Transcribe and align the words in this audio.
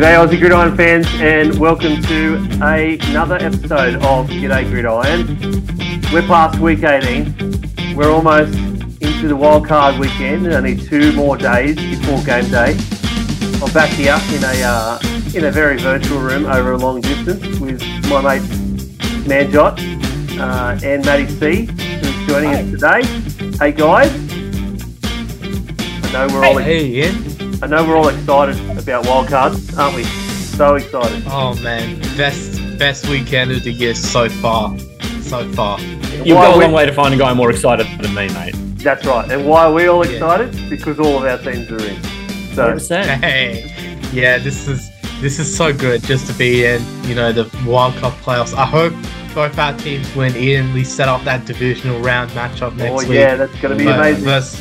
G'day, 0.00 0.16
Aussie 0.16 0.38
Gridiron 0.38 0.74
fans, 0.78 1.06
and 1.16 1.58
welcome 1.58 2.00
to 2.04 2.36
another 2.62 3.34
episode 3.34 3.96
of 3.96 4.30
G'day 4.30 4.66
Gridiron. 4.70 5.26
We're 6.10 6.26
past 6.26 6.58
week 6.58 6.84
18. 6.84 7.94
We're 7.94 8.10
almost 8.10 8.54
into 8.54 9.28
the 9.28 9.36
wildcard 9.36 10.00
weekend, 10.00 10.46
only 10.46 10.74
two 10.74 11.12
more 11.12 11.36
days 11.36 11.76
before 11.76 12.16
game 12.24 12.48
day. 12.50 12.78
I'm 13.62 13.70
back 13.74 13.90
here 13.90 14.18
in 14.32 14.42
a 14.42 14.62
uh, 14.64 14.98
in 15.34 15.44
a 15.44 15.50
very 15.50 15.76
virtual 15.76 16.18
room 16.18 16.46
over 16.46 16.72
a 16.72 16.78
long 16.78 17.02
distance 17.02 17.60
with 17.60 17.82
my 18.08 18.22
mate 18.22 18.48
Manjot 19.28 19.78
uh, 20.40 20.80
and 20.82 21.04
Matty 21.04 21.28
C, 21.28 21.66
who's 21.66 22.26
joining 22.26 22.52
Hi. 22.52 22.62
us 22.62 22.70
today. 22.70 23.02
Hey 23.58 23.72
guys, 23.72 24.10
I 26.06 26.12
know 26.12 26.34
we're 26.34 26.46
all 26.46 26.56
Hey. 26.56 27.06
I 27.62 27.66
know 27.66 27.86
we're 27.86 27.98
all 27.98 28.08
excited 28.08 28.69
about 28.80 29.04
wildcards, 29.04 29.76
aren't 29.78 29.96
we? 29.96 30.04
So 30.04 30.74
excited. 30.76 31.22
Oh 31.26 31.54
man, 31.62 31.98
best 32.16 32.60
best 32.78 33.08
weekend 33.08 33.50
of 33.52 33.62
the 33.62 33.72
year 33.72 33.94
so 33.94 34.28
far. 34.28 34.76
So 35.22 35.48
far. 35.52 35.78
You've 35.80 36.36
Why 36.36 36.46
got 36.46 36.56
a 36.56 36.60
long 36.60 36.72
way 36.72 36.86
to 36.86 36.92
find 36.92 37.14
a 37.14 37.16
guy 37.16 37.32
more 37.34 37.50
excited 37.50 37.86
than 38.00 38.14
me, 38.14 38.28
mate. 38.34 38.54
That's 38.78 39.04
right. 39.06 39.30
And 39.30 39.46
why 39.46 39.64
are 39.64 39.72
we 39.72 39.86
all 39.86 40.04
Yeah. 40.04 40.12
excited? 40.14 40.68
Because 40.70 40.98
all 40.98 41.18
of 41.18 41.24
our 41.24 41.38
teams 41.38 41.70
are 41.70 41.86
in. 41.86 42.02
So 42.54 42.64
100%. 42.66 43.04
Hey, 43.22 43.72
yeah, 44.12 44.38
this 44.38 44.66
is 44.66 44.90
this 45.20 45.38
is 45.38 45.54
so 45.54 45.72
good 45.72 46.02
just 46.02 46.26
to 46.26 46.32
be 46.32 46.64
in, 46.64 46.82
you 47.04 47.14
know, 47.14 47.32
the 47.32 47.44
World 47.66 47.94
Cup 47.96 48.14
playoffs. 48.22 48.54
I 48.56 48.64
hope 48.64 48.94
both 49.34 49.58
our 49.58 49.74
teams 49.74 50.12
win 50.16 50.72
We 50.74 50.82
set 50.82 51.08
up 51.08 51.22
that 51.24 51.44
divisional 51.46 52.00
round 52.00 52.30
matchup 52.32 52.72
oh, 52.72 52.76
next 52.76 53.04
oh 53.04 53.08
week. 53.08 53.18
yeah, 53.18 53.36
that's 53.36 53.54
going 53.60 53.76
to 53.76 53.78
be 53.78 53.84
But 53.84 53.98
amazing. 54.00 54.24
first- 54.24 54.56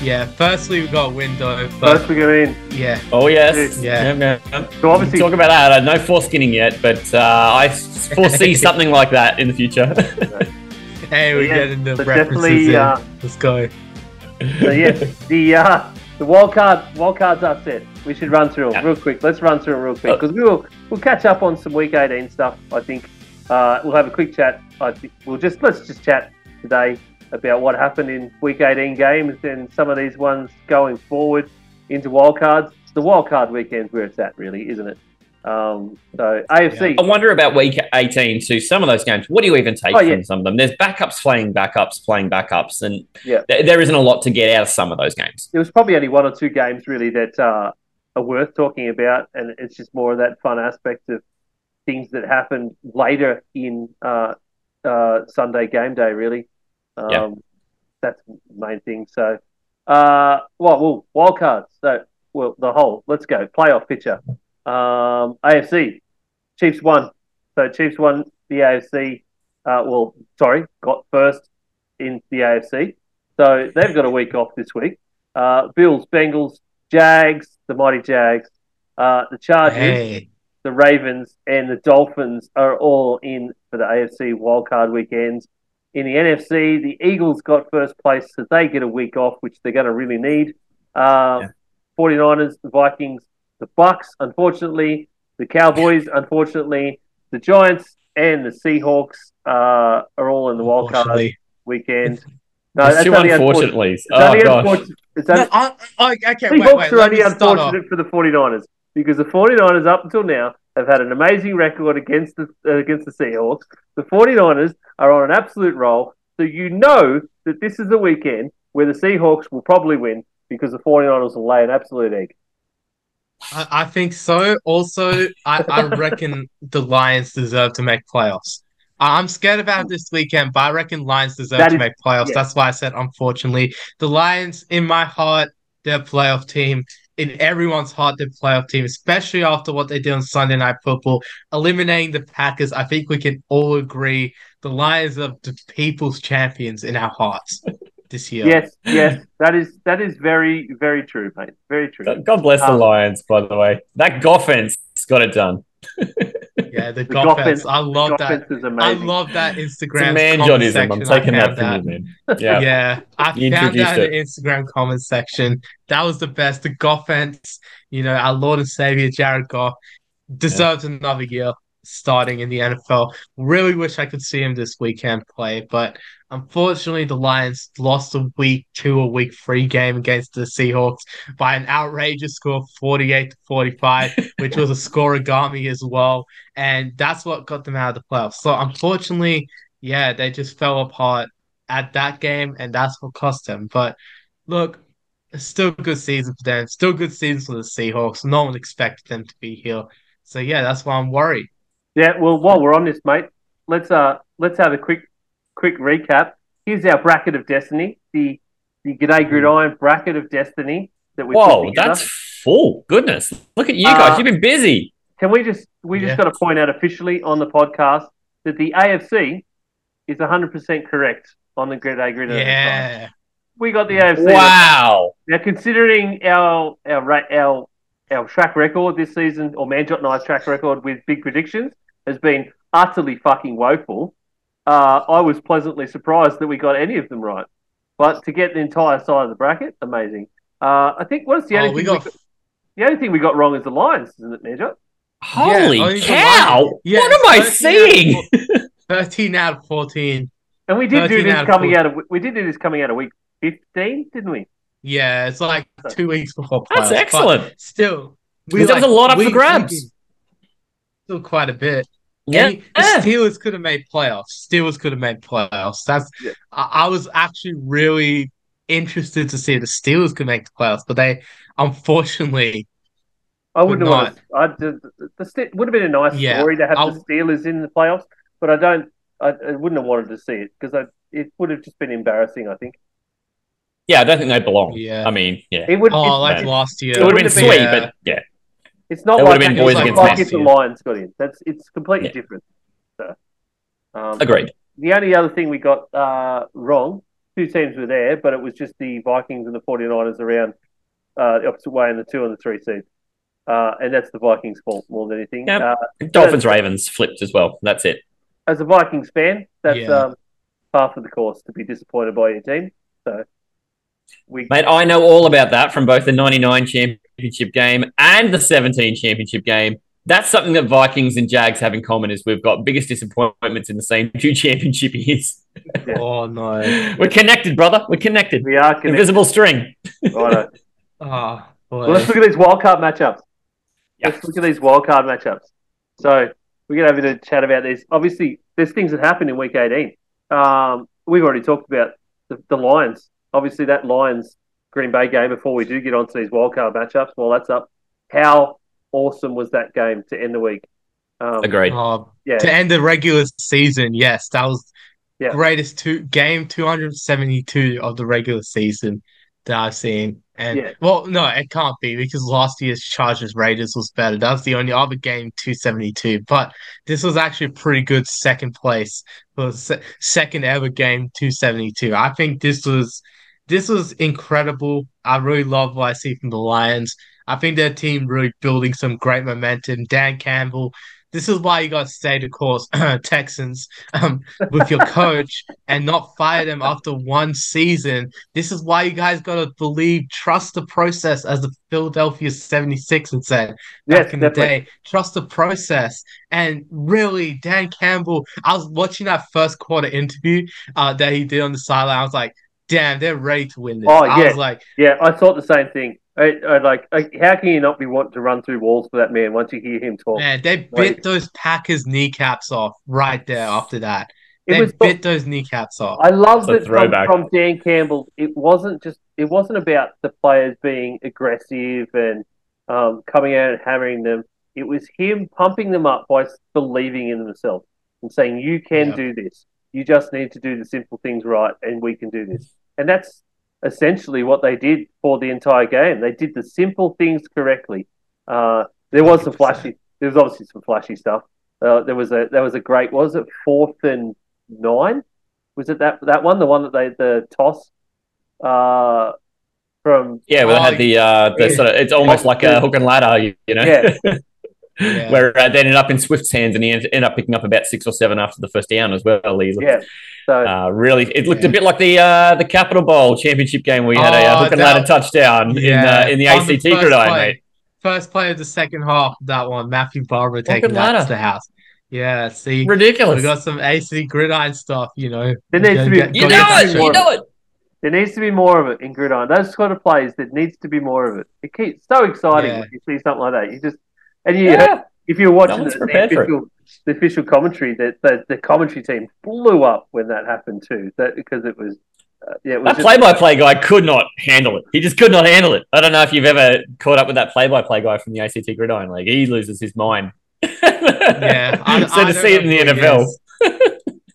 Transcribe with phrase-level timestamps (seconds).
[0.00, 2.56] yeah, firstly we got a window, but First we go in.
[2.70, 3.80] yeah, Oh, yes.
[3.82, 4.12] Yeah.
[4.14, 4.72] Yep, yep, yep.
[4.80, 5.84] So obviously, Talk about that.
[5.84, 9.86] No foreskinning yet, but uh, I foresee something like that in the future.
[11.10, 12.74] hey, we're Yeah, getting the so references definitely, in.
[12.76, 13.68] uh, Let's go.
[14.60, 14.90] so yeah,
[15.28, 17.82] the uh, the wild card wild cards are set.
[18.04, 18.86] We should run through them Yeah.
[18.88, 19.22] real quick.
[19.22, 20.16] Let's run through them real quick Oh.
[20.16, 22.58] because we will we'll catch up on some week 18 stuff.
[22.72, 23.08] I think
[23.50, 24.60] uh, we'll have a quick chat.
[24.80, 26.96] I think we'll just let's just chat today
[27.32, 31.50] about what happened in week 18 games and some of these ones going forward
[31.88, 32.72] into wild cards.
[32.84, 34.98] It's the wild card weekends where it's at, really, isn't it?
[35.44, 36.94] Um, so AFC.
[36.98, 39.94] I wonder about week 18 to Some of those games, what do you even take
[39.96, 40.14] Oh, yeah.
[40.14, 40.56] from some of them?
[40.56, 43.42] There's backups playing backups, playing backups, and Yeah.
[43.48, 45.48] th- there isn't a lot to get out of some of those games.
[45.52, 47.72] there was probably only one or two games really that uh,
[48.14, 51.20] are worth talking about, and it's just more of that fun aspect of
[51.86, 54.34] things that happened later in uh,
[54.84, 56.12] uh, Sunday game day.
[56.12, 56.46] Really,
[56.96, 57.30] um, Yeah.
[58.02, 59.06] that's the main thing.
[59.10, 59.38] So,
[59.86, 61.68] uh, well, well, wild cards.
[61.80, 63.04] So, well, the whole.
[63.06, 64.20] Let's go playoff picture.
[64.64, 66.00] Um, AFC
[66.58, 67.10] Chiefs won.
[67.56, 69.22] So Chiefs won the AFC.
[69.64, 71.48] Uh, well, sorry, got first
[71.98, 72.96] in the AFC.
[73.36, 74.98] So they've got a week off this week.
[75.34, 76.58] Uh, Bills, Bengals,
[76.90, 78.48] Jags, the mighty Jags,
[78.98, 80.28] uh, the Chargers, Hey.
[80.62, 85.48] the Ravens, and the Dolphins are all in for the AFC wildcard weekends.
[85.94, 89.58] In the NFC, the Eagles got first place, so they get a week off, which
[89.62, 90.54] they're going to really need.
[90.94, 91.48] Uh, Yeah.
[91.98, 93.22] 49ers, the Vikings,
[93.60, 95.08] the Bucs, unfortunately,
[95.38, 99.16] the Cowboys, unfortunately, the Giants, and the Seahawks
[99.46, 101.38] uh, are all in the wildcard Unfortunately.
[101.66, 102.20] weekend.
[102.74, 103.64] No, There's that's two only unfortunate.
[103.74, 103.92] unfortunately.
[103.92, 104.58] It's Oh, gosh.
[104.58, 104.98] unfortunate.
[105.16, 106.92] It's only, No, I, I, okay, Seahawks wait, wait.
[106.94, 107.32] are only me off.
[107.32, 108.62] unfortunate for the 49ers
[108.94, 113.04] because the 49ers up until now have had an amazing record against the uh, against
[113.06, 113.62] the Seahawks.
[113.96, 118.50] The 49ers are on an absolute roll, so you know that this is the weekend
[118.72, 122.34] where the Seahawks will probably win because the 49ers will lay an absolute egg.
[123.52, 124.56] I, I think so.
[124.64, 128.62] Also, I, I reckon the Lions deserve to make playoffs.
[129.00, 132.28] I'm scared about this weekend, but I reckon Lions deserve That to is- make playoffs.
[132.28, 132.34] yeah.
[132.34, 133.74] That's why I said unfortunately.
[133.98, 135.48] The Lions, in my heart,
[135.84, 136.84] they're a playoff team.
[137.18, 140.76] In everyone's heart, they're a playoff team, especially after what they did on Sunday Night
[140.82, 142.72] Football, eliminating the Packers.
[142.72, 147.62] I think we can all agree the Lions are the people's champions in our hearts
[148.08, 148.46] this year.
[148.46, 151.50] Yes, yes, that is that is very very true, mate.
[151.68, 152.22] Very true.
[152.22, 153.80] God bless the Um, Lions, by the way.
[153.96, 154.74] That Goffense
[155.08, 155.64] got it done.
[156.72, 157.64] Yeah, the, The offense.
[157.64, 158.46] offense- I love that.
[158.80, 160.12] I love that It's Instagram.
[160.12, 160.92] a Manjotism.
[160.92, 162.14] I'm taking that from you, man.
[162.38, 162.60] Yeah.
[162.60, 164.16] Yeah, I You found that in the.
[164.16, 165.60] Instagram comment section.
[165.88, 166.62] That was the best.
[166.62, 167.58] The Goffense,
[167.90, 169.74] you know, our Lord and Savior Jared Goff
[170.34, 171.52] deserves another year
[171.84, 173.12] starting in the NFL.
[173.36, 175.98] Really wish I could see him this weekend play, but
[176.30, 181.00] unfortunately, the Lions lost a week two or week three game against the Seahawks
[181.38, 186.26] by an outrageous score of 48 to 45, which was a score Scorigami as well.
[186.56, 188.34] And that's what got them out of the playoffs.
[188.34, 189.48] So, unfortunately,
[189.80, 191.28] yeah, they just fell apart
[191.68, 193.68] at that game, and that's what cost them.
[193.72, 193.96] But
[194.46, 194.78] look,
[195.32, 196.66] it's still a good season for them.
[196.68, 198.24] Still a good season for the Seahawks.
[198.24, 199.84] No one expected them to be here.
[200.24, 201.46] So yeah, that's why I'm worried.
[201.94, 203.26] Yeah, well, while we're on this, mate,
[203.68, 205.00] let's uh let's have a quick
[205.54, 206.32] quick recap.
[206.66, 208.40] Here's our bracket of destiny, the
[208.84, 211.88] the G'day Gridiron bracket of destiny that we put Whoa, together.
[211.88, 212.02] that's
[212.42, 212.84] full.
[212.88, 213.32] Goodness.
[213.56, 214.18] Look at you Uh, guys.
[214.18, 214.92] You've been busy.
[215.20, 216.16] Can we just we just Yeah.
[216.16, 218.08] got to point out officially on the podcast
[218.44, 219.44] that the AFC
[220.08, 222.30] is 100% correct on the G'day Gridiron.
[222.30, 222.46] side.
[222.46, 223.08] Yeah.
[223.58, 224.32] we got the AFC.
[224.32, 225.12] Wow.
[225.28, 227.66] Now, considering our our ra- our
[228.10, 231.72] our track record this season, or Manjot and I's track record with big predictions
[232.06, 234.14] has been utterly fucking woeful.
[234.66, 237.46] Uh, I was pleasantly surprised that we got any of them right.
[237.98, 240.28] But to get the entire side of the bracket, amazing.
[240.60, 242.06] Uh, I think what's the Oh, only we thing got
[242.76, 244.76] The only thing we got wrong is the Lions, isn't it, Major?
[245.22, 246.80] Holy only the cow!
[246.84, 248.16] Yeah, what am I 13 seeing?
[248.16, 250.30] out of 13 out of 14.
[250.68, 251.76] And we did do this out coming 14.
[251.76, 253.10] out of we did do this coming out of week
[253.40, 254.46] fifteen, didn't we?
[254.82, 257.60] Yeah, it's like two weeks before That's playoffs, but excellent.
[257.60, 258.16] Still,
[258.46, 259.91] Because there was a lot up for we- grabs.
[261.12, 261.86] Still quite a bit.
[262.26, 262.46] Yeah.
[262.48, 263.00] And the ah.
[263.02, 264.46] Steelers could have made playoffs.
[264.50, 265.84] Steelers could have made playoffs.
[265.84, 266.32] That's Yeah.
[266.50, 268.30] I, I was actually really
[268.68, 271.22] interested to see the Steelers could make the playoffs, but they
[271.58, 272.66] unfortunately
[273.54, 274.18] I wouldn't But have.
[274.32, 276.78] wanted- I the, the, the Ste- would have been a nice Yeah, story to have
[276.78, 278.04] I'll- the Steelers in the playoffs,
[278.40, 278.90] but I don't.
[279.20, 281.90] I, I wouldn't have wanted to see it because I it would have just been
[281.92, 282.48] embarrassing.
[282.48, 282.76] I think
[283.86, 284.72] Yeah, I don't think they belong.
[284.76, 285.06] Yeah.
[285.06, 285.66] I mean, yeah.
[285.68, 285.92] it would.
[285.92, 286.46] oh it's, like bad.
[286.46, 286.94] last year.
[286.98, 287.80] It would have been would've sweet, Yeah.
[287.80, 288.20] but yeah.
[288.92, 290.26] It's not it like been boys it's against like men.
[290.28, 291.12] the Lions got in.
[291.18, 292.12] That's it's completely Yeah.
[292.20, 292.44] different.
[292.98, 293.14] So,
[293.94, 294.52] um, Agreed.
[294.78, 297.02] The only other thing we got uh, wrong,
[297.36, 300.54] two teams were there, but it was just the Vikings and the 49ers around
[301.16, 302.82] uh, the opposite way in the two and the three seed.
[303.46, 305.46] Uh, and that's the Vikings' fault more than anything.
[305.46, 305.60] Yep.
[305.62, 307.58] Uh, Dolphins Ravens flipped as well.
[307.62, 307.98] That's it.
[308.46, 309.90] as a Vikings fan, that's Yeah.
[310.04, 310.14] um,
[310.74, 312.70] half of the course to be disappointed by your team.
[313.04, 313.24] So
[314.26, 316.66] we Mate, I know all about that from both the 99
[317.22, 319.76] championship game and the 17 championship game.
[320.04, 323.76] That's something that Vikings and Jags have in common is we've got biggest disappointments in
[323.76, 325.40] the same two championship years.
[325.96, 326.60] Oh no.
[326.98, 327.86] We're connected, brother.
[327.88, 328.44] We're connected.
[328.44, 328.90] we are connected.
[328.90, 329.74] Invisible string.
[330.02, 330.50] Righto.
[331.00, 331.46] Oh.
[331.72, 333.20] Well, let's look at these wildcard matchups.
[333.96, 334.10] Yeah.
[334.10, 335.46] Let's look at these wildcard matchups.
[336.00, 336.28] So
[336.68, 337.82] we're going to have a bit of chat about this.
[337.90, 339.94] Obviously, there's things that happened in week 18.
[340.30, 341.92] Um, we've already talked about
[342.28, 343.08] the, the Lions.
[343.32, 344.36] Obviously, that Lions
[344.72, 347.10] Green Bay game before we do get onto these wildcard matchups.
[347.16, 347.70] Well, that's up.
[348.10, 348.56] How
[348.90, 350.64] awesome was that game to end the week?
[351.20, 351.72] Um, Agreed.
[351.72, 352.38] Oh, Yeah.
[352.38, 354.72] to end the regular season, yes, that was
[355.20, 355.30] Yeah.
[355.30, 359.02] greatest two game 272 of the regular season
[359.44, 360.22] that I've seen.
[360.36, 360.70] And Yeah.
[360.80, 364.16] well, no, it can't be because last year's Chargers Raiders was better.
[364.16, 366.20] That's the only other game 272.
[366.26, 366.52] But
[366.86, 369.04] this was actually a pretty good second place
[369.34, 371.94] for se- second ever game 272.
[371.94, 373.02] I think this was
[373.52, 374.84] this was incredible.
[375.04, 376.96] I really love what I see from the Lions.
[377.26, 379.84] I think their team really building some great momentum.
[379.84, 380.72] Dan Campbell.
[381.12, 382.66] This is why you got to stay the course,
[383.04, 388.10] Texans, um, with your coach and not fire them after one season.
[388.32, 393.24] This is why you guys got to believe, trust the process, as the Philadelphia 76ers
[393.24, 393.54] said
[393.90, 394.60] back Yes, in the definitely.
[394.60, 394.66] day.
[394.86, 396.02] Trust the process.
[396.30, 401.42] And really, Dan Campbell, I was watching that first quarter interview uh, that he did
[401.42, 401.98] on the sideline.
[401.98, 402.32] I was like,
[402.72, 403.90] damn, they're ready to win this.
[403.90, 404.28] Oh, I yeah.
[404.28, 405.98] was like, Yeah, I thought the same thing.
[406.16, 408.98] I, I like, like, how can you not be wanting to run through walls for
[408.98, 410.18] that man once you hear him talk?
[410.18, 410.94] man, they Right.
[410.96, 414.10] bit those Packers kneecaps off right there after that.
[414.46, 415.98] it They was bit those kneecaps off.
[416.02, 417.06] I love It's a that from, throwback.
[417.06, 418.08] from Dan Campbell.
[418.16, 422.24] It wasn't just it wasn't about the players being aggressive and
[422.68, 424.24] um, coming out and hammering them.
[424.54, 427.64] It was him pumping them up by believing in themselves
[428.02, 428.96] and saying, "You can Yeah.
[428.96, 429.46] do this.
[429.72, 432.88] You just need to do the simple things right, and we can do this." And
[432.88, 433.22] that's
[433.64, 436.00] essentially what they did for the entire game.
[436.00, 437.86] They did the simple things correctly.
[438.26, 439.36] Uh, there was some 100%.
[439.36, 439.78] flashy.
[440.00, 441.22] There was obviously some flashy stuff.
[441.60, 442.92] Uh, there was a there was a great.
[442.92, 444.16] Was it fourth and
[444.48, 445.02] nine?
[445.54, 446.40] Was it that that one?
[446.40, 447.70] The one that they the toss
[448.42, 449.12] uh,
[449.82, 451.56] from Yeah, well, they had the, uh, the yeah.
[451.56, 453.64] sort of, it's almost like a hook and ladder, you, you know?
[453.64, 453.94] Yeah.
[454.80, 455.12] Yeah.
[455.12, 457.44] Where uh, they ended up in Swift's hands and he ended ended up picking up
[457.44, 459.38] about six or seven after the first down as well.
[459.38, 459.82] He looked, yeah.
[460.26, 461.48] So uh, really, it looked Yeah.
[461.48, 464.34] a bit like the uh, the Capital Bowl championship game where you had a, uh
[464.40, 466.04] Oh, hook and ladder touchdown Yeah.
[466.06, 467.42] in, uh, in the On ACT first gridiron, mate.
[467.80, 471.16] First play of the second half, that one, Matthew Barber taking at that to the
[471.16, 471.48] house.
[471.90, 473.16] Yeah, see, ridiculous.
[473.16, 475.34] we got some AC gridiron stuff, you know.
[475.50, 476.72] There needs to be- You know it.
[476.74, 477.20] You know it.
[477.82, 479.28] there needs to be more of it in gridiron.
[479.28, 481.26] Those sort of plays, there needs to be more of it.
[481.42, 482.60] It keeps so exciting Yeah.
[482.60, 483.52] when you see something like that.
[483.52, 483.76] You just
[484.24, 484.82] and you Yeah.
[485.08, 486.30] if you're watching No the, one's the prepared for it.
[486.30, 486.46] official
[486.84, 490.90] the official commentary, that the, the commentary team blew up when that happened too.
[490.96, 491.76] That because it was
[492.26, 494.64] uh, yeah, it was That just- play-by-play guy could not handle it.
[494.72, 495.64] He just could not handle it.
[495.72, 498.46] I don't know if you've ever caught up with that play-by-play guy from the ACT
[498.56, 499.08] Gridiron League.
[499.08, 500.12] He loses his mind.
[501.02, 503.08] Yeah, I, so I to don't see it in the NFL.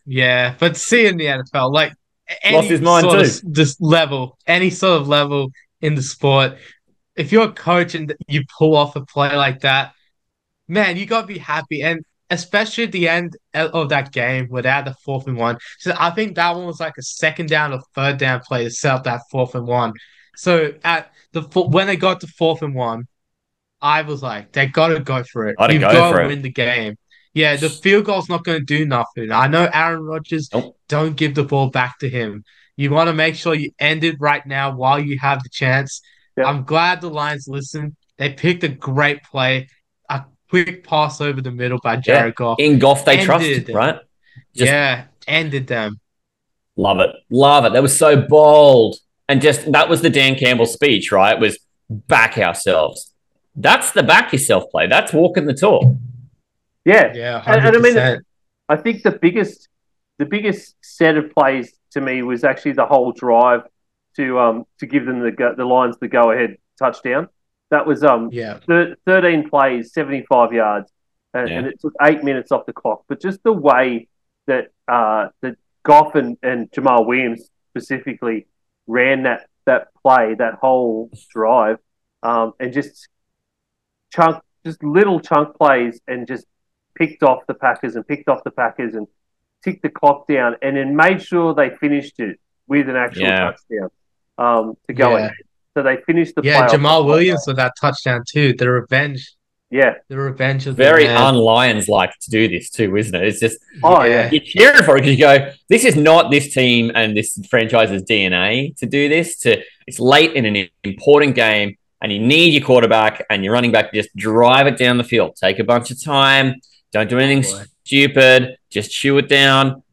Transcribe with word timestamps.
Yeah, 0.05 0.55
but 0.57 0.77
seeing 0.77 1.17
the 1.17 1.25
NFL, 1.25 1.73
like 1.73 1.93
any 2.41 2.55
Lost 2.55 2.69
his 2.69 2.81
mind 2.81 3.03
sort 3.03 3.25
too. 3.25 3.25
Of, 3.25 3.53
this 3.53 3.79
level, 3.81 4.37
any 4.47 4.69
sort 4.69 5.01
of 5.01 5.07
level 5.07 5.51
in 5.81 5.95
the 5.95 6.01
sport, 6.01 6.57
if 7.15 7.31
you're 7.31 7.43
a 7.49 7.51
coach 7.51 7.93
and 7.93 8.15
you 8.27 8.43
pull 8.57 8.75
off 8.75 8.95
a 8.95 9.05
play 9.05 9.35
like 9.35 9.61
that, 9.61 9.93
man, 10.67 10.95
you 10.95 11.05
gotta 11.05 11.27
be 11.27 11.37
happy. 11.37 11.81
And 11.81 12.05
especially 12.29 12.85
at 12.85 12.91
the 12.91 13.07
end 13.07 13.37
of 13.53 13.89
that 13.89 14.11
game 14.11 14.47
where 14.47 14.61
they 14.61 14.69
had 14.69 14.85
the 14.85 14.95
fourth 15.05 15.27
and 15.27 15.37
one. 15.37 15.57
So 15.79 15.93
I 15.97 16.09
think 16.11 16.35
that 16.35 16.55
one 16.55 16.65
was 16.65 16.79
like 16.79 16.97
a 16.97 17.03
second 17.03 17.49
down 17.49 17.73
or 17.73 17.81
third 17.95 18.17
down 18.17 18.41
play 18.41 18.63
to 18.65 18.69
set 18.69 18.93
up 18.93 19.03
that 19.05 19.21
fourth 19.31 19.55
and 19.55 19.67
one. 19.67 19.93
So 20.35 20.73
at 20.83 21.11
the 21.33 21.41
when 21.41 21.87
they 21.87 21.95
got 21.95 22.21
to 22.21 22.27
fourth 22.27 22.61
and 22.61 22.75
one, 22.75 23.07
I 23.81 24.01
was 24.01 24.21
like, 24.21 24.51
they 24.51 24.67
gotta 24.67 24.99
go 24.99 25.23
for 25.23 25.47
it. 25.47 25.57
Gotta 25.57 25.73
You've 25.73 25.81
go 25.81 25.91
got 25.91 26.11
for 26.11 26.19
to 26.19 26.25
it. 26.25 26.27
win 26.27 26.41
the 26.41 26.51
game. 26.51 26.95
Yeah, 27.33 27.55
the 27.55 27.69
field 27.69 28.05
goal's 28.05 28.29
not 28.29 28.43
going 28.43 28.57
to 28.57 28.65
do 28.65 28.83
nothing. 28.83 29.31
I 29.31 29.45
know 29.45 29.69
Aaron 29.71 30.01
Rodgers. 30.01 30.49
Nope. 30.51 30.75
Don't 30.87 31.15
give 31.15 31.35
the 31.35 31.43
ball 31.43 31.69
back 31.69 31.99
to 31.99 32.09
him. 32.09 32.43
You 32.77 32.89
want 32.89 33.09
to 33.09 33.13
make 33.13 33.35
sure 33.35 33.53
you 33.53 33.69
end 33.77 34.03
it 34.03 34.15
right 34.19 34.43
now 34.43 34.75
while 34.75 34.99
you 34.99 35.19
have 35.19 35.43
the 35.43 35.49
chance. 35.49 36.01
Yeah. 36.35 36.45
I'm 36.45 36.63
glad 36.63 36.99
the 36.99 37.11
Lions 37.11 37.47
listened. 37.47 37.95
They 38.17 38.33
picked 38.33 38.63
a 38.63 38.69
great 38.69 39.21
play, 39.23 39.57
a 39.57 39.67
quick 40.49 40.85
pass 40.87 41.21
over 41.21 41.41
the 41.41 41.51
middle 41.51 41.79
by 41.83 41.95
Jared 41.97 42.35
Goff. 42.35 42.59
In 42.59 42.79
Goff, 42.79 43.05
they 43.05 43.19
Ended 43.19 43.25
trust, 43.25 43.69
right? 43.73 43.99
Just- 44.55 44.71
yeah, 44.71 45.05
ended 45.27 45.67
them. 45.67 45.99
Love 46.75 46.99
it. 46.99 47.09
Love 47.29 47.65
it. 47.65 47.73
That 47.73 47.81
was 47.81 47.97
so 47.97 48.21
bold. 48.21 48.97
And 49.29 49.41
just 49.41 49.71
that 49.71 49.89
was 49.89 50.01
the 50.01 50.09
Dan 50.09 50.35
Campbell 50.35 50.65
speech, 50.65 51.11
right? 51.11 51.33
It 51.33 51.39
Was 51.39 51.57
back 51.89 52.37
ourselves. 52.37 53.13
That's 53.55 53.91
the 53.91 54.03
back 54.03 54.31
yourself 54.31 54.69
play. 54.71 54.87
That's 54.87 55.11
walking 55.11 55.45
the 55.45 55.53
talk. 55.53 55.83
Yeah, 56.85 57.11
Yeah, 57.13 57.43
And- 57.45 57.65
and 57.65 57.75
I 57.75 57.79
mean, 57.79 58.21
I 58.69 58.75
think 58.77 59.03
the 59.03 59.11
biggest 59.11 59.67
the 60.19 60.25
biggest 60.25 60.75
set 60.81 61.15
of 61.17 61.31
plays 61.33 61.73
to 61.91 62.01
me 62.01 62.21
was 62.23 62.43
actually 62.43 62.71
the 62.73 62.85
whole 62.85 63.11
drive 63.11 63.63
to 64.15 64.39
um 64.39 64.65
to 64.79 64.85
give 64.85 65.05
them 65.05 65.19
the 65.19 65.31
go, 65.31 65.53
the 65.55 65.65
Lions 65.65 65.97
the 65.99 66.07
go 66.07 66.31
ahead 66.31 66.57
touchdown. 66.79 67.27
That 67.69 67.85
was 67.85 68.03
um 68.03 68.29
yeah, 68.31 68.59
thir- 68.65 68.95
thirteen 69.05 69.49
plays, 69.49 69.91
seventy 69.93 70.25
five 70.29 70.53
yards, 70.53 70.89
and, 71.33 71.49
Yeah. 71.49 71.57
and 71.57 71.67
it 71.67 71.79
took 71.81 71.93
eight 72.01 72.23
minutes 72.23 72.51
off 72.51 72.65
the 72.65 72.73
clock. 72.73 73.03
But 73.09 73.21
just 73.21 73.43
the 73.43 73.51
way 73.53 74.07
that 74.45 74.69
uh 74.87 75.29
that 75.41 75.57
Goff 75.83 76.15
and, 76.15 76.37
and 76.43 76.69
Jamaal 76.71 77.05
Williams 77.05 77.49
specifically 77.71 78.47
ran 78.87 79.23
that 79.23 79.47
that 79.65 79.87
play, 80.01 80.33
that 80.35 80.55
whole 80.55 81.09
drive, 81.29 81.77
um, 82.23 82.53
and 82.59 82.71
just 82.71 83.09
chunk 84.13 84.41
just 84.65 84.81
little 84.83 85.19
chunk 85.19 85.55
plays 85.57 85.99
and 86.07 86.25
just 86.27 86.45
picked 86.95 87.21
off 87.23 87.45
the 87.47 87.53
Packers 87.53 87.95
and 87.95 88.07
picked 88.07 88.27
off 88.29 88.43
the 88.43 88.51
Packers 88.51 88.95
and 88.95 89.07
ticked 89.63 89.81
the 89.83 89.89
clock 89.89 90.27
down 90.27 90.55
and 90.61 90.77
then 90.77 90.95
made 90.95 91.21
sure 91.21 91.53
they 91.53 91.69
finished 91.75 92.19
it 92.19 92.39
with 92.67 92.87
an 92.89 92.95
actual 92.95 93.23
Yeah. 93.23 93.39
touchdown 93.51 93.89
um, 94.37 94.77
to 94.87 94.93
go 94.93 95.11
Yeah. 95.11 95.17
ahead. 95.25 95.31
So 95.77 95.83
they 95.83 95.97
finished 96.07 96.33
the 96.33 96.41
yeah. 96.43 96.67
Jamaal 96.67 97.05
with- 97.05 97.13
Williams 97.13 97.43
with 97.45 97.57
that 97.57 97.73
touchdown 97.79 98.23
too. 98.27 98.53
The 98.57 98.67
revenge, 98.67 99.33
Yeah. 99.69 99.93
the 100.09 100.17
revenge 100.17 100.65
of 100.65 100.75
the 100.75 100.83
Very 100.83 101.07
un-Lions 101.07 101.87
like 101.87 102.17
to 102.21 102.31
do 102.31 102.47
this 102.47 102.71
too, 102.71 102.97
isn't 102.97 103.13
it? 103.13 103.27
It's 103.27 103.39
just 103.39 103.59
Oh 103.83 104.03
Yeah. 104.03 104.23
yeah. 104.23 104.29
you're 104.31 104.41
cheering 104.41 104.81
for 104.83 104.97
it 104.97 105.01
because 105.01 105.11
you 105.11 105.19
go, 105.19 105.51
this 105.69 105.85
is 105.85 105.95
not 105.95 106.31
this 106.31 106.51
team 106.51 106.91
and 106.95 107.15
this 107.15 107.39
franchise's 107.47 108.01
DNA 108.01 108.75
to 108.77 108.87
do 108.87 109.07
this. 109.07 109.37
To 109.41 109.61
it's 109.85 109.99
late 109.99 110.33
in 110.33 110.45
an 110.45 110.67
important 110.83 111.35
game, 111.35 111.75
and 112.01 112.11
you 112.11 112.17
need 112.19 112.53
your 112.53 112.65
quarterback 112.65 113.23
and 113.29 113.43
your 113.43 113.53
running 113.53 113.71
back 113.71 113.91
to 113.91 114.01
just 114.01 114.15
drive 114.15 114.65
it 114.65 114.77
down 114.79 114.97
the 114.97 115.03
field. 115.03 115.35
Take 115.35 115.59
a 115.59 115.63
bunch 115.63 115.91
of 115.91 116.03
time. 116.03 116.55
Don't 116.91 117.07
do 117.07 117.19
anything 117.19 117.45
oh, 117.53 117.59
boy. 117.59 117.65
stupid. 117.85 118.57
Just 118.71 118.89
chew 118.89 119.19
it 119.19 119.29
down. 119.29 119.83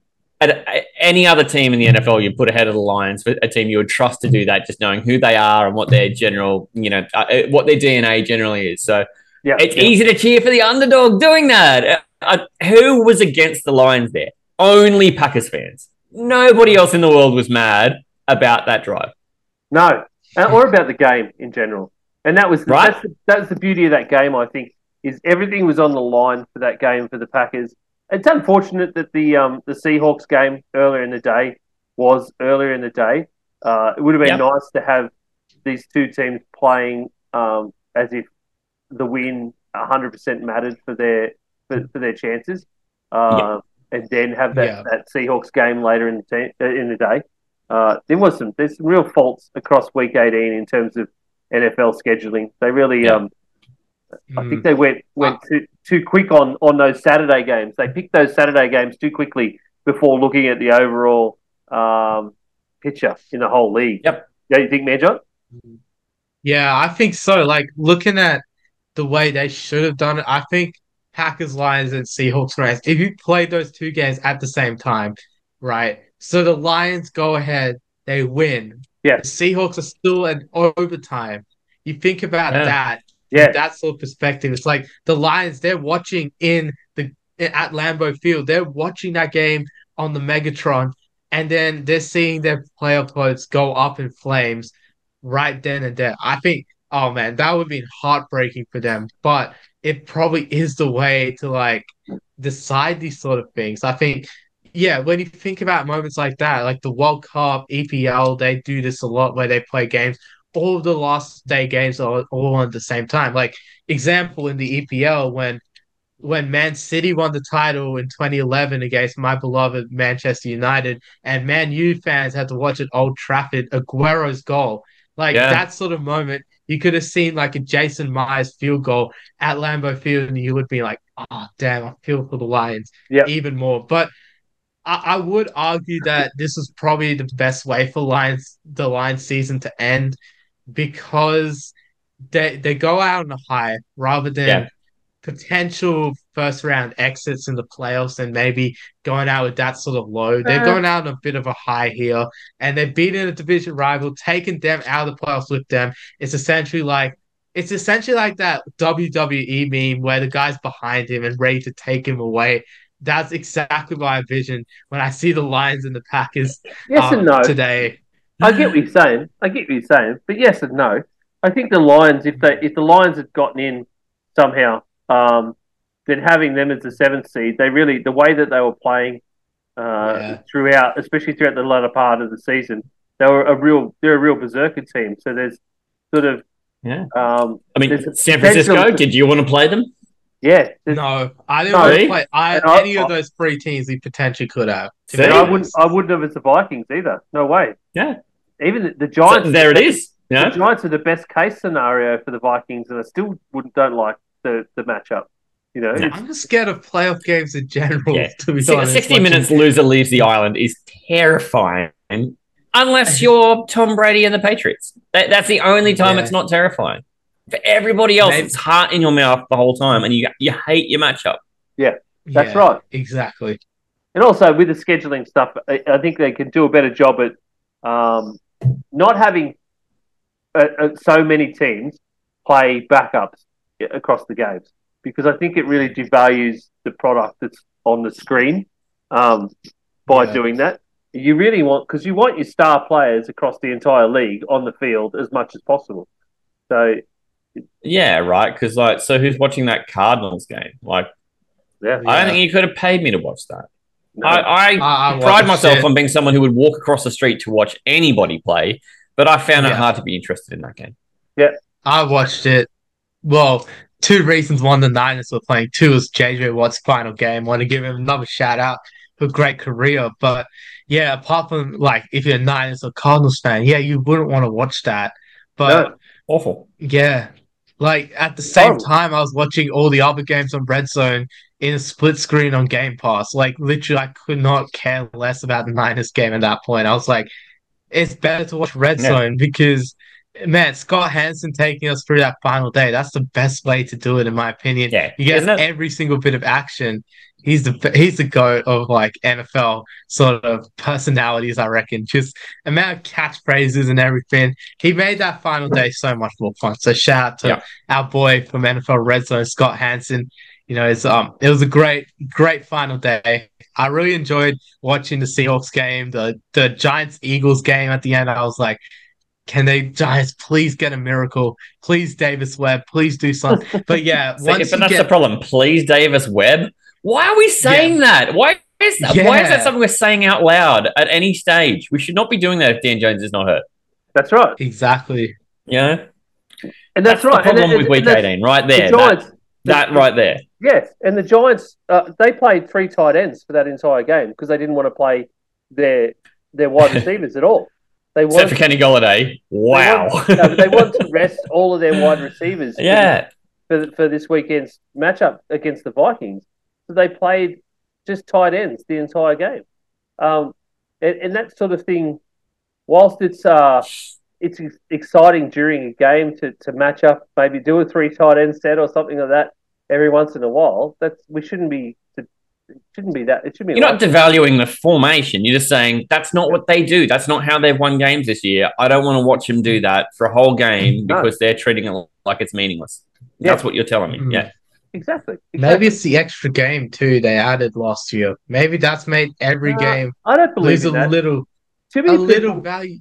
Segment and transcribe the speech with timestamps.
[0.40, 3.38] At at any other team in the NFL, you put ahead of the Lions, but
[3.42, 5.90] a team you would trust to do that, just knowing who they are and what
[5.90, 8.82] their general, you know, uh, uh, what their DNA generally is.
[8.82, 9.04] So
[9.44, 9.56] Yeah.
[9.60, 9.82] it's yeah.
[9.84, 11.84] easy to cheer for the underdog doing that.
[11.84, 14.30] Uh, uh, who was against the Lions there?
[14.58, 15.90] Only Packers fans.
[16.10, 19.10] Nobody else in the world was mad about that drive.
[19.70, 20.04] No,
[20.36, 21.92] uh, or about the game in general.
[22.24, 22.92] And that was Right.
[22.92, 24.34] that's, the, that's the beauty of that game.
[24.34, 27.74] I think is everything was on the line for that game for the Packers.
[28.10, 31.56] It's unfortunate that the um, the Seahawks game earlier in the day
[31.96, 33.26] was earlier in the day.
[33.64, 34.40] Uh, it would have been Yep.
[34.40, 35.10] nice to have
[35.64, 38.26] these two teams playing um, as if
[38.90, 41.32] the win 100% mattered for their
[41.68, 42.66] for, for their chances,
[43.10, 44.82] uh, and then have that, Yeah.
[44.90, 47.22] that Seahawks game later in the te- uh, in the day.
[47.70, 51.08] Uh, there was some there's some real faults across week 18 in terms of
[51.52, 52.50] NFL scheduling.
[52.60, 53.30] They really, um,
[54.36, 57.74] I think they went went too too quick on on those Saturday games.
[57.76, 61.38] They picked those Saturday games too quickly before looking at the overall
[61.68, 62.34] um,
[62.82, 64.00] picture in the whole league.
[64.04, 64.28] Yep.
[64.48, 65.20] Yeah, you think, Manjot?
[66.42, 67.44] Yeah, I think so.
[67.44, 68.42] Like looking at
[68.94, 70.74] the way they should have done it, I think
[71.12, 72.80] Packers, Lions, and Seahawks, Rams.
[72.84, 75.14] If you played those two games at the same time,
[75.60, 76.00] right?
[76.18, 77.76] So the Lions go ahead,
[78.06, 78.82] they win.
[79.02, 79.16] Yeah.
[79.18, 81.46] The Seahawks are still in overtime.
[81.84, 82.64] You think about Yeah.
[82.64, 83.02] that,
[83.34, 84.52] Yeah, that sort of perspective.
[84.52, 87.10] It's like the Lions, they're watching in the
[87.40, 88.46] at Lambeau Field.
[88.46, 89.64] They're watching that game
[89.98, 90.92] on the Megatron,
[91.32, 94.72] and then they're seeing their playoff hopes go up in flames
[95.22, 96.14] right then and there.
[96.22, 99.08] I think, oh man, that would be heartbreaking for them.
[99.20, 101.84] But it probably is the way to like
[102.38, 103.82] decide these sort of things.
[103.82, 104.28] I think,
[104.72, 108.80] yeah, when you think about moments like that, like the World Cup, EPL, they do
[108.80, 110.18] this a lot where they play games.
[110.54, 113.34] All of the last day games are all on at the same time.
[113.34, 113.54] Like
[113.88, 115.60] example in the EPL when
[116.18, 121.72] when Man City won the title in 2011 against my beloved Manchester United, and Man
[121.72, 124.84] U fans had to watch at Old Trafford Aguero's goal.
[125.16, 125.50] Like Yeah.
[125.50, 129.58] that sort of moment, you could have seen like a Jason Myers field goal at
[129.58, 130.98] Lambeau Field, and you would be like,
[131.30, 133.26] "Oh, damn, I feel for the Lions Yeah.
[133.26, 134.08] even more." But
[134.84, 139.26] I, I would argue that this is probably the best way for Lions the Lions
[139.26, 140.16] season to end
[140.72, 141.72] because
[142.30, 144.68] they they go out on a high rather than Yeah.
[145.22, 150.08] potential first round exits in the playoffs and maybe going out with that sort of
[150.08, 150.42] low.
[150.42, 150.64] They're Uh.
[150.64, 152.26] going out on a bit of a high here
[152.60, 155.92] and they're beating a division rival, taking them out of the playoffs with them.
[156.20, 157.14] It's essentially like
[157.54, 162.06] it's essentially like that WWE meme where the guy's behind him and ready to take
[162.06, 162.64] him away.
[163.00, 167.26] That's exactly my vision when I see the Lions and the Packers yes uh, and
[167.26, 167.42] no.
[167.42, 168.00] today.
[168.42, 169.28] I get what you're saying.
[169.40, 171.02] I get what you're saying, but yes and no.
[171.42, 173.86] I think the Lions, if they if the Lions had gotten in
[174.36, 175.56] somehow, um,
[176.06, 179.20] then having them as the seventh seed, they really the way that they were playing
[179.76, 180.38] uh, Yeah.
[180.50, 182.82] throughout, especially throughout the latter part of the season,
[183.18, 185.16] they were a real they're a real berserker team.
[185.20, 185.58] So there's
[186.14, 186.42] sort of
[186.82, 187.04] Yeah.
[187.16, 189.84] um, I mean, San Francisco, to- did you want to play them?
[190.40, 190.68] yeah.
[190.84, 191.80] there's- No, I didn't No.
[191.88, 194.90] want to play I, And I- any of those three teams we potentially could have.
[195.08, 195.22] To See?
[195.26, 197.22] be I wouldn't I wouldn't have as the Vikings either.
[197.32, 197.74] No way.
[197.94, 198.16] Yeah.
[198.64, 199.50] Even the, the So Giants.
[199.52, 200.10] there it is.
[200.28, 200.48] The Yeah.
[200.50, 204.16] Giants are the best case scenario for the Vikings, and I still wouldn't don't like
[204.42, 205.24] the, the matchup.
[205.74, 206.06] You know, Yeah.
[206.06, 208.14] It's- I'm just scared of playoff games in general.
[208.16, 208.28] Yeah.
[208.40, 210.76] To be Si- honest, 60 watching- minutes loser leaves the island is
[211.08, 211.90] terrifying.
[212.72, 214.94] Unless you're Tom Brady and the Patriots.
[215.12, 216.22] That, that's the only time Yeah.
[216.22, 217.02] it's not terrifying.
[217.50, 220.52] For everybody else, Maybe- it's heart in your mouth the whole time, and you you
[220.66, 221.36] hate your matchup.
[221.76, 222.80] Yeah, that's Yeah, right.
[222.90, 223.58] Exactly.
[224.14, 227.16] And also with the scheduling stuff, I, I think they can do a better job
[227.20, 227.32] at
[227.88, 228.38] um,
[228.92, 229.54] not having
[230.54, 231.98] uh, uh, so many teams
[232.46, 233.44] play backups
[233.90, 238.66] across the games because I think it really devalues the product that's on the screen
[239.10, 239.50] um,
[240.06, 240.32] by Yeah.
[240.32, 240.80] doing that.
[241.12, 244.72] You really want because you want your star players across the entire league on the
[244.72, 246.08] field as much as possible.
[246.68, 246.96] So
[247.82, 248.52] Yeah, right.
[248.52, 250.72] Because like, so who's watching that Cardinals game?
[250.82, 251.06] Like,
[251.80, 253.66] yeah, I don't think you could have paid me to watch that.
[254.14, 254.26] No.
[254.28, 255.84] I, I, I- I pride myself it.
[255.84, 258.80] on being someone who would walk across the street to watch anybody play,
[259.16, 260.96] but I found it hard to be interested in that game.
[261.36, 261.50] Yeah.
[261.84, 262.70] I watched it.
[263.22, 263.66] Well,
[264.00, 264.62] two reasons.
[264.62, 265.70] One, the Niners were playing.
[265.72, 267.44] Two was JJ Watt's final game.
[267.44, 268.78] Want to give him another shout out
[269.18, 270.10] for a great career.
[270.20, 270.46] But
[270.86, 274.44] yeah, apart from like if you're a Niners or Cardinals fan, yeah, you wouldn't want
[274.44, 275.12] to watch that.
[275.56, 275.94] But No.
[276.26, 276.68] Awful.
[276.78, 277.28] yeah,
[277.78, 278.84] like at the same Horrible.
[278.86, 281.26] time, I was watching all the other games on Red Zone
[281.60, 283.34] in a split screen on Game Pass.
[283.34, 286.86] Like literally, I could not care less about the Niners game at that point.
[286.86, 287.28] I was like,
[287.90, 289.08] it's better to watch Red Yeah.
[289.08, 289.94] Zone because
[290.46, 294.18] man, Scott Hanson taking us through that final day, that's the best way to do
[294.18, 294.90] it, in my opinion.
[294.92, 295.12] Yeah.
[295.18, 297.04] You get Isn't every single bit of action.
[297.44, 302.06] He's the he's the goat of like NFL sort of personalities, I reckon.
[302.06, 304.54] Just amount of catchphrases and everything.
[304.80, 306.74] He made that final day so much more fun.
[306.76, 307.62] So shout out to Yeah.
[307.90, 310.30] our boy from NFL Red Zone, Scott Hanson.
[310.66, 313.50] You know, it's um it was a great, great final day.
[313.76, 318.30] I really enjoyed watching the Seahawks game, the the Giants Eagles game at the end.
[318.30, 318.78] I was like,
[319.46, 321.56] can they Giants please get a miracle?
[321.82, 323.82] Please Davis Webb, please do something.
[323.86, 325.40] But yeah, See, once but that's get the problem.
[325.40, 326.70] Please, Davis Webb.
[327.02, 328.32] Why are we saying that?
[328.34, 329.14] Why is that?
[329.16, 331.90] Why is that something we're saying out loud at any stage?
[331.90, 333.62] We should not be doing that if Dan Jones is not hurt.
[334.14, 335.36] that's right, exactly.
[335.66, 336.06] Yeah.
[336.96, 337.38] and that's, the right.
[337.44, 338.90] The problem and, and- with week and 18, right The there.
[338.90, 339.26] Giants,
[339.64, 340.38] that, right there.
[340.60, 344.48] Yes, and the Giants uh, they played three tight ends for that entire game because
[344.48, 345.28] they didn't want to play
[345.70, 346.14] their
[346.52, 347.68] their wide receivers at all.
[348.14, 349.40] They Except for Kenny Golladay.
[349.50, 350.08] Wow.
[350.28, 352.76] no, they want to rest all of their wide receivers.
[352.76, 353.28] for- yeah.
[353.68, 356.44] for for this weekend's matchup against the Vikings.
[356.86, 357.60] So they played
[358.06, 359.62] just tight ends the entire game,
[360.18, 360.52] um,
[361.00, 362.20] and, and that sort of thing.
[362.86, 363.82] Whilst it's uh,
[364.44, 368.54] it's exciting during a game to, to match up, maybe do a three tight end
[368.56, 369.50] set or something like that
[369.90, 370.96] every once in a while.
[371.00, 371.96] That's we shouldn't be.
[372.66, 373.44] It shouldn't be that.
[373.44, 373.74] It should be.
[373.74, 375.44] You're not like- devaluing the formation.
[375.44, 377.06] You're just saying that's not what they do.
[377.06, 378.70] That's not how they've won games this year.
[378.78, 381.16] I don't want to watch them do that for a whole game No.
[381.20, 383.04] because they're treating it like it's meaningless.
[383.38, 383.50] Yeah.
[383.50, 384.18] That's what you're telling me.
[384.18, 384.32] Mm.
[384.32, 384.50] Yeah.
[384.94, 385.36] exactly.
[385.52, 388.36] Maybe it's the extra game too they added last year.
[388.48, 391.10] Maybe that's made every Uh, game I don't believe lose a that.
[391.10, 391.46] little
[391.92, 393.00] Too a many little value.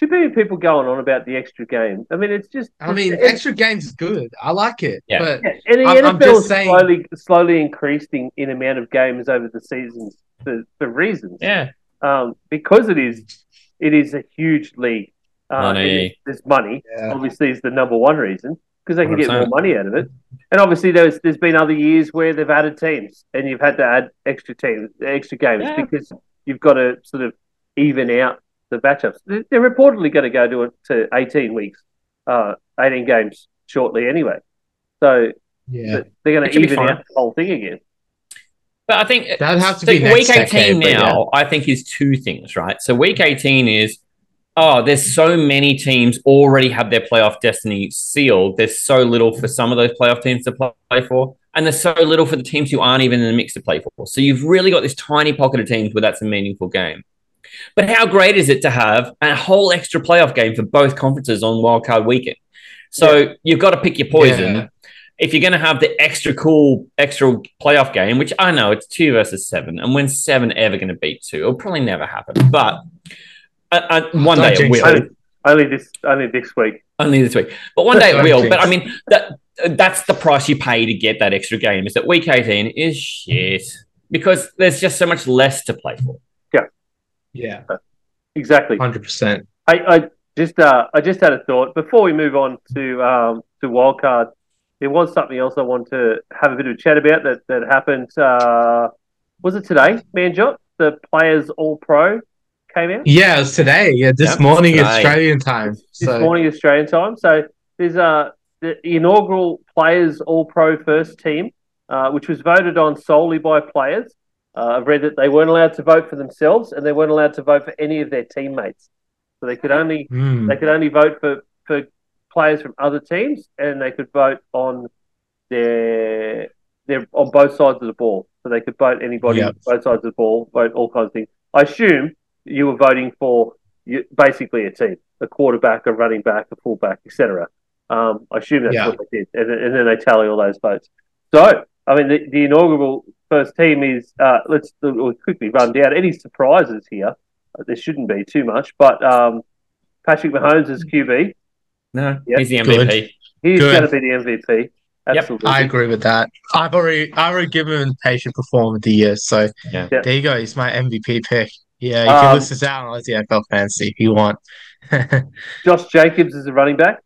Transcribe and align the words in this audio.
Too 0.00 0.06
many 0.06 0.30
people 0.30 0.56
going 0.56 0.88
on 0.88 0.98
about 0.98 1.26
the 1.26 1.36
extra 1.36 1.66
game. 1.66 2.06
I 2.10 2.16
mean, 2.16 2.30
it's 2.30 2.48
just. 2.48 2.70
I 2.80 2.90
mean, 2.92 3.12
it's- 3.12 3.30
extra 3.32 3.52
games 3.52 3.84
is 3.84 3.92
good. 3.92 4.32
I 4.40 4.50
like 4.52 4.82
it. 4.82 5.04
Yeah. 5.06 5.18
But 5.18 5.42
Yeah, 5.44 5.50
and 5.66 5.80
the 5.80 5.84
I'm- 5.84 6.04
I'm 6.06 6.16
NFL 6.16 6.20
just 6.24 6.40
is 6.44 6.48
saying- 6.48 6.68
slowly, 6.70 7.06
slowly 7.14 7.60
increasing 7.60 8.30
in 8.38 8.48
amount 8.48 8.78
of 8.78 8.90
games 8.90 9.28
over 9.28 9.48
the 9.52 9.60
seasons 9.60 10.16
for, 10.42 10.62
for 10.78 10.88
reasons. 10.88 11.38
Yeah. 11.42 11.72
Um, 12.00 12.34
because 12.48 12.88
it 12.88 12.96
is, 12.96 13.44
it 13.78 13.92
is 13.92 14.14
a 14.14 14.24
huge 14.34 14.72
league. 14.78 15.12
Uh, 15.50 15.60
Money. 15.62 15.80
it 15.80 16.12
is- 16.12 16.16
There's 16.24 16.46
money. 16.46 16.82
yeah. 16.96 17.12
Obviously, 17.12 17.50
is 17.50 17.60
the 17.60 17.70
number 17.70 17.96
one 17.98 18.16
reason 18.16 18.58
because 18.86 18.96
they 18.96 19.04
can 19.04 19.16
get 19.16 19.28
more 19.28 19.46
money 19.48 19.76
out 19.76 19.86
of 19.86 19.94
it. 19.94 20.08
And 20.50 20.60
obviously, 20.62 20.92
there's 20.92 21.20
there's 21.22 21.36
been 21.36 21.56
other 21.56 21.74
years 21.74 22.08
where 22.12 22.32
they've 22.32 22.48
added 22.48 22.78
teams, 22.78 23.26
and 23.34 23.46
you've 23.46 23.60
had 23.60 23.76
to 23.76 23.84
add 23.84 24.08
extra 24.24 24.54
teams, 24.54 24.88
extra 25.04 25.36
games 25.36 25.64
Yeah. 25.64 25.76
because 25.84 26.10
you've 26.46 26.58
got 26.60 26.74
to 26.74 26.96
sort 27.02 27.22
of 27.22 27.34
even 27.76 28.10
out 28.12 28.42
the 28.70 28.78
matchups. 28.78 29.18
They're 29.26 29.44
they're 29.50 29.70
reportedly 29.70 30.12
going 30.12 30.24
to 30.24 30.30
go 30.30 30.48
to 30.48 30.72
to 30.88 31.08
18 31.12 31.54
weeks, 31.54 31.82
uh, 32.26 32.54
18 32.80 33.04
games 33.04 33.48
shortly 33.66 34.08
anyway. 34.08 34.38
So 35.02 35.32
yeah. 35.68 36.02
they're 36.24 36.34
going 36.34 36.46
to 36.46 36.52
should 36.52 36.62
be 36.62 36.72
even 36.72 36.78
out 36.78 36.98
the 36.98 37.14
whole 37.14 37.32
thing 37.32 37.50
again. 37.50 37.80
But 38.90 38.98
I 38.98 39.04
think 39.04 39.38
that 39.38 39.58
has 39.60 39.78
to 39.80 39.86
so 39.86 39.92
be 39.92 40.00
next 40.00 40.28
week 40.28 40.30
18 40.30 40.80
decade, 40.80 40.82
but 40.82 41.00
now, 41.00 41.28
I 41.32 41.44
think, 41.44 41.68
is 41.68 41.84
two 41.84 42.16
things, 42.16 42.56
right? 42.56 42.82
So 42.82 42.92
week 42.92 43.20
18 43.20 43.68
is, 43.68 43.98
oh, 44.56 44.82
there's 44.82 45.14
so 45.14 45.36
many 45.36 45.76
teams 45.76 46.18
already 46.26 46.70
have 46.70 46.90
their 46.90 47.00
playoff 47.00 47.40
destiny 47.40 47.90
sealed. 47.92 48.56
There's 48.56 48.80
so 48.80 49.04
little 49.04 49.38
for 49.38 49.46
some 49.46 49.70
of 49.70 49.78
those 49.78 49.92
playoff 49.92 50.22
teams 50.22 50.44
to 50.46 50.52
play 50.52 51.06
for. 51.06 51.36
And 51.54 51.66
there's 51.66 51.80
so 51.80 51.92
little 51.92 52.26
for 52.26 52.34
the 52.34 52.42
teams 52.42 52.72
who 52.72 52.80
aren't 52.80 53.04
even 53.04 53.20
in 53.20 53.26
the 53.26 53.36
mix 53.36 53.54
to 53.54 53.62
play 53.62 53.80
for. 53.80 54.08
So 54.08 54.20
you've 54.20 54.42
really 54.42 54.72
got 54.72 54.80
this 54.80 54.94
tiny 54.96 55.32
pocket 55.32 55.60
of 55.60 55.68
teams 55.68 55.94
where 55.94 56.02
that's 56.02 56.20
a 56.22 56.24
meaningful 56.24 56.66
game. 56.66 57.04
But 57.74 57.88
how 57.88 58.06
great 58.06 58.36
is 58.36 58.48
it 58.48 58.62
to 58.62 58.70
have 58.70 59.12
a 59.20 59.34
whole 59.34 59.72
extra 59.72 60.00
playoff 60.00 60.34
game 60.34 60.54
for 60.54 60.62
both 60.62 60.96
conferences 60.96 61.42
on 61.42 61.56
wildcard 61.56 62.06
weekend? 62.06 62.36
So 62.90 63.34
you've 63.42 63.60
got 63.60 63.70
to 63.70 63.80
pick 63.80 63.98
your 63.98 64.08
poison 64.08 64.54
Yeah. 64.54 64.68
if 65.18 65.32
you're 65.32 65.40
going 65.40 65.52
to 65.52 65.58
have 65.58 65.80
the 65.80 66.00
extra 66.00 66.34
cool 66.34 66.86
extra 66.98 67.36
playoff 67.62 67.92
game, 67.92 68.18
which 68.18 68.32
I 68.38 68.50
know 68.50 68.72
it's 68.72 68.86
two 68.86 69.12
versus 69.12 69.46
seven, 69.46 69.78
and 69.78 69.94
when 69.94 70.08
seven 70.08 70.52
ever 70.56 70.76
going 70.76 70.88
to 70.88 70.94
beat 70.94 71.22
two? 71.22 71.38
It'll 71.38 71.54
probably 71.54 71.80
never 71.80 72.06
happen, 72.06 72.50
but 72.50 72.82
uh, 73.70 73.80
uh, 73.88 74.02
one 74.12 74.38
Don't 74.38 74.56
day 74.56 74.64
it 74.64 74.70
will. 74.70 74.86
Only, 74.86 75.08
only 75.44 75.66
this, 75.66 75.88
only 76.04 76.26
this 76.26 76.54
week. 76.56 76.82
Only 76.98 77.22
this 77.22 77.34
week, 77.34 77.54
but 77.76 77.86
one 77.86 77.98
day 77.98 78.10
it 78.10 78.22
will. 78.22 78.42
jinx 78.42 78.56
But 78.56 78.60
I 78.60 78.68
mean, 78.68 78.92
that 79.06 79.38
that's 79.70 80.04
the 80.06 80.14
price 80.14 80.48
you 80.48 80.56
pay 80.56 80.84
to 80.84 80.94
get 80.94 81.18
that 81.20 81.32
extra 81.32 81.58
game. 81.58 81.86
Is 81.86 81.94
that 81.94 82.06
week 82.06 82.28
eighteen 82.28 82.66
is 82.66 82.96
shit 82.96 83.62
because 84.10 84.50
there's 84.58 84.80
just 84.80 84.98
so 84.98 85.06
much 85.06 85.26
less 85.26 85.64
to 85.64 85.74
play 85.74 85.96
for. 85.96 86.18
Yeah. 87.32 87.62
Exactly. 88.34 88.76
Hundred 88.78 89.02
percent. 89.02 89.48
I, 89.66 89.74
I 89.88 90.00
just, 90.36 90.58
uh, 90.58 90.86
I 90.94 91.00
just 91.00 91.20
had 91.20 91.32
a 91.32 91.44
thought 91.44 91.74
before 91.74 92.02
we 92.02 92.12
move 92.12 92.36
on 92.36 92.58
to 92.74 93.02
um, 93.02 93.42
to 93.60 93.68
wildcard. 93.68 94.30
There 94.80 94.90
was 94.90 95.12
something 95.12 95.36
else 95.36 95.54
I 95.58 95.62
want 95.62 95.90
to 95.90 96.20
have 96.32 96.52
a 96.52 96.56
bit 96.56 96.66
of 96.66 96.74
a 96.74 96.76
chat 96.76 96.96
about 96.96 97.22
that 97.24 97.40
that 97.48 97.62
happened. 97.68 98.16
Uh, 98.16 98.88
was 99.42 99.54
it 99.54 99.64
today, 99.64 100.00
Manjot? 100.16 100.56
The 100.78 100.96
players 101.12 101.50
all 101.50 101.76
pro 101.76 102.20
came 102.74 102.90
out 102.90 103.06
Yeah, 103.06 103.36
it 103.36 103.40
was 103.40 103.54
today. 103.54 103.92
Yeah, 103.92 104.12
this 104.16 104.30
Yep, 104.30 104.40
morning 104.40 104.76
today. 104.76 104.84
Australian 104.86 105.38
time. 105.38 105.72
this 105.74 105.90
So 105.92 106.20
morning 106.20 106.46
Australian 106.46 106.86
time. 106.86 107.16
So 107.16 107.44
there's 107.76 107.96
uh, 107.96 108.30
the 108.60 108.76
inaugural 108.86 109.60
players 109.76 110.20
all 110.22 110.44
pro 110.46 110.82
first 110.82 111.18
team, 111.18 111.50
uh, 111.88 112.10
which 112.10 112.28
was 112.28 112.40
voted 112.40 112.78
on 112.78 112.96
solely 112.96 113.38
by 113.38 113.60
players. 113.60 114.14
Uh, 114.56 114.66
I've 114.78 114.86
read 114.86 115.02
that 115.02 115.16
they 115.16 115.28
weren't 115.28 115.48
allowed 115.50 115.74
to 115.74 115.82
vote 115.82 116.10
for 116.10 116.16
themselves 116.16 116.72
and 116.72 116.84
they 116.84 116.92
weren't 116.92 117.10
allowed 117.12 117.34
to 117.34 117.42
vote 117.42 117.64
for 117.64 117.74
any 117.78 118.00
of 118.00 118.10
their 118.10 118.24
teammates. 118.24 118.90
So 119.38 119.46
they 119.46 119.56
could 119.56 119.70
only 119.70 120.06
Hmm. 120.10 120.46
they 120.48 120.56
could 120.56 120.68
only 120.68 120.88
vote 120.88 121.18
for, 121.20 121.44
for 121.66 121.82
players 122.32 122.60
from 122.62 122.74
other 122.78 123.00
teams, 123.00 123.48
and 123.58 123.80
they 123.80 123.90
could 123.92 124.10
vote 124.12 124.38
on 124.52 124.88
their 125.48 126.48
their 126.86 127.06
on 127.12 127.30
both 127.30 127.54
sides 127.56 127.78
of 127.80 127.86
the 127.86 127.92
ball. 127.92 128.28
So 128.42 128.48
they 128.48 128.60
could 128.60 128.76
vote 128.78 129.02
anybody 129.02 129.38
Yep. 129.40 129.48
on 129.48 129.54
both 129.66 129.82
sides 129.84 129.96
of 129.98 130.02
the 130.02 130.12
ball, 130.12 130.50
vote 130.52 130.72
all 130.72 130.88
kinds 130.90 131.06
of 131.06 131.12
things. 131.12 131.28
I 131.54 131.62
assume 131.62 132.12
you 132.44 132.66
were 132.68 132.76
voting 132.76 133.12
for 133.18 133.54
you, 133.84 134.04
basically 134.14 134.64
a 134.66 134.70
team, 134.70 134.96
a 135.20 135.26
quarterback, 135.26 135.86
a 135.86 135.92
running 135.92 136.22
back, 136.22 136.46
a 136.52 136.56
fullback, 136.56 137.00
etc. 137.06 137.48
Um, 137.90 138.26
I 138.30 138.38
assume 138.38 138.62
that's 138.64 138.74
Yeah. 138.74 138.88
what 138.88 138.98
they 138.98 139.18
did, 139.18 139.28
and, 139.34 139.50
then- 139.50 139.58
and 139.58 139.74
then 139.74 139.86
they 139.86 139.96
tally 139.96 140.28
all 140.28 140.36
those 140.36 140.58
votes. 140.58 140.88
So, 141.34 141.64
I 141.86 141.94
mean, 141.96 142.08
the, 142.08 142.28
the 142.30 142.44
inaugural 142.44 143.04
first 143.30 143.56
team 143.56 143.82
is. 143.82 144.12
Uh, 144.20 144.40
let's 144.48 144.72
we'll 144.82 145.14
quickly 145.14 145.48
run 145.48 145.72
down 145.72 145.96
any 145.96 146.12
surprises 146.12 146.86
here. 146.90 147.14
Uh, 147.58 147.62
There 147.66 147.76
shouldn't 147.76 148.08
be 148.08 148.24
too 148.24 148.44
much, 148.44 148.74
but 148.78 149.02
um, 149.02 149.42
Patrick 150.06 150.32
Mahomes 150.32 150.68
is 150.68 150.84
QB. 150.84 151.34
No, 151.94 152.18
Yep. 152.26 152.38
he's 152.38 152.48
the 152.50 152.58
Good. 152.62 152.88
MVP. 152.88 153.10
He's 153.42 153.60
going 153.60 153.82
to 153.82 153.88
be 153.88 154.00
the 154.00 154.08
MVP. 154.08 154.70
Yep. 155.06 155.16
Absolutely. 155.16 155.48
I 155.50 155.60
agree 155.60 155.86
with 155.88 156.02
that. 156.02 156.28
I've 156.54 156.74
already 156.74 157.12
I've 157.14 157.32
already 157.32 157.48
given 157.48 157.80
him 157.82 157.94
patient 158.04 158.34
performer 158.34 158.76
of 158.76 158.82
the 158.82 158.92
year, 158.92 159.16
so 159.16 159.48
Yeah. 159.72 159.88
Yeah. 159.90 160.02
there 160.02 160.12
you 160.12 160.22
go. 160.22 160.38
He's 160.38 160.54
my 160.56 160.70
MVP 160.70 161.22
pick. 161.28 161.50
Yeah, 161.80 162.04
you 162.04 162.10
Um, 162.10 162.20
can 162.20 162.34
list 162.34 162.50
this 162.50 162.62
out 162.62 162.86
on 162.86 163.00
the 163.04 163.12
NFL 163.14 163.42
fantasy 163.50 163.88
if 163.88 163.98
you 163.98 164.12
want. 164.14 164.38
Josh 165.64 165.86
Jacobs 165.86 166.34
is 166.34 166.46
a 166.46 166.52
running 166.52 166.76
back. 166.76 166.98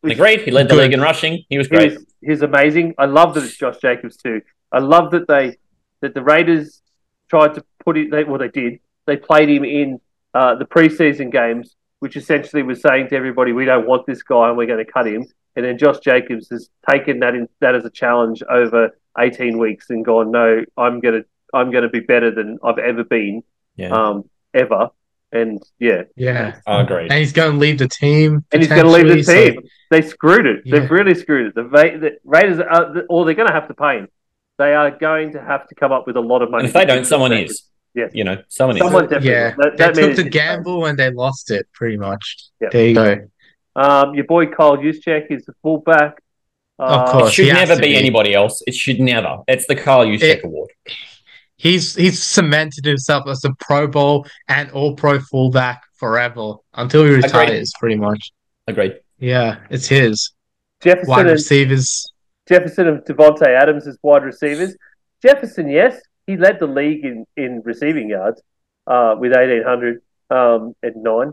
Which- 0.00 0.14
Agreed. 0.14 0.40
He 0.42 0.50
led 0.50 0.68
the 0.68 0.74
Good. 0.74 0.82
league 0.84 0.92
in 0.94 1.00
rushing. 1.00 1.44
He 1.48 1.58
was 1.58 1.68
great. 1.68 1.92
He's, 1.92 2.06
he's 2.22 2.42
amazing. 2.42 2.94
I 2.98 3.04
love 3.04 3.34
that 3.34 3.44
it's 3.44 3.56
Josh 3.56 3.76
Jacobs 3.78 4.16
too. 4.16 4.40
I 4.72 4.78
love 4.78 5.10
that 5.12 5.28
they 5.28 5.56
that 6.00 6.14
the 6.14 6.22
Raiders 6.22 6.82
tried 7.28 7.54
to 7.54 7.64
put 7.84 7.96
it. 7.96 8.10
They, 8.10 8.24
well, 8.24 8.38
they 8.38 8.48
did. 8.48 8.80
They 9.06 9.16
played 9.16 9.48
him 9.48 9.64
in 9.64 10.00
uh, 10.34 10.54
the 10.56 10.64
preseason 10.64 11.30
games, 11.30 11.76
which 12.00 12.16
essentially 12.16 12.62
was 12.62 12.80
saying 12.80 13.08
to 13.08 13.16
everybody, 13.16 13.52
"We 13.52 13.64
don't 13.64 13.86
want 13.86 14.06
this 14.06 14.22
guy, 14.22 14.48
and 14.48 14.56
we're 14.56 14.66
going 14.66 14.84
to 14.84 14.90
cut 14.90 15.06
him." 15.06 15.26
And 15.54 15.64
then 15.66 15.76
Josh 15.76 15.98
Jacobs 15.98 16.48
has 16.50 16.70
taken 16.88 17.20
that 17.20 17.34
in, 17.34 17.48
that 17.60 17.74
as 17.74 17.84
a 17.84 17.90
challenge 17.90 18.42
over 18.48 18.96
eighteen 19.18 19.58
weeks 19.58 19.90
and 19.90 20.04
gone, 20.04 20.30
"No, 20.30 20.64
I'm 20.76 21.00
going 21.00 21.22
to 21.22 21.26
I'm 21.52 21.70
going 21.70 21.82
to 21.84 21.90
be 21.90 22.00
better 22.00 22.30
than 22.30 22.58
I've 22.64 22.78
ever 22.78 23.04
been, 23.04 23.42
Yeah, 23.76 23.90
um, 23.90 24.28
ever." 24.54 24.88
And 25.34 25.62
yeah, 25.78 26.02
yeah, 26.14 26.60
I 26.66 26.82
agree. 26.82 27.04
and 27.04 27.12
he's 27.14 27.32
going 27.32 27.52
to 27.52 27.58
leave 27.58 27.78
the 27.78 27.88
team, 27.88 28.44
and 28.52 28.60
he's 28.62 28.68
going 28.68 28.84
to 28.84 28.90
leave 28.90 29.08
the 29.08 29.16
potentially, 29.22 29.46
so- 29.46 29.60
team. 29.60 29.68
they 29.90 30.02
screwed 30.02 30.44
it. 30.46 30.62
Yeah. 30.66 30.80
They've 30.80 30.90
really 30.90 31.14
screwed 31.14 31.46
it. 31.46 31.54
The, 31.54 31.64
Ra- 31.64 31.96
the 31.98 32.18
Raiders, 32.24 32.58
are, 32.60 33.04
or 33.08 33.24
they're 33.24 33.32
going 33.34 33.48
to 33.48 33.54
have 33.54 33.68
to 33.68 33.74
pay 33.74 33.98
him. 34.00 34.08
They 34.58 34.74
are 34.74 34.90
going 34.90 35.32
to 35.32 35.40
have 35.42 35.66
to 35.68 35.74
come 35.74 35.92
up 35.92 36.06
with 36.06 36.16
a 36.16 36.20
lot 36.20 36.42
of 36.42 36.50
money. 36.50 36.62
And 36.62 36.68
if 36.68 36.74
they 36.74 36.84
don't, 36.84 37.04
someone 37.04 37.32
is. 37.32 37.62
Yes. 37.94 38.10
You 38.14 38.24
know, 38.24 38.42
someone, 38.48 38.78
Someone 38.78 39.04
is. 39.04 39.10
definitely. 39.10 39.30
yeah, 39.32 39.54
That, 39.58 39.76
they 39.76 39.86
took 39.86 39.96
means 39.96 40.16
the 40.16 40.26
it's- 40.26 40.32
gamble 40.32 40.86
and 40.86 40.98
they 40.98 41.10
lost 41.10 41.50
it 41.50 41.66
pretty 41.74 41.96
much. 41.98 42.38
Yeah. 42.60 42.68
There 42.72 42.86
you 42.88 42.94
go. 42.94 43.28
Um, 43.76 44.14
your 44.14 44.24
boy 44.24 44.46
Kyle 44.46 44.76
Juszczyk 44.76 45.26
is 45.30 45.44
the 45.44 45.52
fullback. 45.62 46.18
Of 46.78 46.90
Uh, 47.08 47.12
course. 47.12 47.28
It 47.28 47.32
should 47.34 47.46
he 47.46 47.52
never 47.52 47.76
be, 47.76 47.82
be. 47.88 47.96
anybody 47.96 48.34
else. 48.34 48.62
It 48.66 48.74
should 48.74 48.98
never. 49.00 49.38
It's 49.48 49.66
the 49.66 49.76
Carl 49.76 50.06
Juszczyk 50.06 50.42
Award. 50.42 50.70
He's 51.56 51.94
he's 51.94 52.22
cemented 52.22 52.84
himself 52.84 53.28
as 53.28 53.44
a 53.44 53.52
Pro 53.60 53.86
Bowl 53.86 54.26
and 54.48 54.70
All 54.72 54.96
Pro 54.96 55.20
fullback 55.20 55.82
forever 55.94 56.54
until 56.74 57.04
he 57.04 57.10
retires, 57.12 57.72
pretty 57.78 57.96
much. 57.96 58.32
Agreed. 58.66 58.98
Yeah, 59.18 59.58
it's 59.70 59.86
his. 59.86 60.32
Jefferson 60.82 61.08
Wide 61.10 61.20
and 61.20 61.30
receivers. 61.30 62.11
Jefferson 62.48 62.88
and 62.88 62.98
Davante 63.00 63.46
Adams 63.46 63.86
as 63.86 63.98
wide 64.02 64.24
receivers. 64.24 64.76
Jefferson, 65.22 65.68
yes, 65.68 66.00
he 66.26 66.36
led 66.36 66.58
the 66.58 66.66
league 66.66 67.04
in, 67.04 67.26
in 67.36 67.62
receiving 67.64 68.08
yards 68.10 68.42
uh, 68.86 69.14
with 69.18 69.36
eighteen 69.36 69.62
hundred 69.62 70.02
um, 70.30 70.74
and 70.82 71.02
nine. 71.02 71.32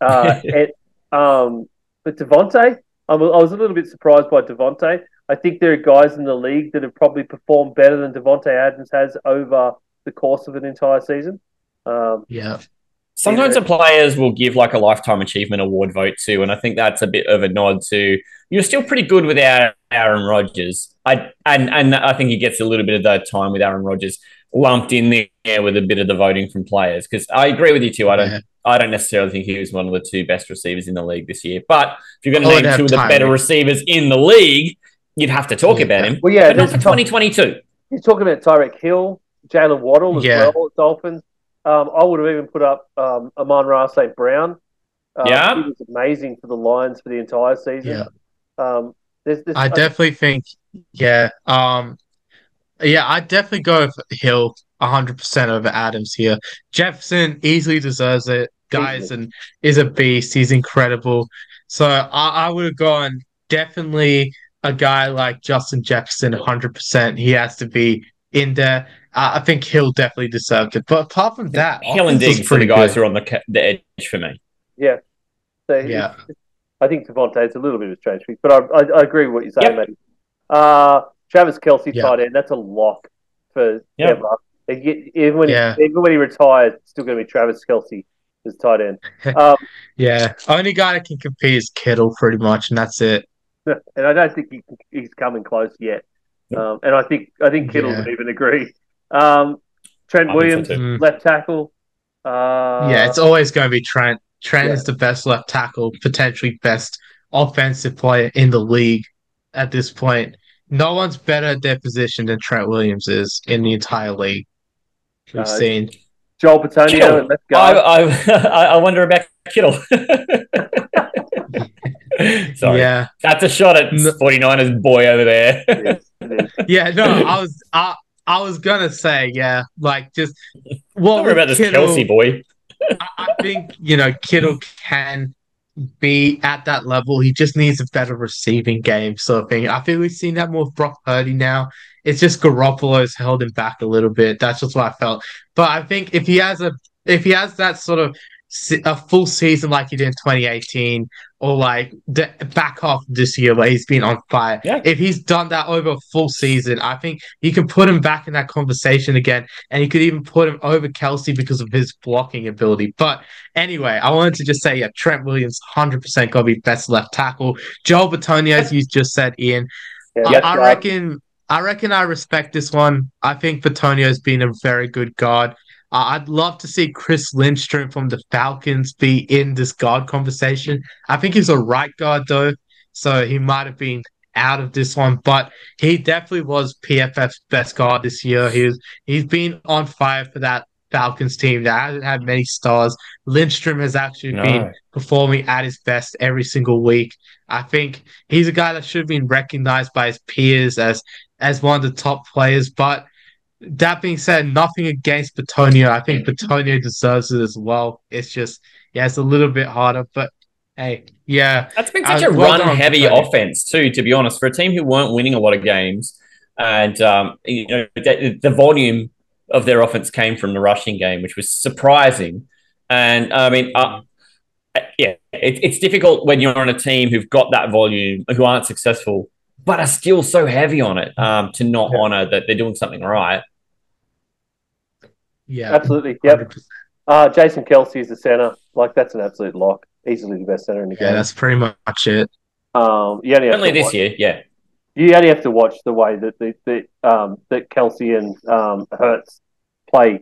Uh, 0.00 0.40
um, 1.12 1.68
but 2.04 2.16
Davante, 2.16 2.76
I'm, 3.08 3.22
I 3.22 3.36
was 3.36 3.52
a 3.52 3.56
little 3.56 3.74
bit 3.74 3.86
surprised 3.86 4.30
by 4.30 4.42
Davante. 4.42 5.02
I 5.28 5.34
think 5.36 5.60
there 5.60 5.72
are 5.72 5.76
guys 5.76 6.16
in 6.16 6.24
the 6.24 6.34
league 6.34 6.72
that 6.72 6.82
have 6.82 6.94
probably 6.94 7.22
performed 7.22 7.74
better 7.74 7.96
than 7.96 8.12
Davante 8.12 8.48
Adams 8.48 8.90
has 8.92 9.16
over 9.24 9.72
the 10.04 10.12
course 10.12 10.48
of 10.48 10.56
an 10.56 10.64
entire 10.64 11.00
season. 11.00 11.40
Um, 11.86 12.24
Yeah. 12.28 12.58
Sometimes 13.20 13.54
Yeah. 13.54 13.60
the 13.60 13.66
players 13.66 14.16
will 14.16 14.32
give 14.32 14.56
like 14.56 14.72
a 14.72 14.78
lifetime 14.78 15.20
achievement 15.20 15.60
award 15.62 15.92
vote 15.92 16.14
too, 16.24 16.42
and 16.42 16.50
I 16.50 16.56
think 16.56 16.76
that's 16.76 17.02
a 17.02 17.06
bit 17.06 17.26
of 17.26 17.42
a 17.42 17.48
nod 17.48 17.82
to 17.90 18.18
you're 18.50 18.62
still 18.62 18.82
pretty 18.82 19.02
good 19.02 19.24
without 19.26 19.74
Aaron 19.92 20.24
Rodgers. 20.24 20.94
I 21.04 21.30
and 21.46 21.68
and 21.72 21.94
I 21.94 22.12
think 22.14 22.30
he 22.30 22.36
gets 22.36 22.60
a 22.60 22.64
little 22.64 22.84
bit 22.86 22.94
of 22.96 23.02
that 23.04 23.28
time 23.30 23.52
with 23.52 23.62
Aaron 23.62 23.82
Rodgers 23.84 24.18
lumped 24.52 24.92
in 24.92 25.10
there 25.44 25.62
with 25.62 25.76
a 25.76 25.82
bit 25.82 25.98
of 25.98 26.08
the 26.08 26.14
voting 26.14 26.48
from 26.50 26.64
players 26.64 27.06
because 27.06 27.26
I 27.32 27.46
agree 27.46 27.72
with 27.72 27.82
you 27.82 27.90
too. 27.92 28.08
I 28.10 28.16
don't 28.16 28.30
Yeah. 28.30 28.40
I 28.64 28.76
don't 28.78 28.90
necessarily 28.90 29.30
think 29.30 29.44
he 29.46 29.58
was 29.58 29.72
one 29.72 29.86
of 29.86 29.92
the 29.92 30.00
two 30.06 30.26
best 30.26 30.50
receivers 30.50 30.86
in 30.88 30.94
the 30.94 31.02
league 31.04 31.26
this 31.26 31.44
year, 31.44 31.62
but 31.68 31.96
if 32.18 32.26
you're 32.26 32.32
going 32.34 32.42
to 32.44 32.50
oh, 32.50 32.54
would 32.56 32.64
name 32.64 32.76
two 32.76 32.84
of 32.84 32.90
the 32.90 32.96
better 33.08 33.26
receivers 33.30 33.82
in 33.86 34.10
the 34.10 34.18
league, 34.18 34.76
you'd 35.16 35.30
have 35.30 35.46
to 35.46 35.56
talk 35.56 35.78
Yeah. 35.78 35.84
about 35.86 36.04
him. 36.04 36.18
well, 36.22 36.32
yeah, 36.32 36.48
but 36.48 36.56
not 36.56 36.68
for 36.70 36.76
2022. 36.76 37.56
You're 37.90 38.00
talking 38.00 38.22
about 38.28 38.42
Tyreek 38.42 38.78
Hill, 38.78 39.20
Jaylen 39.48 39.80
Waddle 39.80 40.18
as 40.18 40.24
Yeah. 40.24 40.50
well 40.54 40.66
at 40.66 40.76
Dolphins. 40.76 41.22
Um, 41.64 41.90
I 41.94 42.04
would 42.04 42.20
have 42.20 42.28
even 42.28 42.46
put 42.46 42.62
up 42.62 42.88
um, 42.96 43.32
Amon 43.36 43.66
Ra 43.66 43.86
St. 43.86 44.14
Brown. 44.16 44.56
Um, 45.16 45.26
Yeah. 45.26 45.54
He 45.54 45.62
was 45.62 45.82
amazing 45.88 46.36
for 46.40 46.46
the 46.46 46.56
Lions 46.56 47.00
for 47.00 47.10
the 47.10 47.18
entire 47.18 47.56
season. 47.56 47.90
Yeah. 47.90 48.04
Um, 48.58 48.94
there's, 49.24 49.44
there's, 49.44 49.56
I 49.56 49.68
definitely 49.68 50.12
think, 50.12 50.44
yeah, 50.92 51.30
um, 51.46 51.98
yeah, 52.82 53.06
I 53.06 53.20
definitely 53.20 53.60
go 53.60 53.86
with 53.86 53.94
Hill 54.10 54.54
100% 54.80 55.48
over 55.48 55.68
Adams 55.68 56.14
here. 56.14 56.38
Jefferson 56.72 57.38
easily 57.42 57.80
deserves 57.80 58.28
it. 58.28 58.50
Guys, 58.70 59.10
and 59.10 59.32
is 59.62 59.78
a 59.78 59.84
beast. 59.84 60.32
He's 60.32 60.52
incredible. 60.52 61.28
So 61.66 61.88
I, 61.88 62.28
I 62.28 62.50
would 62.50 62.66
have 62.66 62.76
gone 62.76 63.20
definitely 63.48 64.32
a 64.62 64.72
guy 64.72 65.08
like 65.08 65.40
Justin 65.42 65.82
Jefferson 65.82 66.32
100%. 66.32 67.18
He 67.18 67.32
has 67.32 67.56
to 67.56 67.66
be 67.66 68.04
in 68.30 68.54
there. 68.54 68.86
Uh, 69.14 69.32
I 69.34 69.40
think 69.40 69.64
Hill 69.64 69.92
definitely 69.92 70.28
deserved 70.28 70.76
it. 70.76 70.84
But 70.86 71.06
apart 71.06 71.36
from 71.36 71.50
that, 71.52 71.82
Hill 71.84 72.08
and 72.08 72.16
offense 72.16 72.36
Diggs 72.36 72.40
are 72.40 72.42
the 72.42 72.48
pretty 72.48 72.66
guys 72.66 72.90
good. 72.90 72.96
who 72.96 73.02
are 73.02 73.04
on 73.06 73.14
the, 73.14 73.42
the 73.48 73.62
edge 73.64 74.08
for 74.08 74.18
me. 74.18 74.40
so 74.78 75.76
Yeah. 75.76 76.14
I 76.80 76.88
think 76.88 77.06
Davante 77.06 77.46
is 77.46 77.54
a 77.56 77.58
little 77.58 77.78
bit 77.78 77.88
of 77.88 77.94
a 77.94 77.96
strange 77.98 78.22
pick, 78.26 78.38
but 78.42 78.52
I, 78.52 78.56
I, 78.78 78.98
I 78.98 79.02
agree 79.02 79.26
with 79.26 79.34
what 79.34 79.42
you're 79.44 79.52
saying, 79.52 79.76
Yep. 79.76 79.88
mate. 79.88 79.98
Uh, 80.48 81.02
Travis 81.30 81.58
Kelce 81.58 81.92
Yeah. 81.94 82.02
tight 82.02 82.20
end, 82.20 82.34
that's 82.34 82.50
a 82.50 82.56
lock 82.56 83.06
for 83.52 83.84
Yep. 83.98 84.10
ever. 84.10 84.36
Even 85.14 85.38
when, 85.38 85.48
Yeah. 85.48 85.74
he, 85.76 85.84
even 85.84 86.00
when 86.02 86.12
he 86.12 86.16
retires, 86.16 86.74
it's 86.74 86.90
still 86.90 87.04
going 87.04 87.18
to 87.18 87.24
be 87.24 87.28
Travis 87.30 87.62
Kelce 87.68 88.04
as 88.46 88.56
tight 88.56 88.80
end. 88.80 88.98
Um, 89.36 89.56
Yeah, 89.96 90.32
only 90.48 90.72
guy 90.72 90.94
that 90.94 91.04
can 91.04 91.18
compete 91.18 91.54
is 91.54 91.70
Kittle, 91.74 92.14
pretty 92.18 92.38
much, 92.38 92.70
and 92.70 92.78
that's 92.78 93.00
it. 93.02 93.28
and 93.66 94.06
I 94.06 94.12
don't 94.14 94.34
think 94.34 94.50
he, 94.50 94.62
he's 94.90 95.12
coming 95.12 95.44
close 95.44 95.74
yet. 95.78 96.04
Um, 96.56 96.78
and 96.82 96.94
I 96.94 97.02
think 97.02 97.30
I 97.42 97.50
think 97.50 97.70
Kittle 97.70 97.90
Yeah. 97.92 97.98
would 97.98 98.08
even 98.08 98.28
agree. 98.28 98.72
Um, 99.10 99.56
Trent 100.08 100.30
I 100.30 100.32
think 100.32 100.42
Williams. 100.42 100.68
Mm. 100.68 101.00
left 101.00 101.22
tackle. 101.22 101.72
Uh, 102.24 102.88
Yeah, 102.90 103.06
it's 103.08 103.18
always 103.18 103.50
going 103.50 103.66
to 103.66 103.70
be 103.70 103.80
Trent. 103.80 104.20
Trent 104.42 104.68
yeah. 104.68 104.74
is 104.74 104.84
the 104.84 104.92
best 104.94 105.26
left 105.26 105.48
tackle, 105.48 105.92
potentially 106.02 106.58
best 106.62 106.98
offensive 107.32 107.96
player 107.96 108.30
in 108.34 108.50
the 108.50 108.58
league 108.58 109.04
at 109.54 109.70
this 109.70 109.90
point. 109.92 110.36
No 110.70 110.94
one's 110.94 111.16
better 111.16 111.46
at 111.46 111.62
their 111.62 111.78
position 111.78 112.26
than 112.26 112.38
Trent 112.40 112.68
Williams 112.68 113.08
is 113.08 113.40
in 113.48 113.62
the 113.62 113.72
entire 113.72 114.12
league. 114.12 114.46
We've 115.32 115.42
Uh, 115.42 115.44
seen. 115.44 115.90
Joel 116.40 116.60
Bitonio, 116.60 116.88
Kittle. 116.88 117.16
at 117.18 117.26
left 117.28 117.42
I. 117.54 118.48
I, 118.48 118.64
I 118.64 118.76
wonder 118.78 119.02
about 119.02 119.22
Kittle. 119.50 119.72
Sorry. 122.54 122.78
Yeah, 122.80 123.08
That's 123.22 123.42
a 123.44 123.48
shot 123.48 123.76
at 123.76 123.92
No. 123.92 124.12
49ers 124.12 124.80
boy 124.82 125.06
over 125.06 125.24
there. 125.24 125.64
It 125.68 125.86
is, 125.98 126.10
it 126.20 126.32
is. 126.44 126.52
yeah. 126.68 126.90
No, 126.90 127.04
I 127.04 127.40
was, 127.40 127.62
I, 127.72 127.94
I 128.30 128.40
was 128.42 128.58
gonna 128.58 128.92
say, 128.92 129.32
yeah, 129.34 129.64
like 129.80 130.14
just 130.14 130.36
well, 130.94 131.16
Don't 131.16 131.24
worry 131.24 131.32
about 131.32 131.48
this 131.48 131.58
Kittle, 131.58 131.88
Kelce 131.88 132.06
boy. 132.06 132.42
I, 133.00 133.08
I 133.18 133.42
think 133.42 133.74
you 133.80 133.96
know 133.96 134.12
Kittle 134.22 134.58
can 134.80 135.34
be 135.98 136.38
at 136.44 136.64
that 136.66 136.86
level. 136.86 137.18
He 137.18 137.32
just 137.32 137.56
needs 137.56 137.80
a 137.80 137.86
better 137.92 138.16
receiving 138.16 138.82
game, 138.82 139.16
sort 139.16 139.42
of 139.42 139.50
thing. 139.50 139.66
I 139.66 139.80
feel 139.82 139.98
we've 139.98 140.12
seen 140.12 140.34
that 140.34 140.52
more 140.52 140.66
with 140.66 140.76
Brock 140.76 141.02
Purdy 141.04 141.34
now. 141.34 141.70
It's 142.04 142.20
just 142.20 142.40
Garoppolo's 142.40 143.16
held 143.16 143.42
him 143.42 143.50
back 143.50 143.82
a 143.82 143.86
little 143.86 144.10
bit. 144.10 144.38
That's 144.38 144.60
just 144.60 144.76
what 144.76 144.86
I 144.86 144.92
felt. 144.92 145.24
But 145.56 145.70
I 145.70 145.82
think 145.82 146.14
if 146.14 146.28
he 146.28 146.36
has 146.36 146.60
a 146.60 146.70
if 147.06 147.24
he 147.24 147.30
has 147.30 147.56
that 147.56 147.80
sort 147.80 147.98
of 147.98 148.16
a 148.84 148.96
full 148.96 149.26
season 149.26 149.70
like 149.70 149.90
he 149.90 149.96
did 149.96 150.06
in 150.08 150.12
2018 150.12 151.08
or 151.38 151.56
like 151.56 151.92
the 152.08 152.28
back 152.54 152.80
half 152.80 153.00
of 153.00 153.14
this 153.14 153.38
year 153.38 153.54
where 153.54 153.70
he's 153.70 153.86
been 153.86 154.02
on 154.02 154.18
fire 154.28 154.60
Yeah. 154.64 154.80
if 154.84 154.98
he's 154.98 155.22
done 155.22 155.48
that 155.50 155.68
over 155.68 155.90
a 155.90 156.00
full 156.12 156.28
season 156.28 156.80
i 156.80 156.96
think 156.96 157.20
you 157.42 157.52
can 157.52 157.68
put 157.68 157.88
him 157.88 158.00
back 158.00 158.26
in 158.26 158.32
that 158.32 158.48
conversation 158.48 159.14
again 159.14 159.46
and 159.70 159.82
you 159.82 159.88
could 159.88 160.00
even 160.02 160.24
put 160.24 160.48
him 160.48 160.58
over 160.62 160.88
kelce 160.88 161.34
because 161.34 161.60
of 161.60 161.70
his 161.70 161.92
blocking 162.02 162.48
ability 162.48 162.92
but 162.98 163.22
anyway 163.54 164.00
i 164.02 164.10
wanted 164.10 164.34
to 164.34 164.44
just 164.44 164.62
say 164.62 164.76
yeah 164.76 164.88
trent 164.96 165.24
williams 165.24 165.60
100% 165.76 166.30
gonna 166.30 166.44
be 166.44 166.54
best 166.56 166.88
left 166.88 167.12
tackle 167.12 167.56
joel 167.84 168.10
bitonio 168.10 168.58
as 168.58 168.72
you 168.72 168.84
just 168.84 169.12
said 169.12 169.32
ian 169.38 169.66
Yeah, 170.16 170.22
I, 170.26 170.30
left 170.32 170.44
I 170.46 170.56
reckon 170.56 171.22
I 171.48 171.60
reckon 171.62 171.90
I 171.90 172.02
respect 172.02 172.52
this 172.52 172.70
one. 172.70 173.10
I 173.22 173.34
think 173.34 173.64
Bitonio's 173.64 174.20
been 174.20 174.40
a 174.40 174.52
very 174.62 174.86
good 174.86 175.16
guard. 175.16 175.56
Uh, 175.92 176.04
I'd 176.08 176.28
love 176.28 176.58
to 176.58 176.68
see 176.68 176.92
Chris 176.92 177.34
Lindstrom 177.34 177.90
from 177.90 178.08
the 178.08 178.22
Falcons 178.30 178.92
be 178.92 179.18
in 179.30 179.54
this 179.54 179.72
guard 179.72 180.06
conversation. 180.06 180.82
I 181.08 181.16
think 181.16 181.34
he's 181.34 181.48
a 181.48 181.58
right 181.58 181.90
guard 181.98 182.24
though, 182.28 182.52
so 182.92 183.26
he 183.26 183.38
might 183.38 183.66
have 183.66 183.76
been 183.78 184.02
out 184.36 184.60
of 184.60 184.72
this 184.72 184.96
one, 184.96 185.16
but 185.24 185.50
he 185.80 185.98
definitely 185.98 186.42
was 186.42 186.76
PFF's 186.88 187.40
best 187.50 187.74
guard 187.74 188.02
this 188.02 188.24
year. 188.24 188.48
He 188.50 188.64
was, 188.64 188.78
he's 189.04 189.24
been 189.24 189.60
on 189.64 189.86
fire 189.86 190.24
for 190.24 190.38
that 190.38 190.66
Falcons 190.92 191.36
team 191.36 191.64
that 191.64 191.80
hasn't 191.80 192.04
had 192.04 192.22
many 192.22 192.44
stars. 192.44 192.96
Lindstrom 193.26 193.80
has 193.80 193.96
actually 193.96 194.32
No. 194.32 194.42
been 194.42 194.72
performing 194.92 195.46
at 195.48 195.64
his 195.64 195.78
best 195.84 196.16
every 196.20 196.44
single 196.44 196.82
week. 196.82 197.12
I 197.48 197.62
think 197.62 198.02
he's 198.28 198.48
a 198.48 198.52
guy 198.52 198.72
that 198.72 198.84
should 198.84 199.00
have 199.00 199.08
been 199.08 199.26
recognized 199.26 199.92
by 199.92 200.06
his 200.08 200.18
peers 200.26 200.78
as 200.78 201.02
as 201.40 201.62
one 201.62 201.76
of 201.76 201.82
the 201.82 201.90
top 202.02 202.26
players. 202.28 202.70
But 202.70 203.06
that 203.60 204.00
being 204.00 204.18
said, 204.18 204.52
nothing 204.52 204.86
against 204.86 205.36
Bitonio. 205.36 205.88
I 205.88 206.00
think 206.00 206.26
Bitonio 206.26 206.82
deserves 206.82 207.30
it 207.32 207.40
as 207.40 207.56
well. 207.58 208.02
It's 208.10 208.30
just 208.30 208.60
yeah, 208.92 209.06
it's 209.06 209.18
a 209.18 209.22
little 209.22 209.50
bit 209.50 209.66
harder, 209.66 210.06
but 210.14 210.30
hey, 210.76 211.04
yeah, 211.26 211.70
That's 211.76 211.90
been 211.90 212.04
such 212.04 212.22
Uh, 212.22 212.30
a 212.30 212.32
well 212.32 212.58
run 212.58 212.76
heavy 212.76 213.04
offense, 213.04 213.64
too, 213.64 213.90
to 213.90 214.02
be 214.02 214.12
honest, 214.12 214.40
for 214.40 214.46
a 214.46 214.52
team 214.52 214.72
who 214.72 214.82
weren't 214.82 215.12
winning 215.12 215.34
a 215.34 215.38
lot 215.38 215.54
of 215.54 215.62
games. 215.62 216.18
And, 216.58 217.00
um, 217.00 217.36
you 217.44 217.66
know, 217.66 217.86
the, 217.94 218.38
the 218.42 218.50
volume 218.50 219.10
of 219.50 219.64
their 219.64 219.80
offense 219.82 220.10
came 220.10 220.36
from 220.36 220.54
the 220.54 220.60
rushing 220.60 220.98
game, 220.98 221.22
which 221.22 221.36
was 221.36 221.50
surprising. 221.50 222.48
And, 222.88 223.32
I 223.32 223.50
mean, 223.50 223.72
uh, 223.74 224.00
yeah, 224.98 225.14
it, 225.32 225.62
it's 225.62 225.78
difficult 225.78 226.26
when 226.26 226.40
you're 226.40 226.58
on 226.58 226.68
a 226.68 226.78
team 226.78 227.10
who've 227.10 227.30
got 227.30 227.52
that 227.52 227.70
volume, 227.70 228.24
who 228.34 228.44
aren't 228.44 228.66
successful, 228.66 229.28
but 229.64 229.80
are 229.80 229.86
still 229.86 230.22
so 230.22 230.46
heavy 230.46 230.80
on 230.80 230.98
it 230.98 231.16
um, 231.18 231.52
to 231.54 231.64
not 231.64 231.90
Yeah. 231.92 231.98
honor 231.98 232.30
that 232.30 232.44
they're 232.46 232.56
doing 232.56 232.74
something 232.74 233.02
right. 233.02 233.42
Yeah, 235.50 235.74
Absolutely. 235.74 236.18
Yep. 236.22 236.38
100%. 236.50 236.58
Uh, 237.06 237.28
Jason 237.28 237.64
Kelce 237.64 237.96
is 237.96 238.08
the 238.08 238.16
center. 238.16 238.54
Like 238.74 238.94
that's 238.94 239.14
an 239.14 239.20
absolute 239.20 239.54
lock. 239.54 239.84
Easily 240.08 240.38
the 240.38 240.44
best 240.44 240.66
center 240.66 240.82
in 240.82 240.88
the 240.90 240.94
Yeah, 241.00 241.08
game. 241.08 241.14
that's 241.16 241.32
pretty 241.32 241.56
much 241.56 242.06
it. 242.06 242.30
Um, 242.74 243.20
you 243.24 243.34
only, 243.34 243.50
only 243.50 243.70
this 243.72 243.84
watch, 243.86 243.94
year, 243.94 244.14
yeah. 244.16 244.42
You 244.94 245.12
only 245.14 245.28
have 245.28 245.42
to 245.42 245.50
watch 245.50 245.74
the 245.84 245.92
way 245.92 246.16
that 246.16 246.38
the, 246.38 246.54
the 246.66 246.84
um, 247.08 247.38
that 247.48 247.68
Kelce 247.68 248.16
and 248.16 248.36
um, 248.48 248.86
Hurts 248.92 249.40
play 249.90 250.20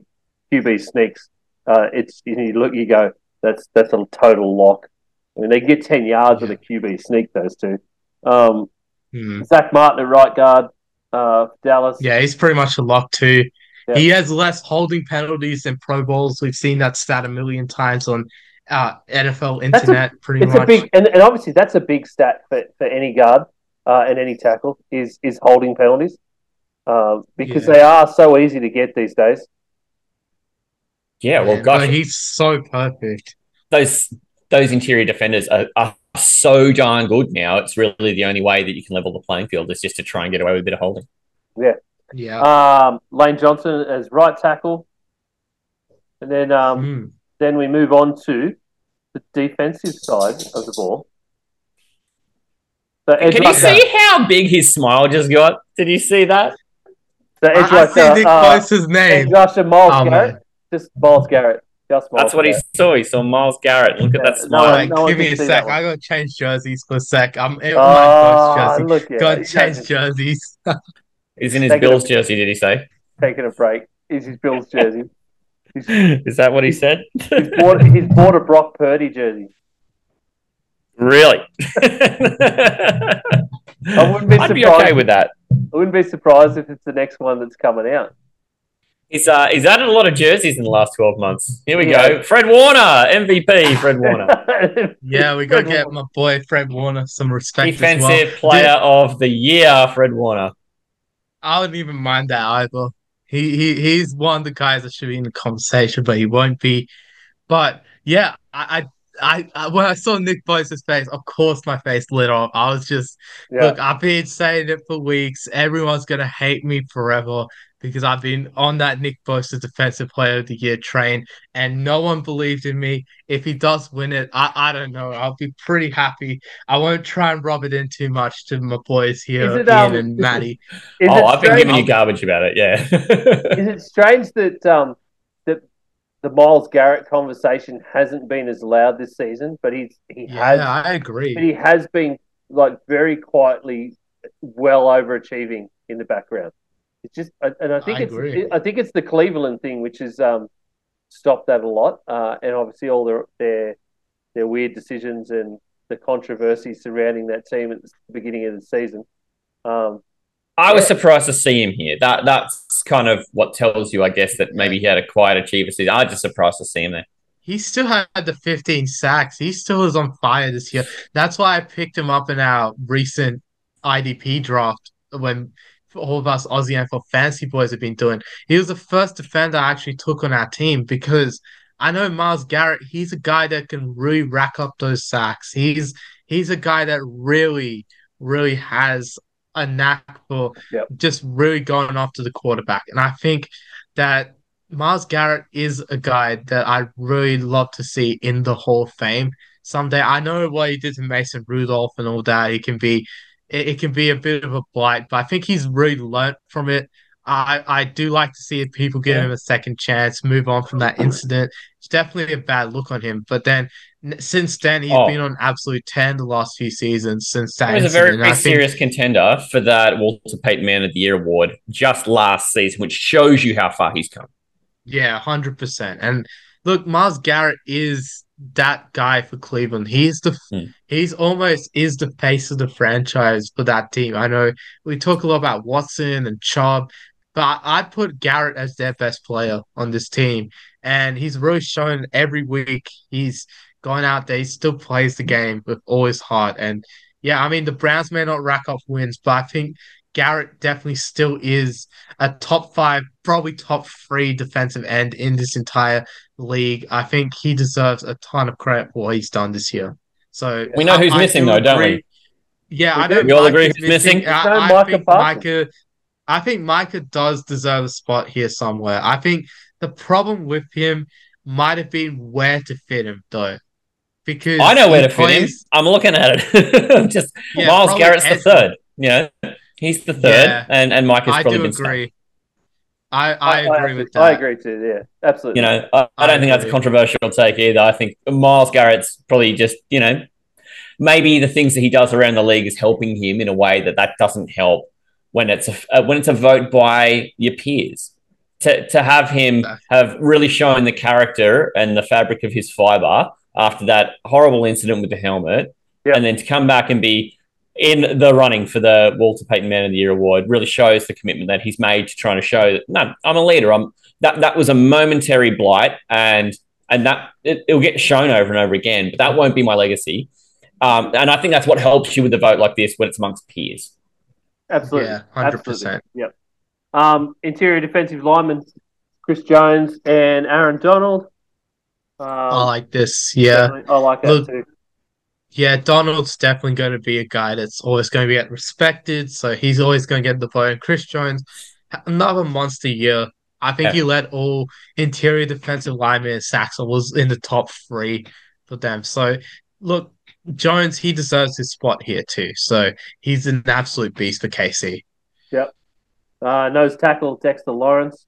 QB 0.52 0.80
sneaks. 0.80 1.28
Uh, 1.66 1.88
it's 1.92 2.22
you 2.24 2.52
look, 2.54 2.74
you 2.74 2.86
go, 2.86 3.12
that's 3.42 3.68
that's 3.74 3.92
a 3.92 4.04
total 4.10 4.56
lock. 4.56 4.88
I 5.36 5.40
mean, 5.42 5.50
they 5.50 5.60
get 5.60 5.84
ten 5.84 6.06
yards 6.06 6.40
with 6.40 6.50
a 6.50 6.56
QB 6.56 7.00
sneak. 7.02 7.32
Those 7.34 7.54
two. 7.56 7.78
Um, 8.24 8.70
Hmm. 9.12 9.42
Zach 9.44 9.72
Martin 9.72 10.00
at 10.00 10.08
right 10.08 10.34
guard. 10.36 10.66
Uh, 11.12 11.46
Dallas. 11.64 11.96
Yeah, 12.00 12.20
he's 12.20 12.34
pretty 12.34 12.54
much 12.54 12.76
a 12.76 12.82
lock 12.82 13.10
too. 13.10 13.44
Yeah. 13.88 13.96
He 13.96 14.09
has 14.09 14.31
less 14.31 14.61
holding 14.61 15.05
penalties 15.07 15.62
than 15.62 15.79
Pro 15.79 16.03
Bowls. 16.05 16.42
We've 16.42 16.55
seen 16.55 16.79
that 16.79 16.96
stat 16.96 17.24
a 17.24 17.29
million 17.29 17.66
times 17.66 18.07
on 18.07 18.29
uh, 18.70 18.96
NFL 19.09 19.62
That's 19.62 19.85
a- 19.85 19.90
internet. 19.90 20.20
pretty 20.20 20.44
it's 20.44 20.53
much. 20.53 20.62
a 20.64 20.66
big 20.66 20.90
and, 20.92 21.09
and 21.09 21.22
obviously 21.22 21.53
that's 21.55 21.74
a 21.74 21.81
big 21.81 22.07
stat 22.07 22.42
for, 22.51 22.64
for 22.77 22.87
any 22.87 23.14
guard 23.14 23.44
uh, 23.87 24.05
and 24.07 24.18
any 24.18 24.37
tackle 24.37 24.79
is 24.90 25.18
is 25.22 25.38
holding 25.40 25.74
penalties 25.74 26.18
uh, 26.87 27.20
because 27.38 27.66
Yeah. 27.66 27.72
they 27.72 27.81
are 27.81 28.07
so 28.07 28.37
easy 28.37 28.61
to 28.61 28.68
get 28.68 28.94
these 28.94 29.14
days. 29.14 29.46
Yeah, 31.20 31.40
well, 31.40 31.55
Man, 31.57 31.62
gosh, 31.64 31.81
but 31.81 31.88
he's 31.90 32.14
so 32.14 32.62
perfect. 32.62 33.37
those 33.70 34.12
those 34.51 34.70
interior 34.72 35.05
defenders 35.05 35.48
are, 35.48 35.66
are 35.77 35.94
so 36.16 36.72
darn 36.72 37.07
good 37.07 37.33
now. 37.33 37.59
It's 37.59 37.77
really 37.77 38.14
the 38.14 38.24
only 38.27 38.40
way 38.40 38.62
that 38.64 38.74
you 38.74 38.85
can 38.85 38.94
level 38.94 39.12
the 39.12 39.20
playing 39.20 39.48
field 39.48 39.70
is 39.70 39.81
just 39.81 39.96
to 39.96 40.03
try 40.03 40.24
and 40.24 40.33
get 40.33 40.40
away 40.40 40.53
with 40.53 40.61
a 40.61 40.64
bit 40.64 40.74
of 40.74 40.81
holding. 40.81 41.07
Yeah. 41.59 41.72
Um, 42.14 43.00
Lane 43.10 43.36
Johnson 43.38 43.82
as 43.82 44.08
right 44.10 44.36
tackle, 44.36 44.86
and 46.20 46.30
then 46.30 46.52
um, 46.52 46.78
Hmm. 46.82 47.04
then 47.38 47.56
we 47.58 47.66
move 47.68 47.92
on 47.92 48.14
to 48.26 48.54
the 49.14 49.22
defensive 49.34 49.94
side 49.94 50.34
of 50.54 50.64
the 50.66 50.72
ball. 50.76 51.06
The 53.06 53.22
edge 53.22 53.34
Can 53.36 53.42
you 53.44 53.54
see 53.54 53.82
how 53.96 54.26
big 54.26 54.48
his 54.48 54.74
smile 54.74 55.08
just 55.08 55.30
got? 55.30 55.60
Did 55.76 55.88
you 55.88 55.98
see 55.98 56.24
that? 56.26 56.54
the 57.40 57.50
edge 57.56 57.70
I, 57.72 57.82
I 57.82 57.86
see 57.86 58.00
rusher, 58.00 58.14
Nick 58.14 58.26
uh, 58.26 58.42
Bosa's 58.44 58.82
edge 58.82 58.88
name. 58.88 59.30
rusher 59.30 59.64
Myles 59.64 59.92
Oh, 59.94 60.04
Garrett, 60.04 60.32
man. 60.34 60.40
just 60.72 60.90
Myles 60.96 61.26
Garrett, 61.28 61.60
just 61.90 62.12
Myles 62.12 62.22
That's 62.24 62.34
what 62.34 62.46
he 62.46 62.54
saw. 62.74 62.94
He 62.96 63.04
saw 63.04 63.22
Myles 63.22 63.58
Garrett. 63.62 64.00
Look 64.00 64.14
at 64.16 64.22
that 64.24 64.38
smile. 64.38 64.62
one- 64.62 64.70
Alright, 64.70 64.88
no 64.90 65.06
give 65.08 65.18
me 65.18 65.26
a 65.28 65.30
see 65.30 65.36
sec. 65.36 65.48
that 65.48 65.64
one. 65.66 65.72
I 65.74 65.82
gotta 65.82 65.98
change 65.98 66.34
jerseys 66.36 66.84
for 66.88 66.96
a 66.96 67.00
sec. 67.00 67.36
I'm 67.38 67.60
in 67.60 67.74
Oh, 67.74 67.78
my 67.78 68.56
first 68.56 68.78
jersey. 68.78 68.84
look 68.92 69.10
at 69.12 69.20
Gotta 69.20 69.44
change 69.44 69.86
jerseys. 69.86 70.58
He's 71.40 71.55
in 71.55 71.62
his 71.62 71.70
Take 71.72 71.79
it 71.79 71.88
Bills 71.88 72.05
jersey, 72.05 72.35
did 72.37 72.48
he 72.48 72.55
say? 72.55 72.87
Taking 73.20 73.44
a 73.46 73.51
break. 73.51 73.85
Is 74.09 74.24
his 74.27 74.37
Bills 74.38 74.66
jersey? 74.72 75.05
Is 75.74 76.37
that 76.38 76.53
what 76.53 76.64
he 76.64 76.72
said? 76.72 77.05
He's 77.14 77.48
bought, 77.59 77.83
he's 77.85 78.09
bought 78.09 78.35
a 78.35 78.40
Brock 78.40 78.74
Purdy 78.79 79.11
jersey. 79.11 79.48
really? 80.96 81.38
I 83.87 84.11
wouldn't 84.11 84.29
be 84.31 84.37
I'd 84.38 84.53
be 84.55 84.62
surprised. 84.62 84.83
okay 84.85 84.92
with 84.92 85.07
that. 85.07 85.31
I 85.53 85.77
wouldn't 85.77 85.92
be 85.92 86.03
surprised 86.03 86.59
if 86.59 86.68
it's 86.70 86.83
the 86.85 86.92
next 86.92 87.20
one 87.20 87.38
that's 87.40 87.57
coming 87.57 87.87
out. 87.92 88.14
He's 89.09 89.27
uh, 89.27 89.46
he's 89.51 89.64
added 89.64 89.88
a 89.88 89.92
lot 89.92 90.07
of 90.07 90.14
jerseys 90.14 90.59
in 90.59 90.64
the 90.64 90.70
last 90.70 90.92
12 90.96 91.18
months. 91.18 91.62
Here 91.64 91.79
we 91.79 91.88
Yeah. 91.90 92.09
go. 92.09 92.22
Fred 92.22 92.46
Warner, 92.46 92.79
MVP, 92.79 93.77
Fred 93.79 93.98
Warner. 93.98 94.27
Yeah, 95.03 95.37
we 95.37 95.46
gotta 95.46 95.62
get 95.62 95.90
my 95.92 96.03
boy 96.14 96.40
Fred 96.48 96.70
Warner 96.70 97.07
some 97.07 97.33
respect 97.33 97.81
as 97.81 97.81
well. 97.81 98.09
Defensive 98.11 98.38
player 98.40 98.72
of 98.72 99.18
the 99.18 99.29
year, 99.29 99.87
Fred 99.94 100.12
Warner. 100.12 100.51
I 101.48 101.61
wouldn't 101.61 101.76
even 101.76 101.96
mind 101.96 102.28
that 102.28 102.42
either. 102.44 102.88
He 103.24 103.56
he 103.56 103.74
he's 103.80 104.14
one 104.14 104.38
of 104.38 104.44
the 104.44 104.52
guys 104.52 104.82
that 104.82 104.92
should 104.92 105.08
be 105.08 105.16
in 105.16 105.24
the 105.24 105.32
conversation, 105.32 106.04
but 106.04 106.18
he 106.18 106.26
won't 106.26 106.61
be. 106.61 106.88
But 107.48 107.84
yeah, 108.04 108.37
I 108.52 108.87
I, 109.20 109.48
I, 109.54 109.68
when 109.68 109.84
I 109.84 109.94
saw 109.94 110.18
Nick 110.18 110.44
Bosa's 110.44 110.82
face, 110.87 111.08
of 111.08 111.24
course 111.24 111.64
my 111.66 111.78
face 111.78 112.06
lit 112.11 112.30
up. 112.30 112.50
I 112.54 112.70
was 112.70 112.87
just 112.87 113.16
Yeah. 113.50 113.66
look, 113.66 113.78
I've 113.78 114.00
been 114.00 114.26
saying 114.26 114.68
it 114.68 114.80
for 114.87 114.98
weeks. 114.98 115.48
Everyone's 115.52 116.04
gonna 116.04 116.28
hate 116.28 116.64
me 116.64 116.82
forever 116.90 117.46
because 117.80 118.04
I've 118.04 118.20
been 118.20 118.50
on 118.56 118.78
that 118.78 119.00
Nick 119.00 119.18
Bosa 119.26 119.60
defensive 119.60 120.08
player 120.08 120.38
of 120.38 120.46
the 120.46 120.56
year 120.56 120.76
train 120.76 121.24
and 121.54 121.84
no 121.84 122.00
one 122.00 122.22
believed 122.22 122.66
in 122.66 122.78
me. 122.78 123.04
If 123.28 123.44
he 123.44 123.54
does 123.54 123.92
win 123.92 124.12
it, 124.12 124.30
I, 124.32 124.52
I 124.54 124.72
don't 124.72 124.92
know. 124.92 125.12
I'll 125.12 125.34
be 125.36 125.54
pretty 125.58 125.90
happy. 125.90 126.40
I 126.66 126.78
won't 126.78 127.04
try 127.04 127.32
and 127.32 127.44
rub 127.44 127.64
it 127.64 127.72
in 127.74 127.88
too 127.88 128.08
much 128.08 128.46
to 128.46 128.60
my 128.60 128.78
boys 128.86 129.22
here, 129.22 129.50
Is 129.50 129.56
it, 129.56 129.68
Ian 129.68 129.90
um, 129.92 129.94
and 129.94 130.16
Matty. 130.16 130.58
Is 131.00 131.08
oh, 131.10 131.24
I've 131.26 131.42
been 131.42 131.56
giving 131.56 131.74
you 131.76 131.86
garbage 131.86 132.22
about 132.22 132.42
it, 132.42 132.56
yeah. 132.56 132.80
Is 132.90 133.68
it 133.68 133.80
strange 133.80 134.32
that 134.32 134.64
um 134.66 134.96
that 135.46 135.60
the 136.22 136.30
Myles 136.30 136.68
Garrett 136.68 137.08
conversation 137.08 137.80
hasn't 137.92 138.28
been 138.28 138.48
as 138.48 138.62
loud 138.62 138.98
this 138.98 139.16
season, 139.16 139.58
but 139.62 139.72
he's 139.72 139.96
he 140.08 140.26
Yeah, 140.28 140.44
has 140.44 140.60
I 140.60 140.94
agree. 140.94 141.34
but 141.34 141.42
he 141.42 141.52
has 141.52 141.86
been 141.88 142.18
like 142.50 142.78
very 142.88 143.16
quietly 143.16 143.96
well 144.40 144.86
overachieving 144.86 145.68
in 145.88 145.98
the 145.98 146.04
background. 146.04 146.52
It's 147.08 147.16
just 147.16 147.32
and 147.40 147.54
and 147.60 147.72
I 147.72 147.80
think 147.80 147.98
I 147.98 148.00
it's 148.00 148.14
agree. 148.14 148.46
I 148.52 148.58
think 148.60 148.78
it's 148.78 148.92
the 148.92 149.02
Cleveland 149.02 149.62
thing 149.62 149.80
which 149.82 149.98
has 149.98 150.20
um 150.20 150.48
stopped 151.10 151.48
that 151.48 151.62
a 151.64 151.68
lot, 151.68 152.00
uh, 152.08 152.36
and 152.42 152.54
obviously 152.54 152.90
all 152.90 153.04
their 153.04 153.24
their 153.38 153.76
their 154.34 154.46
weird 154.46 154.74
decisions 154.74 155.30
and 155.30 155.58
the 155.88 155.96
controversy 155.96 156.74
surrounding 156.74 157.28
that 157.28 157.46
team 157.46 157.72
at 157.72 157.82
the 157.82 157.90
beginning 158.12 158.46
of 158.46 158.54
the 158.54 158.62
season. 158.62 159.04
Um, 159.64 160.02
I 160.56 160.72
was 160.74 160.82
Yeah. 160.82 160.88
surprised 160.88 161.26
to 161.26 161.32
see 161.32 161.62
him 161.62 161.70
here. 161.70 161.96
That 162.00 162.24
That's 162.24 162.82
kind 162.84 163.08
of 163.08 163.24
what 163.32 163.54
tells 163.54 163.92
you, 163.92 164.02
I 164.02 164.10
guess, 164.10 164.36
that 164.38 164.54
maybe 164.54 164.78
he 164.78 164.86
had 164.86 164.98
a 164.98 165.06
quiet 165.06 165.38
achiever 165.38 165.70
season. 165.70 165.94
I 165.94 166.04
was 166.04 166.12
just 166.12 166.22
surprised 166.22 166.58
to 166.58 166.64
see 166.64 166.84
him 166.84 166.92
there. 166.92 167.06
He 167.40 167.58
still 167.58 167.86
had 167.86 168.08
the 168.26 168.34
15 168.34 168.86
sacks. 168.86 169.38
He 169.38 169.52
still 169.52 169.84
is 169.84 169.96
on 169.96 170.12
fire 170.14 170.50
this 170.50 170.74
year. 170.74 170.84
That's 171.14 171.38
why 171.38 171.56
I 171.56 171.60
picked 171.60 171.96
him 171.96 172.10
up 172.10 172.28
in 172.28 172.38
our 172.40 172.74
recent 172.86 173.42
IDP 173.84 174.40
draft 174.40 174.90
when 175.12 175.52
all 175.98 176.18
of 176.18 176.26
us 176.26 176.46
Aussie 176.46 176.76
NFL 176.76 177.02
fantasy 177.11 177.46
boys 177.46 177.70
have 177.70 177.80
been 177.80 177.94
doing. 177.94 178.22
He 178.46 178.56
was 178.56 178.68
the 178.68 178.76
first 178.76 179.16
defender 179.16 179.58
I 179.58 179.70
actually 179.70 179.96
took 179.96 180.24
on 180.24 180.32
our 180.32 180.48
team 180.48 180.84
because 180.84 181.40
I 181.80 181.92
know 181.92 182.08
Myles 182.08 182.44
Garrett, 182.44 182.82
he's 182.88 183.12
a 183.12 183.18
guy 183.18 183.46
that 183.48 183.68
can 183.68 183.94
really 183.96 184.22
rack 184.22 184.58
up 184.58 184.74
those 184.78 185.06
sacks. 185.06 185.52
He's 185.52 185.94
he's 186.26 186.50
a 186.50 186.56
guy 186.56 186.84
that 186.87 187.00
really, 187.04 187.87
really 188.20 188.56
has 188.56 189.18
a 189.54 189.66
knack 189.66 190.20
for 190.28 190.52
Yep. 190.72 190.88
just 190.96 191.22
really 191.24 191.61
going 191.61 191.96
after 191.96 192.22
the 192.22 192.32
quarterback. 192.32 192.82
And 192.88 193.00
I 193.00 193.11
think 193.22 193.48
that 193.96 194.37
Myles 194.70 195.06
Garrett 195.06 195.44
is 195.52 195.80
a 195.88 195.96
guy 195.96 196.37
that 196.46 196.66
I 196.66 196.87
really 196.96 197.38
love 197.38 197.70
to 197.72 197.84
see 197.84 198.18
in 198.22 198.42
the 198.42 198.54
Hall 198.54 198.82
of 198.84 198.92
Fame 198.94 199.30
someday. 199.62 200.00
I 200.00 200.20
know 200.20 200.48
what 200.50 200.70
he 200.70 200.76
did 200.76 200.94
to 200.94 201.02
Mason 201.02 201.44
Rudolph 201.48 201.92
and 201.98 202.06
all 202.06 202.22
that. 202.24 202.50
He 202.50 202.58
can 202.58 202.78
be 202.78 203.06
it, 203.48 203.68
it 203.68 203.80
can 203.80 203.92
be 203.92 204.11
a 204.11 204.16
bit 204.16 204.44
of 204.44 204.54
a 204.54 204.62
blight, 204.74 205.06
but 205.08 205.16
I 205.16 205.22
think 205.24 205.44
he's 205.44 205.66
really 205.66 205.96
learnt 205.96 206.37
from 206.48 206.68
it. 206.68 206.88
I, 207.26 207.62
I 207.66 207.84
do 207.84 208.08
like 208.08 208.32
to 208.32 208.40
see 208.40 208.62
if 208.62 208.72
people 208.72 209.00
give 209.02 209.16
him 209.22 209.30
a 209.30 209.37
second 209.37 209.78
chance, 209.78 210.24
move 210.24 210.48
on 210.48 210.62
from 210.62 210.78
that 210.78 210.98
incident. 210.98 211.52
It's 211.78 211.88
definitely 211.88 212.32
a 212.32 212.38
bad 212.38 212.72
look 212.72 212.90
on 212.90 213.02
him. 213.02 213.26
But 213.28 213.44
then 213.44 213.68
n- 214.02 214.18
since 214.18 214.56
then, 214.56 214.82
he's 214.82 214.92
Oh. 214.92 215.06
been 215.06 215.20
on 215.20 215.37
absolute 215.38 215.84
10 215.84 216.16
the 216.16 216.24
last 216.24 216.56
few 216.56 216.70
seasons 216.70 217.28
since 217.28 217.54
that 217.56 217.76
He 217.76 217.82
was 217.82 217.94
a 217.94 217.98
very, 217.98 218.08
incident. 218.14 218.34
Think- 218.34 218.42
serious 218.42 218.74
contender 218.74 219.44
for 219.50 219.61
that 219.61 219.98
Walter 219.98 220.38
Payton 220.42 220.64
Man 220.64 220.84
of 220.84 220.94
the 220.94 221.00
Year 221.00 221.16
award 221.20 221.50
just 221.68 222.06
last 222.06 222.50
season, 222.50 222.80
which 222.80 222.92
shows 222.92 223.44
you 223.44 223.54
how 223.54 223.70
far 223.70 223.92
he's 223.94 224.08
come. 224.08 224.28
Yeah, 224.87 225.18
hundred 225.18 225.58
percent. 225.58 226.00
And 226.00 226.26
look, 226.64 226.87
Myles 226.87 227.18
Garrett 227.18 227.58
is 227.66 228.24
that 228.55 228.92
guy 228.92 229.22
for 229.22 229.37
Cleveland. 229.37 229.88
He's 229.88 230.20
the 230.20 230.38
Hmm. 230.51 230.66
he's 230.87 231.12
almost 231.12 231.70
is 231.74 231.96
the 231.96 232.11
face 232.18 232.51
of 232.51 232.59
the 232.59 232.68
franchise 232.68 233.51
for 233.55 233.64
that 233.64 233.92
team. 233.92 234.14
I 234.16 234.27
know 234.29 234.53
we 234.85 234.96
talk 234.96 235.22
a 235.22 235.27
lot 235.27 235.37
about 235.37 235.64
Watson 235.66 236.27
and 236.27 236.40
Chubb, 236.40 236.90
but 237.35 237.42
I, 237.42 237.81
I 237.81 237.83
put 237.83 238.20
Garrett 238.20 238.57
as 238.57 238.77
their 238.77 238.92
best 238.94 239.24
player 239.24 239.61
on 239.77 239.90
this 239.90 240.09
team, 240.09 240.51
and 240.83 241.18
he's 241.18 241.38
really 241.38 241.61
shown 241.61 242.07
every 242.12 242.42
week 242.44 242.88
he's 243.11 243.46
gone 243.83 244.05
out 244.05 244.27
there. 244.27 244.38
He 244.38 244.44
still 244.44 244.74
plays 244.79 245.16
the 245.16 245.22
game 245.24 245.62
with 245.66 245.81
all 245.87 246.05
his 246.07 246.20
heart, 246.20 246.57
and 246.59 246.85
yeah, 247.22 247.42
I 247.42 247.48
mean 247.48 247.64
the 247.64 247.72
Browns 247.72 248.12
may 248.12 248.24
not 248.24 248.42
rack 248.42 248.62
up 248.68 248.79
wins, 248.87 249.18
but 249.18 249.33
I 249.33 249.42
think 249.42 249.77
Garrett 250.14 250.61
definitely 250.61 250.94
still 250.96 251.38
is 251.42 251.87
a 252.18 252.31
top 252.33 252.74
five, 252.74 253.03
probably 253.24 253.55
top 253.55 253.87
three 254.07 254.33
defensive 254.33 254.85
end 254.85 255.14
in 255.14 255.37
this 255.37 255.57
entire 255.57 256.05
league. 256.38 256.87
I 256.90 257.03
think 257.03 257.35
he 257.35 257.55
deserves 257.55 258.03
a 258.05 258.14
ton 258.16 258.48
of 258.48 258.57
credit 258.59 258.92
for 258.92 259.05
what 259.07 259.14
he's 259.16 259.31
done 259.31 259.53
this 259.53 259.74
year. 259.74 259.96
So 260.31 260.66
We 260.77 260.85
know 260.85 260.94
I- 260.94 260.98
who's 260.98 261.12
I 261.12 261.18
missing, 261.18 261.44
do 261.44 261.51
though, 261.53 261.61
don't 261.61 261.81
agree- 261.81 261.96
we? 261.96 262.05
Yeah, 262.70 262.96
We 262.98 263.03
I 263.03 263.07
don't. 263.09 263.27
We 263.27 263.33
all 263.33 263.46
agree 263.46 263.66
who's 263.66 263.88
missing? 263.88 264.27
I, 264.27 264.68
I 264.79 264.85
think 264.85 265.07
Micah, 265.07 265.66
I 266.27 266.40
think 266.40 266.61
Micah 266.62 267.01
does 267.01 267.42
deserve 267.44 267.85
a 267.87 267.88
spot 267.88 268.29
here 268.29 268.48
somewhere. 268.51 269.01
I 269.03 269.16
think 269.16 269.46
the 269.81 269.88
problem 269.88 270.44
with 270.44 270.64
him 270.74 271.07
might 271.46 271.79
have 271.79 271.90
been 271.90 272.31
where 272.31 272.61
to 272.61 272.74
fit 272.87 273.07
him 273.07 273.24
though, 273.31 273.57
because 274.27 274.61
I 274.61 274.74
know 274.74 274.90
where 274.90 275.01
he 275.03 275.09
to 275.09 275.14
fit 275.14 275.42
him. 275.42 275.48
I'm 275.72 275.87
looking 275.87 276.14
at 276.14 276.37
it. 276.55 277.09
Just 277.11 277.35
Yeah, 277.55 277.68
Myles 277.68 277.94
Garrett's 277.98 278.24
the 278.24 278.31
Ed- 278.33 278.40
third. 278.42 278.77
You 278.98 279.09
know, 279.09 279.29
he's 279.77 280.05
the 280.05 280.12
third, 280.12 280.24
Yeah. 280.48 280.66
and 280.68 280.92
and 280.92 281.07
Mike 281.07 281.24
has 281.24 281.37
I 281.37 281.42
probably 281.42 281.59
do 281.59 281.62
been 281.64 281.72
stuck. 281.72 281.87
agree. 281.87 282.12
I 283.10 283.34
I 283.34 283.60
agree 283.60 283.94
with 283.94 284.12
that. 284.12 284.22
I 284.22 284.30
agree 284.32 284.56
too. 284.56 284.82
Yeah, 284.86 285.02
absolutely. 285.28 285.60
You 285.62 285.66
know, 285.66 285.88
I, 285.92 285.98
I 286.02 286.08
I 286.18 286.26
don't 286.26 286.40
think 286.40 286.50
that's 286.50 286.64
a 286.64 286.70
controversial 286.70 287.18
take 287.30 287.58
either. 287.58 287.80
I 287.80 287.92
think 287.92 288.16
Myles 288.28 288.70
Garrett's 288.70 289.22
probably 289.28 289.54
just, 289.54 289.76
you 289.88 290.00
know, 290.00 290.22
maybe 290.98 291.38
the 291.38 291.48
things 291.48 291.74
that 291.74 291.80
he 291.80 291.90
does 291.90 292.12
around 292.12 292.34
the 292.34 292.42
league 292.42 292.66
is 292.66 292.78
helping 292.78 293.16
him 293.22 293.40
in 293.40 293.48
a 293.48 293.52
way 293.54 293.80
that 293.82 293.96
that 293.96 294.14
doesn't 294.18 294.50
help 294.50 294.90
when 295.32 295.48
it's 295.48 295.68
a 295.68 295.76
uh, 295.90 296.02
when 296.02 296.18
it's 296.18 296.28
a 296.28 296.32
vote 296.34 296.70
by 296.70 297.32
your 297.38 297.54
peers. 297.54 298.12
To 298.60 298.88
to 298.88 299.02
have 299.02 299.30
him 299.30 299.64
have 299.88 300.16
really 300.18 300.48
shown 300.48 300.84
the 300.84 300.92
character 300.92 301.72
and 301.76 301.96
the 301.96 302.02
fabric 302.02 302.42
of 302.42 302.52
his 302.52 302.70
fiber 302.72 303.30
after 303.56 303.86
that 303.86 304.14
horrible 304.24 304.64
incident 304.64 305.00
with 305.00 305.10
the 305.10 305.16
helmet, 305.16 305.74
Yeah. 306.04 306.14
and 306.16 306.24
then 306.24 306.36
to 306.36 306.44
come 306.44 306.66
back 306.66 306.90
and 306.90 307.00
be 307.00 307.38
in 307.78 308.18
the 308.18 308.34
running 308.34 308.66
for 308.66 308.80
the 308.80 309.14
Walter 309.18 309.44
Payton 309.44 309.68
Man 309.68 309.84
of 309.84 309.92
the 309.92 309.98
Year 309.98 310.10
award 310.10 310.44
really 310.48 310.66
shows 310.66 311.06
the 311.06 311.14
commitment 311.14 311.48
that 311.48 311.62
he's 311.62 311.78
made 311.78 312.08
to 312.08 312.16
trying 312.16 312.36
to 312.36 312.46
show 312.46 312.72
that 312.72 312.84
no, 312.88 313.14
I'm 313.24 313.36
a 313.36 313.44
leader. 313.44 313.72
I'm 313.72 313.92
that 314.20 314.40
that 314.40 314.56
was 314.56 314.68
a 314.68 314.74
momentary 314.74 315.52
blight, 315.52 315.92
and 316.10 316.52
and 316.90 317.06
that 317.06 317.30
it, 317.44 317.64
it'll 317.68 317.80
get 317.80 318.00
shown 318.00 318.30
over 318.30 318.50
and 318.50 318.58
over 318.58 318.74
again. 318.74 319.10
But 319.10 319.18
that 319.18 319.36
won't 319.36 319.54
be 319.54 319.62
my 319.62 319.74
legacy. 319.74 320.28
Um, 320.80 321.12
and 321.14 321.30
I 321.30 321.40
think 321.40 321.52
that's 321.52 321.66
what 321.66 321.78
helps 321.78 322.16
you 322.16 322.22
with 322.22 322.34
a 322.34 322.38
vote 322.38 322.58
like 322.58 322.76
this 322.76 322.94
when 322.96 323.08
it's 323.08 323.18
amongst 323.18 323.48
peers. 323.48 323.92
absolutely. 324.70 325.10
Yeah, 325.10 325.22
hundred 325.30 325.58
Absolutely. 325.58 325.72
percent. 325.72 326.04
Yep. 326.14 326.34
Um, 326.94 327.34
interior 327.42 327.80
defensive 327.80 328.22
linemen, 328.24 328.64
Chris 329.22 329.42
Jones 329.42 329.98
and 330.04 330.46
Aaron 330.46 330.78
Donald. 330.78 331.26
Um, 332.20 332.28
I 332.28 332.64
like 332.64 332.90
this. 332.90 333.34
Yeah. 333.36 333.68
I 333.88 333.98
like 333.98 334.22
that 334.22 334.28
Look, 334.28 334.46
too. 334.48 334.64
Yeah, 335.58 335.76
Donald's 335.76 336.36
definitely 336.36 336.74
going 336.74 336.92
to 336.92 337.00
be 337.00 337.18
a 337.18 337.24
guy 337.24 337.56
that's 337.56 337.80
always 337.80 338.08
going 338.08 338.28
to 338.28 338.32
get 338.32 338.48
respected. 338.48 339.28
So 339.28 339.56
he's 339.56 339.80
always 339.80 340.06
going 340.06 340.22
to 340.22 340.28
get 340.28 340.38
the 340.38 340.46
vote. 340.46 340.70
And 340.70 340.80
Chris 340.80 341.04
Jones, 341.04 341.42
another 342.06 342.44
monster 342.44 342.86
year. 342.86 343.26
I 343.60 343.72
think 343.72 343.86
Yeah. 343.88 343.92
he 343.94 344.02
led 344.04 344.26
all 344.26 344.68
interior 344.96 345.46
defensive 345.46 345.94
linemen 345.94 346.30
in 346.34 346.40
sacks 346.40 346.78
and 346.78 346.86
was 346.88 347.12
in 347.16 347.26
the 347.26 347.40
top 347.40 347.72
three 347.88 348.24
for 348.66 348.76
them. 348.76 349.02
So 349.02 349.38
look, 349.80 350.12
Jones, 350.54 350.96
he 350.96 351.12
deserves 351.12 351.56
his 351.56 351.72
spot 351.72 352.04
here 352.04 352.22
too. 352.28 352.52
So 352.54 352.92
he's 353.20 353.48
an 353.48 353.64
absolute 353.66 354.14
beast 354.14 354.42
for 354.42 354.48
KC. 354.48 355.02
Yep. 355.50 355.74
Uh, 356.40 356.68
nose 356.68 356.96
tackle 356.96 357.36
Dexter 357.42 357.72
Lawrence. 357.72 358.26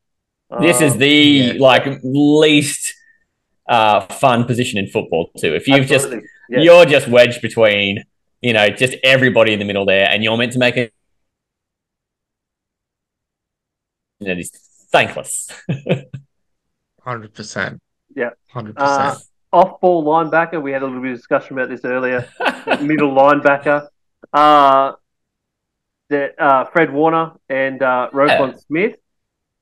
This 0.60 0.80
is 0.80 0.94
Um, 0.94 0.98
the 0.98 1.08
yeah. 1.14 1.52
like 1.60 1.86
least 2.02 2.92
uh, 3.68 4.00
fun 4.00 4.46
position 4.46 4.80
in 4.80 4.88
football 4.88 5.30
too. 5.38 5.54
If 5.54 5.68
you've 5.68 5.86
just 5.86 6.08
absolutely. 6.50 6.66
Yeah. 6.66 6.72
you're 6.72 6.84
just 6.86 7.08
wedged 7.08 7.40
between 7.42 8.04
you 8.40 8.52
know 8.52 8.68
just 8.70 8.94
everybody 9.04 9.52
in 9.52 9.58
the 9.58 9.64
middle 9.64 9.84
there, 9.86 10.08
and 10.10 10.22
you're 10.24 10.36
meant 10.36 10.52
to 10.52 10.58
make 10.58 10.76
it. 10.76 10.92
That 14.20 14.38
is 14.38 14.50
thankless. 14.92 15.48
Hundred 17.02 17.34
percent. 17.34 17.80
Yeah. 18.14 18.30
Hundred 18.50 18.74
Uh, 18.76 19.10
percent. 19.12 19.24
off 19.52 19.80
ball 19.80 20.04
linebacker. 20.04 20.60
We 20.62 20.72
had 20.72 20.82
a 20.82 20.86
little 20.86 21.00
bit 21.00 21.12
of 21.12 21.16
discussion 21.18 21.56
about 21.58 21.70
this 21.70 21.84
earlier. 21.84 22.28
Middle 22.82 23.12
linebacker. 23.14 23.88
Uh, 24.32 24.92
the, 26.10 26.38
uh, 26.42 26.64
Fred 26.66 26.92
Warner 26.92 27.32
and 27.48 27.82
uh, 27.82 28.10
Roquan 28.12 28.58
Smith. 28.66 28.96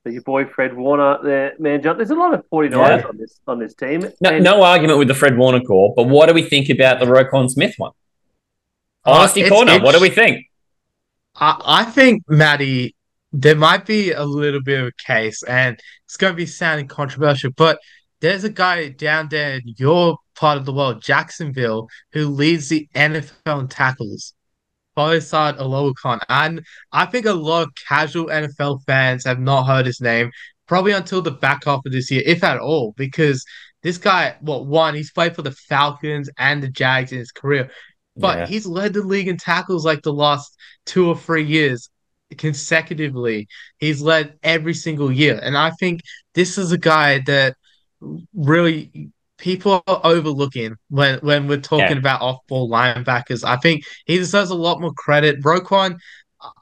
So 0.09 0.13
your 0.13 0.23
boy 0.23 0.47
Fred 0.47 0.75
Warner 0.75 1.19
there, 1.23 1.53
man. 1.59 1.83
John, 1.83 1.99
there's 1.99 2.09
a 2.09 2.15
lot 2.15 2.33
of 2.33 2.43
49ers 2.51 3.01
Yeah. 3.03 3.09
on 3.09 3.17
this 3.19 3.41
on 3.47 3.59
this 3.59 3.75
team. 3.75 4.01
No, 4.23 4.31
And- 4.31 4.43
no 4.43 4.63
argument 4.63 4.99
with 4.99 5.09
the 5.09 5.15
Fred 5.15 5.37
Warner 5.37 5.61
call, 5.61 5.93
but 5.95 6.05
what 6.09 6.29
do 6.29 6.35
we 6.35 6.41
think 6.43 6.71
about 6.71 6.99
the 6.99 7.05
Roquan 7.05 7.51
Smith 7.51 7.75
one? 7.77 7.93
Honesty 9.05 9.43
Uh, 9.43 9.47
it's- 9.47 9.53
corner. 9.55 9.85
What 9.85 9.95
do 9.95 10.01
we 10.01 10.09
think? 10.09 10.47
I, 11.37 11.61
I 11.63 11.85
think, 11.85 12.23
Matty, 12.27 12.95
there 13.33 13.55
might 13.55 13.85
be 13.85 14.13
a 14.13 14.25
little 14.25 14.63
bit 14.63 14.81
of 14.81 14.87
a 14.87 14.93
case, 15.07 15.43
and 15.43 15.79
it's 16.07 16.17
going 16.17 16.33
to 16.33 16.37
be 16.37 16.47
sounding 16.47 16.89
controversial, 16.89 17.51
but 17.55 17.79
there's 18.21 18.45
a 18.45 18.49
guy 18.51 18.89
down 18.89 19.29
there 19.29 19.57
in 19.57 19.75
your 19.77 20.17
part 20.37 20.57
of 20.57 20.65
the 20.65 20.73
world, 20.73 21.03
Jacksonville, 21.03 21.89
who 22.13 22.29
leads 22.29 22.71
the 22.71 22.89
NFL 22.95 23.61
in 23.61 23.69
tackles. 23.69 24.33
Foyesade 24.99 25.59
Oluokun. 25.59 26.19
And 26.29 26.65
I 26.93 27.07
think 27.07 27.27
a 27.27 27.33
lot 27.33 27.63
of 27.63 27.75
casual 27.89 28.27
NFL 28.27 28.85
fans 28.85 29.25
have 29.25 29.39
not 29.39 29.65
heard 29.65 29.87
his 29.87 30.01
name, 30.01 30.33
probably 30.67 30.93
until 30.93 31.23
the 31.23 31.31
back 31.31 31.65
half 31.65 31.83
of 31.87 31.93
this 31.93 32.11
year, 32.11 32.23
if 32.27 32.43
at 32.43 32.59
all, 32.59 32.95
because 32.97 33.45
this 33.85 33.97
guy, 33.97 34.35
well, 34.43 34.67
one, 34.67 34.95
he's 34.95 35.13
played 35.13 35.37
for 35.37 35.43
the 35.43 35.53
Falcons 35.53 36.29
and 36.37 36.61
the 36.63 36.69
Jags 36.69 37.13
in 37.13 37.19
his 37.19 37.31
career, 37.31 37.71
but 38.17 38.39
Yeah. 38.39 38.47
he's 38.47 38.67
led 38.67 38.93
the 38.93 39.03
league 39.03 39.29
in 39.29 39.37
tackles 39.37 39.85
like 39.85 40.03
the 40.03 40.13
last 40.13 40.57
two 40.85 41.07
or 41.07 41.17
three 41.17 41.45
years 41.45 41.89
consecutively. 42.37 43.47
He's 43.79 44.03
led 44.03 44.37
every 44.43 44.75
single 44.75 45.13
year. 45.13 45.39
And 45.41 45.57
I 45.57 45.71
think 45.71 46.01
this 46.35 46.59
is 46.59 46.73
a 46.73 46.79
guy 46.79 47.21
that 47.27 47.55
really 48.35 49.13
people 49.39 49.83
are 49.87 50.01
overlooking 50.05 50.77
when 50.91 51.19
when 51.21 51.47
we're 51.49 51.61
talking 51.61 51.97
Yeah. 51.97 51.99
about 51.99 52.23
off-ball 52.23 52.69
linebackers. 52.71 53.45
I 53.45 53.57
think 53.57 53.85
he 54.07 54.19
deserves 54.19 54.51
a 54.51 54.55
lot 54.55 54.81
more 54.81 54.93
credit. 54.97 55.43
Roquan, 55.43 55.99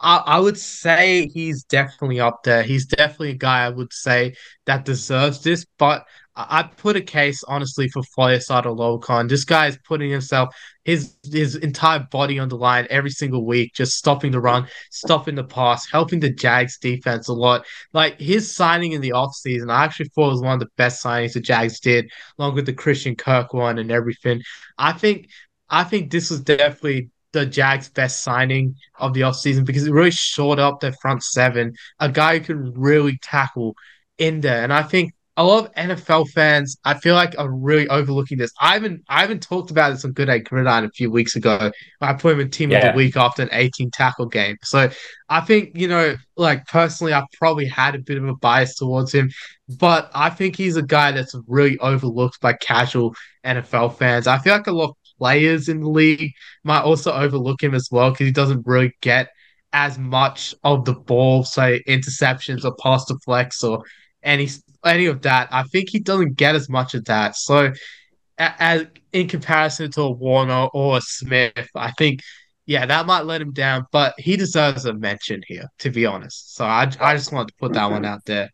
I, 0.00 0.16
I 0.26 0.40
would 0.40 0.58
say 0.58 1.28
he's 1.28 1.64
definitely 1.64 2.20
up 2.20 2.42
there. 2.44 2.62
He's 2.62 2.86
definitely 2.86 3.30
a 3.30 3.34
guy 3.34 3.64
I 3.64 3.70
would 3.70 3.92
say 3.92 4.34
that 4.66 4.84
deserves 4.84 5.42
this, 5.42 5.66
but 5.78 6.04
I- 6.36 6.62
put 6.64 6.96
a 6.96 7.00
case 7.00 7.42
honestly 7.48 7.88
for 7.88 8.02
Foyesade 8.02 8.64
Oluokun. 8.64 9.28
This 9.28 9.44
guy 9.44 9.68
is 9.68 9.78
putting 9.86 10.10
himself 10.10 10.54
his 10.84 11.16
his 11.32 11.56
entire 11.56 12.00
body 12.10 12.38
on 12.38 12.48
the 12.48 12.56
line 12.56 12.86
every 12.90 13.10
single 13.10 13.44
week, 13.44 13.72
just 13.74 13.96
stopping 13.96 14.32
the 14.32 14.40
run, 14.40 14.68
stopping 14.90 15.34
the 15.34 15.44
pass, 15.44 15.86
helping 15.90 16.20
the 16.20 16.30
Jags 16.30 16.78
defense 16.78 17.28
a 17.28 17.32
lot. 17.32 17.64
Like 17.92 18.20
his 18.20 18.54
signing 18.54 18.92
in 18.92 19.00
the 19.00 19.10
offseason, 19.10 19.70
I 19.70 19.84
actually 19.84 20.10
thought 20.10 20.32
was 20.32 20.42
one 20.42 20.54
of 20.54 20.60
the 20.60 20.68
best 20.76 21.02
signings 21.02 21.32
the 21.32 21.40
Jags 21.40 21.80
did, 21.80 22.10
along 22.38 22.54
with 22.54 22.66
the 22.66 22.72
Christian 22.72 23.16
Kirk 23.16 23.52
one 23.52 23.78
and 23.78 23.90
everything. 23.90 24.42
I 24.78 24.92
think 24.92 25.28
I 25.70 25.84
think 25.84 26.10
this 26.10 26.30
was 26.30 26.42
definitely 26.42 27.10
the 27.32 27.46
Jags' 27.46 27.88
best 27.88 28.22
signing 28.22 28.76
of 28.98 29.12
the 29.14 29.22
offseason 29.22 29.64
because 29.64 29.86
it 29.86 29.92
really 29.92 30.10
shored 30.10 30.58
up 30.58 30.80
their 30.80 30.92
front 30.92 31.22
seven, 31.22 31.74
a 32.00 32.08
guy 32.08 32.38
who 32.38 32.44
can 32.44 32.72
really 32.74 33.18
tackle 33.22 33.74
in 34.18 34.40
there. 34.40 34.62
And 34.62 34.72
I 34.72 34.82
think 34.82 35.12
a 35.38 35.44
lot 35.44 35.66
of 35.66 35.74
NFL 35.74 36.30
fans, 36.30 36.78
I 36.84 36.94
feel 36.94 37.14
like, 37.14 37.34
are 37.38 37.50
really 37.50 37.86
overlooking 37.88 38.38
this. 38.38 38.52
I 38.60 38.72
haven't 38.72 39.02
I 39.08 39.20
haven't 39.20 39.42
talked 39.42 39.70
about 39.70 39.90
this 39.90 40.04
on 40.04 40.12
Good 40.12 40.26
Day 40.26 40.38
Gridiron 40.38 40.84
a 40.84 40.90
few 40.90 41.10
weeks 41.10 41.36
ago. 41.36 41.70
I 42.00 42.12
put 42.14 42.32
him 42.32 42.40
in 42.40 42.50
team 42.50 42.70
of 42.70 42.74
Yeah. 42.74 42.92
the 42.92 42.96
week 42.96 43.16
after 43.16 43.42
an 43.42 43.50
18 43.52 43.90
tackle 43.90 44.26
game. 44.26 44.56
So 44.62 44.88
I 45.28 45.40
think, 45.42 45.72
you 45.74 45.88
know, 45.88 46.16
like 46.36 46.66
personally, 46.66 47.12
I've 47.12 47.30
probably 47.38 47.66
had 47.66 47.94
a 47.94 47.98
bit 47.98 48.16
of 48.16 48.26
a 48.26 48.34
bias 48.36 48.76
towards 48.76 49.12
him, 49.12 49.30
but 49.68 50.10
I 50.14 50.30
think 50.30 50.56
he's 50.56 50.76
a 50.76 50.82
guy 50.82 51.12
that's 51.12 51.34
really 51.46 51.78
overlooked 51.78 52.40
by 52.40 52.54
casual 52.54 53.14
NFL 53.44 53.96
fans. 53.98 54.26
I 54.26 54.38
feel 54.38 54.54
like 54.54 54.68
a 54.68 54.72
lot 54.72 54.90
of 54.90 54.96
players 55.18 55.68
in 55.68 55.80
the 55.80 55.88
league 55.88 56.32
might 56.64 56.82
also 56.82 57.12
overlook 57.12 57.62
him 57.62 57.74
as 57.74 57.88
well 57.90 58.10
because 58.10 58.26
he 58.26 58.32
doesn't 58.32 58.66
really 58.66 58.92
get 59.02 59.28
as 59.74 59.98
much 59.98 60.54
of 60.64 60.86
the 60.86 60.94
ball, 60.94 61.44
say 61.44 61.82
interceptions 61.86 62.64
or 62.64 62.74
pass 62.76 63.04
flex 63.24 63.62
or 63.62 63.82
any 64.22 64.48
any 64.86 65.06
of 65.06 65.22
that. 65.22 65.48
I 65.50 65.64
think 65.64 65.90
he 65.90 65.98
doesn't 65.98 66.36
get 66.36 66.54
as 66.54 66.68
much 66.68 66.94
of 66.94 67.04
that. 67.06 67.36
So, 67.36 67.72
as 68.38 68.86
in 69.12 69.28
comparison 69.28 69.90
to 69.92 70.02
a 70.02 70.10
Warner 70.10 70.68
or 70.72 70.98
a 70.98 71.00
Smith, 71.00 71.68
I 71.74 71.90
think 71.92 72.20
yeah, 72.66 72.84
that 72.84 73.06
might 73.06 73.24
let 73.24 73.40
him 73.40 73.52
down, 73.52 73.86
but 73.92 74.14
he 74.18 74.36
deserves 74.36 74.84
a 74.86 74.92
mention 74.92 75.40
here, 75.46 75.68
to 75.78 75.90
be 75.90 76.04
honest. 76.04 76.56
So 76.56 76.64
I 76.64 76.90
I 77.00 77.14
just 77.14 77.32
wanted 77.32 77.48
to 77.48 77.54
put 77.60 77.72
that 77.74 77.90
one 77.90 78.04
out 78.04 78.24
there. 78.24 78.50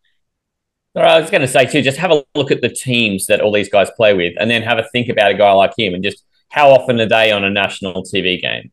I 0.95 1.19
was 1.19 1.31
going 1.31 1.41
to 1.41 1.49
say 1.49 1.65
too, 1.65 1.81
just 1.81 1.97
have 1.97 2.11
a 2.11 2.23
look 2.35 2.51
at 2.51 2.61
the 2.61 2.69
teams 2.69 3.25
that 3.27 3.41
all 3.41 3.51
these 3.51 3.71
guys 3.71 3.91
play 3.97 4.13
with, 4.13 4.35
and 4.39 4.51
then 4.51 4.63
have 4.63 4.79
a 4.79 4.85
think 4.93 5.09
about 5.09 5.31
a 5.31 5.35
guy 5.35 5.51
like 5.53 5.73
him, 5.79 5.95
and 5.95 6.05
just 6.05 6.23
how 6.51 6.71
often 6.71 7.01
are 7.01 7.09
they 7.09 7.33
on 7.33 7.45
a 7.45 7.51
national 7.51 8.03
TV 8.03 8.41
game? 8.41 8.71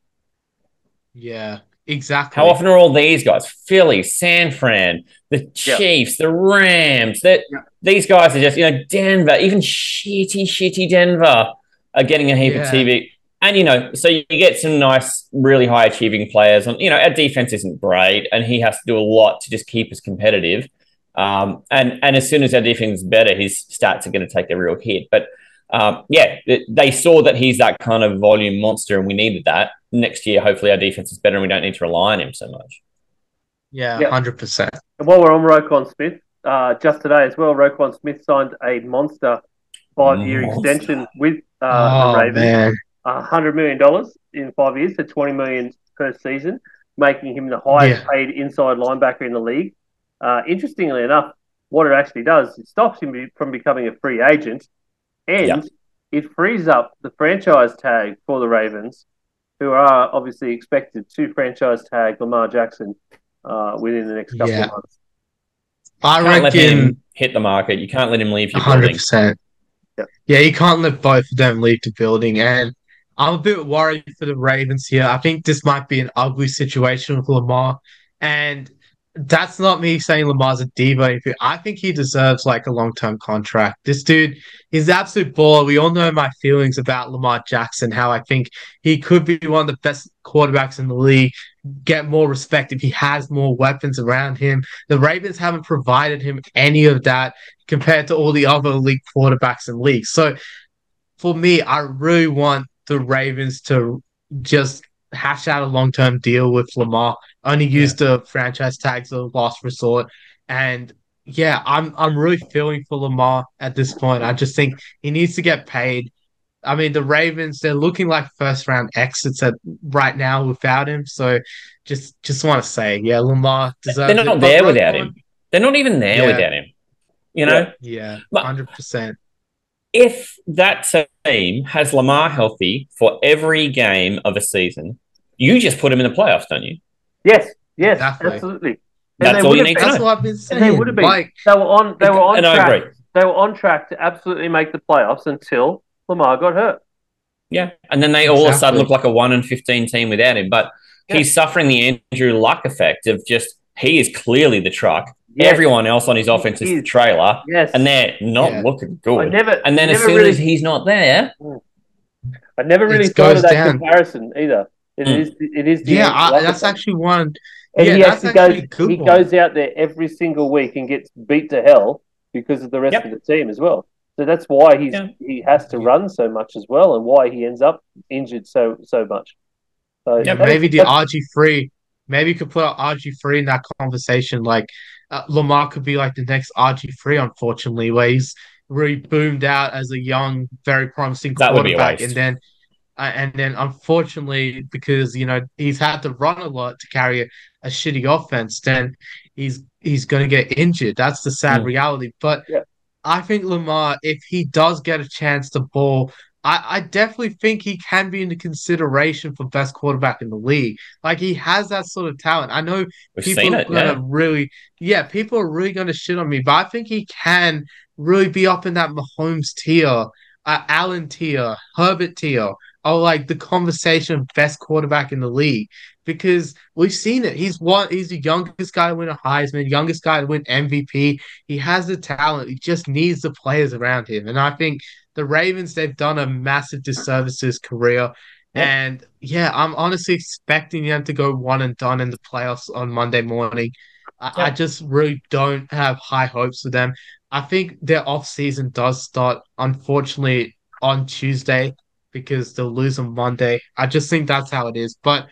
Yeah, 1.13 1.59
exactly. 1.89 2.35
How 2.41 2.49
often 2.49 2.67
are 2.67 2.77
all 2.77 2.93
these 2.93 3.23
guys? 3.23 3.47
Philly, 3.67 4.03
San 4.03 4.51
Fran, 4.51 5.03
the 5.29 5.45
Chiefs, 5.53 6.17
the 6.17 6.31
Rams. 6.31 7.21
That 7.21 7.41
Yeah. 7.51 7.59
these 7.81 8.05
guys 8.05 8.35
are 8.35 8.41
just 8.41 8.57
you 8.57 8.69
know 8.69 8.83
Denver, 8.89 9.35
even 9.39 9.59
shitty, 9.59 10.43
shitty 10.43 10.89
Denver 10.89 11.53
are 11.93 12.03
getting 12.03 12.31
a 12.31 12.35
heap 12.37 12.53
Yeah. 12.53 12.61
of 12.63 12.67
TV. 12.67 13.09
And 13.41 13.55
you 13.57 13.63
know, 13.63 13.91
so 13.93 14.09
you 14.09 14.23
get 14.27 14.57
some 14.57 14.79
nice, 14.79 15.27
really 15.31 15.65
high 15.65 15.85
achieving 15.85 16.29
players. 16.29 16.67
On 16.67 16.79
you 16.79 16.89
know, 16.89 16.97
our 16.97 17.09
defense 17.09 17.53
isn't 17.53 17.79
great, 17.79 18.27
and 18.31 18.43
he 18.43 18.59
has 18.61 18.75
to 18.75 18.83
do 18.85 18.97
a 18.97 18.99
lot 18.99 19.41
to 19.41 19.49
just 19.49 19.65
keep 19.67 19.91
us 19.91 19.99
competitive. 20.01 20.67
Um, 21.15 21.63
and 21.71 21.99
and 22.03 22.15
as 22.15 22.29
soon 22.29 22.43
as 22.43 22.53
our 22.53 22.61
defense 22.61 22.99
is 22.99 23.03
better, 23.03 23.33
his 23.35 23.63
stats 23.71 24.05
are 24.05 24.11
going 24.11 24.27
to 24.27 24.33
take 24.33 24.49
a 24.49 24.57
real 24.57 24.77
hit. 24.79 25.07
But 25.09 25.27
um, 25.71 26.03
yeah, 26.09 26.37
they 26.67 26.91
saw 26.91 27.21
that 27.23 27.35
he's 27.35 27.57
that 27.59 27.77
kind 27.79 28.03
of 28.03 28.19
volume 28.19 28.59
monster, 28.61 28.97
and 28.97 29.07
we 29.07 29.13
needed 29.13 29.43
that. 29.45 29.71
Next 29.91 30.25
year, 30.25 30.41
hopefully, 30.41 30.71
our 30.71 30.77
defense 30.77 31.11
is 31.11 31.19
better, 31.19 31.35
and 31.35 31.41
we 31.41 31.47
don't 31.47 31.61
need 31.61 31.75
to 31.75 31.85
rely 31.85 32.13
on 32.13 32.21
him 32.21 32.33
so 32.33 32.49
much. 32.49 32.81
Yeah, 33.71 33.99
Yeah. 33.99 34.09
hundred 34.09 34.37
percent. 34.37 34.71
And 34.97 35.07
while 35.07 35.21
we're 35.21 35.31
on 35.31 35.43
Roquan 35.43 35.91
Smith, 35.93 36.19
uh, 36.43 36.73
just 36.75 37.01
today 37.01 37.23
as 37.25 37.37
well, 37.37 37.53
Roquan 37.53 37.97
Smith 37.99 38.23
signed 38.23 38.55
a 38.63 38.79
monster 38.79 39.41
five-year 39.95 40.41
Monster. 40.41 40.69
extension 40.71 41.07
with 41.17 41.37
uh, 41.61 41.89
Oh 41.91 42.11
the 42.13 42.17
Ravens. 42.19 42.35
man, 43.05 43.23
hundred 43.23 43.55
million 43.55 43.77
dollars 43.77 44.15
in 44.33 44.51
five 44.53 44.77
years, 44.77 44.95
so 44.95 45.03
twenty 45.03 45.33
million 45.33 45.73
per 45.97 46.13
season, 46.13 46.59
making 46.97 47.35
him 47.35 47.47
the 47.49 47.59
highest 47.59 48.03
Yeah. 48.03 48.09
paid 48.11 48.29
inside 48.31 48.77
linebacker 48.77 49.21
in 49.23 49.33
the 49.33 49.39
league. 49.41 49.73
Uh, 50.21 50.41
interestingly 50.47 51.03
enough, 51.03 51.33
what 51.69 51.85
it 51.87 51.93
actually 51.93 52.23
does, 52.23 52.57
it 52.57 52.67
stops 52.67 52.99
him 53.01 53.29
from 53.35 53.51
becoming 53.51 53.87
a 53.87 53.93
free 53.95 54.21
agent, 54.21 54.67
and 55.29 55.47
Yeah. 55.47 55.61
it 56.19 56.31
frees 56.33 56.67
up 56.67 56.93
the 57.01 57.11
franchise 57.17 57.75
tag 57.77 58.15
for 58.25 58.39
the 58.39 58.47
Ravens, 58.47 59.05
who 59.59 59.71
are 59.71 60.09
obviously 60.13 60.53
expected 60.53 61.05
to 61.15 61.33
franchise 61.33 61.83
tag 61.89 62.19
Lamar 62.19 62.47
Jackson 62.47 62.95
uh, 63.45 63.77
within 63.79 64.07
the 64.07 64.15
next 64.15 64.33
couple 64.37 64.49
Yeah. 64.53 64.65
of 64.65 64.71
months. 64.71 64.97
I 66.01 66.19
You 66.19 66.23
can't 66.25 66.43
let 66.43 66.53
reckon 66.53 66.77
him 66.77 67.03
hit 67.13 67.33
the 67.33 67.39
market. 67.39 67.79
You 67.79 67.87
can't 67.87 68.09
let 68.11 68.21
him 68.21 68.31
leave 68.31 68.51
your 68.51 68.61
hundred 68.61 68.81
building. 68.81 68.95
percent. 68.95 69.39
Yeah. 69.97 70.05
Yeah, 70.27 70.39
you 70.39 70.53
can't 70.53 70.79
let 70.79 71.01
both 71.01 71.25
of 71.31 71.37
them 71.37 71.61
leave 71.61 71.81
the 71.83 71.91
building, 71.97 72.39
and 72.39 72.73
I'm 73.17 73.33
a 73.35 73.37
bit 73.37 73.65
worried 73.65 74.05
for 74.17 74.25
the 74.25 74.35
Ravens 74.37 74.87
here. 74.87 75.03
I 75.03 75.17
think 75.17 75.43
this 75.45 75.63
might 75.65 75.89
be 75.89 75.99
an 75.99 76.09
ugly 76.15 76.47
situation 76.47 77.17
with 77.17 77.27
Lamar, 77.27 77.79
and 78.21 78.69
that's 79.25 79.59
not 79.59 79.81
me 79.81 79.99
saying 79.99 80.25
Lamar's 80.25 80.61
a 80.61 80.65
diva. 80.67 81.19
I 81.41 81.57
think 81.57 81.77
he 81.77 81.91
deserves 81.91 82.45
like 82.45 82.67
a 82.67 82.71
long 82.71 82.93
term 82.93 83.17
contract. 83.19 83.79
This 83.83 84.03
dude 84.03 84.37
is 84.71 84.87
absolute 84.87 85.35
baller. 85.35 85.65
We 85.65 85.77
all 85.77 85.91
know 85.91 86.11
my 86.11 86.29
feelings 86.41 86.77
about 86.77 87.11
Lamar 87.11 87.43
Jackson, 87.45 87.91
how 87.91 88.11
I 88.11 88.21
think 88.21 88.49
he 88.81 88.97
could 88.97 89.25
be 89.25 89.37
one 89.43 89.61
of 89.61 89.67
the 89.67 89.77
best 89.81 90.09
quarterbacks 90.23 90.79
in 90.79 90.87
the 90.87 90.95
league, 90.95 91.33
get 91.83 92.07
more 92.07 92.29
respect 92.29 92.71
if 92.71 92.81
he 92.81 92.91
has 92.91 93.29
more 93.29 93.55
weapons 93.55 93.99
around 93.99 94.37
him. 94.37 94.63
The 94.87 94.99
Ravens 94.99 95.37
haven't 95.37 95.63
provided 95.63 96.21
him 96.21 96.39
any 96.55 96.85
of 96.85 97.03
that 97.03 97.33
compared 97.67 98.07
to 98.07 98.15
all 98.15 98.31
the 98.31 98.45
other 98.45 98.69
elite 98.69 99.01
quarterbacks 99.15 99.67
in 99.67 99.75
the 99.75 99.81
league. 99.81 100.05
So 100.05 100.35
for 101.17 101.35
me, 101.35 101.61
I 101.61 101.79
really 101.79 102.27
want 102.27 102.67
the 102.87 102.99
Ravens 102.99 103.61
to 103.63 104.01
just 104.41 104.83
hash 105.11 105.47
out 105.47 105.63
a 105.63 105.67
long 105.67 105.91
term 105.91 106.19
deal 106.19 106.53
with 106.53 106.69
Lamar, 106.75 107.17
only 107.43 107.65
use 107.65 107.95
the 107.95 108.21
franchise 108.27 108.77
tags 108.77 109.11
of 109.11 109.33
last 109.33 109.63
resort. 109.63 110.07
And 110.47 110.93
yeah, 111.25 111.61
I'm 111.65 111.93
I'm 111.97 112.17
really 112.17 112.37
feeling 112.51 112.83
for 112.89 112.97
Lamar 112.97 113.45
at 113.59 113.75
this 113.75 113.93
point. 113.93 114.23
I 114.23 114.33
just 114.33 114.55
think 114.55 114.79
he 115.01 115.11
needs 115.11 115.35
to 115.35 115.41
get 115.41 115.67
paid. 115.67 116.11
I 116.63 116.75
mean, 116.75 116.91
the 116.91 117.03
Ravens, 117.03 117.59
they're 117.59 117.73
looking 117.73 118.07
like 118.07 118.27
first 118.37 118.67
round 118.67 118.89
exits 118.95 119.41
at 119.43 119.53
right 119.83 120.17
now 120.17 120.43
without 120.45 120.89
him. 120.89 121.05
So 121.05 121.39
just 121.85 122.21
just 122.23 122.43
want 122.43 122.61
to 122.63 122.69
say, 122.69 122.99
yeah, 123.03 123.19
Lamar 123.19 123.73
deserves 123.81 124.07
They're 124.13 124.19
it. 124.19 124.25
not 124.25 124.39
But 124.41 124.47
there 124.47 124.65
without 124.65 124.95
him. 124.95 125.15
They're 125.51 125.61
not 125.61 125.75
even 125.75 125.99
there 125.99 126.17
Yeah. 126.23 126.25
without 126.27 126.53
him. 126.53 126.65
You 127.33 127.45
know, 127.45 127.71
Yeah, 127.79 128.19
hundred 128.35 128.69
percent. 128.71 129.17
if 129.93 130.35
that 130.47 130.91
team 131.25 131.63
has 131.65 131.93
Lamar 131.93 132.29
healthy 132.29 132.89
for 132.97 133.19
every 133.23 133.69
game 133.69 134.19
of 134.25 134.35
a 134.35 134.41
season, 134.41 134.99
you 135.37 135.59
just 135.59 135.77
put 135.79 135.93
him 135.93 135.99
in 136.01 136.11
the 136.11 136.15
playoffs, 136.15 136.45
don't 136.49 136.63
you? 136.63 136.77
Yes, 137.23 137.47
yes, 137.77 137.95
Exactly. 137.97 138.31
absolutely. 138.31 138.69
And 138.69 138.79
That's 139.19 139.41
they 139.41 139.47
all 139.47 139.53
you 139.55 139.59
have 139.59 139.67
need 139.67 139.73
to 139.75 139.79
been- 139.79 139.89
That's 139.89 140.01
what 140.01 140.17
I've 140.17 140.23
been 140.23 140.31
And 140.31 140.39
saying. 140.39 140.61
they 140.61 140.71
would 140.71 140.87
have 140.87 140.95
been. 140.95 141.05
Like, 141.05 141.33
They 141.45 141.51
were 141.53 141.59
on. 141.61 141.97
They 141.99 142.09
were 142.09 142.21
on 142.21 142.37
And 142.37 142.45
I 142.45 142.55
track. 142.55 142.69
agree. 142.69 142.91
They 143.15 143.25
were 143.25 143.35
on 143.35 143.55
track 143.55 143.89
to 143.89 144.01
absolutely 144.01 144.47
make 144.47 144.71
the 144.71 144.79
playoffs 144.79 145.25
until 145.25 145.83
Lamar 146.07 146.37
got 146.37 146.53
hurt. 146.53 146.81
Yeah. 147.49 147.71
And 147.91 148.01
then 148.01 148.11
they 148.11 148.27
all 148.27 148.45
of 148.47 148.53
a 148.53 148.57
sudden 148.57 148.79
Exactly. 148.79 148.79
look 148.79 148.89
like 148.89 149.03
a 149.03 149.11
one 149.11 149.31
and 149.33 149.45
fifteen 149.45 149.87
team 149.87 150.09
without 150.09 150.37
him. 150.37 150.49
But 150.49 150.71
he's 151.07 151.33
suffering 151.33 151.67
the 151.67 152.01
Andrew 152.11 152.33
Luck 152.37 152.63
effect 152.65 153.07
of 153.07 153.25
just 153.25 153.55
he 153.77 153.99
is 153.99 154.15
clearly 154.15 154.59
the 154.59 154.69
truck. 154.69 155.13
Yes, 155.35 155.51
Everyone 155.53 155.85
else 155.87 156.07
on 156.07 156.15
his 156.15 156.27
offense 156.27 156.61
is 156.61 156.69
He 156.69 156.75
the 156.77 156.81
trailer, 156.83 157.41
Yes, 157.47 157.71
and 157.73 157.85
they're 157.85 158.15
not 158.19 158.51
Yeah. 158.51 158.61
looking 158.61 158.99
I 159.05 159.07
good. 159.07 159.31
never. 159.31 159.51
And 159.65 159.77
then 159.77 159.89
as 159.89 159.97
never 159.99 160.05
soon 160.09 160.15
really, 160.17 160.29
as 160.31 160.37
he's 160.37 160.61
not 160.61 160.85
there, 160.85 161.33
mm. 161.41 161.61
I 162.57 162.63
never 162.63 162.87
really 162.87 163.07
thought 163.07 163.35
of 163.37 163.41
that 163.43 163.51
down. 163.51 163.77
comparison 163.79 164.33
either. 164.37 164.69
It 164.99 165.07
Mm. 165.07 165.19
is. 165.19 165.35
It 165.39 165.67
is. 165.67 165.83
The 165.83 165.93
yeah, 165.93 166.11
I, 166.13 166.41
that's 166.41 166.63
actually 166.63 166.95
one. 166.95 167.33
And 167.77 167.87
yeah, 167.87 167.95
he 167.95 168.01
that's 168.01 168.25
actually 168.25 168.39
actually 168.41 168.55
goes. 168.55 168.63
a 168.63 168.67
good 168.77 168.89
He 168.91 168.95
one. 168.97 169.05
goes 169.05 169.33
out 169.33 169.53
there 169.53 169.71
every 169.75 170.07
single 170.07 170.51
week 170.51 170.75
and 170.75 170.87
gets 170.87 171.09
beat 171.11 171.49
to 171.51 171.61
hell 171.61 172.01
because 172.33 172.63
of 172.63 172.71
the 172.71 172.79
rest 172.79 172.93
Yep. 172.93 173.05
of 173.05 173.11
the 173.11 173.19
team 173.19 173.49
as 173.49 173.59
well. 173.59 173.85
So 174.17 174.25
that's 174.25 174.45
why 174.47 174.77
he's 174.77 174.93
Yeah. 174.93 175.07
he 175.19 175.41
has 175.47 175.67
to 175.67 175.77
run 175.79 176.09
so 176.09 176.27
much 176.29 176.55
as 176.57 176.65
well, 176.67 176.95
and 176.95 177.05
why 177.05 177.29
he 177.29 177.45
ends 177.45 177.61
up 177.61 177.83
injured 178.09 178.45
so 178.47 178.77
so 178.83 179.05
much. 179.05 179.35
So 180.05 180.17
Yeah, 180.17 180.23
Yeah, 180.25 180.35
that 180.35 180.49
is- 180.49 180.53
maybe 180.53 180.67
the 180.67 180.83
RG 180.85 181.21
three. 181.33 181.71
Maybe 182.07 182.31
you 182.31 182.35
could 182.35 182.49
put 182.49 182.65
RG 182.65 183.11
three 183.21 183.39
in 183.39 183.45
that 183.45 183.61
conversation. 183.79 184.43
Like 184.43 184.65
uh, 185.11 185.23
Lamar 185.29 185.69
could 185.69 185.83
be 185.83 185.95
like 185.97 186.15
the 186.15 186.25
next 186.25 186.51
RG 186.57 186.89
three, 187.01 187.17
unfortunately, 187.17 187.89
where 187.91 188.09
he's 188.09 188.35
really 188.67 188.95
boomed 188.97 189.43
out 189.43 189.73
as 189.73 189.89
a 189.91 189.99
young, 189.99 190.47
very 190.65 190.87
promising 190.89 191.33
That 191.39 191.53
would 191.53 191.63
be 191.63 191.73
a 191.73 191.77
quarterback, 191.77 191.99
waste. 191.99 192.03
and 192.09 192.15
then 192.15 192.39
uh, 192.99 193.11
and 193.15 193.33
then 193.33 193.55
unfortunately, 193.55 194.63
because 194.71 195.15
you 195.15 195.25
know 195.25 195.41
he's 195.57 195.79
had 195.79 196.01
to 196.03 196.11
run 196.11 196.39
a 196.41 196.47
lot 196.47 196.79
to 196.79 196.87
carry 196.87 197.21
a, 197.21 197.27
a 197.63 197.69
shitty 197.69 198.03
offense, 198.15 198.59
then 198.59 198.95
he's 199.35 199.63
he's 199.79 200.05
going 200.05 200.23
to 200.23 200.27
get 200.37 200.57
injured. 200.57 200.95
That's 200.97 201.21
the 201.21 201.31
sad 201.31 201.61
Mm. 201.61 201.65
reality. 201.65 202.11
But 202.21 202.43
Yeah. 202.49 202.63
I 203.03 203.21
think 203.21 203.45
Lamar, 203.45 203.97
if 204.03 204.19
he 204.27 204.43
does 204.43 204.81
get 204.81 204.99
a 204.99 205.07
chance 205.07 205.49
to 205.51 205.61
ball, 205.61 206.11
I, 206.43 206.55
I 206.75 206.79
definitely 206.81 207.29
think 207.41 207.61
he 207.61 207.77
can 207.77 208.09
be 208.09 208.21
in 208.21 208.29
the 208.29 208.35
consideration 208.35 209.33
for 209.35 209.45
best 209.47 209.73
quarterback 209.73 210.21
in 210.21 210.29
the 210.29 210.35
league. 210.51 210.75
Like 211.03 211.17
he 211.19 211.33
has 211.35 211.69
that 211.69 211.85
sort 211.85 212.09
of 212.09 212.17
talent. 212.17 212.51
I 212.51 212.61
know 212.61 212.85
we've 213.15 213.25
people 213.25 213.43
seen 213.43 213.55
are 213.55 213.63
gonna 213.63 213.93
Yeah. 213.93 214.01
really, 214.03 214.49
yeah, 214.79 215.03
people 215.03 215.39
are 215.39 215.49
really 215.49 215.71
gonna 215.71 215.93
shit 215.93 216.17
on 216.19 216.27
me, 216.27 216.39
but 216.41 216.55
I 216.65 216.69
think 216.69 216.87
he 216.87 217.05
can 217.23 217.63
really 217.97 218.29
be 218.29 218.45
up 218.47 218.65
in 218.65 218.73
that 218.75 218.89
Mahomes 218.91 219.53
tier, 219.55 220.05
uh, 220.45 220.63
Allen 220.67 221.07
tier, 221.09 221.55
Herbert 221.75 222.15
tier, 222.17 222.49
or 222.85 222.99
like 222.99 223.27
the 223.27 223.35
conversation 223.35 224.19
of 224.19 224.27
best 224.35 224.59
quarterback 224.59 225.11
in 225.11 225.19
the 225.19 225.29
league 225.29 225.67
because 226.05 226.55
we've 226.75 226.93
seen 226.93 227.25
it. 227.25 227.35
He's 227.35 227.59
one. 227.59 227.87
He's 227.89 228.09
the 228.09 228.19
youngest 228.19 228.73
guy 228.73 228.89
to 228.89 228.95
win 228.95 229.09
a 229.09 229.17
Heisman, 229.17 229.69
youngest 229.69 230.03
guy 230.03 230.21
to 230.21 230.27
win 230.27 230.43
MVP. 230.45 231.19
He 231.47 231.57
has 231.57 231.87
the 231.87 231.97
talent. 231.97 232.49
He 232.49 232.55
just 232.55 232.87
needs 232.87 233.21
the 233.21 233.31
players 233.31 233.73
around 233.73 234.07
him, 234.07 234.27
and 234.27 234.39
I 234.39 234.51
think 234.51 234.81
the 235.15 235.25
Ravens 235.25 235.73
they've 235.73 235.95
done 235.95 236.19
a 236.19 236.27
massive 236.27 236.83
disservice 236.83 237.37
to 237.37 237.47
his 237.47 237.59
career. 237.59 238.11
And 238.55 239.05
yeah, 239.21 239.51
I'm 239.53 239.75
honestly 239.75 240.15
expecting 240.15 240.85
them 240.85 241.03
to 241.03 241.13
go 241.13 241.33
one 241.33 241.61
and 241.61 241.77
done 241.77 242.01
in 242.01 242.09
the 242.09 242.17
playoffs 242.17 242.69
on 242.73 242.89
Monday 242.89 243.21
morning. 243.21 243.71
I, 244.19 244.31
I 244.35 244.49
just 244.49 244.81
really 244.81 245.21
don't 245.29 245.71
have 245.71 245.97
high 245.97 246.25
hopes 246.25 246.61
for 246.61 246.71
them. 246.71 246.93
I 247.31 247.41
think 247.41 247.77
their 247.81 248.07
off 248.09 248.25
season 248.25 248.69
does 248.71 249.03
start, 249.03 249.43
unfortunately, 249.59 250.57
on 250.81 251.05
Tuesday 251.05 251.75
because 252.11 252.53
they'll 252.53 252.71
lose 252.73 252.99
on 252.99 253.13
Monday. 253.13 253.59
I 253.77 253.87
just 253.87 254.09
think 254.09 254.27
that's 254.27 254.51
how 254.51 254.67
it 254.67 254.77
is. 254.77 254.97
But 255.03 255.27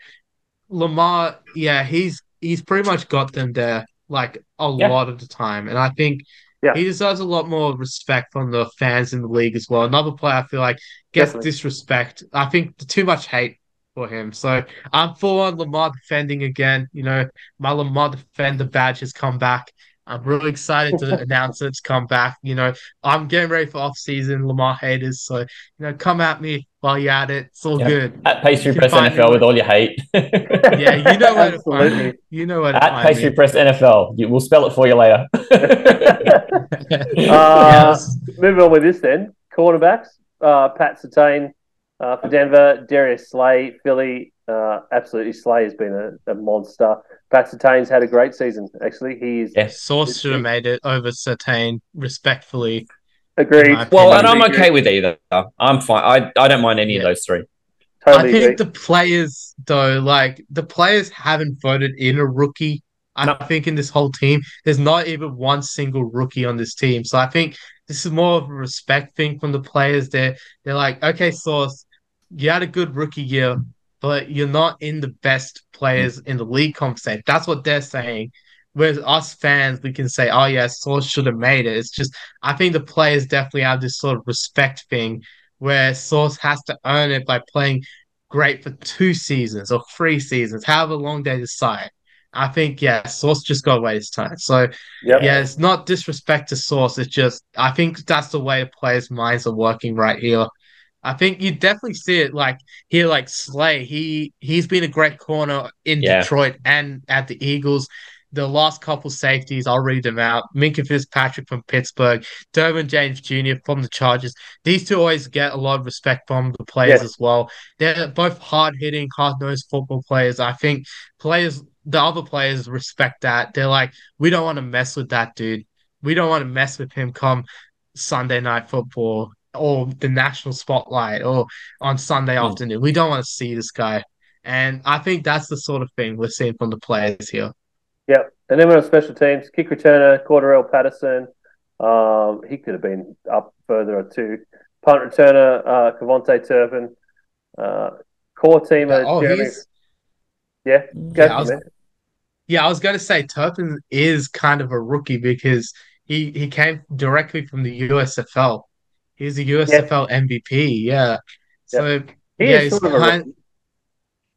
Lamar, 0.70 1.40
yeah, 1.56 1.84
he's 1.84 2.22
he's 2.42 2.62
pretty 2.62 2.86
much 2.90 3.08
got 3.10 3.34
them 3.34 3.54
there 3.54 3.86
like 4.10 4.44
a 4.60 4.70
Yeah. 4.78 4.88
lot 4.90 5.10
of 5.10 5.20
the 5.20 5.28
time, 5.28 5.68
and 5.68 5.78
I 5.78 5.90
think 5.92 6.22
Yeah. 6.62 6.74
he 6.76 6.84
deserves 6.84 7.20
a 7.20 7.26
lot 7.26 7.48
more 7.48 7.76
respect 7.78 8.32
from 8.34 8.52
the 8.52 8.70
fans 8.78 9.14
in 9.14 9.22
the 9.22 9.28
league 9.28 9.56
as 9.56 9.68
well. 9.70 9.84
Another 9.84 10.12
player 10.12 10.36
I 10.36 10.44
feel 10.48 10.60
like 10.62 10.78
gets 11.14 11.32
Definitely. 11.32 11.52
disrespect. 11.52 12.24
I 12.34 12.46
think 12.46 12.78
too 12.88 13.06
much 13.06 13.28
hate 13.28 13.58
for 13.96 14.08
him. 14.08 14.32
So 14.34 14.64
I'm 14.92 15.16
full 15.16 15.40
on 15.42 15.56
Lamar 15.58 15.92
defending 15.92 16.44
again. 16.44 16.88
You 16.94 17.04
know, 17.04 17.28
my 17.60 17.72
Lamar 17.72 18.10
defender 18.12 18.66
badge 18.66 19.00
has 19.00 19.14
come 19.14 19.38
back. 19.38 19.72
I'm 20.08 20.24
really 20.24 20.50
excited 20.50 20.98
to 21.00 21.20
announce 21.22 21.62
it's 21.62 21.80
come 21.82 22.08
back. 22.08 22.38
You 22.42 22.56
know, 22.56 22.74
I'm 23.04 23.28
getting 23.28 23.50
ready 23.50 23.66
for 23.70 23.80
off 23.80 23.98
season 23.98 24.48
Lamar 24.48 24.76
haters, 24.80 25.22
so 25.22 25.40
you 25.40 25.46
know, 25.80 25.94
come 25.94 26.22
at 26.22 26.42
me 26.42 26.68
while 26.80 26.98
you're 26.98 27.12
at 27.12 27.30
it. 27.30 27.48
It's 27.48 27.66
all 27.66 27.80
Yep. 27.80 27.88
good. 27.90 28.22
At 28.26 28.42
Pastry 28.42 28.74
Press 28.74 28.94
NFL 28.94 29.28
me- 29.28 29.32
with 29.34 29.44
all 29.44 29.56
your 29.56 29.66
hate. 29.66 30.00
Yeah, 30.14 30.96
you 31.12 31.18
know 31.20 31.36
where 31.36 31.52
to 31.52 31.60
find 31.60 31.82
Absolutely. 31.84 32.04
me. 32.04 32.14
You 32.30 32.46
know 32.46 32.62
where 32.62 32.72
to 32.74 32.84
At 32.84 32.92
find 32.92 33.08
Pastry 33.08 33.30
me. 33.32 33.36
Press 33.36 33.54
NFL. 33.54 34.16
We'll 34.30 34.40
spell 34.40 34.66
it 34.68 34.74
for 34.74 34.88
you 34.88 34.96
later. 34.96 35.26
Uh, 36.90 37.10
Yes. 37.18 38.18
Moving 38.38 38.64
on 38.64 38.72
with 38.72 38.84
this 38.84 39.00
then. 39.00 39.34
cornerbacks. 39.56 40.08
Uh, 40.40 40.70
Pat 40.70 41.02
Surtain 41.02 41.52
uh, 42.00 42.18
for 42.18 42.30
Denver. 42.30 42.86
Darius 42.88 43.30
Slay, 43.32 43.76
Philly. 43.84 44.32
Uh, 44.48 44.80
absolutely, 44.94 45.34
Slay 45.34 45.64
has 45.66 45.74
been 45.74 45.94
a, 45.94 46.32
a 46.32 46.36
monster. 46.36 46.96
Pat 47.32 47.50
Surtain's 47.52 47.90
had 47.90 48.02
a 48.04 48.08
great 48.08 48.34
season, 48.34 48.68
actually. 48.82 49.18
He's 49.20 49.52
Yeah. 49.56 49.68
Sauce 49.68 50.20
should 50.22 50.32
have 50.34 50.42
made 50.42 50.66
it 50.66 50.80
over 50.84 51.10
Surtain, 51.10 51.82
respectfully. 51.94 52.88
agreed. 53.36 53.78
Well, 53.92 54.14
and 54.14 54.26
I'm 54.26 54.42
okay 54.52 54.72
with 54.72 54.88
either. 54.88 55.18
I'm 55.60 55.82
fine. 55.82 56.04
I, 56.38 56.42
I 56.42 56.48
don't 56.48 56.62
mind 56.62 56.80
any 56.80 56.96
of 56.98 57.04
those 57.04 57.24
three. 57.26 57.44
Totally 58.06 58.30
I 58.30 58.32
think 58.32 58.44
agree. 58.54 58.66
the 58.66 58.72
players, 58.72 59.54
though, 59.66 60.00
like 60.00 60.46
the 60.50 60.64
players 60.64 61.10
haven't 61.10 61.60
voted 61.62 61.92
in 61.98 62.18
a 62.18 62.26
rookie. 62.26 62.84
And 63.18 63.30
I 63.32 63.38
No. 63.40 63.46
think 63.48 63.68
in 63.68 63.76
this 63.76 63.90
whole 63.90 64.12
team, 64.12 64.42
there's 64.64 64.80
not 64.80 65.08
even 65.08 65.36
one 65.36 65.62
single 65.62 66.06
rookie 66.06 66.46
on 66.46 66.56
this 66.56 66.74
team. 66.76 67.04
So 67.04 67.18
I 67.18 67.26
think 67.28 67.58
this 67.88 68.06
is 68.06 68.12
more 68.12 68.38
of 68.38 68.50
a 68.50 68.54
respect 68.54 69.16
thing 69.18 69.40
from 69.40 69.52
the 69.52 69.60
players. 69.60 70.08
They're 70.08 70.38
they're 70.64 70.76
like, 70.76 71.04
okay, 71.04 71.32
Sauce, 71.32 71.86
you 72.36 72.50
had 72.50 72.62
a 72.62 72.68
good 72.68 72.96
rookie 72.96 73.24
year, 73.24 73.58
but 74.02 74.30
you're 74.32 74.48
not 74.48 74.82
in 74.82 75.00
the 75.00 75.10
best 75.10 75.64
players 75.74 76.22
mm. 76.22 76.28
in 76.28 76.38
the 76.38 76.46
league 76.46 76.76
conversation. 76.76 77.24
That's 77.26 77.48
what 77.48 77.64
they're 77.64 77.82
saying. 77.82 78.32
Whereas 78.74 79.00
us 79.00 79.34
fans, 79.34 79.82
we 79.82 79.92
can 79.92 80.08
say, 80.08 80.30
oh 80.30 80.46
yeah, 80.46 80.68
Sauce 80.68 81.08
should 81.08 81.26
have 81.26 81.38
made 81.38 81.66
it. 81.66 81.78
It's 81.78 81.90
just 81.90 82.16
I 82.44 82.54
think 82.54 82.74
the 82.74 82.80
players 82.80 83.26
definitely 83.26 83.62
have 83.62 83.82
this 83.82 83.98
sort 83.98 84.18
of 84.18 84.24
respect 84.28 84.86
thing 84.90 85.24
where 85.58 85.96
Sauce 85.96 86.38
has 86.38 86.62
to 86.66 86.78
earn 86.86 87.12
it 87.12 87.26
by 87.26 87.42
playing 87.52 87.84
great 88.30 88.64
for 88.64 88.70
two 88.72 89.14
seasons 89.14 89.72
or 89.72 89.84
three 89.96 90.20
seasons, 90.20 90.64
however 90.64 90.96
long 90.96 91.24
they 91.24 91.38
decide. 91.38 91.90
I 92.34 92.50
think 92.50 92.82
yeah, 92.82 93.08
Sauce 93.08 93.42
just 93.42 93.66
got 93.66 93.76
to 93.76 93.82
wait 93.82 93.96
his 93.96 94.10
time. 94.12 94.38
So 94.38 94.68
Yep. 95.04 95.22
yeah, 95.24 95.40
it's 95.40 95.58
not 95.58 95.86
disrespect 95.88 96.50
to 96.50 96.56
Sauce. 96.56 97.00
It's 97.00 97.10
just 97.10 97.44
I 97.56 97.72
think 97.72 98.06
that's 98.06 98.28
the 98.28 98.40
way 98.40 98.64
the 98.64 98.70
players' 98.80 99.10
minds 99.10 99.48
are 99.48 99.56
working 99.56 99.96
right 99.96 100.20
here. 100.20 100.46
I 101.04 101.14
think 101.14 101.42
you 101.42 101.52
definitely 101.52 101.94
see 101.94 102.20
it 102.22 102.34
like 102.34 102.60
here, 102.90 103.08
like 103.08 103.30
Slay. 103.30 103.86
He 103.86 104.34
he's 104.40 104.68
been 104.68 104.84
a 104.84 104.88
great 104.88 105.18
corner 105.20 105.70
in 105.86 106.02
Yeah. 106.02 106.22
Detroit 106.22 106.58
and 106.66 107.04
at 107.08 107.28
the 107.28 107.44
Eagles. 107.46 107.88
The 108.34 108.46
last 108.46 108.82
couple 108.82 109.10
safeties, 109.10 109.68
I'll 109.68 109.80
read 109.80 110.04
them 110.04 110.20
out. 110.20 110.44
Minkah 110.54 110.86
Fitzpatrick 110.86 111.48
from 111.48 111.64
Pittsburgh, 111.64 112.26
Derwin 112.54 112.88
James 112.88 113.22
Jr. 113.22 113.54
from 113.66 113.82
the 113.82 113.88
Chargers. 113.88 114.34
These 114.66 114.90
two 114.90 115.00
always 115.00 115.28
get 115.28 115.54
a 115.54 115.58
lot 115.58 115.80
of 115.80 115.86
respect 115.86 116.28
from 116.28 116.54
the 116.58 116.66
players 116.66 117.00
Yeah. 117.00 117.06
as 117.06 117.16
well. 117.18 117.50
They're 117.80 118.10
both 118.10 118.38
hard 118.40 118.76
hitting, 118.78 119.08
hard 119.16 119.36
nosed 119.40 119.68
football 119.72 120.04
players. 120.06 120.42
I 120.42 120.52
think 120.52 120.86
players, 121.20 121.64
the 121.86 122.02
other 122.02 122.22
players 122.22 122.68
respect 122.68 123.22
that. 123.22 123.54
They're 123.54 123.66
like, 123.68 123.94
we 124.20 124.30
don't 124.30 124.44
want 124.44 124.58
to 124.58 124.62
mess 124.62 124.98
with 124.98 125.10
that 125.10 125.36
dude. 125.36 125.66
We 126.02 126.14
don't 126.14 126.30
want 126.30 126.42
to 126.42 126.50
mess 126.50 126.78
with 126.78 126.92
him 126.92 127.14
come 127.14 127.46
Sunday 127.96 128.42
night 128.42 128.70
football 128.70 129.32
or 129.58 129.88
the 130.00 130.10
national 130.10 130.54
spotlight 130.54 131.24
or 131.24 131.46
on 131.82 131.98
Sunday 131.98 132.38
Hmm. 132.38 132.46
afternoon. 132.46 132.82
We 132.82 132.92
don't 132.92 133.10
want 133.10 133.24
to 133.26 133.30
see 133.32 133.56
this 133.56 133.72
guy. 133.72 134.04
And 134.44 134.82
I 134.86 135.00
think 135.00 135.24
that's 135.24 135.48
the 135.48 135.58
sort 135.58 135.82
of 135.82 135.92
thing 135.98 136.16
we're 136.18 136.30
seeing 136.30 136.56
from 136.58 136.70
the 136.70 136.78
players 136.78 137.30
here. 137.30 137.52
Yep. 138.08 138.32
And 138.50 138.60
then 138.60 138.70
we're 138.70 138.78
on 138.78 138.84
special 138.84 139.14
teams. 139.14 139.50
Kick 139.50 139.70
returner, 139.70 140.24
Cordarrelle 140.26 140.72
Patterson. 140.72 141.28
Um, 141.80 142.42
he 142.50 142.58
could 142.58 142.74
have 142.74 142.82
been 142.82 143.16
up 143.32 143.54
further 143.68 144.04
too. 144.04 144.40
Punt 144.86 145.04
returner, 145.12 145.62
uh, 145.68 145.92
KaVontae 146.00 146.48
Turpin. 146.48 146.96
Uh, 147.58 147.90
core 148.36 148.62
teamer, 148.62 149.04
oh, 149.06 149.22
Jeremy. 149.22 149.44
he's 149.46 149.68
Yeah, 150.64 150.86
go 150.94 151.24
Yeah, 151.24 151.28
for 151.28 151.34
I 151.34 151.40
was- 151.40 151.52
Yeah, 152.48 152.66
I 152.66 152.70
was 152.70 152.80
going 152.80 152.94
to 152.96 153.00
say 153.04 153.24
Turpin 153.24 153.80
is 153.92 154.30
kind 154.30 154.62
of 154.62 154.72
a 154.72 154.80
rookie 154.80 155.18
because 155.18 155.74
he 156.06 156.32
he 156.32 156.48
came 156.48 156.82
directly 156.96 157.46
from 157.46 157.64
the 157.64 157.82
USFL. 157.90 158.67
He's 159.18 159.38
a 159.40 159.44
USFL 159.46 160.10
MVP. 160.10 160.84
Yeah. 160.84 161.18
So 161.66 162.00
He 162.38 162.52
yeah, 162.52 162.62
he's 162.62 162.74
of 162.74 162.82
kind. 162.82 163.26
rookie. 163.28 163.38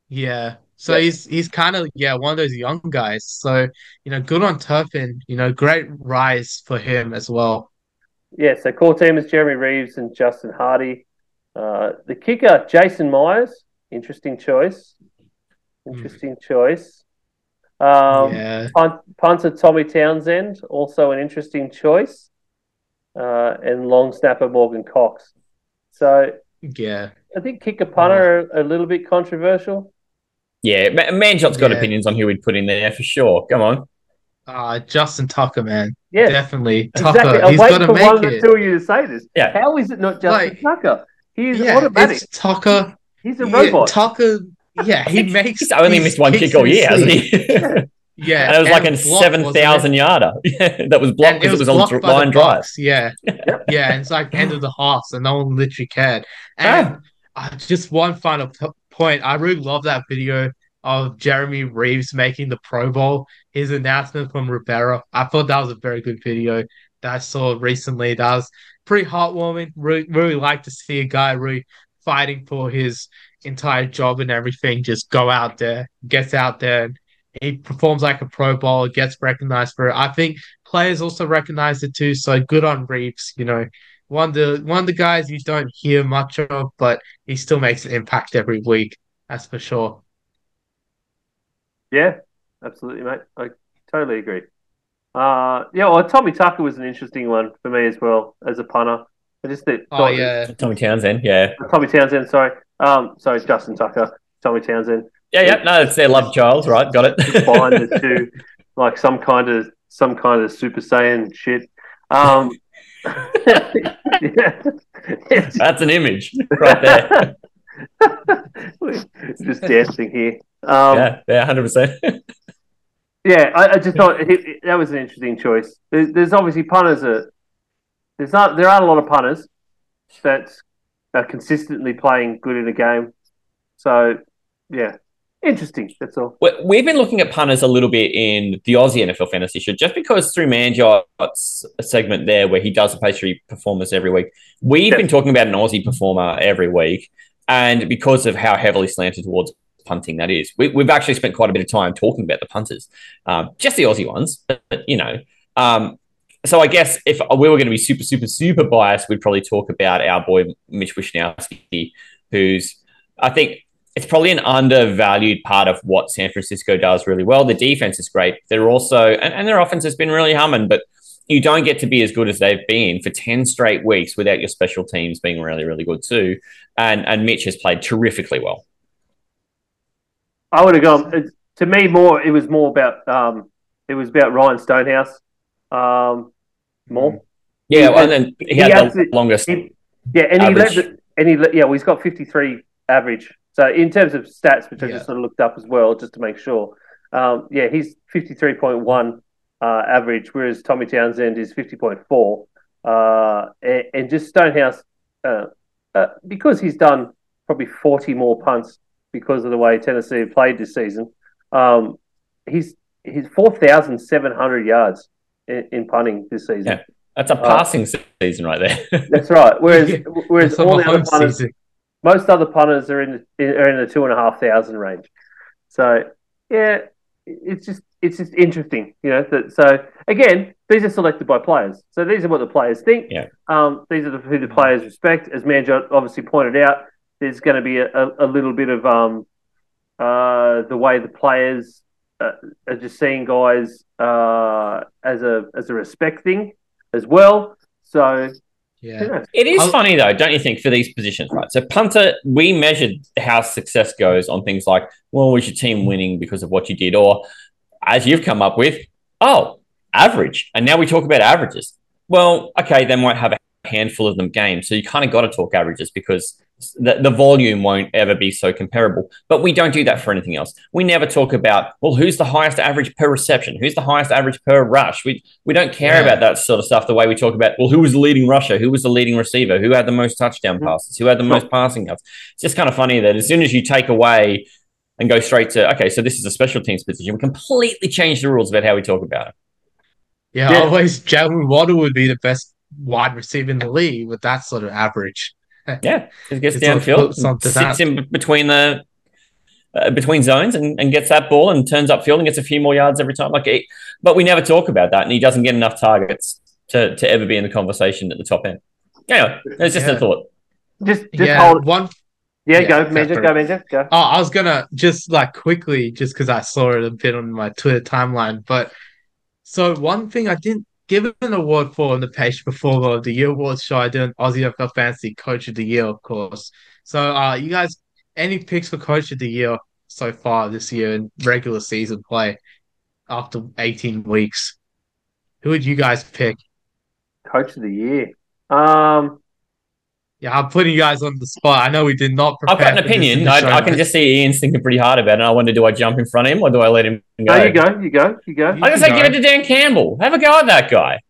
Yeah. 0.08 0.56
So 0.76 0.96
Yeah. 0.96 1.00
he's 1.02 1.26
he's 1.26 1.48
kind 1.48 1.76
of 1.76 1.88
yeah 1.94 2.14
one 2.14 2.32
of 2.32 2.36
those 2.38 2.54
young 2.54 2.80
guys. 2.90 3.24
So 3.26 3.68
you 4.04 4.10
know, 4.10 4.20
good 4.20 4.42
on 4.42 4.58
Turpin. 4.58 5.20
You 5.28 5.36
know, 5.36 5.52
great 5.52 5.86
rise 5.98 6.62
for 6.66 6.78
him 6.78 7.14
as 7.14 7.30
well. 7.30 7.70
Yeah, 8.36 8.54
so 8.60 8.72
core 8.72 8.94
team 8.94 9.18
is 9.18 9.30
Jeremy 9.30 9.54
Reaves 9.56 9.96
and 9.98 10.14
Justin 10.14 10.52
Hardy. 10.52 11.06
Uh, 11.54 11.92
the 12.06 12.14
kicker, 12.14 12.64
Jason 12.68 13.10
Myers. 13.10 13.52
Interesting 13.90 14.38
choice. 14.38 14.94
Interesting 15.86 16.36
choice. 16.40 17.04
Um, 17.80 18.32
yeah. 18.32 18.68
punt, 18.74 19.00
punter 19.18 19.50
Tommy 19.50 19.84
Townsend, 19.84 20.60
also 20.68 21.10
an 21.10 21.18
interesting 21.18 21.70
choice. 21.70 22.29
Uh, 23.18 23.56
and 23.62 23.86
long 23.86 24.12
snapper 24.12 24.48
Morgan 24.48 24.84
Cox. 24.84 25.32
So 25.92 26.30
Yeah. 26.62 27.10
I 27.36 27.40
think 27.40 27.62
kicker 27.62 27.86
punter 27.86 28.48
are 28.54 28.60
a 28.60 28.64
little 28.64 28.86
bit 28.86 29.08
controversial. 29.08 29.92
Yeah, 30.62 30.90
Ma- 30.90 31.10
Manjot's 31.10 31.56
got 31.56 31.70
Yeah. 31.70 31.78
opinions 31.78 32.06
on 32.06 32.14
who 32.16 32.26
we'd 32.26 32.42
put 32.42 32.54
in 32.56 32.66
there 32.66 32.92
for 32.92 33.02
sure. 33.02 33.46
Come 33.50 33.62
on. 33.62 33.84
Uh 34.46 34.78
Justin 34.80 35.26
Tucker, 35.28 35.62
man. 35.62 35.94
Yeah, 36.12 36.28
Definitely. 36.28 36.90
Tucker. 36.96 37.18
exactly. 37.18 37.42
I'm 37.42 37.50
He's 37.52 37.60
waiting 37.60 37.78
got 37.78 37.86
to 37.86 37.86
for 37.86 37.92
one 38.04 38.16
of 38.16 38.20
make 38.22 38.30
the 38.30 38.36
it. 38.38 38.42
two 38.42 38.54
of 38.54 38.60
you 38.60 38.78
to 38.78 38.84
say 38.84 39.06
this. 39.06 39.26
Yeah. 39.34 39.52
How 39.52 39.76
is 39.76 39.90
it 39.90 40.00
not 40.00 40.20
Justin 40.22 40.30
Like- 40.32 40.60
Tucker? 40.60 41.06
He's 41.34 41.58
Yeah, 41.58 41.76
automatic. 41.78 42.16
it's 42.22 42.26
Tucker. 42.38 42.96
He's 43.22 43.40
a 43.40 43.46
Yeah, 43.48 43.56
robot. 43.64 43.88
Tucker. 43.88 44.38
Yeah, 44.84 45.08
he 45.08 45.22
makes. 45.32 45.60
He's 45.60 45.72
only 45.72 45.98
missed 46.00 46.18
one 46.18 46.32
kick 46.32 46.54
all 46.54 46.66
year, 46.66 46.88
hasn't 46.88 47.10
sleep. 47.10 47.24
he? 47.24 47.82
Yeah, 48.22 48.48
and 48.48 48.56
it 48.56 48.60
was 48.60 48.70
like 48.70 48.84
a 48.84 48.92
it? 48.92 48.98
seven 48.98 49.52
thousand 49.52 49.94
yarder. 49.94 50.32
that 50.58 51.00
was 51.00 51.12
blocked 51.12 51.40
because 51.40 51.54
it 51.54 51.58
was, 51.58 51.68
on 51.68 51.88
dr- 51.88 52.02
by 52.02 52.08
the 52.08 52.14
line 52.14 52.30
drive. 52.30 52.64
Yeah, 52.76 53.12
yeah, 53.24 53.92
and 53.92 54.00
it's 54.00 54.10
like 54.10 54.34
end 54.34 54.52
of 54.52 54.60
the 54.60 54.72
half, 54.76 55.02
so 55.06 55.18
no 55.18 55.38
one 55.38 55.56
literally 55.56 55.86
cared. 55.86 56.26
And 56.58 56.98
uh, 57.34 57.56
just 57.56 57.90
one 57.90 58.14
final 58.14 58.48
p- 58.48 58.66
point, 58.90 59.24
I 59.24 59.34
really 59.34 59.60
love 59.60 59.84
that 59.84 60.04
video 60.08 60.50
of 60.84 61.16
Jeremy 61.18 61.64
Reaves 61.64 62.12
making 62.12 62.48
the 62.48 62.58
Pro 62.62 62.90
Bowl. 62.90 63.26
His 63.52 63.70
announcement 63.70 64.30
from 64.32 64.50
Rivera. 64.50 65.02
I 65.12 65.24
thought 65.24 65.46
that 65.48 65.60
was 65.60 65.70
a 65.70 65.76
very 65.76 66.02
good 66.02 66.22
video 66.22 66.64
that 67.02 67.14
I 67.14 67.18
saw 67.18 67.56
recently. 67.58 68.14
That 68.14 68.34
was 68.34 68.50
pretty 68.84 69.08
heartwarming. 69.08 69.72
Really, 69.76 70.06
really 70.08 70.34
like 70.34 70.64
to 70.64 70.70
see 70.70 71.00
a 71.00 71.04
guy 71.04 71.32
really 71.32 71.64
fighting 72.04 72.44
for 72.46 72.70
his 72.70 73.08
entire 73.44 73.86
job 73.86 74.20
and 74.20 74.30
everything. 74.30 74.82
Just 74.82 75.10
go 75.10 75.30
out 75.30 75.58
there, 75.58 75.88
gets 76.06 76.34
out 76.34 76.60
there. 76.60 76.84
And 76.84 76.98
he 77.40 77.58
performs 77.58 78.02
like 78.02 78.20
a 78.22 78.26
Pro 78.26 78.56
Bowler, 78.56 78.88
gets 78.88 79.16
recognized 79.20 79.74
for 79.74 79.88
it. 79.88 79.94
I 79.94 80.12
think 80.12 80.38
players 80.64 81.00
also 81.00 81.26
recognize 81.26 81.82
it 81.82 81.94
too. 81.94 82.14
So 82.14 82.40
good 82.40 82.64
on 82.64 82.86
Reaves. 82.86 83.32
You 83.36 83.44
know, 83.44 83.66
one 84.08 84.30
of 84.30 84.34
the 84.34 84.62
one 84.64 84.80
of 84.80 84.86
the 84.86 84.92
guys 84.92 85.30
you 85.30 85.38
don't 85.40 85.70
hear 85.72 86.02
much 86.02 86.38
of, 86.38 86.70
but 86.76 87.00
he 87.26 87.36
still 87.36 87.60
makes 87.60 87.84
an 87.84 87.92
impact 87.92 88.34
every 88.34 88.60
week. 88.60 88.98
That's 89.28 89.46
for 89.46 89.58
sure. 89.58 90.02
Yeah, 91.92 92.16
absolutely, 92.64 93.02
mate. 93.04 93.20
I 93.36 93.48
totally 93.90 94.18
agree. 94.18 94.42
Uh, 95.14 95.64
yeah, 95.74 95.88
well, 95.88 96.08
Tommy 96.08 96.32
Tucker 96.32 96.62
was 96.62 96.76
an 96.78 96.84
interesting 96.84 97.28
one 97.28 97.52
for 97.62 97.70
me 97.70 97.86
as 97.86 98.00
well 98.00 98.36
as 98.46 98.58
a 98.58 98.64
punter. 98.64 99.04
I 99.44 99.48
just 99.48 99.64
think 99.64 99.82
Oh 99.90 100.08
yeah, 100.08 100.46
Tommy 100.46 100.74
Townsend, 100.74 101.20
yeah. 101.24 101.54
Tommy 101.70 101.86
Townsend. 101.86 102.28
Sorry, 102.28 102.52
um, 102.78 103.14
sorry, 103.18 103.40
Justin 103.40 103.76
Tucker, 103.76 104.18
Tommy 104.42 104.60
Townsend. 104.60 105.08
Yeah, 105.32 105.42
yeah, 105.42 105.62
no, 105.62 105.82
it's 105.82 105.94
their 105.96 106.08
love 106.08 106.32
child, 106.32 106.66
right? 106.66 106.92
Got 106.92 107.04
it. 107.18 107.44
Combine 107.44 107.70
the 107.88 107.98
two, 108.00 108.30
like 108.76 108.98
some 108.98 109.18
kind 109.18 109.48
of 109.48 109.70
some 109.88 110.16
kind 110.16 110.42
of 110.42 110.50
Super 110.52 110.80
Saiyan 110.80 111.34
shit. 111.34 111.70
Um, 112.10 112.50
yeah. 113.04 114.62
That's 115.54 115.82
an 115.82 115.90
image 115.90 116.32
right 116.58 116.82
there. 116.82 117.36
Just 119.42 119.62
dancing 119.62 120.10
here. 120.10 120.38
Um, 120.62 120.98
yeah, 120.98 121.20
yeah, 121.26 121.44
hundred 121.46 121.62
percent. 121.62 121.92
Yeah, 123.24 123.50
I, 123.54 123.68
I 123.74 123.78
just 123.78 123.96
thought 123.96 124.20
it, 124.20 124.30
it- 124.30 124.60
that 124.64 124.74
was 124.74 124.90
an 124.90 124.98
interesting 124.98 125.38
choice. 125.38 125.76
There's, 125.90 126.12
there's 126.12 126.32
obviously 126.32 126.62
punters 126.64 127.00
that 127.02 127.30
there's 128.18 128.32
not 128.32 128.56
there 128.56 128.68
aren't 128.68 128.84
a 128.84 128.86
lot 128.86 128.98
of 128.98 129.06
punters 129.08 129.46
that 130.22 130.50
are 131.14 131.24
consistently 131.24 131.92
playing 131.94 132.38
good 132.42 132.56
in 132.56 132.68
a 132.68 132.72
game. 132.72 133.12
So 133.76 134.18
yeah, 134.70 134.96
interesting. 135.42 135.94
That's 136.00 136.16
all. 136.18 136.36
We've 136.64 136.84
been 136.84 136.96
looking 136.96 137.20
at 137.20 137.30
punters 137.30 137.62
a 137.62 137.66
little 137.66 137.88
bit 137.88 138.10
in 138.12 138.60
the 138.64 138.74
Aussie 138.74 139.02
NFL 139.08 139.30
fantasy 139.30 139.60
show, 139.60 139.72
just 139.72 139.94
because 139.94 140.32
through 140.34 140.46
Manjot's 140.46 141.64
segment 141.80 142.26
there, 142.26 142.48
where 142.48 142.60
he 142.60 142.70
does 142.70 142.92
the 142.94 143.00
pastry 143.00 143.42
performers 143.48 143.92
every 143.92 144.10
week, 144.10 144.26
we've 144.60 144.92
Yeah. 144.92 144.96
been 144.96 145.08
talking 145.08 145.30
about 145.30 145.46
an 145.46 145.54
Aussie 145.54 145.84
performer 145.84 146.38
every 146.40 146.68
week, 146.68 147.10
and 147.48 147.88
because 147.88 148.26
of 148.26 148.34
how 148.36 148.56
heavily 148.56 148.86
slanted 148.88 149.24
towards 149.24 149.52
punting 149.86 150.18
that 150.18 150.30
is, 150.30 150.52
we, 150.56 150.68
we've 150.68 150.90
actually 150.90 151.14
spent 151.14 151.34
quite 151.34 151.50
a 151.50 151.52
bit 151.52 151.62
of 151.62 151.68
time 151.70 151.94
talking 151.94 152.24
about 152.24 152.40
the 152.40 152.46
punters, 152.46 152.88
um, 153.26 153.50
just 153.58 153.76
the 153.76 153.84
Aussie 153.84 154.06
ones, 154.06 154.44
but, 154.46 154.62
you 154.86 154.96
know. 154.96 155.18
Um, 155.56 155.98
so 156.46 156.60
I 156.60 156.68
guess 156.68 156.98
if 157.06 157.18
we 157.36 157.48
were 157.48 157.56
going 157.56 157.66
to 157.66 157.70
be 157.70 157.76
super, 157.78 158.02
super, 158.04 158.26
super 158.26 158.64
biased, 158.64 159.08
we'd 159.08 159.20
probably 159.20 159.40
talk 159.42 159.68
about 159.70 160.00
our 160.00 160.24
boy 160.24 160.44
Mitch 160.68 160.96
Wishnowsky, 160.96 161.92
who's 162.30 162.76
I 163.18 163.28
think 163.30 163.66
it's 163.96 164.06
probably 164.06 164.30
an 164.30 164.38
undervalued 164.40 165.42
part 165.44 165.68
of 165.68 165.80
what 165.82 166.10
San 166.10 166.30
Francisco 166.30 166.76
does 166.76 167.06
really 167.06 167.24
well. 167.24 167.44
The 167.44 167.54
defense 167.54 167.98
is 167.98 168.08
great. 168.08 168.36
They're 168.48 168.68
also 168.68 169.08
and, 169.08 169.34
and 169.34 169.48
their 169.48 169.60
offense 169.60 169.84
has 169.84 169.96
been 169.96 170.10
really 170.10 170.34
humming, 170.34 170.68
but 170.68 170.82
you 171.26 171.40
don't 171.40 171.64
get 171.64 171.78
to 171.80 171.86
be 171.86 172.02
as 172.02 172.12
good 172.12 172.28
as 172.28 172.38
they've 172.38 172.66
been 172.66 173.00
for 173.00 173.10
10 173.10 173.46
straight 173.46 173.84
weeks 173.84 174.16
without 174.16 174.40
your 174.40 174.48
special 174.48 174.84
teams 174.84 175.20
being 175.20 175.40
really, 175.40 175.64
really 175.64 175.84
good 175.84 176.02
too. 176.02 176.38
And 176.76 177.06
and 177.06 177.26
Mitch 177.26 177.44
has 177.44 177.56
played 177.56 177.82
terrifically 177.82 178.40
well. 178.40 178.64
I 180.52 180.64
would 180.64 180.74
have 180.74 180.82
gone 180.82 181.32
to 181.56 181.66
me 181.66 181.88
more 181.88 182.22
it 182.22 182.30
was 182.30 182.48
more 182.48 182.70
about 182.70 183.06
um 183.08 183.50
it 183.88 183.94
was 183.94 184.08
about 184.08 184.32
Ryan 184.32 184.58
Stonehouse. 184.58 185.20
Um 185.70 186.32
more. 186.88 187.22
Yeah, 187.68 187.90
and 187.90 188.10
then 188.10 188.36
he, 188.40 188.54
he 188.54 188.60
had 188.60 188.92
the 188.92 189.08
longest. 189.12 189.48
He, 189.48 189.72
yeah, 190.12 190.24
and 190.24 190.42
average. 190.42 190.70
he 190.70 190.76
led 190.76 190.86
the, 190.86 190.98
and 191.16 191.28
he 191.28 191.58
yeah, 191.58 191.64
well, 191.64 191.74
he's 191.74 191.84
got 191.84 192.02
53 192.02 192.62
average. 192.88 193.32
So 193.52 193.68
in 193.68 193.90
terms 193.90 194.14
of 194.14 194.22
stats, 194.22 194.70
which 194.70 194.80
yeah. 194.82 194.88
I 194.88 194.90
just 194.92 195.06
sort 195.06 195.18
of 195.18 195.22
looked 195.22 195.40
up 195.40 195.54
as 195.56 195.66
well, 195.66 195.94
just 195.94 196.14
to 196.14 196.20
make 196.20 196.38
sure. 196.38 196.76
Um, 197.12 197.48
yeah, 197.50 197.68
he's 197.68 197.96
53.1 198.14 199.20
uh, 199.60 199.82
average, 199.88 200.32
whereas 200.32 200.62
Tommy 200.62 200.86
Townsend 200.86 201.38
is 201.38 201.52
50.4. 201.52 202.46
Uh, 202.82 203.50
and, 203.62 203.84
and, 203.92 204.10
just 204.10 204.28
Stonehouse, 204.28 204.82
uh, 205.24 205.46
uh, 205.94 206.06
because 206.26 206.60
he's 206.60 206.76
done 206.76 207.12
probably 207.46 207.66
40 207.66 208.14
more 208.14 208.40
punts 208.40 208.78
because 209.12 209.44
of 209.44 209.50
the 209.50 209.58
way 209.58 209.76
Tennessee 209.78 210.20
have 210.20 210.32
played 210.32 210.56
this 210.56 210.72
season, 210.72 211.12
um, 211.52 211.96
he's 212.48 212.74
he's 213.04 213.26
4,700 213.28 214.66
yards 214.66 215.08
in, 215.46 215.68
in, 215.72 215.86
punting 215.86 216.28
this 216.30 216.46
season. 216.46 216.64
Yeah, 216.64 216.82
that's 217.16 217.30
a 217.30 217.34
uh, 217.34 217.58
passing 217.58 217.86
season 218.22 218.46
right 218.46 218.60
there. 218.60 219.06
that's 219.10 219.28
right. 219.28 219.60
Whereas 219.60 220.00
whereas 220.28 220.58
all 220.58 220.78
the 220.78 220.88
other 220.88 221.04
punters, 221.04 221.38
season 221.38 221.52
most 222.02 222.28
other 222.28 222.46
punters 222.46 222.90
are 222.90 223.02
in 223.02 223.26
the, 223.38 223.44
are 223.44 223.68
in 223.68 223.84
the 223.84 223.92
two 223.92 224.04
and 224.04 224.12
a 224.12 224.16
half 224.16 224.40
thousand 224.40 224.76
range. 224.78 225.08
So 225.68 226.04
yeah, 226.48 226.78
it's 227.26 227.66
just 227.66 227.82
it's 228.02 228.16
just 228.16 228.34
interesting, 228.34 228.94
you 229.02 229.10
know. 229.10 229.26
That, 229.30 229.52
so 229.52 229.84
again, 230.08 230.54
these 230.68 230.84
are 230.84 230.90
selected 230.90 231.26
by 231.26 231.38
players. 231.38 231.82
So 231.90 232.04
these 232.04 232.24
are 232.24 232.28
what 232.28 232.38
the 232.38 232.46
players 232.46 232.80
think. 232.82 233.06
Yeah. 233.10 233.26
Um, 233.48 233.84
these 233.90 234.04
are 234.04 234.10
the, 234.10 234.18
who 234.18 234.38
the 234.38 234.48
players 234.48 234.82
respect. 234.82 235.28
As 235.28 235.42
Manjot 235.42 235.88
obviously 235.90 236.22
pointed 236.22 236.56
out, 236.56 236.84
there's 237.20 237.40
going 237.40 237.56
to 237.56 237.62
be 237.62 237.78
a, 237.78 237.86
a, 237.86 238.26
a, 238.26 238.26
little 238.26 238.54
bit 238.54 238.70
of 238.70 238.86
um, 238.86 239.26
uh, 239.98 240.62
the 240.62 240.76
way 240.76 240.98
the 240.98 241.08
players 241.08 241.82
uh, 242.20 242.32
are 242.66 242.76
just 242.76 242.98
seeing 242.98 243.26
guys 243.26 243.84
uh, 243.98 244.80
as 245.04 245.22
a 245.22 245.44
as 245.54 245.68
a 245.68 245.74
respect 245.74 246.24
thing 246.24 246.52
as 246.92 247.06
well. 247.06 247.56
So 247.82 248.30
yeah. 248.80 249.24
It 249.32 249.46
is 249.46 249.60
I'll... 249.60 249.70
funny 249.70 249.96
though, 249.96 250.12
don't 250.12 250.32
you 250.32 250.38
think, 250.38 250.60
for 250.60 250.70
these 250.70 250.92
positions, 250.92 251.30
right? 251.32 251.50
So 251.52 251.64
punter, 251.64 252.14
we 252.24 252.52
measured 252.52 252.92
how 253.18 253.42
success 253.42 253.94
goes 253.98 254.28
on 254.28 254.44
things 254.44 254.66
like, 254.66 254.88
well, 255.12 255.32
was 255.32 255.46
your 255.46 255.56
team 255.56 255.86
winning 255.86 256.18
because 256.18 256.42
of 256.42 256.50
what 256.50 256.68
you 256.68 256.76
did? 256.76 256.94
Or 256.94 257.26
as 257.84 258.06
you've 258.06 258.22
come 258.22 258.42
up 258.42 258.56
with, 258.58 258.84
oh, 259.20 259.60
average. 259.92 260.50
And 260.54 260.64
now 260.64 260.76
we 260.76 260.86
talk 260.86 261.04
about 261.04 261.20
averages. 261.20 261.76
Well, 262.08 262.52
okay, 262.58 262.84
they 262.84 262.96
might 262.96 263.16
have 263.16 263.32
a 263.32 263.38
handful 263.64 264.06
of 264.06 264.16
them 264.16 264.28
games. 264.28 264.68
So 264.68 264.74
you 264.74 264.82
kind 264.82 265.04
of 265.04 265.10
got 265.10 265.22
to 265.22 265.30
talk 265.30 265.54
averages 265.54 265.90
because 265.90 266.40
the, 266.76 267.00
the 267.02 267.10
volume 267.10 267.62
won't 267.62 267.90
ever 267.94 268.14
be 268.14 268.30
so 268.30 268.52
comparable. 268.52 269.10
But 269.28 269.42
we 269.42 269.52
don't 269.52 269.72
do 269.72 269.84
that 269.84 270.00
for 270.00 270.12
anything 270.12 270.36
else. 270.36 270.54
We 270.72 270.84
never 270.84 271.06
talk 271.06 271.32
about, 271.32 271.72
well, 271.80 271.94
who's 271.94 272.16
the 272.16 272.24
highest 272.24 272.58
average 272.58 272.94
per 272.96 273.10
reception? 273.10 273.56
Who's 273.60 273.74
the 273.74 273.82
highest 273.82 274.10
average 274.10 274.40
per 274.44 274.62
rush? 274.62 275.04
We 275.04 275.22
we 275.44 275.54
don't 275.54 275.72
care 275.72 275.94
yeah. 275.94 276.00
about 276.00 276.20
that 276.20 276.38
sort 276.38 276.58
of 276.58 276.64
stuff 276.64 276.86
the 276.86 276.94
way 276.94 277.06
we 277.06 277.14
talk 277.14 277.34
about, 277.34 277.52
well, 277.58 277.68
who 277.68 277.80
was 277.80 277.92
the 277.92 277.98
leading 277.98 278.28
rusher? 278.28 278.58
Who 278.58 278.70
was 278.70 278.82
the 278.82 278.90
leading 278.90 279.16
receiver? 279.16 279.58
Who 279.58 279.74
had 279.74 279.86
the 279.86 279.92
most 279.92 280.16
touchdown 280.16 280.56
mm-hmm. 280.56 280.66
passes? 280.66 280.96
Who 280.96 281.06
had 281.06 281.18
the 281.18 281.24
most 281.24 281.50
passing 281.50 281.86
yards? 281.86 282.02
It's 282.34 282.42
just 282.42 282.56
kind 282.56 282.68
of 282.68 282.74
funny 282.74 283.00
that 283.00 283.16
as 283.16 283.26
soon 283.26 283.42
as 283.42 283.52
you 283.52 283.62
take 283.62 283.88
away 283.88 284.46
and 284.98 285.08
go 285.08 285.18
straight 285.20 285.50
to, 285.50 285.72
okay, 285.74 285.88
so 285.88 286.02
this 286.02 286.18
is 286.18 286.26
a 286.26 286.30
special 286.30 286.60
teams 286.60 286.84
position, 286.84 287.14
we 287.14 287.20
completely 287.20 287.88
change 287.88 288.20
the 288.20 288.30
rules 288.30 288.50
about 288.50 288.64
how 288.64 288.76
we 288.76 288.82
talk 288.82 289.02
about 289.02 289.28
it. 289.28 289.34
Yeah, 290.32 290.52
yeah. 290.52 290.62
always 290.62 291.00
Jaylen 291.00 291.48
Waddle 291.48 291.78
would 291.78 291.94
be 291.94 292.06
the 292.06 292.18
best 292.22 292.54
wide 292.78 293.16
receiver 293.16 293.50
in 293.50 293.58
the 293.58 293.70
league 293.70 294.06
with 294.06 294.20
that 294.20 294.44
sort 294.44 294.62
of 294.62 294.70
average. 294.70 295.34
yeah, 295.82 296.08
just 296.28 296.42
gets 296.42 296.56
downfield, 296.56 297.14
sits 297.14 297.54
that. 297.54 297.80
in 297.80 298.06
between 298.10 298.46
the 298.46 298.84
uh, 299.74 299.90
between 299.90 300.22
zones 300.22 300.54
and, 300.54 300.80
and 300.80 300.92
gets 300.92 301.08
that 301.10 301.30
ball 301.30 301.50
and 301.50 301.68
turns 301.68 301.90
upfield 301.90 302.16
and 302.16 302.24
gets 302.24 302.38
a 302.38 302.42
few 302.42 302.60
more 302.60 302.74
yards 302.74 303.00
every 303.00 303.14
time. 303.14 303.30
Like, 303.30 303.44
he, 303.44 303.68
but 304.02 304.16
we 304.16 304.24
never 304.24 304.42
talk 304.42 304.68
about 304.68 304.90
that, 304.90 305.02
and 305.02 305.12
he 305.12 305.20
doesn't 305.20 305.42
get 305.44 305.54
enough 305.54 305.80
targets 305.80 306.40
to, 306.68 306.96
to 306.96 307.08
ever 307.08 307.26
be 307.26 307.36
in 307.36 307.44
the 307.44 307.50
conversation 307.50 308.10
at 308.10 308.18
the 308.18 308.24
top 308.24 308.44
end. 308.44 308.60
Anyway, 309.08 309.40
it's 309.44 309.74
just 309.74 309.86
yeah. 309.86 309.92
a 309.92 309.98
thought. 309.98 310.26
Just, 310.82 311.02
just 311.14 311.28
yeah, 311.28 311.46
hold 311.46 311.64
one. 311.64 311.88
Yeah, 312.46 312.60
yeah 312.60 312.68
go, 312.68 312.90
Major, 312.90 313.20
go, 313.20 313.34
Major, 313.34 313.62
go. 313.70 313.86
Oh, 313.92 313.96
I 313.96 314.18
was 314.18 314.30
gonna 314.30 314.68
just 314.74 315.10
like 315.10 315.34
quickly, 315.34 315.92
just 315.92 316.14
because 316.14 316.28
I 316.28 316.40
saw 316.40 316.70
it 316.72 316.84
a 316.84 316.90
bit 316.90 317.14
on 317.14 317.30
my 317.30 317.50
Twitter 317.50 317.80
timeline, 317.80 318.44
but 318.44 318.72
so 319.42 319.76
one 319.76 320.10
thing 320.10 320.28
I 320.28 320.36
didn't 320.36 320.66
given 320.90 321.14
an 321.20 321.32
award 321.32 321.72
for 321.72 321.94
on 321.94 322.00
the 322.00 322.08
page 322.08 322.44
before 322.44 323.00
the 323.00 323.12
year 323.12 323.30
awards 323.30 323.62
show. 323.62 323.78
I 323.78 323.88
did 323.88 324.02
an 324.02 324.14
Aussie 324.18 324.52
NFL 324.52 324.74
Fantasy 324.74 325.14
Coach 325.14 325.46
of 325.46 325.54
the 325.54 325.64
Year, 325.64 325.84
of 325.84 326.02
course. 326.02 326.50
So, 326.82 327.14
uh, 327.14 327.36
you 327.36 327.48
guys, 327.48 327.76
any 328.16 328.40
picks 328.40 328.68
for 328.68 328.76
Coach 328.76 329.12
of 329.12 329.20
the 329.20 329.30
Year 329.30 329.56
so 329.86 330.10
far 330.10 330.48
this 330.48 330.72
year 330.72 330.94
in 330.94 331.12
regular 331.22 331.60
season 331.60 332.02
play 332.02 332.38
after 333.08 333.42
18 333.56 334.02
weeks? 334.02 334.58
Who 335.42 335.50
would 335.50 335.64
you 335.64 335.76
guys 335.76 336.02
pick? 336.02 336.36
Coach 337.24 337.56
of 337.56 337.62
the 337.62 337.72
Year. 337.72 338.10
Um, 338.50 339.22
yeah, 340.20 340.38
I'm 340.38 340.50
putting 340.50 340.72
you 340.72 340.78
guys 340.78 341.02
on 341.02 341.18
the 341.18 341.26
spot. 341.26 341.66
I 341.66 341.72
know 341.72 341.86
we 341.86 341.94
did 341.94 342.14
not. 342.14 342.38
Prepare. 342.38 342.54
I've 342.54 342.62
got 342.62 342.78
an 342.78 342.84
opinion. 342.84 343.26
I, 343.26 343.56
I, 343.56 343.60
can 343.62 343.76
just 343.76 343.90
see 343.90 344.20
Ian's 344.22 344.38
thinking 344.38 344.62
pretty 344.62 344.76
hard 344.76 344.98
about 344.98 345.12
it. 345.12 345.14
And 345.14 345.22
I 345.22 345.30
wonder, 345.30 345.50
do 345.50 345.64
I 345.64 345.72
jump 345.72 345.98
in 345.98 346.04
front 346.04 346.28
of 346.28 346.32
him 346.32 346.42
or 346.42 346.50
do 346.50 346.60
I 346.60 346.68
let 346.68 346.84
him 346.84 347.02
go? 347.18 347.24
No, 347.24 347.42
you 347.42 347.52
go, 347.52 347.80
you 347.80 347.90
go, 347.90 348.18
you 348.26 348.34
go. 348.34 348.58
I 348.62 348.70
just 348.70 348.82
say 348.82 348.94
give 348.94 349.06
it 349.06 349.16
to 349.16 349.22
Dan 349.22 349.42
Campbell. 349.44 349.96
Have 349.98 350.12
a 350.12 350.18
go 350.18 350.38
at 350.38 350.46
that 350.46 350.70
guy. 350.70 351.00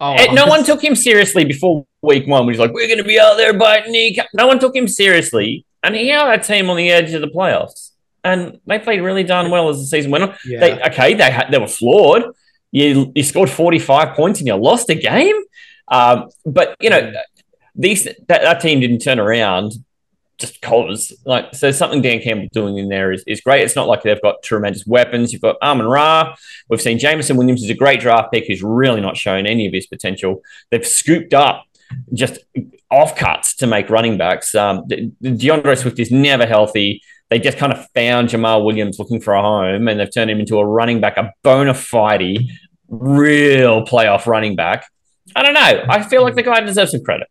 Oh, 0.00 0.16
no 0.32 0.46
one 0.46 0.64
took 0.64 0.84
him 0.84 0.94
seriously 0.94 1.46
before 1.46 1.86
week 2.02 2.26
one. 2.26 2.44
When 2.44 2.52
he's 2.52 2.60
like, 2.60 2.72
we're 2.72 2.88
going 2.88 2.98
to 2.98 3.04
be 3.04 3.18
out 3.18 3.36
there 3.36 3.56
biting 3.56 3.92
knee. 3.92 4.18
No 4.34 4.46
one 4.46 4.58
took 4.58 4.76
him 4.76 4.86
seriously, 4.86 5.64
and 5.82 5.94
he 5.94 6.08
had 6.08 6.26
that 6.26 6.42
team 6.42 6.68
on 6.68 6.76
the 6.76 6.90
edge 6.90 7.14
of 7.14 7.22
the 7.22 7.28
playoffs, 7.28 7.92
and 8.22 8.60
they 8.66 8.78
played 8.78 9.00
really 9.00 9.22
darn 9.22 9.50
well 9.50 9.70
as 9.70 9.78
the 9.78 9.86
season 9.86 10.10
went 10.10 10.24
on. 10.24 10.34
Yeah. 10.44 10.60
They, 10.60 10.82
okay, 10.88 11.14
they 11.14 11.30
had, 11.30 11.50
they 11.50 11.58
were 11.58 11.68
flawed. 11.68 12.24
You 12.70 13.12
you 13.14 13.22
scored 13.22 13.48
forty 13.48 13.78
five 13.78 14.14
points 14.14 14.40
and 14.40 14.46
you 14.46 14.56
lost 14.56 14.90
a 14.90 14.94
game. 14.94 15.36
Um, 15.88 16.28
but 16.44 16.76
you 16.80 16.90
know, 16.90 17.12
these 17.74 18.04
that, 18.04 18.28
that 18.28 18.60
team 18.60 18.80
didn't 18.80 19.00
turn 19.00 19.18
around 19.18 19.72
just 20.38 20.60
cause 20.62 21.12
like 21.24 21.54
so 21.54 21.70
something 21.70 22.02
Dan 22.02 22.20
Campbell 22.20 22.48
doing 22.52 22.76
in 22.78 22.88
there 22.88 23.12
is, 23.12 23.22
is 23.26 23.40
great. 23.40 23.62
It's 23.62 23.76
not 23.76 23.86
like 23.86 24.02
they've 24.02 24.20
got 24.20 24.42
tremendous 24.42 24.84
weapons. 24.86 25.32
You've 25.32 25.42
got 25.42 25.56
Amon 25.62 25.86
Ra. 25.86 26.34
We've 26.68 26.82
seen 26.82 26.98
Jameson 26.98 27.36
Williams 27.36 27.62
is 27.62 27.70
a 27.70 27.74
great 27.74 28.00
draft 28.00 28.32
pick 28.32 28.46
who's 28.46 28.62
really 28.62 29.00
not 29.00 29.16
shown 29.16 29.46
any 29.46 29.66
of 29.66 29.72
his 29.72 29.86
potential. 29.86 30.42
They've 30.70 30.86
scooped 30.86 31.34
up 31.34 31.64
just 32.12 32.38
offcuts 32.92 33.56
to 33.56 33.66
make 33.66 33.90
running 33.90 34.18
backs. 34.18 34.54
Um, 34.54 34.86
D'Andre 34.88 35.74
Swift 35.76 35.98
is 35.98 36.10
never 36.10 36.46
healthy. 36.46 37.02
They 37.30 37.38
just 37.38 37.58
kind 37.58 37.72
of 37.72 37.86
found 37.94 38.28
Jamaal 38.28 38.64
Williams 38.64 38.98
looking 38.98 39.20
for 39.20 39.34
a 39.34 39.42
home, 39.42 39.88
and 39.88 39.98
they've 39.98 40.12
turned 40.12 40.30
him 40.30 40.40
into 40.40 40.58
a 40.58 40.66
running 40.66 41.00
back, 41.00 41.16
a 41.16 41.32
bona 41.42 41.74
fide, 41.74 42.48
real 42.88 43.84
playoff 43.84 44.26
running 44.26 44.56
back. 44.56 44.86
I 45.34 45.42
don't 45.42 45.54
know. 45.54 45.84
I 45.88 46.02
feel 46.02 46.22
like 46.22 46.34
the 46.34 46.42
guy 46.42 46.60
deserves 46.60 46.90
some 46.90 47.02
credit. 47.02 47.28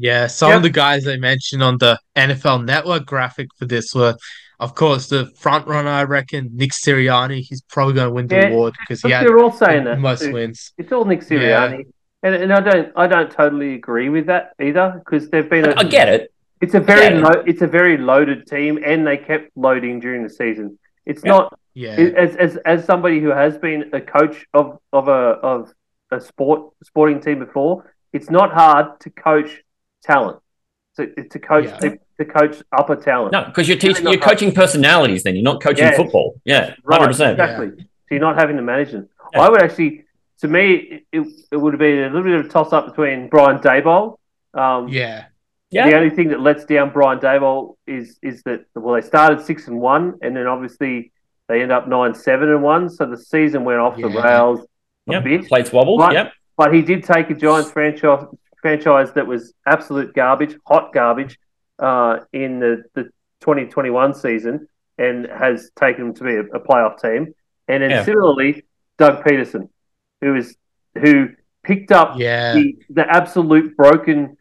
Yeah, 0.00 0.28
some 0.28 0.48
yep. 0.48 0.56
of 0.56 0.62
the 0.62 0.70
guys 0.70 1.04
they 1.04 1.18
mentioned 1.18 1.62
on 1.62 1.76
the 1.76 2.00
NFL 2.16 2.64
Network 2.64 3.04
graphic 3.04 3.48
for 3.58 3.66
this 3.66 3.94
were, 3.94 4.16
of 4.58 4.74
course, 4.74 5.10
the 5.10 5.26
front 5.36 5.66
runner. 5.66 5.90
I 5.90 6.04
reckon 6.04 6.48
Nick 6.54 6.70
Sirianni. 6.70 7.42
He's 7.42 7.60
probably 7.60 7.92
going 7.92 8.08
to 8.08 8.14
win 8.14 8.26
the 8.26 8.36
yeah, 8.36 8.48
award 8.48 8.74
because 8.80 9.02
he 9.02 9.10
had 9.10 9.26
they're 9.26 9.38
all 9.38 9.52
saying 9.52 9.84
that 9.84 9.98
most 9.98 10.22
too. 10.22 10.32
wins. 10.32 10.72
It's 10.78 10.90
all 10.90 11.04
Nick 11.04 11.20
Sirianni, 11.20 11.84
yeah. 11.84 11.90
and, 12.22 12.34
and 12.34 12.50
I 12.50 12.60
don't 12.60 12.92
I 12.96 13.06
don't 13.08 13.30
totally 13.30 13.74
agree 13.74 14.08
with 14.08 14.24
that 14.26 14.54
either 14.58 15.02
because 15.04 15.28
they've 15.28 15.48
been. 15.48 15.66
A, 15.66 15.74
I 15.76 15.84
get 15.84 16.08
it. 16.08 16.32
It's 16.62 16.72
a 16.72 16.80
very 16.80 17.18
lo- 17.18 17.44
it's 17.46 17.60
a 17.60 17.66
very 17.66 17.98
loaded 17.98 18.46
team, 18.46 18.78
and 18.82 19.06
they 19.06 19.18
kept 19.18 19.54
loading 19.54 20.00
during 20.00 20.22
the 20.22 20.30
season. 20.30 20.78
It's 21.04 21.22
yeah. 21.22 21.30
not 21.30 21.58
yeah. 21.74 21.90
As, 21.90 22.36
as 22.36 22.56
as 22.64 22.84
somebody 22.86 23.20
who 23.20 23.28
has 23.28 23.58
been 23.58 23.90
a 23.92 24.00
coach 24.00 24.46
of 24.54 24.78
of 24.94 25.08
a 25.08 25.12
of 25.12 25.74
a 26.10 26.22
sport 26.22 26.72
sporting 26.84 27.20
team 27.20 27.38
before, 27.38 27.94
it's 28.14 28.30
not 28.30 28.50
hard 28.50 28.98
to 29.00 29.10
coach 29.10 29.62
talent 30.02 30.40
to, 30.96 31.24
to 31.24 31.38
coach 31.38 31.66
yeah. 31.66 31.76
to, 31.78 31.98
to, 32.18 32.24
coach 32.24 32.62
upper 32.72 32.96
talent. 32.96 33.32
No, 33.32 33.44
because 33.44 33.68
you're 33.68 33.78
teaching 33.78 34.06
you're 34.06 34.18
coaching 34.18 34.52
personalities. 34.52 35.22
Then 35.22 35.34
you're 35.34 35.44
not 35.44 35.62
coaching 35.62 35.84
yeah. 35.84 35.96
football. 35.96 36.40
Yeah, 36.44 36.74
hundred 36.88 37.08
percent. 37.08 37.38
Exactly. 37.38 37.66
Yeah. 37.76 37.82
So 37.82 38.06
you're 38.10 38.20
not 38.20 38.38
having 38.38 38.56
to 38.56 38.62
manage 38.62 38.92
them. 38.92 39.08
I 39.34 39.48
would 39.48 39.62
actually, 39.62 40.04
to 40.40 40.48
me, 40.48 41.04
it, 41.12 41.26
it 41.52 41.56
would 41.56 41.72
have 41.72 41.78
been 41.78 42.00
a 42.00 42.06
little 42.06 42.24
bit 42.24 42.40
of 42.40 42.46
a 42.46 42.48
toss 42.48 42.72
up 42.72 42.86
between 42.86 43.28
Brian 43.28 43.58
Daboll. 43.58 44.16
Um, 44.54 44.88
yeah. 44.88 45.26
Yeah. 45.70 45.88
The 45.88 45.96
only 45.96 46.10
thing 46.10 46.28
that 46.30 46.40
lets 46.40 46.64
down 46.64 46.90
Brian 46.90 47.20
Daboll 47.20 47.76
is 47.86 48.18
is 48.22 48.42
that 48.42 48.64
well 48.74 48.96
they 48.96 49.06
started 49.06 49.40
six 49.40 49.68
and 49.68 49.78
one 49.78 50.18
and 50.20 50.36
then 50.36 50.48
obviously 50.48 51.12
they 51.48 51.62
end 51.62 51.70
up 51.70 51.86
nine 51.86 52.12
seven 52.12 52.48
and 52.48 52.60
one 52.60 52.90
so 52.90 53.06
the 53.06 53.16
season 53.16 53.64
went 53.64 53.78
off 53.78 53.96
the 53.96 54.08
rails. 54.08 54.60
a 54.60 55.12
Yep. 55.12 55.24
bit. 55.24 55.48
Plates 55.48 55.72
wobbled. 55.72 56.00
Right. 56.00 56.14
Yep. 56.14 56.32
But 56.56 56.74
he 56.74 56.82
did 56.82 57.04
take 57.04 57.30
a 57.30 57.34
Giants 57.34 57.70
franchise 57.70 58.24
franchise 58.60 59.12
that 59.12 59.26
was 59.26 59.52
absolute 59.66 60.14
garbage, 60.14 60.56
hot 60.66 60.92
garbage, 60.92 61.38
uh, 61.78 62.20
in 62.32 62.60
the, 62.60 62.82
the 62.94 63.04
2021 63.40 64.14
season, 64.14 64.66
and 64.98 65.26
has 65.26 65.70
taken 65.78 66.06
them 66.06 66.14
to 66.14 66.24
be 66.24 66.34
a, 66.34 66.40
a 66.56 66.60
playoff 66.60 67.00
team. 67.00 67.34
And 67.68 67.82
then 67.82 67.90
Yeah. 67.90 68.04
similarly, 68.04 68.64
Doug 68.98 69.24
Pederson, 69.24 69.68
who 70.20 70.34
is 70.36 70.56
who 70.98 71.28
picked 71.62 71.92
up 71.92 72.18
Yeah. 72.18 72.54
the, 72.54 72.76
the 72.90 73.08
absolute 73.08 73.76
broken 73.76 74.36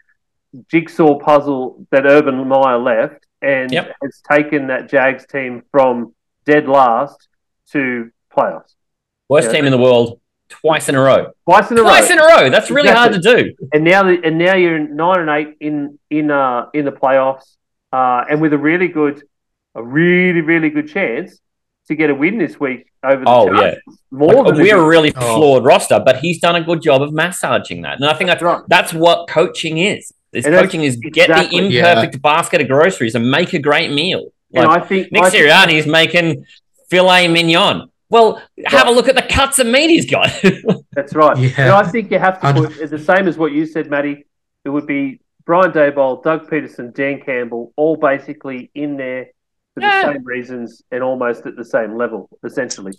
jigsaw 0.68 1.20
puzzle 1.20 1.86
that 1.92 2.06
Urban 2.06 2.48
Meyer 2.48 2.78
left, 2.80 3.26
and 3.42 3.72
Yep. 3.72 3.96
has 4.02 4.22
taken 4.30 4.68
that 4.68 4.90
Jags 4.90 5.26
team 5.28 5.64
from 5.72 6.14
dead 6.46 6.68
last 6.68 7.28
to 7.72 8.10
playoffs 8.36 8.74
Worst 9.30 9.48
Yeah. 9.50 9.58
team 9.58 9.66
in 9.66 9.72
the 9.72 9.78
world 9.78 10.20
twice 10.50 10.90
in 10.90 10.96
a 10.96 11.00
row. 11.02 11.32
twice 11.46 11.72
in 11.72 11.78
a 11.78 11.82
row. 11.82 11.88
Twice 11.88 12.10
in 12.10 12.20
a 12.20 12.24
row. 12.24 12.50
That's 12.50 12.70
really 12.72 12.90
hard 12.90 13.14
to 13.14 13.20
do. 13.20 13.54
and 13.74 13.84
now 13.84 14.04
the, 14.04 14.20
and 14.24 14.38
now 14.38 14.56
you're 14.56 14.80
nine 14.80 15.20
and 15.22 15.30
eight 15.30 15.56
in 15.60 16.00
in 16.10 16.32
uh 16.32 16.66
in 16.74 16.86
the 16.86 16.92
playoffs, 16.92 17.56
uh, 17.94 18.26
and 18.30 18.42
with 18.42 18.54
a 18.54 18.58
really 18.58 18.88
good, 18.88 19.24
a 19.76 19.84
really 19.84 20.42
really 20.42 20.70
good 20.70 20.88
chance 20.90 21.40
to 21.88 21.96
get 21.96 22.10
a 22.10 22.16
win 22.16 22.38
this 22.38 22.60
week 22.60 22.86
over 23.04 23.24
the 23.24 23.30
Oh, 23.30 23.48
Chargers. 23.48 23.80
More 24.12 24.44
Like, 24.44 24.54
we're 24.56 24.78
a 24.78 24.88
really 24.88 25.12
Oh. 25.16 25.38
flawed 25.38 25.66
roster, 25.66 26.00
but 26.04 26.18
he's 26.18 26.40
done 26.40 26.56
a 26.56 26.62
good 26.64 26.82
job 26.84 27.02
of 27.02 27.12
massaging 27.14 27.82
that. 27.82 27.96
And 28.00 28.06
I 28.06 28.14
think 28.14 28.28
that's 28.30 28.42
That's 28.44 28.60
right. 28.60 28.64
that's 28.68 28.94
what 28.94 29.28
coaching 29.28 29.80
is. 29.80 30.12
This 30.32 30.46
And 30.46 30.54
coaching 30.54 30.84
is 30.84 30.98
get 30.98 31.30
the 31.30 31.50
imperfect 31.58 32.22
basket 32.22 32.62
of 32.62 32.68
groceries 32.68 33.16
and 33.16 33.32
make 33.32 33.54
a 33.54 33.60
great 33.60 33.92
meal. 33.92 34.26
And 34.54 34.68
I 34.68 34.80
think 34.80 35.12
Nick 35.12 35.24
I 35.24 35.30
think- 35.32 35.46
Sirianni 35.46 35.74
is 35.80 35.88
making 35.88 36.46
filet 36.92 37.28
mignon. 37.28 37.90
Well, 38.10 38.42
have 38.66 38.88
a 38.88 38.92
look 38.92 39.08
at 39.08 39.16
the 39.16 39.22
cuts 39.22 39.60
of 39.60 39.68
meat 39.68 39.90
he's 39.90 40.10
got. 40.10 40.30
That's 40.94 41.14
right. 41.14 41.38
Yeah. 41.38 41.50
And 41.58 41.70
I 41.72 41.84
think 41.84 42.12
you 42.12 42.18
have 42.20 42.40
to 42.42 42.48
I 42.48 42.52
know. 42.54 42.68
put 42.68 42.90
the 42.90 42.98
same 42.98 43.28
as 43.28 43.38
what 43.38 43.52
you 43.52 43.66
said, 43.66 43.90
Matty. 43.90 44.26
It 44.66 44.70
would 44.70 44.88
be 44.88 45.20
Brian 45.46 45.72
Daboll, 45.72 46.24
Doug 46.24 46.50
Pederson, 46.50 46.94
Dan 46.94 47.22
Campbell, 47.22 47.72
all 47.76 47.96
basically 47.96 48.72
in 48.74 48.98
there 48.98 49.28
for 49.76 49.82
Yeah. 49.82 50.08
the 50.08 50.14
same 50.14 50.24
reasons 50.26 50.82
and 50.92 51.04
almost 51.04 51.46
at 51.46 51.56
the 51.56 51.66
same 51.66 51.96
level, 51.98 52.30
essentially. 52.44 52.94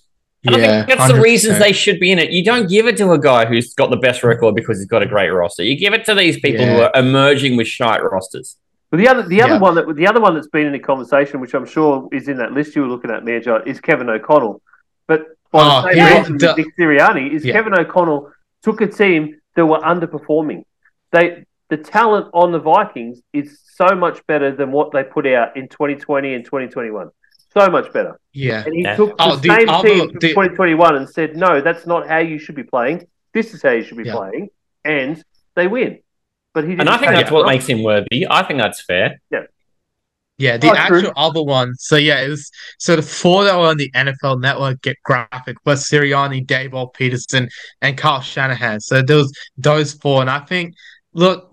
And 0.47 0.55
I 0.55 0.59
Yeah. 0.59 0.67
think 0.87 0.89
that's 0.89 1.09
the 1.09 1.15
100%. 1.15 1.23
reasons 1.25 1.59
they 1.59 1.73
should 1.73 2.01
be 2.01 2.13
in 2.13 2.19
it. 2.19 2.31
You 2.31 2.45
don't 2.45 2.69
give 2.69 2.87
it 2.87 2.97
to 2.99 3.11
a 3.13 3.19
guy 3.19 3.45
who's 3.47 3.75
got 3.75 3.91
the 3.91 3.97
best 3.97 4.23
record 4.23 4.55
because 4.55 4.79
he's 4.79 4.89
got 4.89 5.03
a 5.03 5.07
great 5.07 5.29
roster. 5.31 5.63
You 5.65 5.77
give 5.77 5.93
it 5.93 6.05
to 6.07 6.15
these 6.15 6.39
people 6.41 6.65
who 6.65 6.81
are 6.81 6.91
emerging 6.95 7.57
with 7.57 7.67
shite 7.67 8.03
rosters. 8.03 8.57
But 8.91 8.99
the 8.99 9.09
other, 9.09 9.23
the 9.23 9.43
other 9.43 9.55
Yeah. 9.55 9.59
one 9.61 9.75
that 9.75 9.95
the 9.97 10.07
other 10.07 10.21
one 10.21 10.35
that's 10.35 10.49
been 10.49 10.67
in 10.67 10.73
the 10.73 10.79
conversation, 10.79 11.41
which 11.41 11.55
I'm 11.55 11.67
sure 11.67 12.09
is 12.13 12.27
in 12.29 12.39
that 12.39 12.53
list 12.53 12.75
you 12.75 12.83
were 12.83 12.89
looking 12.89 13.11
at, 13.11 13.25
Major, 13.25 13.63
is 13.65 13.81
Kevin 13.81 14.09
O'Connell. 14.09 14.63
But 15.11 15.27
by 15.51 15.61
Oh, 15.61 15.83
the 15.83 15.89
same 15.89 15.97
yeah. 15.99 16.19
reason 16.19 16.33
with 16.35 16.57
Nick 16.59 16.67
Sirianni, 16.79 17.33
is 17.35 17.45
Yeah. 17.45 17.55
Kevin 17.55 17.75
O'Connell 17.77 18.31
took 18.63 18.81
a 18.81 18.87
team 18.87 19.21
that 19.57 19.67
were 19.67 19.81
underperforming. 19.93 20.63
They 21.11 21.45
the 21.69 21.77
talent 21.77 22.27
on 22.35 22.51
the 22.53 22.59
Vikings 22.59 23.21
is 23.33 23.49
so 23.81 23.89
much 24.05 24.25
better 24.27 24.51
than 24.61 24.73
what 24.73 24.91
they 24.93 25.05
put 25.05 25.25
out 25.27 25.57
in 25.57 25.69
2020 25.69 26.35
and 26.35 26.45
2021. 26.45 27.11
So 27.57 27.69
much 27.69 27.93
better. 27.93 28.19
Yeah. 28.33 28.65
And 28.67 28.75
he 28.75 28.83
Yeah. 28.83 28.97
took 28.97 29.17
the 29.19 29.25
Oh, 29.25 29.37
same 29.37 29.69
other- 29.69 29.89
team 29.89 29.99
from 30.11 30.19
the- 30.19 30.29
2021 30.35 30.97
and 30.97 31.09
said, 31.09 31.37
"No, 31.37 31.61
that's 31.61 31.87
not 31.87 32.09
how 32.09 32.19
you 32.19 32.39
should 32.39 32.57
be 32.57 32.65
playing. 32.65 33.07
This 33.35 33.55
is 33.55 33.63
how 33.63 33.71
you 33.71 33.83
should 33.85 33.99
be 33.99 34.05
Yeah. 34.05 34.17
playing," 34.17 34.51
and 34.85 35.23
they 35.57 35.67
win. 35.69 35.99
But 36.55 36.65
he 36.65 36.71
didn't 36.71 36.81
And 36.83 36.89
I 36.91 36.97
think 36.99 37.13
that's 37.13 37.31
what 37.31 37.43
roster. 37.43 37.55
makes 37.55 37.67
him 37.69 37.83
worthy. 37.85 38.27
I 38.29 38.43
think 38.45 38.61
that's 38.61 38.81
fair. 38.91 39.21
Yeah, 39.31 39.45
the 40.41 40.71
Oh, 40.71 40.75
true. 40.87 40.99
actual 40.99 41.13
other 41.17 41.43
one. 41.43 41.75
So 41.77 41.97
yeah, 41.97 42.21
it 42.23 42.29
was 42.29 42.51
so 42.79 42.97
the 42.97 43.03
four 43.03 43.45
that 43.45 43.55
were 43.57 43.67
on 43.67 43.77
the 43.77 43.91
NFL 43.93 44.41
Network 44.41 44.81
get 44.83 44.97
graphic 45.05 45.57
was 45.65 45.85
Sirianni, 45.89 46.45
Daboll, 46.47 46.93
Pederson, 46.95 47.49
and 47.83 47.97
Kyle 47.99 48.21
Shanahan. 48.23 48.81
So 48.81 49.03
there 49.03 49.17
was 49.17 49.33
those 49.57 49.93
four, 49.95 50.21
and 50.23 50.31
I 50.31 50.41
think, 50.41 50.75
look, 51.13 51.47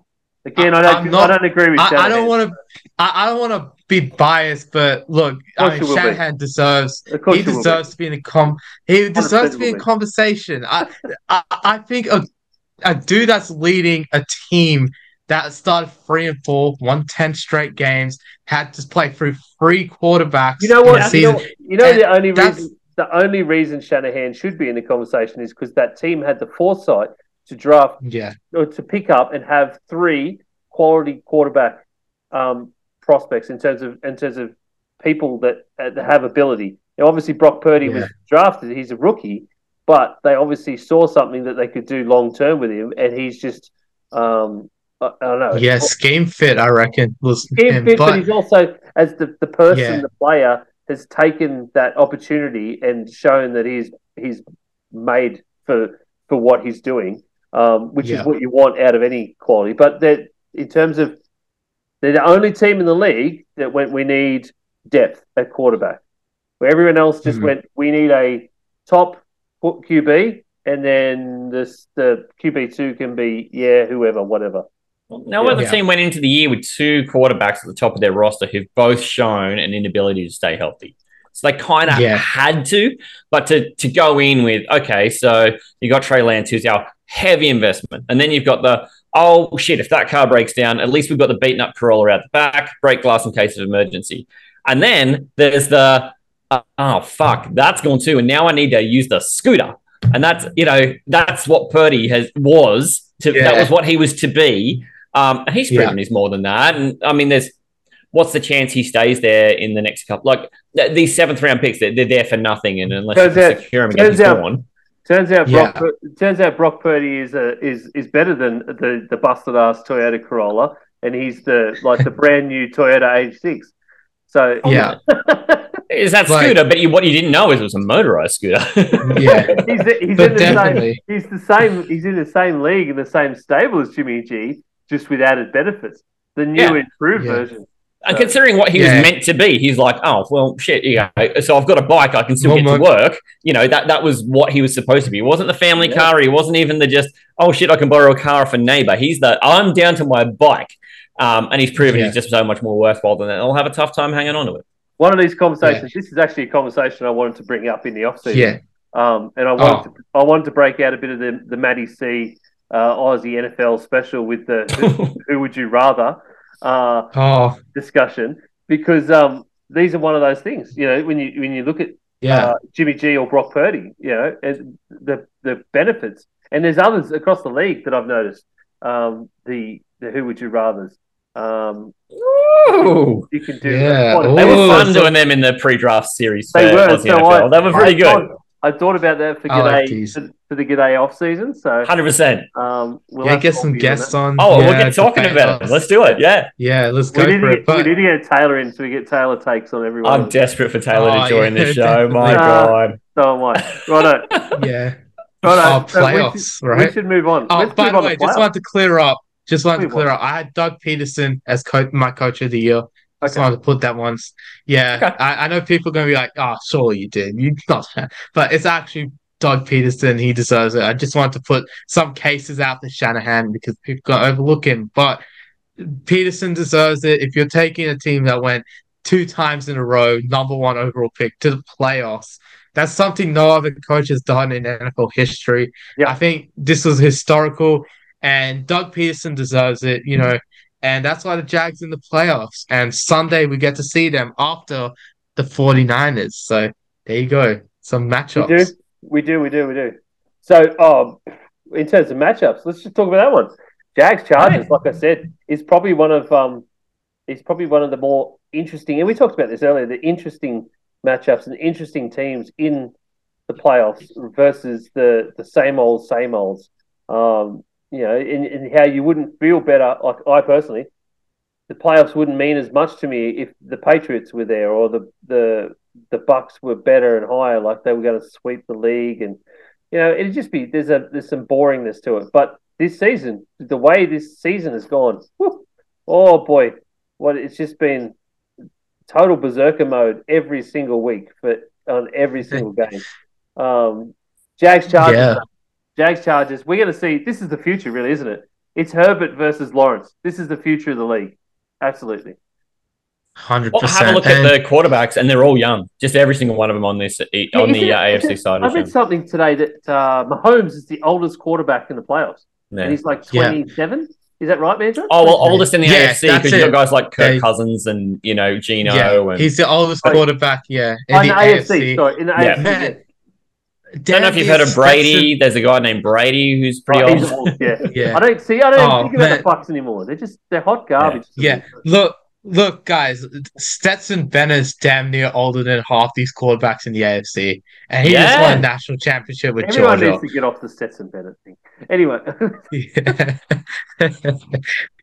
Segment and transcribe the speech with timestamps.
[0.46, 2.56] Again, I don't, not- I don't agree with I, I don't want to,
[2.98, 5.94] I, I don't want to be biased, but look, I mean, will be.
[5.96, 7.04] Shanahan deserves.
[7.06, 7.44] He will be.
[7.44, 8.56] deserves to be in a com.
[8.86, 9.80] He deserves to be in be.
[9.82, 10.64] conversation.
[10.66, 10.88] I,
[11.28, 12.24] I, I think a,
[12.84, 14.88] a dude that's leading a team
[15.28, 20.58] that started three and four, won ten straight games, had to play through three quarterbacks.
[20.62, 21.14] You know what?
[21.14, 24.82] You know, you know the only reason the only reason Shanahan should be in the
[24.82, 27.10] conversation is because that team had the foresight
[27.48, 31.86] to draft Yeah, or to pick up and have three quality quarterback
[32.32, 34.56] um, prospects in terms of in terms of
[35.04, 36.78] people that, uh, that have ability.
[36.98, 39.48] Now, obviously, Brock Purdy was drafted; he's a rookie,
[39.86, 43.40] but they obviously saw something that they could do long term with him, and he's
[43.40, 43.72] just
[44.12, 44.70] um,
[45.00, 45.56] I, don't know.
[45.56, 46.58] yeah, scheme fit.
[46.58, 50.02] I reckon was him, fit, but, but he's also as the, the person, Yeah.
[50.02, 54.42] the player has taken that opportunity and shown that he's he's
[54.92, 57.22] made for for what he's doing,
[57.54, 58.22] um, which Yeah.
[58.22, 59.74] is what you want out of any quality.
[59.74, 61.18] But that in terms of
[62.02, 64.50] they're the only team in the league that went we need
[64.88, 66.00] depth at quarterback,
[66.58, 67.44] where everyone else just Mhm.
[67.44, 68.50] went we need a
[68.88, 69.22] top
[69.64, 70.44] QB.
[70.66, 74.64] And then this, the QB two can be yeah whoever whatever.
[75.10, 75.72] No other Yeah.
[75.72, 78.68] team went into the year with two quarterbacks at the top of their roster who've
[78.76, 80.96] both shown an inability to stay healthy.
[81.32, 82.18] So they kind of Yeah.
[82.18, 82.98] had to,
[83.30, 87.48] but to to go in with okay, so you got Trey Lance, who's our heavy
[87.48, 91.10] investment, and then you've got the oh shit, if that car breaks down, at least
[91.10, 94.28] we've got the beaten up Corolla out the back, break glass in case of emergency,
[94.68, 96.12] and then there's the
[96.52, 99.76] uh, oh fuck, that's gone too, and now I need to use the scooter,
[100.14, 104.14] and that's you know that's what Purdy has was to that was what he was
[104.22, 104.84] to be.
[105.14, 105.82] Um, and he's Yeah.
[105.82, 106.76] proven he's more than that.
[106.76, 107.50] And I mean, there's
[108.12, 110.30] what's the chance he stays there in the next couple?
[110.32, 112.82] Like th- these seventh round picks, they're, they're there for nothing.
[112.82, 114.66] And unless Turns you out- secure him turns against out- Dawn,
[115.08, 115.74] Turns out Brock.
[115.76, 115.80] Yeah.
[115.80, 119.82] Pur- turns out Brock Purdy is a, is is better than the the busted ass
[119.88, 123.72] Toyota Corolla, and he's the like the brand new Toyota Age Six.
[124.28, 124.96] So yeah,
[125.90, 126.66] is that Like- scooter?
[126.66, 128.60] But you, what you didn't know is it was a motorized scooter.
[129.18, 131.02] yeah, he's he's in the same definitely.
[131.08, 134.62] he's the same he's in the same league in the same stable as Jimmy G,
[134.90, 136.04] just with added benefits.
[136.36, 136.76] The new Yeah.
[136.84, 137.32] improved Yeah.
[137.34, 137.68] version.
[138.06, 139.02] and considering what he Yeah.
[139.02, 140.84] was meant to be, he's like, oh well, shit.
[140.86, 141.10] Yeah,
[141.42, 142.16] so I've got a bike.
[142.16, 143.20] I can still Well, get to work.
[143.44, 145.18] You know that that was what he was supposed to be.
[145.18, 145.96] He wasn't the family Yeah.
[145.98, 146.20] car.
[146.20, 147.10] He wasn't even the just
[147.40, 147.70] oh shit.
[147.72, 148.96] I can borrow a car off a neighbor.
[148.96, 150.70] He's the I'm down to my bike.
[151.20, 152.06] Um, and he's proven Yeah.
[152.06, 153.40] he's just so much more worthwhile than that.
[153.40, 154.66] I'll have a tough time hanging on to it.
[154.98, 155.92] One of these conversations.
[155.94, 158.40] This is actually a conversation I wanted to bring up in the off season.
[158.40, 158.58] yeah,
[158.94, 161.58] Um, and I wanted to I wanted to break out a bit of the the
[161.58, 162.38] Matty C
[162.72, 166.18] uh, Aussie NFL special with the who, who would you rather
[166.62, 170.76] uh, oh, discussion because um, these are one of those things.
[170.78, 171.90] You know, when you when you look at
[172.22, 172.48] Yeah.
[172.48, 173.92] uh, Jimmy G or Brock Purdy.
[174.00, 176.26] You know, and the the benefits.
[176.52, 178.44] And there's others across the league that I've noticed.
[178.82, 180.98] Um, the the who would you rather's.
[181.36, 183.28] Um, Ooh.
[183.32, 183.70] you can do.
[183.70, 184.16] Yeah.
[184.16, 186.52] What- They were fun so- doing them in the pre-draft series.
[186.52, 186.98] They for were.
[186.98, 187.32] So NFL.
[187.32, 188.28] I, they were pretty I good.
[188.30, 191.54] Thought, I thought about that for I like G'day for, for the G'day off season.
[191.54, 192.42] So Hundred percent.
[192.56, 194.36] um, we'll yeah, get some talk to you on guests on.
[194.40, 195.70] Oh, we'll get talking debate about it.
[195.70, 196.20] Let's do it.
[196.20, 197.56] Yeah, Yeah, let's We need, for to it.
[197.58, 200.12] get, But we need to get Taylor in so we get Taylor takes on everyone.
[200.12, 202.08] I'm desperate for Taylor Oh, to join yeah, this show.
[202.10, 202.38] My definitely.
[202.38, 203.00] God.
[203.16, 203.82] so am I.
[203.88, 204.66] Righto.
[204.68, 204.96] yeah.
[205.44, 205.62] Righto.
[205.84, 206.88] Oh, So we playoffs, should- right?
[206.88, 207.48] We should move on.
[207.52, 208.38] Oh, Let's by the way, just playoffs.
[208.40, 209.20] wanted to clear up.
[209.48, 210.20] Just wanted to clear up.
[210.22, 212.82] I had Doug Pederson as coach, my coach of the year.
[213.22, 213.44] I just Okay.
[213.44, 214.34] wanted to put that once.
[214.66, 215.16] Yeah, Okay.
[215.20, 217.36] I, I know people are going to be like, "Oh, sure you did.
[217.40, 217.88] You not,"
[218.34, 220.20] but it's actually Doug Pederson.
[220.20, 220.84] He deserves it.
[220.84, 224.66] I just wanted to put some cases out to Shanahan because people got to overlook
[224.66, 224.92] him.
[224.94, 225.22] But
[225.80, 227.22] Pederson deserves it.
[227.22, 228.64] If you're taking a team that went
[229.04, 232.38] two times in a row, number one overall pick to the playoffs,
[232.74, 235.72] that's something no other coach has done in NFL history.
[235.98, 236.10] Yeah.
[236.12, 237.84] I think this was historical,
[238.22, 240.02] and Doug Pederson deserves it.
[240.06, 240.38] You know,
[240.82, 242.66] and that's why the Jags in the playoffs.
[242.70, 244.92] And Sunday we get to see them after
[245.36, 246.34] the 49ers.
[246.34, 246.72] So
[247.06, 247.62] there you go.
[247.82, 248.48] Some We matchups.
[248.48, 248.66] do.
[249.02, 249.40] We do.
[249.40, 249.68] We do.
[249.68, 249.94] We do.
[250.42, 251.18] So, um,
[251.74, 253.50] in terms of matchups, let's just talk about that one.
[253.98, 256.64] Jags Chargers, like I said, is probably one of um,
[257.28, 259.86] is probably one of the more interesting, and we talked about this earlier.
[259.86, 260.70] The interesting
[261.06, 262.94] matchups and interesting teams in
[263.48, 266.70] the playoffs versus the the same old, same olds.
[267.10, 269.96] Um, you know, and, and how you wouldn't feel better.
[270.04, 270.86] Like I personally,
[271.70, 275.12] the playoffs wouldn't mean as much to me if the Patriots were there or the
[275.28, 275.76] the
[276.12, 279.38] the Bucs were better and higher, like they were going to sweep the league, and
[279.92, 282.28] you know it'd just be there's a there's some boringness to it.
[282.32, 285.22] But this season, the way this season has gone,
[286.08, 286.74] oh boy,
[287.18, 288.14] what it's just been
[289.08, 291.58] total berserker mode every single week for
[291.88, 293.02] on every single game.
[293.56, 294.14] Um,
[294.60, 295.36] Jags Chargers, Yeah.
[295.98, 296.66] Jags Chargers.
[296.66, 297.18] We're going to see.
[297.24, 298.50] This is the future, really, isn't it?
[298.76, 300.14] It's Herbert versus Lawrence.
[300.24, 301.38] This is the future of the league.
[301.82, 302.36] Absolutely.
[303.36, 304.06] Hundred Well, percent.
[304.06, 305.88] have a look at the quarterbacks, and they're all young.
[306.02, 307.28] Just every single one of them on this on
[307.72, 308.64] the it- uh, AFC it- side.
[308.64, 312.90] I read something today that uh, Mahomes is the oldest quarterback in the playoffs, and
[312.92, 313.50] he's like Yeah.
[313.50, 314.08] 27.
[314.40, 315.06] Is that right, Mandra?
[315.12, 316.66] Oh well, oldest in the Yeah, AFC because you it.
[316.66, 320.02] got guys like Kirk They- Cousins and you know Geno yeah, and he's the oldest
[320.04, 320.64] quarterback.
[320.68, 321.96] Yeah, in Oh, the in the AFC.
[321.96, 322.56] Sorry, in the Yeah.
[322.64, 323.04] AFC.
[323.94, 324.02] Man.
[324.02, 325.36] I don't know if you've heard of Brady.
[325.36, 327.18] There's a guy named Brady who's pretty Oh, old.
[327.20, 327.78] he's old, yeah.
[327.94, 328.16] Yeah.
[328.18, 328.62] I don't see.
[328.62, 329.38] I don't Oh, think about man.
[329.38, 330.06] the Bucs anymore.
[330.06, 331.26] They're just they're hot garbage.
[331.38, 331.62] Yeah.
[331.86, 333.26] Look, look, guys.
[333.58, 338.42] Stetson Bennett's damn near older than half these quarterbacks in the AFC, and he just
[338.42, 340.12] won a national championship with Everyone Georgia.
[340.12, 341.56] needs to get off the Stetson Bennett thing.
[341.90, 342.20] Anyway,
[342.72, 343.38] Yeah.
[344.00, 344.10] Yeah,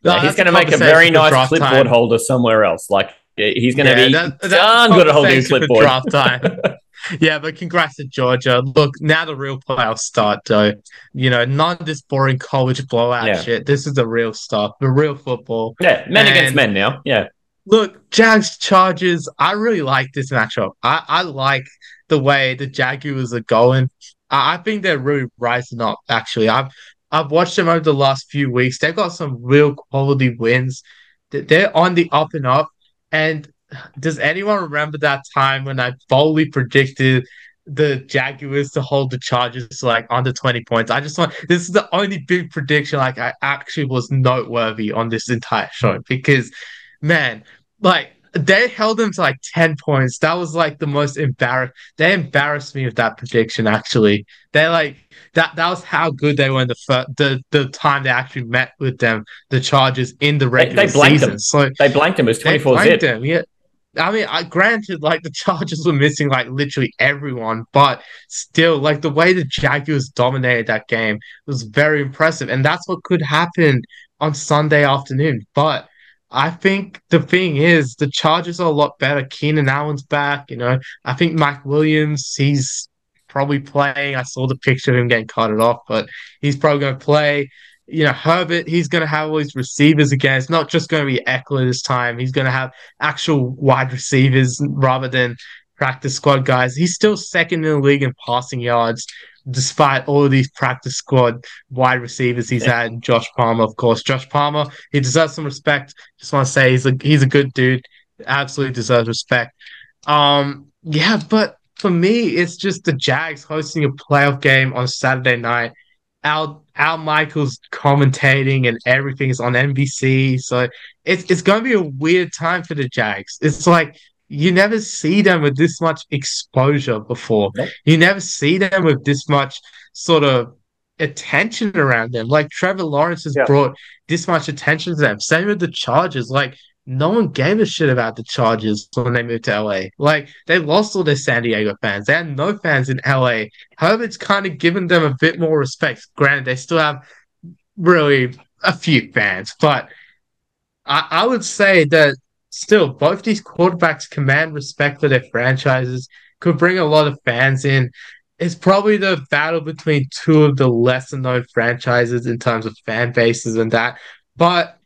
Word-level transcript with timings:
No, 0.03 0.19
he's 0.19 0.35
going 0.35 0.45
to 0.45 0.51
make 0.51 0.71
a 0.71 0.77
very 0.77 1.09
nice 1.09 1.47
clipboard 1.47 1.71
time. 1.71 1.87
holder 1.87 2.17
somewhere 2.19 2.63
else. 2.63 2.89
Like 2.89 3.11
he's 3.35 3.75
going 3.75 3.87
to 3.87 3.99
Yeah, 3.99 4.07
be 4.07 4.13
that- 4.13 4.41
that's 4.41 4.53
darn 4.53 4.91
good 4.91 5.07
at 5.07 5.13
holding 5.13 5.39
a 5.39 5.41
for 5.41 5.47
clipboard. 5.59 5.81
draft 5.81 6.11
time. 6.11 6.41
Yeah, 7.19 7.39
but 7.39 7.55
congrats 7.55 7.95
to 7.97 8.05
Georgia. 8.05 8.61
Look, 8.61 8.93
now 9.01 9.25
the 9.25 9.35
real 9.35 9.59
playoffs 9.59 9.99
start, 9.99 10.39
though. 10.45 10.73
You 11.13 11.29
know, 11.29 11.45
none 11.45 11.77
of 11.79 11.85
this 11.85 12.01
boring 12.01 12.39
college 12.39 12.85
blowout 12.87 13.27
Yeah. 13.27 13.41
shit. 13.41 13.65
This 13.65 13.85
is 13.87 13.93
the 13.93 14.07
real 14.07 14.33
stuff, 14.33 14.71
the 14.79 14.89
real 14.89 15.15
football. 15.15 15.75
yeah, 15.79 16.05
men 16.09 16.27
against 16.27 16.55
men 16.55 16.73
now. 16.73 17.01
Yeah, 17.05 17.27
Look, 17.67 18.09
Jags 18.11 18.57
Chargers. 18.57 19.27
I 19.39 19.53
really 19.53 19.81
like 19.81 20.11
this 20.13 20.31
matchup. 20.31 20.71
I, 20.83 21.03
I 21.07 21.21
like 21.23 21.65
the 22.09 22.19
way 22.19 22.53
the 22.55 22.67
Jaguars 22.67 23.33
are 23.33 23.39
going. 23.41 23.89
I, 24.29 24.53
I 24.55 24.57
think 24.57 24.83
they're 24.83 24.99
really 24.99 25.27
rising 25.37 25.81
up. 25.81 25.99
Actually, 26.09 26.49
I've 26.49 26.71
I've 27.11 27.31
watched 27.31 27.55
them 27.55 27.67
over 27.69 27.79
the 27.79 27.93
last 27.93 28.29
few 28.29 28.51
weeks. 28.51 28.77
They've 28.79 28.95
got 28.95 29.09
some 29.13 29.37
real 29.41 29.73
quality 29.75 30.35
wins. 30.35 30.83
They're 31.31 31.75
on 31.75 31.95
the 31.95 32.09
up 32.11 32.33
and 32.33 32.45
up. 32.47 32.67
And 33.11 33.47
does 33.99 34.19
anyone 34.19 34.61
remember 34.61 34.97
that 34.99 35.23
time 35.33 35.65
when 35.65 35.79
I 35.79 35.93
boldly 36.09 36.45
predicted 36.45 37.25
the 37.67 37.97
Jaguars 37.97 38.71
to 38.71 38.81
hold 38.81 39.09
the 39.11 39.17
Chargers 39.17 39.67
to 39.69 39.85
like 39.85 40.07
under 40.09 40.31
20 40.31 40.63
points? 40.65 40.91
I 40.91 40.99
just 40.99 41.17
want 41.17 41.33
this 41.47 41.61
is 41.61 41.71
the 41.71 41.93
only 41.95 42.19
big 42.19 42.51
prediction 42.51 42.99
like 42.99 43.17
I 43.17 43.33
actually 43.41 43.85
was 43.85 44.11
noteworthy 44.11 44.91
on 44.91 45.09
this 45.09 45.29
entire 45.29 45.69
show 45.73 45.99
because 46.07 46.51
man, 47.01 47.43
like 47.81 48.09
they 48.35 48.67
held 48.67 48.97
them 48.97 49.13
to 49.13 49.21
like 49.21 49.39
10 49.53 49.77
points. 49.83 50.17
That 50.19 50.33
was 50.33 50.53
like 50.53 50.77
the 50.77 50.87
most 50.87 51.17
embarrassed. 51.17 51.73
They 51.97 52.13
embarrassed 52.13 52.75
me 52.75 52.85
with 52.85 52.95
that 52.95 53.17
prediction, 53.17 53.65
actually. 53.65 54.25
They 54.51 54.67
like 54.67 54.97
that 55.33 55.55
that 55.55 55.69
was 55.69 55.83
how 55.83 56.11
good 56.11 56.35
they 56.35 56.49
were 56.49 56.61
in 56.61 56.67
the 56.67 56.75
fir- 56.75 57.05
the 57.15 57.41
the 57.51 57.69
time 57.69 58.03
they 58.03 58.09
actually 58.09 58.43
met 58.43 58.73
with 58.79 58.97
them, 58.99 59.25
the 59.49 59.61
Chargers 59.61 60.13
in 60.19 60.37
the 60.37 60.49
regular 60.49 60.85
they 60.85 60.91
blanked 60.91 61.19
season. 61.21 61.29
them. 61.29 61.39
So 61.39 61.69
they 61.79 61.91
blanked 61.91 62.17
them. 62.17 62.27
as 62.27 62.37
they 62.37 62.43
twenty 62.43 62.59
four 62.59 62.73
blanked 62.73 62.91
zip. 62.91 63.01
them, 63.01 63.25
yeah. 63.25 63.43
I 63.97 64.11
mean, 64.11 64.25
I 64.29 64.43
granted, 64.43 65.01
like 65.01 65.21
the 65.23 65.29
Chargers 65.33 65.83
were 65.85 65.93
missing 65.93 66.29
like 66.29 66.47
literally 66.49 66.93
everyone, 66.99 67.65
but 67.71 68.01
still, 68.29 68.77
like 68.77 69.01
the 69.01 69.09
way 69.09 69.33
the 69.33 69.45
Jaguars 69.45 70.09
dominated 70.09 70.67
that 70.67 70.87
game 70.87 71.19
was 71.45 71.63
very 71.63 72.01
impressive, 72.01 72.49
and 72.49 72.63
that's 72.63 72.87
what 72.87 73.03
could 73.03 73.21
happen 73.21 73.81
on 74.19 74.33
Sunday 74.33 74.83
afternoon. 74.83 75.45
But 75.53 75.87
I 76.31 76.49
think 76.49 77.01
the 77.09 77.21
thing 77.21 77.57
is, 77.57 77.95
the 77.95 78.09
Chargers 78.09 78.59
are 78.59 78.67
a 78.67 78.71
lot 78.71 78.99
better. 78.99 79.25
Keenan 79.25 79.69
Allen's 79.69 80.03
back, 80.03 80.51
you 80.51 80.57
know. 80.57 80.79
I 81.05 81.13
think 81.13 81.33
Mike 81.33 81.63
Williams, 81.65 82.33
he's 82.35 82.89
probably 83.27 83.59
playing. 83.59 84.15
I 84.15 84.23
saw 84.23 84.47
the 84.47 84.57
picture 84.57 84.91
of 84.91 84.97
him 84.97 85.07
getting 85.07 85.27
carted 85.27 85.59
off, 85.59 85.81
but 85.87 86.09
he's 86.41 86.57
probably 86.57 86.79
going 86.79 86.97
to 86.97 87.05
play 87.05 87.49
you 87.87 88.03
know, 88.03 88.13
Herbert, 88.13 88.67
he's 88.67 88.87
going 88.87 89.01
to 89.01 89.07
have 89.07 89.29
all 89.29 89.37
his 89.37 89.55
receivers 89.55 90.11
again. 90.11 90.37
It's 90.37 90.49
not 90.49 90.69
just 90.69 90.89
going 90.89 91.05
to 91.05 91.11
be 91.11 91.23
Ekeler 91.25 91.67
this 91.67 91.81
time. 91.81 92.17
He's 92.17 92.31
going 92.31 92.45
to 92.45 92.51
have 92.51 92.71
actual 92.99 93.49
wide 93.49 93.91
receivers 93.91 94.59
rather 94.67 95.07
than 95.07 95.35
practice 95.75 96.15
squad 96.15 96.45
guys. 96.45 96.75
He's 96.75 96.95
still 96.95 97.17
second 97.17 97.63
in 97.63 97.71
the 97.71 97.79
league 97.79 98.01
in 98.01 98.13
passing 98.25 98.59
yards, 98.59 99.05
despite 99.49 100.07
all 100.07 100.23
of 100.23 100.31
these 100.31 100.49
practice 100.51 100.95
squad 100.95 101.43
wide 101.69 102.01
receivers 102.01 102.49
he's 102.49 102.65
had. 102.65 102.87
And 102.87 103.03
Josh 103.03 103.27
Palmer, 103.37 103.63
of 103.63 103.75
course. 103.75 104.01
Josh 104.01 104.27
Palmer, 104.29 104.65
he 104.91 104.99
deserves 104.99 105.33
some 105.33 105.45
respect. 105.45 105.93
Just 106.19 106.33
want 106.33 106.47
to 106.47 106.51
say 106.51 106.71
he's 106.71 106.85
a 106.85 106.93
he's 107.01 107.21
a 107.21 107.27
good 107.27 107.53
dude. 107.53 107.85
Absolutely 108.25 108.73
deserves 108.73 109.07
respect. 109.07 109.53
Um, 110.07 110.67
yeah, 110.83 111.19
but 111.29 111.57
for 111.75 111.89
me, 111.89 112.29
it's 112.29 112.55
just 112.55 112.85
the 112.85 112.93
Jags 112.93 113.43
hosting 113.43 113.83
a 113.83 113.89
playoff 113.89 114.41
game 114.41 114.73
on 114.73 114.87
Saturday 114.87 115.35
night. 115.35 115.73
Al 116.25 116.65
Al 116.75 116.97
Michaels 116.97 117.59
commentating 117.71 118.67
and 118.67 118.77
everything 118.85 119.29
is 119.29 119.39
on 119.39 119.53
NBC. 119.53 120.41
So 120.41 120.67
it's 121.05 121.23
it's 121.31 121.41
gonna 121.41 121.61
be 121.61 121.73
a 121.73 121.81
weird 121.81 122.33
time 122.33 122.63
for 122.63 122.73
the 122.73 122.89
Jags. 122.89 123.37
It's 123.41 123.65
like 123.67 123.95
you 124.27 124.51
never 124.51 124.81
see 124.81 125.21
them 125.21 125.41
with 125.43 125.55
this 125.55 125.79
much 125.79 126.01
exposure 126.09 126.99
before. 126.99 127.51
You 127.85 127.97
never 127.97 128.19
see 128.19 128.57
them 128.57 128.83
with 128.83 129.05
this 129.05 129.29
much 129.29 129.61
sort 129.93 130.23
of 130.23 130.55
attention 130.99 131.77
around 131.77 132.11
them. 132.13 132.27
Like 132.27 132.49
Trevor 132.49 132.83
Lawrence 132.83 133.25
has 133.25 133.35
Yeah. 133.37 133.45
brought 133.45 133.75
this 134.07 134.27
much 134.27 134.47
attention 134.49 134.95
to 134.95 135.01
them. 135.01 135.19
Same 135.19 135.45
with 135.47 135.59
the 135.59 135.67
Chargers. 135.67 136.29
Like 136.29 136.55
no 136.85 137.09
one 137.09 137.29
gave 137.29 137.59
a 137.59 137.65
shit 137.65 137.89
about 137.89 138.15
the 138.15 138.23
Chargers 138.23 138.87
when 138.93 139.13
they 139.13 139.23
moved 139.23 139.45
to 139.45 139.59
LA. 139.59 139.83
Like 139.97 140.29
they 140.45 140.59
lost 140.59 140.95
all 140.95 141.03
their 141.03 141.15
San 141.15 141.43
Diego 141.43 141.75
fans. 141.81 142.05
They 142.05 142.13
had 142.13 142.35
no 142.35 142.57
fans 142.57 142.89
in 142.89 143.01
LA. 143.05 143.45
Herbert's 143.77 144.17
kind 144.17 144.45
of 144.45 144.57
given 144.57 144.87
them 144.87 145.03
a 145.03 145.15
bit 145.19 145.39
more 145.39 145.57
respect. 145.57 146.07
Granted, 146.15 146.45
they 146.45 146.55
still 146.55 146.77
have 146.77 147.07
really 147.77 148.35
a 148.63 148.73
few 148.73 149.11
fans, 149.11 149.53
but 149.59 149.89
I, 150.85 151.07
I 151.09 151.27
would 151.27 151.43
say 151.43 151.85
that 151.85 152.15
still 152.49 152.89
both 152.89 153.23
these 153.23 153.41
quarterbacks 153.41 154.09
command 154.09 154.53
respect 154.53 155.01
for 155.01 155.09
their 155.09 155.23
franchises, 155.31 156.07
could 156.39 156.57
bring 156.57 156.77
a 156.77 156.85
lot 156.85 157.07
of 157.07 157.19
fans 157.25 157.65
in. 157.65 157.91
It's 158.37 158.55
probably 158.55 158.97
the 158.97 159.25
battle 159.29 159.61
between 159.61 160.09
two 160.11 160.43
of 160.43 160.57
the 160.57 160.67
lesser 160.67 161.17
known 161.17 161.45
franchises 161.53 162.27
in 162.27 162.37
terms 162.37 162.65
of 162.65 162.77
fan 162.85 163.11
bases 163.13 163.55
and 163.55 163.71
that. 163.71 163.97
But 164.35 164.77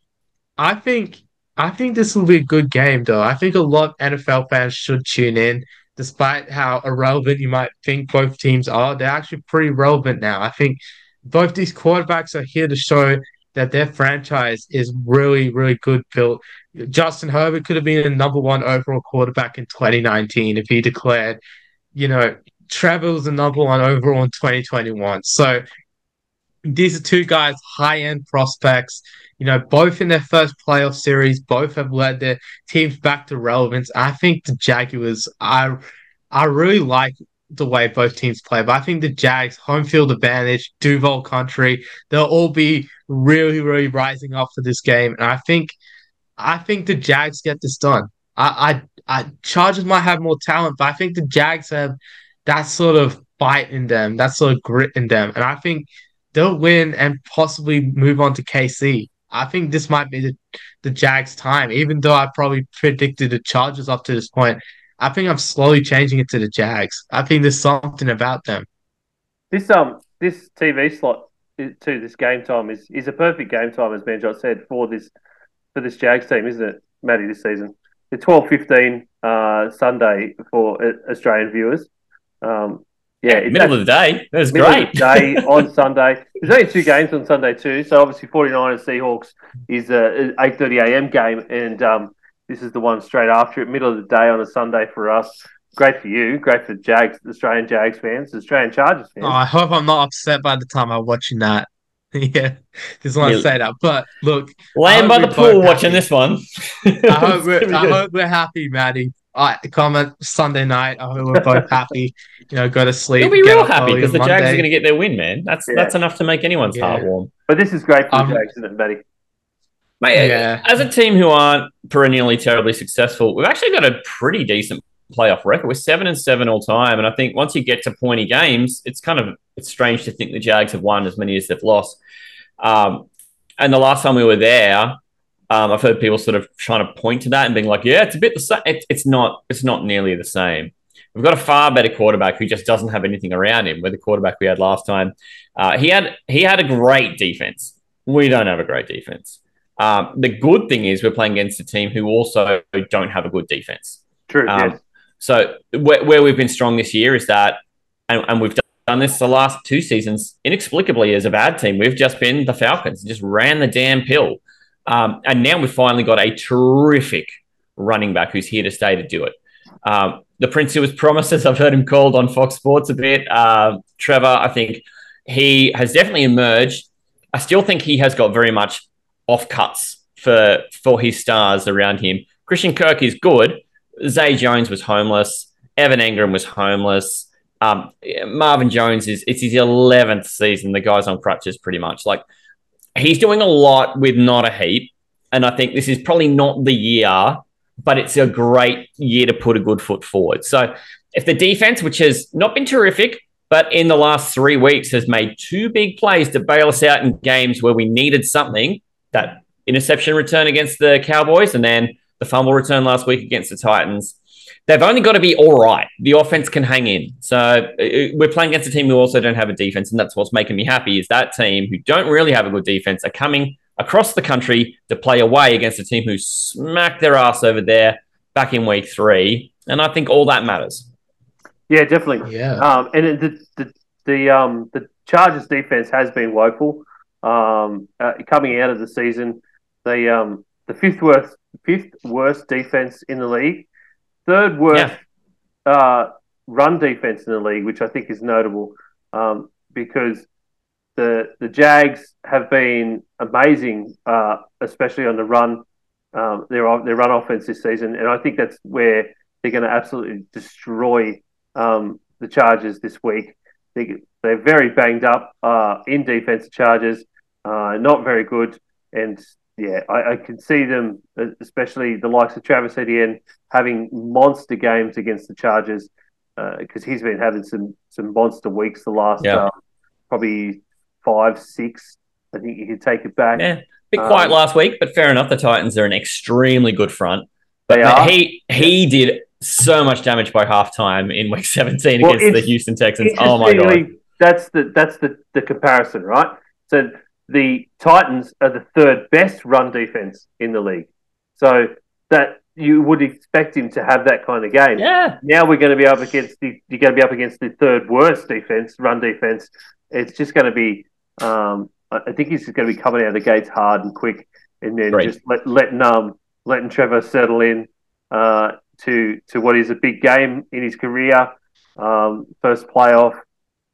I 0.57 0.75
think 0.75 1.17
I 1.59 1.69
think 1.71 1.93
this 1.93 2.15
will 2.15 2.25
be 2.25 2.37
a 2.37 2.43
good 2.43 2.71
game 2.71 3.03
though. 3.03 3.21
I 3.21 3.35
think 3.35 3.53
a 3.53 3.59
lot 3.59 3.89
of 3.89 3.97
NFL 3.97 4.49
fans 4.49 4.73
should 4.73 5.05
tune 5.05 5.37
in. 5.37 5.65
Despite 5.97 6.49
how 6.49 6.79
irrelevant 6.85 7.41
you 7.41 7.49
might 7.49 7.71
think 7.83 8.09
both 8.09 8.37
teams 8.37 8.69
are, 8.69 8.95
they're 8.95 9.09
actually 9.09 9.41
pretty 9.41 9.69
relevant 9.69 10.21
now. 10.21 10.41
I 10.41 10.51
think 10.51 10.77
both 11.25 11.53
these 11.53 11.73
quarterbacks 11.73 12.33
are 12.33 12.45
here 12.47 12.69
to 12.69 12.75
show 12.77 13.17
that 13.55 13.73
their 13.73 13.85
franchise 13.85 14.65
is 14.69 14.93
really, 15.05 15.49
really 15.49 15.75
good 15.81 16.03
built. 16.15 16.41
Justin 16.89 17.27
Herbert 17.27 17.65
could 17.65 17.75
have 17.75 17.83
been 17.83 18.09
a 18.09 18.15
number 18.15 18.39
one 18.39 18.63
overall 18.63 19.01
quarterback 19.01 19.57
in 19.57 19.65
2019 19.65 20.57
if 20.57 20.67
he 20.69 20.79
declared, 20.79 21.41
you 21.93 22.07
know, 22.07 22.37
Trevor 22.69 23.11
was 23.11 23.25
the 23.25 23.33
number 23.33 23.61
one 23.61 23.81
overall 23.81 24.23
in 24.23 24.29
2021. 24.29 25.23
So 25.23 25.63
these 26.63 26.97
are 26.97 27.03
two 27.03 27.25
guys, 27.25 27.55
high 27.75 27.99
end 27.99 28.25
prospects, 28.27 29.01
you 29.39 29.45
know, 29.45 29.57
both 29.57 30.01
in 30.01 30.09
their 30.09 30.21
first 30.21 30.55
playoff 30.65 30.93
series, 30.93 31.39
both 31.39 31.75
have 31.75 31.91
led 31.91 32.19
their 32.19 32.39
teams 32.69 32.97
back 32.97 33.27
to 33.27 33.37
relevance. 33.37 33.89
I 33.95 34.11
think 34.11 34.45
the 34.45 34.55
Jaguars, 34.55 35.27
I 35.39 35.77
I 36.29 36.43
really 36.43 36.79
like 36.79 37.15
the 37.49 37.65
way 37.65 37.87
both 37.87 38.15
teams 38.15 38.41
play, 38.41 38.61
but 38.61 38.73
I 38.73 38.81
think 38.81 39.01
the 39.01 39.09
Jags, 39.09 39.57
home 39.57 39.83
field 39.83 40.11
advantage, 40.11 40.71
Duval 40.79 41.23
country, 41.23 41.83
they'll 42.09 42.25
all 42.25 42.49
be 42.49 42.87
really, 43.07 43.61
really 43.61 43.87
rising 43.87 44.33
up 44.33 44.49
for 44.53 44.61
this 44.61 44.81
game. 44.81 45.13
And 45.13 45.23
I 45.23 45.37
think 45.37 45.71
I 46.37 46.57
think 46.57 46.85
the 46.85 46.95
Jags 46.95 47.41
get 47.41 47.61
this 47.61 47.77
done. 47.77 48.03
I, 48.37 48.81
I, 49.07 49.19
I 49.21 49.25
Chargers 49.43 49.85
might 49.85 50.01
have 50.01 50.21
more 50.21 50.37
talent, 50.41 50.75
but 50.77 50.85
I 50.85 50.93
think 50.93 51.15
the 51.15 51.25
Jags 51.25 51.69
have 51.69 51.95
that 52.45 52.63
sort 52.63 52.95
of 52.95 53.21
fight 53.39 53.69
in 53.71 53.87
them, 53.87 54.17
that 54.17 54.33
sort 54.33 54.53
of 54.53 54.61
grit 54.61 54.91
in 54.95 55.07
them, 55.07 55.31
and 55.35 55.43
I 55.43 55.55
think 55.55 55.87
they'll 56.33 56.57
win 56.57 56.93
and 56.95 57.17
possibly 57.23 57.81
move 57.81 58.21
on 58.21 58.33
to 58.35 58.43
KC. 58.43 59.08
I 59.31 59.45
think 59.45 59.71
this 59.71 59.89
might 59.89 60.09
be 60.09 60.19
the, 60.21 60.37
the 60.83 60.89
Jags' 60.89 61.35
time, 61.35 61.71
even 61.71 61.99
though 61.99 62.13
I 62.13 62.27
probably 62.33 62.67
predicted 62.73 63.31
the 63.31 63.39
Chargers 63.39 63.89
up 63.89 64.03
to 64.05 64.13
this 64.13 64.29
point. 64.29 64.59
I 64.99 65.09
think 65.09 65.29
I'm 65.29 65.37
slowly 65.37 65.81
changing 65.81 66.19
it 66.19 66.29
to 66.29 66.39
the 66.39 66.49
Jags. 66.49 67.05
I 67.11 67.23
think 67.23 67.41
there's 67.41 67.59
something 67.59 68.09
about 68.09 68.43
them. 68.43 68.65
This 69.51 69.69
um 69.69 70.01
this 70.19 70.49
TV 70.59 70.97
slot 70.97 71.27
to 71.57 71.99
this 71.99 72.15
game 72.15 72.43
time 72.43 72.69
is 72.69 72.87
is 72.89 73.07
a 73.07 73.11
perfect 73.11 73.49
game 73.49 73.71
time, 73.71 73.93
as 73.93 74.03
Manjot 74.03 74.39
said, 74.39 74.65
for 74.67 74.87
this 74.87 75.09
for 75.73 75.81
this 75.81 75.97
Jags 75.97 76.27
team, 76.27 76.47
isn't 76.47 76.63
it, 76.63 76.83
Matty? 77.01 77.27
This 77.27 77.41
season, 77.41 77.75
the 78.11 78.17
twelve 78.17 78.49
fifteen 78.49 79.07
uh, 79.23 79.69
Sunday 79.71 80.35
for 80.51 80.83
uh, 80.83 81.11
Australian 81.11 81.51
viewers. 81.51 81.87
Um, 82.41 82.85
yeah, 83.21 83.33
it's 83.33 83.53
Middle 83.53 83.73
of 83.73 83.79
the 83.79 83.85
day. 83.85 84.27
That 84.31 84.39
was 84.39 84.53
middle 84.53 84.69
great. 84.69 84.87
of 84.87 84.93
the 84.93 84.99
day 84.99 85.35
on 85.47 85.73
Sunday. 85.73 86.23
There's 86.41 86.53
only 86.55 86.71
two 86.71 86.83
games 86.83 87.13
on 87.13 87.25
Sunday 87.25 87.53
too. 87.53 87.83
So 87.83 88.01
obviously 88.01 88.29
49ers 88.29 88.85
Seahawks 88.85 89.33
is 89.67 89.89
a 89.89 90.33
8:30 90.39 90.81
a.m. 90.87 91.09
game, 91.09 91.39
and 91.49 91.81
um, 91.83 92.11
this 92.47 92.61
is 92.61 92.71
the 92.71 92.79
one 92.79 93.01
straight 93.01 93.29
after 93.29 93.61
it, 93.61 93.69
middle 93.69 93.91
of 93.91 93.97
the 93.97 94.07
day 94.15 94.29
on 94.29 94.39
a 94.39 94.45
Sunday 94.45 94.85
for 94.93 95.09
us. 95.09 95.29
Great 95.75 96.01
for 96.01 96.07
you, 96.07 96.39
great 96.39 96.65
for 96.65 96.73
Jags, 96.75 97.19
Australian 97.29 97.67
Jags 97.67 97.99
fans, 97.99 98.33
Australian 98.33 98.71
Chargers 98.71 99.07
fans. 99.13 99.25
Oh, 99.27 99.29
I 99.29 99.45
hope 99.45 99.71
I'm 99.71 99.85
not 99.85 100.03
upset 100.07 100.41
by 100.41 100.55
the 100.55 100.65
time 100.65 100.91
I'm 100.91 101.05
watching 101.05 101.39
that. 101.39 101.67
yeah, 102.13 102.55
just 103.03 103.15
want 103.17 103.31
to 103.31 103.37
Yeah. 103.37 103.43
say 103.43 103.57
that. 103.59 103.73
But 103.79 104.07
look, 104.23 104.49
Laying 104.75 105.07
by 105.07 105.19
the 105.19 105.27
pool 105.27 105.61
watching 105.61 105.91
this 105.91 106.09
one. 106.09 106.39
I 106.85 107.11
hope 107.11 107.45
we're, 107.45 107.71
I 107.73 107.87
hope 107.87 108.11
we're 108.13 108.27
happy, 108.27 108.67
Matty. 108.69 109.13
I 109.39 109.57
comment 109.71 110.13
Sunday 110.21 110.65
night. 110.65 110.97
I 110.99 111.05
hope 111.05 111.25
we're 111.27 111.41
both 111.41 111.69
happy. 111.69 112.13
You 112.51 112.55
know, 112.57 112.69
go 112.69 112.83
to 112.83 112.91
sleep. 112.93 113.21
You'll 113.21 113.31
be 113.31 113.41
real 113.41 113.63
happy 113.63 113.93
because 113.95 114.11
the 114.11 114.19
on 114.19 114.27
Jags 114.27 114.47
are 114.47 114.51
going 114.51 114.63
to 114.63 114.69
get 114.69 114.83
their 114.83 114.95
win, 114.95 115.15
man. 115.15 115.43
That's 115.45 115.65
Yeah. 115.67 115.75
that's 115.75 115.95
enough 115.95 116.17
to 116.17 116.23
make 116.23 116.43
anyone's 116.43 116.75
Yeah. 116.77 116.87
heart 116.87 117.03
warm. 117.03 117.31
But 117.47 117.57
this 117.57 117.71
is 117.73 117.83
great 117.83 118.09
for 118.09 118.15
Um, 118.15 118.29
the 118.29 118.35
Jags, 118.35 118.51
isn't 118.57 118.65
it, 118.65 118.73
Matty? 118.73 118.97
Mate, 120.01 120.27
Yeah. 120.27 120.61
as 120.65 120.79
a 120.79 120.89
team 120.89 121.15
who 121.15 121.29
aren't 121.29 121.71
perennially 121.89 122.37
terribly 122.37 122.73
successful, 122.73 123.35
we've 123.35 123.45
actually 123.45 123.71
got 123.71 123.85
a 123.85 124.01
pretty 124.05 124.43
decent 124.43 124.81
playoff 125.17 125.43
record. 125.45 125.67
We're 125.67 125.73
seven 125.73 126.07
and 126.07 126.17
seven 126.17 126.47
all 126.47 126.61
time, 126.61 126.99
and 126.99 127.07
I 127.07 127.11
think 127.11 127.35
once 127.35 127.55
you 127.55 127.63
get 127.63 127.81
to 127.83 127.93
pointy 127.99 128.25
games, 128.25 128.81
it's 128.85 129.01
kind 129.01 129.19
of 129.19 129.35
it's 129.57 129.67
strange 129.69 130.03
to 130.05 130.11
think 130.11 130.31
the 130.31 130.39
Jags 130.39 130.71
have 130.71 130.81
won 130.81 131.05
as 131.05 131.17
many 131.17 131.35
as 131.35 131.47
they've 131.47 131.63
lost. 131.63 131.97
Um, 132.59 133.09
and 133.57 133.73
the 133.73 133.79
last 133.79 134.03
time 134.03 134.15
we 134.15 134.23
were 134.23 134.37
there, 134.37 134.95
um, 135.49 135.71
I've 135.71 135.81
heard 135.81 135.99
people 135.99 136.17
sort 136.17 136.35
of 136.35 136.47
trying 136.57 136.85
to 136.85 136.93
point 136.93 137.23
to 137.23 137.29
that 137.29 137.45
and 137.45 137.55
being 137.55 137.67
like, 137.67 137.83
"Yeah, 137.83 138.03
it's 138.03 138.15
a 138.15 138.19
bit 138.19 138.33
the 138.33 138.39
same." 138.39 138.61
It, 138.65 138.85
it's 138.89 139.05
not. 139.05 139.43
It's 139.49 139.63
not 139.63 139.83
nearly 139.85 140.15
the 140.15 140.23
same. 140.23 140.71
We've 141.15 141.23
got 141.23 141.33
a 141.33 141.37
far 141.37 141.73
better 141.73 141.89
quarterback 141.89 142.37
who 142.37 142.45
just 142.45 142.65
doesn't 142.65 142.89
have 142.89 143.03
anything 143.03 143.33
around 143.33 143.67
him. 143.67 143.81
With 143.81 143.93
the 143.93 143.97
quarterback 143.97 144.37
we 144.39 144.47
had 144.47 144.59
last 144.59 144.85
time, 144.85 145.13
uh, 145.55 145.77
he 145.77 145.89
had 145.89 146.15
he 146.27 146.43
had 146.43 146.59
a 146.59 146.63
great 146.63 147.17
defense. 147.17 147.79
We 148.05 148.29
don't 148.29 148.47
have 148.47 148.59
a 148.59 148.63
great 148.63 148.87
defense. 148.87 149.39
Um, 149.79 150.13
the 150.17 150.29
good 150.29 150.67
thing 150.67 150.85
is 150.85 151.01
we're 151.01 151.11
playing 151.11 151.33
against 151.33 151.59
a 151.59 151.65
team 151.65 151.89
who 151.89 152.07
also 152.07 152.61
don't 152.89 153.09
have 153.09 153.25
a 153.25 153.29
good 153.29 153.47
defense. 153.47 154.03
True. 154.27 154.47
Um, 154.47 154.71
yes. 154.71 154.81
So 155.19 155.55
where, 155.71 156.03
where 156.03 156.21
we've 156.21 156.37
been 156.37 156.49
strong 156.49 156.77
this 156.77 156.93
year 156.93 157.15
is 157.15 157.27
that, 157.27 157.57
and, 158.07 158.23
and 158.27 158.41
we've 158.41 158.57
done 158.87 158.99
this 158.99 159.19
the 159.19 159.27
last 159.27 159.59
two 159.65 159.81
seasons 159.81 160.37
inexplicably 160.43 161.13
as 161.15 161.25
a 161.25 161.29
bad 161.29 161.57
team. 161.57 161.77
We've 161.77 161.95
just 161.95 162.19
been 162.19 162.45
the 162.45 162.53
Falcons, 162.53 163.03
just 163.03 163.21
ran 163.21 163.59
the 163.59 163.67
damn 163.67 164.01
pill, 164.01 164.37
um, 164.89 165.21
and 165.23 165.43
now 165.43 165.59
we've 165.59 165.71
finally 165.71 166.03
got 166.03 166.19
a 166.19 166.35
terrific 166.35 167.29
running 167.77 168.11
back 168.11 168.31
who's 168.31 168.47
here 168.47 168.63
to 168.63 168.71
stay 168.71 168.95
to 168.95 169.07
do 169.07 169.23
it. 169.23 169.33
Um, 169.83 170.23
the 170.39 170.47
Prince 170.47 170.73
who 170.73 170.81
was 170.81 170.91
promised, 170.91 171.31
as 171.31 171.45
I've 171.45 171.59
heard 171.59 171.73
him 171.73 171.85
called 171.85 172.15
on 172.15 172.27
Fox 172.27 172.55
Sports 172.55 172.89
a 172.89 172.95
bit, 172.95 173.29
uh, 173.29 173.77
Trevor. 173.99 174.25
I 174.25 174.47
think 174.47 174.81
he 175.25 175.71
has 175.75 175.93
definitely 175.93 176.23
emerged. 176.23 176.89
I 177.31 177.37
still 177.37 177.61
think 177.61 177.83
he 177.83 177.99
has 177.99 178.15
got 178.15 178.33
very 178.33 178.49
much 178.49 178.89
off 179.27 179.47
cuts 179.47 180.03
for 180.17 180.63
for 180.83 180.99
his 180.99 181.19
stars 181.19 181.67
around 181.67 181.99
him. 181.99 182.25
Christian 182.47 182.73
Kirk 182.73 183.03
is 183.03 183.13
good. 183.13 183.61
Zay 184.07 184.35
Jones 184.35 184.71
was 184.71 184.81
homeless. 184.81 185.53
Evan 185.77 185.99
Engram 185.99 186.33
was 186.33 186.45
homeless. 186.45 187.27
Um, 187.61 187.91
Marvin 188.25 188.71
Jones 188.71 189.07
is 189.07 189.23
it's 189.27 189.41
his 189.41 189.53
eleventh 189.53 190.25
season. 190.25 190.71
The 190.71 190.79
guy's 190.79 191.07
on 191.07 191.21
crutches 191.21 191.59
pretty 191.59 191.77
much. 191.77 192.07
Like 192.07 192.23
he's 192.97 193.19
doing 193.19 193.41
a 193.41 193.45
lot 193.45 193.99
with 193.99 194.15
not 194.15 194.47
a 194.47 194.51
heap, 194.51 194.91
and 195.31 195.45
I 195.45 195.55
think 195.55 195.73
this 195.73 195.87
is 195.87 195.99
probably 195.99 196.27
not 196.27 196.63
the 196.63 196.73
year, 196.73 197.37
but 197.83 197.97
it's 197.97 198.17
a 198.17 198.27
great 198.27 198.89
year 198.97 199.25
to 199.25 199.33
put 199.33 199.57
a 199.57 199.59
good 199.59 199.81
foot 199.81 200.03
forward. 200.03 200.43
So 200.43 200.75
if 201.13 201.25
the 201.25 201.33
defense, 201.33 201.81
which 201.81 201.99
has 201.99 202.33
not 202.33 202.53
been 202.53 202.65
terrific, 202.65 203.21
but 203.49 203.73
in 203.73 203.87
the 203.87 203.95
last 203.95 204.33
three 204.33 204.57
weeks 204.57 204.91
has 204.91 205.07
made 205.07 205.35
two 205.39 205.69
big 205.69 205.97
plays 205.97 206.29
to 206.29 206.39
bail 206.39 206.67
us 206.67 206.83
out 206.83 207.03
in 207.03 207.17
games 207.17 207.63
where 207.63 207.73
we 207.73 207.89
needed 207.89 208.25
something, 208.25 208.81
that 209.11 209.41
interception 209.65 210.15
return 210.15 210.47
against 210.47 210.77
the 210.79 211.01
Cowboys 211.03 211.55
and 211.55 211.63
then 211.63 211.97
the 212.19 212.25
fumble 212.25 212.53
return 212.53 212.83
last 212.83 213.07
week 213.07 213.21
against 213.21 213.49
the 213.49 213.57
Titans. 213.57 214.15
They've 214.69 214.83
only 214.83 215.01
got 215.01 215.13
to 215.13 215.19
be 215.19 215.35
all 215.35 215.57
right. 215.57 215.87
The 215.97 216.11
offense 216.11 216.47
can 216.47 216.61
hang 216.61 216.85
in. 216.85 217.15
So 217.21 217.35
uh, 217.35 217.65
we're 218.13 218.29
playing 218.29 218.51
against 218.51 218.69
a 218.69 218.71
team 218.71 218.85
who 218.85 218.93
also 218.93 219.19
don't 219.19 219.33
have 219.33 219.49
a 219.49 219.53
defense, 219.53 219.89
and 219.89 219.99
that's 219.99 220.15
what's 220.15 220.31
making 220.31 220.57
me 220.57 220.63
happy. 220.63 220.99
Is 220.99 221.07
that 221.07 221.33
team 221.33 221.67
who 221.71 221.79
don't 221.79 222.07
really 222.07 222.31
have 222.33 222.45
a 222.45 222.51
good 222.51 222.65
defense 222.65 223.03
are 223.03 223.09
coming 223.09 223.57
across 223.79 224.13
the 224.13 224.21
country 224.21 224.77
to 224.87 224.95
play 224.95 225.21
away 225.21 225.55
against 225.55 225.79
a 225.79 225.83
team 225.83 226.03
who 226.03 226.19
smacked 226.19 227.01
their 227.01 227.15
ass 227.15 227.43
over 227.43 227.61
there 227.61 228.03
back 228.35 228.53
in 228.53 228.67
week 228.67 228.87
three, 228.87 229.51
and 229.65 229.81
I 229.81 229.91
think 229.91 230.07
all 230.07 230.25
that 230.25 230.45
matters. 230.45 230.87
Yeah, 231.67 231.85
definitely. 231.85 232.37
Yeah. 232.37 232.57
Um, 232.57 232.91
and 232.93 233.19
the 233.19 233.39
the 233.57 233.73
the 234.05 234.29
um 234.29 234.69
the 234.71 234.87
Chargers 235.07 235.47
defense 235.47 235.89
has 235.89 236.11
been 236.11 236.31
woeful. 236.31 236.83
Um, 237.23 237.89
uh, 237.99 238.13
coming 238.27 238.61
out 238.61 238.69
of 238.69 238.77
the 238.77 238.87
season, 238.87 239.41
the 239.83 240.15
um 240.15 240.45
the 240.67 240.75
fifth 240.75 241.01
worst 241.01 241.35
fifth 241.65 241.95
worst 242.03 242.47
defense 242.47 243.01
in 243.09 243.17
the 243.17 243.27
league, 243.27 243.65
third 244.29 244.59
worst 244.59 244.95
uh, 245.65 246.11
run 246.45 246.77
defense 246.77 247.23
in 247.23 247.33
the 247.33 247.39
league, 247.39 247.65
which 247.65 247.81
I 247.81 247.87
think 247.87 248.11
is 248.11 248.21
notable 248.21 248.73
um, 249.11 249.49
because 249.73 250.25
the 250.95 251.33
the 251.39 251.49
Jags 251.49 252.13
have 252.23 252.49
been 252.49 253.03
amazing, 253.19 253.95
uh, 254.05 254.37
especially 254.61 255.07
on 255.07 255.15
the 255.15 255.23
run. 255.23 255.63
Um, 256.13 256.45
their 256.49 256.63
their 256.83 256.95
run 256.95 257.11
offense 257.11 257.47
this 257.47 257.63
season, 257.63 257.95
and 257.95 258.07
I 258.07 258.17
think 258.17 258.37
that's 258.37 258.57
where 258.63 259.15
they're 259.41 259.51
going 259.51 259.63
to 259.63 259.69
absolutely 259.69 260.25
destroy 260.31 261.21
um, 261.55 261.99
the 262.19 262.27
Chargers 262.27 262.79
this 262.79 262.97
week. 263.03 263.35
They, 263.75 263.93
they're 264.21 264.41
very 264.41 264.69
banged 264.69 265.05
up 265.05 265.33
uh, 265.41 265.77
in 265.87 266.03
defense. 266.03 266.49
Chargers, 266.49 267.03
uh, 267.45 267.77
not 267.79 268.03
very 268.03 268.23
good, 268.23 268.59
and 268.91 269.19
yeah, 269.59 269.81
I, 269.89 270.13
I, 270.13 270.15
can 270.15 270.39
see 270.39 270.65
them, 270.65 271.01
especially 271.41 271.97
the 271.97 272.07
likes 272.07 272.35
of 272.37 272.43
Travis 272.43 272.77
Etienne, 272.77 273.19
having 273.51 273.89
monster 273.91 274.55
games 274.55 274.97
against 274.97 275.27
the 275.27 275.35
Chargers 275.35 275.89
because 276.59 276.83
uh, 276.83 276.85
he's 276.85 277.01
been 277.01 277.19
having 277.19 277.43
some 277.43 277.75
some 277.89 278.13
monster 278.13 278.49
weeks 278.49 278.83
the 278.83 278.91
last 278.91 279.25
yeah. 279.25 279.45
uh, 279.45 279.49
probably 280.07 280.61
five, 281.03 281.39
six. 281.39 281.97
I 282.33 282.39
think 282.39 282.57
you 282.57 282.67
could 282.67 282.81
take 282.81 283.05
it 283.05 283.15
back. 283.15 283.39
Yeah, 283.39 283.61
bit 283.91 283.99
quiet 283.99 284.25
um, 284.27 284.31
last 284.31 284.55
week, 284.55 284.77
but 284.79 284.93
fair 284.93 285.09
enough. 285.11 285.29
The 285.29 285.37
Titans 285.37 285.77
are 285.77 285.85
an 285.85 285.93
extremely 285.93 286.71
good 286.71 286.91
front. 286.91 287.29
But 287.67 288.09
he 288.09 288.43
he 288.49 288.85
did 288.87 289.21
so 289.41 289.83
much 289.83 290.03
damage 290.03 290.33
by 290.33 290.45
halftime 290.45 291.15
in 291.15 291.31
week 291.31 291.45
17 291.45 292.01
well, 292.01 292.13
against 292.13 292.33
the 292.33 292.41
Houston 292.41 292.75
Texans. 292.75 293.11
Oh 293.19 293.37
my 293.37 293.53
god. 293.53 293.87
That's 294.19 294.49
the 294.49 294.71
that's 294.75 294.97
the, 294.97 295.17
the 295.33 295.41
comparison, 295.41 296.03
right? 296.03 296.35
So 296.67 296.91
the 297.31 297.67
Titans 297.79 298.33
are 298.41 298.49
the 298.49 298.65
third 298.75 299.09
best 299.11 299.45
run 299.45 299.71
defense 299.71 300.27
in 300.39 300.51
the 300.51 300.61
league. 300.61 300.87
So 301.35 301.67
that 302.09 302.41
you 302.55 302.81
would 302.81 303.01
expect 303.01 303.55
him 303.55 303.69
to 303.71 303.83
have 303.83 304.05
that 304.05 304.25
kind 304.25 304.43
of 304.43 304.51
game. 304.51 304.79
Yeah. 304.79 305.19
Now 305.23 305.47
we're 305.47 305.57
going 305.57 305.71
to 305.71 305.77
be 305.77 305.87
up 305.87 305.99
against 305.99 306.39
the 306.41 306.61
you're 306.67 306.79
going 306.79 306.93
to 306.93 306.95
be 306.95 307.03
up 307.03 307.11
against 307.11 307.39
the 307.39 307.49
third 307.59 307.89
worst 307.89 308.27
defense, 308.27 308.75
run 308.79 308.99
defense. 308.99 309.49
It's 309.91 310.17
just 310.17 310.33
going 310.33 310.45
to 310.45 310.51
be. 310.51 310.85
Um, 311.21 311.69
I 311.91 312.11
think 312.11 312.29
he's 312.29 312.41
just 312.45 312.53
going 312.53 312.67
to 312.67 312.73
be 312.73 312.79
coming 312.79 313.01
out 313.01 313.09
of 313.09 313.13
the 313.13 313.19
gates 313.19 313.49
hard 313.49 313.81
and 313.81 313.95
quick, 313.95 314.27
and 314.61 314.77
then 314.77 314.91
Great. 314.91 315.07
just 315.07 315.21
let, 315.25 315.47
letting 315.47 315.81
um 315.81 316.19
letting 316.45 316.69
Trevor 316.69 317.01
settle 317.01 317.41
in 317.41 317.67
uh, 318.11 318.53
to 318.79 319.19
to 319.29 319.41
what 319.41 319.57
is 319.57 319.69
a 319.69 319.75
big 319.75 320.01
game 320.01 320.45
in 320.51 320.63
his 320.63 320.75
career, 320.75 321.31
um, 321.77 322.27
first 322.41 322.67
playoff, 322.67 323.19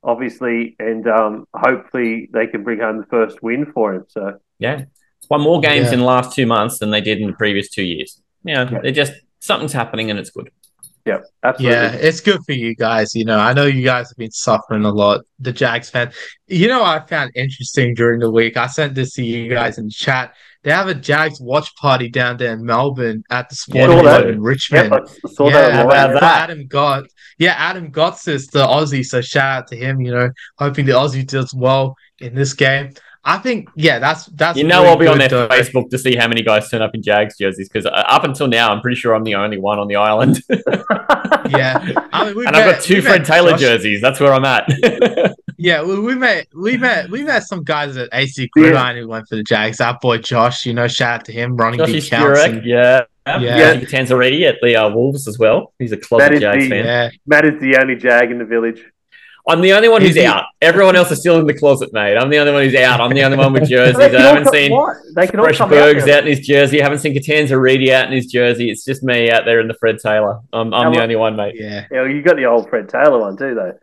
obviously, 0.06 0.76
and 0.80 1.08
um, 1.08 1.46
hopefully 1.54 2.30
they 2.32 2.48
can 2.48 2.64
bring 2.64 2.80
home 2.80 3.00
the 3.00 3.08
first 3.08 3.44
win 3.44 3.66
for 3.74 3.94
him. 3.94 4.06
So 4.08 4.40
yeah, 4.60 4.86
won 5.30 5.42
more 5.42 5.60
games 5.60 5.88
yeah. 5.88 5.94
in 5.94 6.00
the 6.00 6.06
last 6.06 6.34
two 6.34 6.46
months 6.46 6.80
than 6.80 6.92
they 6.92 7.02
did 7.02 7.20
in 7.20 7.28
the 7.28 7.34
previous 7.34 7.70
two 7.70 7.84
years. 7.84 8.22
Yeah, 8.44 8.70
yeah. 8.72 8.80
they're 8.82 8.92
just 8.92 9.14
something's 9.40 9.74
happening 9.74 10.10
and 10.10 10.20
it's 10.20 10.30
good. 10.30 10.50
Yeah, 11.06 11.20
absolutely. 11.44 11.78
Yeah, 11.78 11.92
it's 11.92 12.20
good 12.20 12.40
for 12.46 12.54
you 12.54 12.76
guys. 12.76 13.14
You 13.14 13.26
know, 13.26 13.38
I 13.38 13.54
know 13.54 13.66
you 13.66 13.84
guys 13.84 14.10
have 14.10 14.18
been 14.18 14.32
suffering 14.32 14.86
a 14.86 14.90
lot. 14.92 15.22
The 15.38 15.54
Jags 15.54 15.88
fan. 15.88 16.12
You 16.48 16.68
know, 16.68 16.84
I 16.84 17.00
found 17.06 17.32
interesting 17.36 17.94
during 17.94 18.20
the 18.20 18.32
week. 18.32 18.58
I 18.58 18.66
sent 18.66 18.96
this 18.96 19.14
to 19.14 19.24
you 19.24 19.48
guys 19.48 19.78
in 19.78 19.90
chat. 19.92 20.34
They 20.66 20.72
have 20.72 20.88
a 20.88 20.96
Jags 20.96 21.40
watch 21.40 21.76
party 21.76 22.10
down 22.10 22.38
there 22.38 22.54
in 22.54 22.66
Melbourne 22.66 23.24
at 23.30 23.50
the 23.50 23.56
Sporting 23.56 24.00
Club 24.00 24.26
in 24.26 24.42
Richmond. 24.42 24.92
Yeah, 25.40 25.48
yeah 25.48 25.82
about. 25.84 26.24
Adam 26.24 26.66
Gott. 26.66 27.06
Yeah, 27.38 27.54
Adam 27.56 27.92
Gotsis 27.92 28.50
the 28.50 28.66
Aussie, 28.66 29.06
so 29.06 29.22
shout 29.22 29.58
out 29.58 29.68
to 29.68 29.76
him. 29.76 30.02
You 30.02 30.12
know, 30.12 30.32
hoping 30.58 30.88
the 30.88 30.94
Aussie 30.94 31.26
does 31.26 31.54
well 31.54 31.96
in 32.18 32.34
this 32.34 32.54
game. 32.54 32.94
I 33.24 33.38
think, 33.38 33.70
yeah, 33.76 34.00
that's 34.00 34.26
that's. 34.26 34.58
You 34.58 34.64
know, 34.64 34.80
really 34.82 34.90
I'll 34.90 34.98
be 34.98 35.08
on 35.08 35.18
their 35.20 35.30
though. 35.30 35.48
Facebook 35.50 35.92
to 35.92 36.00
see 36.00 36.16
how 36.16 36.28
many 36.28 36.42
guys 36.42 36.68
turn 36.72 36.82
up 36.82 36.96
in 36.96 37.04
Jags 37.04 37.38
jerseys 37.38 37.70
because 37.70 37.86
uh, 37.86 38.04
up 38.08 38.24
until 38.24 38.48
now, 38.48 38.72
I'm 38.72 38.82
pretty 38.82 38.98
sure 38.98 39.14
I'm 39.14 39.24
the 39.24 39.36
only 39.36 39.60
one 39.60 39.78
on 39.78 39.88
the 39.88 39.98
island. 39.98 40.42
yeah, 41.50 41.78
I 42.12 42.34
mean, 42.34 42.38
and 42.38 42.44
met, 42.46 42.56
I've 42.56 42.76
got 42.76 42.82
two 42.82 43.04
Fred 43.04 43.24
Taylor 43.24 43.52
Josh. 43.52 43.60
jerseys. 43.60 44.02
That's 44.02 44.20
where 44.20 44.34
I'm 44.34 44.46
at. 44.46 44.68
yeah, 45.58 45.84
we, 45.84 46.00
we 46.00 46.16
met 46.16 46.48
we 46.54 46.78
met 46.78 47.10
we 47.10 47.24
met 47.24 47.44
some 47.44 47.64
guys 47.64 47.98
at 47.98 48.10
AC 48.14 48.48
Gridiron 48.50 48.96
yeah. 48.96 49.02
who 49.02 49.08
went 49.08 49.28
for 49.28 49.36
the 49.36 49.44
Jags. 49.44 49.80
Our 49.82 49.98
boy 50.02 50.18
Josh, 50.18 50.66
you 50.66 50.74
know, 50.74 50.88
shout 50.88 51.22
out 51.22 51.26
to 51.26 51.32
him 51.32 51.56
running 51.56 51.80
Joshy 51.80 51.94
big 51.94 52.10
counts. 52.10 52.42
And, 52.42 52.66
yeah. 52.66 53.04
Yeah, 53.28 53.40
yeah. 53.40 53.80
Tan's 53.86 54.12
already 54.12 54.46
at 54.46 54.58
the 54.62 54.76
uh, 54.76 54.90
Wolves 54.90 55.28
as 55.28 55.40
well. 55.40 55.74
He's 55.80 55.92
a 55.92 55.98
closet 55.98 56.40
Jags 56.40 56.66
the, 56.66 56.70
fan. 56.70 56.86
Yeah. 56.86 57.10
Matt 57.26 57.46
is 57.46 57.60
the 57.60 57.78
only 57.78 57.96
Jag 57.96 58.30
in 58.30 58.38
the 58.38 58.46
village. 58.46 58.84
I'm 59.48 59.62
the 59.62 59.74
only 59.74 59.90
one 59.90 60.02
who's 60.02 60.18
out. 60.18 60.46
Everyone 60.60 60.96
else 60.96 61.12
is 61.12 61.20
still 61.20 61.40
in 61.40 61.46
the 61.46 61.54
closet, 61.54 61.94
mate. 61.94 62.18
I'm 62.18 62.30
the 62.30 62.38
only 62.38 62.52
one 62.52 62.64
who's 62.64 62.76
out. 62.76 63.00
I'm 63.00 63.14
the 63.14 63.24
only 63.24 63.38
one 63.38 63.54
with 63.54 63.70
jerseys. 63.70 64.00
I 64.00 64.10
haven't 64.10 64.52
seen 64.52 64.72
they 65.16 65.28
can 65.28 65.40
Fresh 65.40 65.60
Bergs 65.60 66.04
out, 66.04 66.10
out, 66.10 66.28
in 66.28 66.36
his 66.36 66.46
jersey. 66.46 66.82
I 66.82 66.84
haven't 66.84 67.00
seen 67.00 67.16
Catanza 67.16 67.60
Reedy 67.60 67.94
out 67.94 68.08
in 68.08 68.14
his 68.14 68.26
jersey. 68.26 68.72
It's 68.72 68.84
just 68.84 69.04
me 69.04 69.30
out 69.30 69.46
there 69.46 69.60
in 69.60 69.68
the 69.68 69.76
Fred 69.76 69.98
Taylor. 70.00 70.40
I'm, 70.52 70.74
I'm 70.74 70.94
the 70.94 71.02
only 71.02 71.16
one, 71.16 71.36
mate. 71.36 71.56
Yeah. 71.58 71.86
yeah 71.92 72.02
well, 72.02 72.10
you 72.10 72.24
got 72.24 72.38
the 72.38 72.46
old 72.46 72.70
Fred 72.70 72.90
Taylor 72.90 73.20
one 73.20 73.38
too, 73.38 73.54
though. 73.54 73.78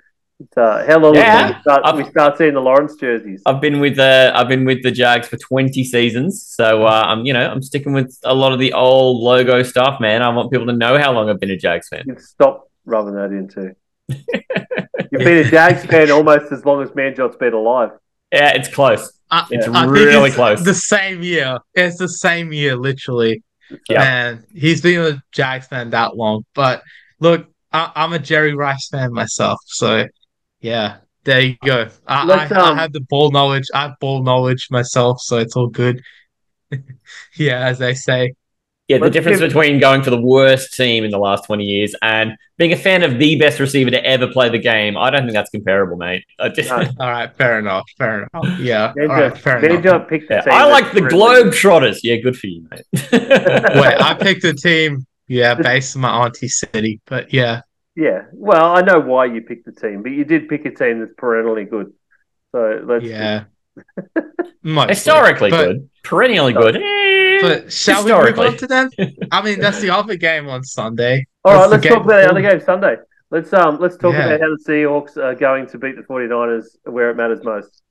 Uh, 0.56 0.84
how 0.86 0.98
long 0.98 1.14
yeah, 1.14 1.48
we 1.48 1.60
start, 1.60 1.96
we 1.96 2.04
start 2.04 2.38
seeing 2.38 2.54
the 2.54 2.60
Lawrence 2.60 2.96
jerseys? 2.96 3.42
I've 3.46 3.60
been 3.60 3.80
with 3.80 3.96
the 3.96 4.32
uh, 4.34 4.38
I've 4.38 4.48
been 4.48 4.64
with 4.64 4.82
the 4.82 4.90
Jags 4.90 5.28
for 5.28 5.36
20 5.36 5.84
seasons, 5.84 6.44
so 6.46 6.84
uh, 6.84 7.04
I'm 7.06 7.24
you 7.24 7.32
know 7.32 7.48
I'm 7.48 7.62
sticking 7.62 7.92
with 7.92 8.16
a 8.24 8.34
lot 8.34 8.52
of 8.52 8.58
the 8.58 8.72
old 8.72 9.22
logo 9.22 9.62
stuff, 9.62 10.00
man. 10.00 10.22
I 10.22 10.28
want 10.30 10.50
people 10.50 10.66
to 10.66 10.72
know 10.72 10.98
how 10.98 11.12
long 11.12 11.28
I've 11.28 11.40
been 11.40 11.50
a 11.50 11.56
Jags 11.56 11.88
fan. 11.88 12.04
You've 12.06 12.20
stopped 12.20 12.70
rubbing 12.84 13.14
that 13.14 13.30
into. 13.30 13.74
You've 15.12 15.24
been 15.24 15.46
a 15.46 15.50
Jags 15.50 15.84
fan 15.84 16.10
almost 16.10 16.52
as 16.52 16.64
long 16.64 16.82
as 16.82 16.90
Manjot's 16.90 17.36
been 17.36 17.54
alive. 17.54 17.90
Yeah, 18.32 18.54
it's 18.54 18.68
close. 18.68 19.12
Uh, 19.30 19.44
it's 19.50 19.68
I 19.68 19.84
really 19.84 20.28
it's 20.28 20.36
close. 20.36 20.64
The 20.64 20.74
same 20.74 21.22
year. 21.22 21.58
It's 21.74 21.98
the 21.98 22.08
same 22.08 22.52
year, 22.52 22.76
literally. 22.76 23.42
Yeah. 23.88 24.02
And 24.02 24.44
he's 24.52 24.80
been 24.80 25.00
a 25.00 25.22
Jags 25.32 25.66
fan 25.66 25.90
that 25.90 26.16
long. 26.16 26.44
But 26.54 26.82
look, 27.20 27.46
I, 27.72 27.90
am 27.94 28.12
a 28.12 28.18
Jerry 28.18 28.54
Rice 28.54 28.88
fan 28.88 29.12
myself. 29.12 29.58
So, 29.66 30.06
yeah, 30.62 30.96
there 31.24 31.40
you 31.40 31.56
go. 31.64 31.88
I, 32.06 32.28
I, 32.28 32.46
um, 32.46 32.78
I, 32.78 32.80
have 32.80 32.92
the 32.92 33.00
ball 33.00 33.30
knowledge. 33.30 33.66
I 33.74 33.82
have 33.82 33.98
ball 34.00 34.22
knowledge 34.22 34.68
myself. 34.70 35.20
So 35.20 35.38
it's 35.38 35.56
all 35.56 35.68
good. 35.68 36.02
yeah, 37.36 37.66
as 37.66 37.78
they 37.78 37.94
say. 37.94 38.34
Yeah, 38.88 38.98
the 38.98 39.10
difference 39.10 39.38
give... 39.38 39.50
between 39.50 39.78
going 39.78 40.02
for 40.02 40.10
the 40.10 40.20
worst 40.20 40.74
team 40.74 41.04
in 41.04 41.10
the 41.10 41.18
last 41.18 41.46
20 41.46 41.64
years 41.64 41.94
and 42.02 42.36
being 42.58 42.72
a 42.72 42.76
fan 42.76 43.02
of 43.02 43.18
the 43.18 43.36
best 43.36 43.58
receiver 43.60 43.90
to 43.90 44.04
ever 44.04 44.26
play 44.26 44.48
the 44.50 44.58
game, 44.58 44.98
I 44.98 45.10
don't 45.10 45.22
think 45.22 45.32
that's 45.32 45.50
comparable, 45.50 45.96
mate. 45.96 46.24
Just... 46.54 46.70
all 46.70 46.86
right, 46.98 47.34
fair 47.36 47.58
enough. 47.58 47.84
Fair 47.96 48.28
enough. 48.32 48.58
Yeah. 48.58 48.92
all 48.98 49.06
right, 49.06 49.38
fair 49.38 49.64
enough. 49.64 50.08
Picked 50.08 50.28
the 50.28 50.42
yeah, 50.46 50.54
I 50.54 50.64
like 50.64 50.92
the 50.92 51.00
Globetrotters. 51.00 52.00
Yeah, 52.02 52.16
good 52.16 52.36
for 52.36 52.48
you, 52.48 52.66
mate. 52.70 52.84
Wait, 53.12 54.00
I 54.00 54.16
picked 54.20 54.44
a 54.44 54.52
team, 54.52 55.06
yeah, 55.28 55.54
based 55.54 55.94
in 55.94 56.02
my 56.02 56.24
auntie 56.24 56.48
city, 56.48 57.00
but 57.06 57.32
yeah. 57.32 57.62
Yeah, 57.94 58.24
well, 58.32 58.74
I 58.74 58.80
know 58.80 59.00
why 59.00 59.26
you 59.26 59.42
picked 59.42 59.66
the 59.66 59.72
team, 59.72 60.02
but 60.02 60.12
you 60.12 60.24
did 60.24 60.48
pick 60.48 60.64
a 60.64 60.70
team 60.70 61.00
that's 61.00 61.12
perennially 61.16 61.64
good. 61.64 61.92
So 62.52 62.82
let's. 62.84 63.04
Yeah. 63.04 63.44
Historically 64.88 65.50
but, 65.50 65.64
good, 65.64 65.90
perennially 66.04 66.52
good. 66.52 66.80
But 67.40 67.72
shall 67.72 68.04
we 68.04 68.12
move 68.12 68.38
on 68.38 68.56
to 68.58 68.66
them? 68.66 68.90
I 69.32 69.42
mean, 69.42 69.58
that's 69.58 69.80
the 69.80 69.90
other 69.94 70.16
game 70.16 70.48
on 70.48 70.62
Sunday. 70.62 71.26
All 71.44 71.54
right, 71.54 71.68
let's 71.68 71.84
talk 71.84 72.04
about 72.04 72.22
the 72.22 72.30
other 72.30 72.42
game 72.42 72.60
Sunday. 72.60 72.96
Let's 73.30 73.52
um 73.52 73.80
let's 73.80 73.96
talk 73.96 74.12
yeah. 74.12 74.26
about 74.26 74.40
how 74.40 74.48
the 74.50 74.62
Seahawks 74.66 75.16
are 75.16 75.34
going 75.34 75.66
to 75.68 75.78
beat 75.78 75.96
the 75.96 76.02
49ers 76.02 76.66
where 76.84 77.10
it 77.10 77.16
matters 77.16 77.42
most. 77.42 77.82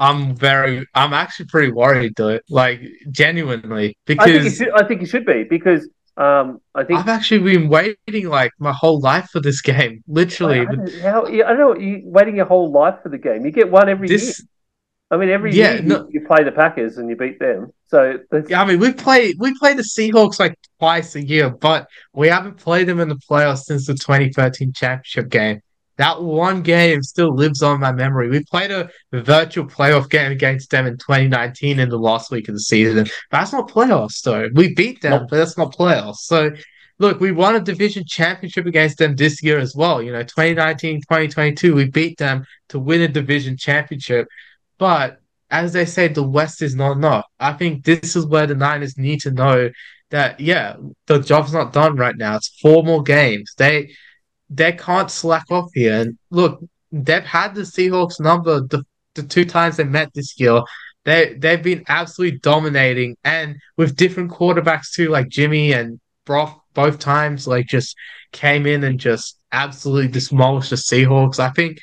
I'm 0.00 0.34
very 0.34 0.86
I'm 0.94 1.12
actually 1.12 1.46
pretty 1.46 1.70
worried 1.70 2.14
though. 2.16 2.40
Like 2.48 2.80
genuinely 3.10 3.96
because 4.06 4.26
I 4.26 4.32
think 4.32 4.44
you 4.44 4.50
should, 4.50 4.70
I 4.70 4.84
think 4.84 5.00
you 5.02 5.06
should 5.06 5.26
be 5.26 5.44
because 5.44 5.88
um, 6.18 6.60
I 6.74 6.82
think 6.82 6.98
I've 6.98 7.08
actually 7.08 7.38
been 7.38 7.68
waiting 7.68 8.28
like 8.28 8.50
my 8.58 8.72
whole 8.72 8.98
life 8.98 9.30
for 9.30 9.40
this 9.40 9.60
game. 9.60 10.02
Literally, 10.08 10.60
I, 10.60 10.62
I 10.62 11.10
how 11.10 11.24
I 11.26 11.30
don't 11.30 11.58
know. 11.58 11.76
You 11.78 12.02
waiting 12.04 12.36
your 12.36 12.46
whole 12.46 12.72
life 12.72 12.96
for 13.04 13.08
the 13.08 13.18
game. 13.18 13.44
You 13.44 13.52
get 13.52 13.70
one 13.70 13.88
every 13.88 14.08
this, 14.08 14.40
year. 14.40 14.48
I 15.12 15.16
mean, 15.16 15.28
every 15.28 15.54
yeah, 15.54 15.74
year 15.74 15.82
no, 15.82 16.08
you, 16.10 16.20
you, 16.20 16.26
play 16.26 16.42
the 16.42 16.50
Packers 16.50 16.98
and 16.98 17.08
you 17.08 17.14
beat 17.14 17.38
them. 17.38 17.72
So 17.86 18.18
yeah, 18.48 18.60
I 18.60 18.66
mean, 18.66 18.80
we 18.80 18.92
play 18.92 19.32
we 19.38 19.56
play 19.60 19.74
the 19.74 19.82
Seahawks 19.82 20.40
like 20.40 20.58
twice 20.80 21.14
a 21.14 21.24
year, 21.24 21.50
but 21.50 21.86
we 22.12 22.26
haven't 22.26 22.56
played 22.56 22.88
them 22.88 22.98
in 22.98 23.08
the 23.08 23.20
playoffs 23.30 23.62
since 23.62 23.86
the 23.86 23.94
2013 23.94 24.72
championship 24.72 25.28
game. 25.28 25.60
That 25.98 26.22
one 26.22 26.62
game 26.62 27.02
still 27.02 27.34
lives 27.34 27.62
on 27.62 27.80
my 27.80 27.92
memory. 27.92 28.30
We 28.30 28.44
played 28.44 28.70
a 28.70 28.88
virtual 29.12 29.66
playoff 29.66 30.08
game 30.08 30.32
against 30.32 30.70
them 30.70 30.86
in 30.86 30.94
2019 30.94 31.78
in 31.78 31.88
the 31.88 31.98
last 31.98 32.30
week 32.30 32.48
of 32.48 32.54
the 32.54 32.60
season. 32.60 33.06
That's 33.30 33.52
not 33.52 33.68
playoffs, 33.68 34.22
though. 34.22 34.48
We 34.54 34.74
beat 34.74 35.02
them, 35.02 35.26
but 35.28 35.36
that's 35.36 35.58
not 35.58 35.74
playoffs. 35.74 36.18
So 36.18 36.52
look, 36.98 37.20
we 37.20 37.32
won 37.32 37.56
a 37.56 37.60
division 37.60 38.04
championship 38.06 38.66
against 38.66 38.98
them 38.98 39.16
this 39.16 39.42
year 39.42 39.58
as 39.58 39.74
well. 39.74 40.02
You 40.02 40.12
know, 40.12 40.22
2019, 40.22 41.00
2022, 41.00 41.74
we 41.74 41.86
beat 41.88 42.18
them 42.18 42.44
to 42.68 42.78
win 42.78 43.02
a 43.02 43.08
division 43.08 43.56
championship. 43.56 44.28
But 44.78 45.20
as 45.50 45.72
they 45.72 45.84
say, 45.84 46.08
the 46.08 46.22
West 46.22 46.62
is 46.62 46.74
not 46.74 46.92
enough. 46.92 47.26
I 47.40 47.52
think 47.54 47.84
this 47.84 48.16
is 48.16 48.26
where 48.26 48.46
the 48.46 48.54
Niners 48.54 48.96
need 48.98 49.20
to 49.22 49.30
know 49.30 49.70
that 50.10 50.40
yeah, 50.40 50.76
the 51.06 51.18
job's 51.18 51.52
not 51.52 51.72
done 51.72 51.96
right 51.96 52.16
now. 52.16 52.36
It's 52.36 52.56
four 52.60 52.82
more 52.82 53.02
games. 53.02 53.52
They 53.56 53.94
they 54.50 54.72
can't 54.72 55.10
slack 55.10 55.44
off 55.50 55.70
here. 55.74 56.00
And 56.00 56.18
look, 56.30 56.60
they've 56.92 57.24
had 57.24 57.54
the 57.54 57.62
Seahawks 57.62 58.20
number 58.20 58.60
the, 58.60 58.84
the 59.14 59.22
two 59.22 59.44
times 59.44 59.76
they 59.76 59.84
met 59.84 60.12
this 60.14 60.38
year. 60.40 60.62
They 61.04 61.34
they've 61.34 61.62
been 61.62 61.84
absolutely 61.88 62.38
dominating 62.40 63.16
and 63.24 63.56
with 63.76 63.96
different 63.96 64.30
quarterbacks 64.30 64.92
too, 64.92 65.08
like 65.08 65.28
Jimmy 65.28 65.72
and 65.72 66.00
Brock 66.26 66.62
both 66.74 66.98
times, 66.98 67.46
like 67.46 67.66
just 67.66 67.96
came 68.32 68.66
in 68.66 68.84
and 68.84 69.00
just 69.00 69.38
absolutely 69.52 70.08
demolished 70.20 70.70
the 70.70 70.76
Seahawks. 70.76 71.38
I 71.38 71.50
think 71.50 71.78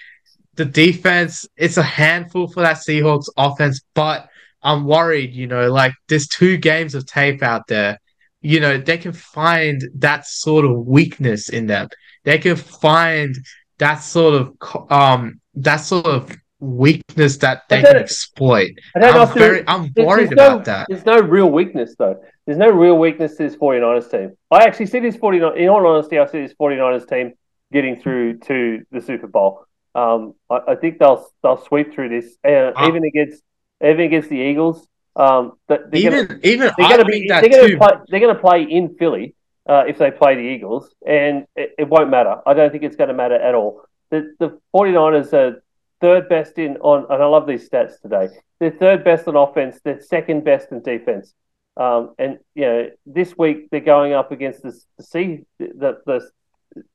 the 0.55 0.65
defense, 0.65 1.45
it's 1.57 1.77
a 1.77 1.83
handful 1.83 2.47
for 2.47 2.61
that 2.61 2.77
Seahawks 2.77 3.27
offense, 3.37 3.81
but 3.93 4.29
I'm 4.61 4.85
worried, 4.85 5.33
you 5.33 5.47
know, 5.47 5.71
like 5.71 5.93
there's 6.07 6.27
two 6.27 6.57
games 6.57 6.95
of 6.95 7.05
tape 7.05 7.43
out 7.43 7.67
there. 7.67 7.99
you 8.41 8.59
know, 8.59 8.77
they 8.77 8.97
can 8.97 9.11
find 9.13 9.81
that 9.95 10.27
sort 10.27 10.65
of 10.65 10.85
weakness 10.85 11.49
in 11.49 11.65
them. 11.65 11.87
They 12.25 12.37
can 12.37 12.55
find 12.55 13.35
that 13.77 13.97
sort 13.97 14.33
of 14.35 14.91
um 14.91 15.39
that 15.55 15.77
sort 15.77 16.05
of 16.05 16.31
weakness 16.59 17.37
that 17.37 17.63
they 17.69 17.81
can 17.81 17.95
exploit. 17.95 18.71
I'm, 18.95 19.33
very, 19.33 19.63
I'm 19.67 19.91
worried 19.95 20.33
about 20.33 20.59
no, 20.59 20.63
that. 20.63 20.87
There's 20.89 21.05
no 21.05 21.19
real 21.19 21.49
weakness 21.51 21.95
though. 21.97 22.21
There's 22.45 22.57
no 22.57 22.69
real 22.69 22.97
weakness 22.97 23.35
to 23.37 23.43
this 23.43 23.55
49ers 23.55 24.09
team. 24.09 24.37
I 24.51 24.63
actually 24.63 24.87
see 24.87 24.99
this 24.99 25.15
49 25.15 25.57
in 25.57 25.69
all 25.69 25.85
honesty, 25.85 26.19
I 26.19 26.25
see 26.25 26.41
this 26.41 26.53
49ers 26.59 27.07
team 27.07 27.33
getting 27.71 27.99
through 27.99 28.39
to 28.39 28.83
the 28.91 29.01
Super 29.01 29.27
Bowl. 29.27 29.65
Um, 29.93 30.33
I, 30.49 30.59
I, 30.69 30.75
think 30.75 30.99
they'll 30.99 31.25
they'll 31.41 31.63
sweep 31.63 31.93
through 31.93 32.09
this, 32.09 32.35
uh, 32.45 32.73
uh, 32.75 32.87
even 32.87 33.05
against 33.05 33.41
even 33.81 34.01
against 34.01 34.29
the 34.29 34.37
Eagles. 34.37 34.85
Um, 35.15 35.53
they're 35.69 35.87
even 35.93 36.27
gonna, 36.27 36.39
even 36.43 36.71
they're 36.77 36.89
going 36.89 36.99
to 36.99 37.05
be 37.05 37.27
they're 37.27 37.49
going 37.49 37.71
to 37.71 37.77
play 37.77 37.91
they're 38.09 38.19
going 38.19 38.35
to 38.35 38.41
play 38.41 38.63
in 38.63 38.95
Philly 38.95 39.35
uh, 39.67 39.83
if 39.87 39.97
they 39.97 40.11
play 40.11 40.35
the 40.35 40.41
Eagles, 40.41 40.93
and 41.05 41.45
it, 41.55 41.75
it, 41.77 41.89
won't 41.89 42.09
matter. 42.09 42.37
I 42.45 42.53
don't 42.53 42.71
think 42.71 42.83
it's 42.83 42.95
going 42.95 43.07
to 43.07 43.13
matter 43.13 43.35
at 43.35 43.55
all. 43.55 43.81
The 44.11 44.35
the 44.39 44.59
49ers 44.73 45.33
are 45.33 45.63
third 46.01 46.29
best 46.29 46.57
in 46.57 46.77
on, 46.77 47.05
and 47.09 47.23
I 47.23 47.25
love 47.25 47.47
these 47.47 47.67
stats 47.67 47.99
today. 48.01 48.29
They're 48.59 48.71
third 48.71 49.03
best 49.03 49.27
on 49.27 49.35
offense. 49.35 49.79
They're 49.83 50.01
second 50.01 50.43
best 50.43 50.71
in 50.71 50.81
defense. 50.81 51.33
Um, 51.77 52.13
and 52.17 52.37
you 52.53 52.65
know, 52.65 52.89
this 53.05 53.37
week 53.37 53.69
they're 53.69 53.81
going 53.81 54.13
up 54.13 54.31
against 54.31 54.61
the 54.61 54.79
the, 54.97 55.03
C, 55.03 55.45
the, 55.57 55.99
the 56.05 56.29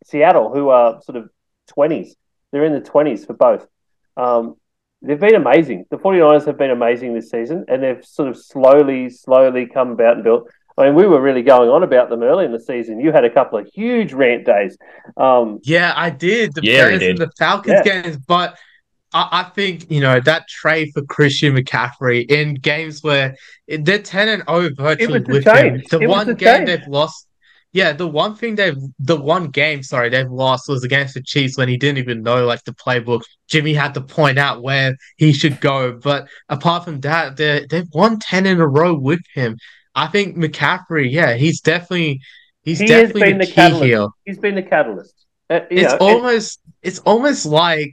Seattle, 0.05 0.53
who 0.55 0.69
are 0.69 1.03
sort 1.03 1.17
of 1.17 1.31
twenties. 1.67 2.17
They're 2.53 2.65
in 2.65 2.73
the 2.73 2.81
twenties 2.81 3.25
for 3.25 3.35
both. 3.35 3.67
Um, 4.17 4.57
they've 5.03 5.19
been 5.19 5.35
amazing. 5.35 5.87
The 5.91 5.97
49ers 5.97 6.47
have 6.47 6.59
been 6.59 6.71
amazing 6.71 7.15
this 7.15 7.31
season, 7.31 7.65
and 7.69 7.83
they've 7.83 8.05
sort 8.05 8.29
of 8.29 8.37
slowly, 8.37 9.09
slowly 9.09 9.67
come 9.67 9.93
about 9.93 10.17
and 10.17 10.25
built. 10.25 10.51
I 10.81 10.87
mean, 10.87 10.95
we 10.95 11.07
were 11.07 11.21
really 11.21 11.43
going 11.43 11.69
on 11.69 11.83
about 11.83 12.09
them 12.09 12.23
early 12.23 12.47
in 12.47 12.53
the 12.53 12.61
season. 12.61 13.01
You 13.01 13.13
had 13.13 13.25
a 13.25 13.31
couple 13.31 13.59
of 13.59 13.69
huge 13.75 14.15
rant 14.15 14.47
days. 14.47 14.79
Um, 15.17 15.61
yeah, 15.63 15.93
I 15.95 16.09
did. 16.09 16.55
The 16.55 16.63
yeah, 16.65 16.89
Bears 16.89 17.03
and 17.03 17.19
the 17.19 17.31
Falcons 17.39 17.83
yeah. 17.85 18.03
games, 18.03 18.17
but 18.17 18.57
I, 19.13 19.29
I, 19.31 19.43
think 19.51 19.91
you 19.91 20.01
know 20.01 20.21
that 20.21 20.49
trade 20.49 20.91
for 20.95 21.03
Christian 21.03 21.55
McCaffrey 21.55 22.31
in 22.31 22.55
games 22.55 23.03
where 23.03 23.37
they're 23.69 24.03
ten 24.03 24.29
and 24.29 24.43
zero 24.49 24.69
oh 24.69 24.71
virtually 24.75 25.21
with 25.21 25.47
him. 25.47 25.83
The 25.91 26.01
it 26.01 26.09
one 26.09 26.27
the 26.27 26.35
game 26.35 26.67
change. 26.67 26.67
they've 26.67 26.89
lost. 26.89 27.27
Yeah, 27.73 27.93
the 27.93 28.09
one 28.09 28.35
thing 28.35 28.57
they've 28.57 28.79
the 28.99 29.21
one 29.21 29.49
game, 29.49 29.83
sorry, 29.83 30.09
they've 30.09 30.31
lost 30.31 30.69
was 30.69 30.83
against 30.83 31.15
the 31.15 31.23
Chiefs 31.23 31.57
when 31.57 31.69
he 31.69 31.77
didn't 31.77 31.99
even 31.99 32.23
know 32.23 32.47
like 32.47 32.65
the 32.65 32.73
playbook. 32.73 33.23
Jimmy 33.49 33.75
had 33.75 33.95
to 33.95 34.01
point 34.01 34.39
out 34.39 34.63
where 34.63 34.97
he 35.19 35.33
should 35.33 35.61
go. 35.61 35.93
But 35.93 36.27
apart 36.49 36.85
from 36.85 37.01
that, 37.01 37.37
they 37.37 37.67
they've 37.69 37.89
won 37.93 38.19
ten 38.19 38.47
in 38.47 38.61
a 38.61 38.67
row 38.67 38.95
with 38.95 39.21
him. 39.35 39.59
I 40.01 40.07
think 40.07 40.35
McCaffrey, 40.35 41.13
yeah, 41.13 41.35
he's 41.35 41.61
definitely 41.61 42.23
he's 42.63 42.81
he 42.81 42.87
definitely 42.87 43.21
been 43.21 43.39
the, 43.39 43.47
key 43.47 43.53
catalyst. 43.53 43.85
here. 43.85 44.09
He's 44.25 44.39
been 44.39 44.55
the 44.55 44.63
catalyst. 44.63 45.27
Uh, 45.51 45.61
it's 45.71 45.93
know, 45.93 45.99
almost 46.01 46.61
it's 46.81 47.01
almost 47.01 47.45
like 47.45 47.93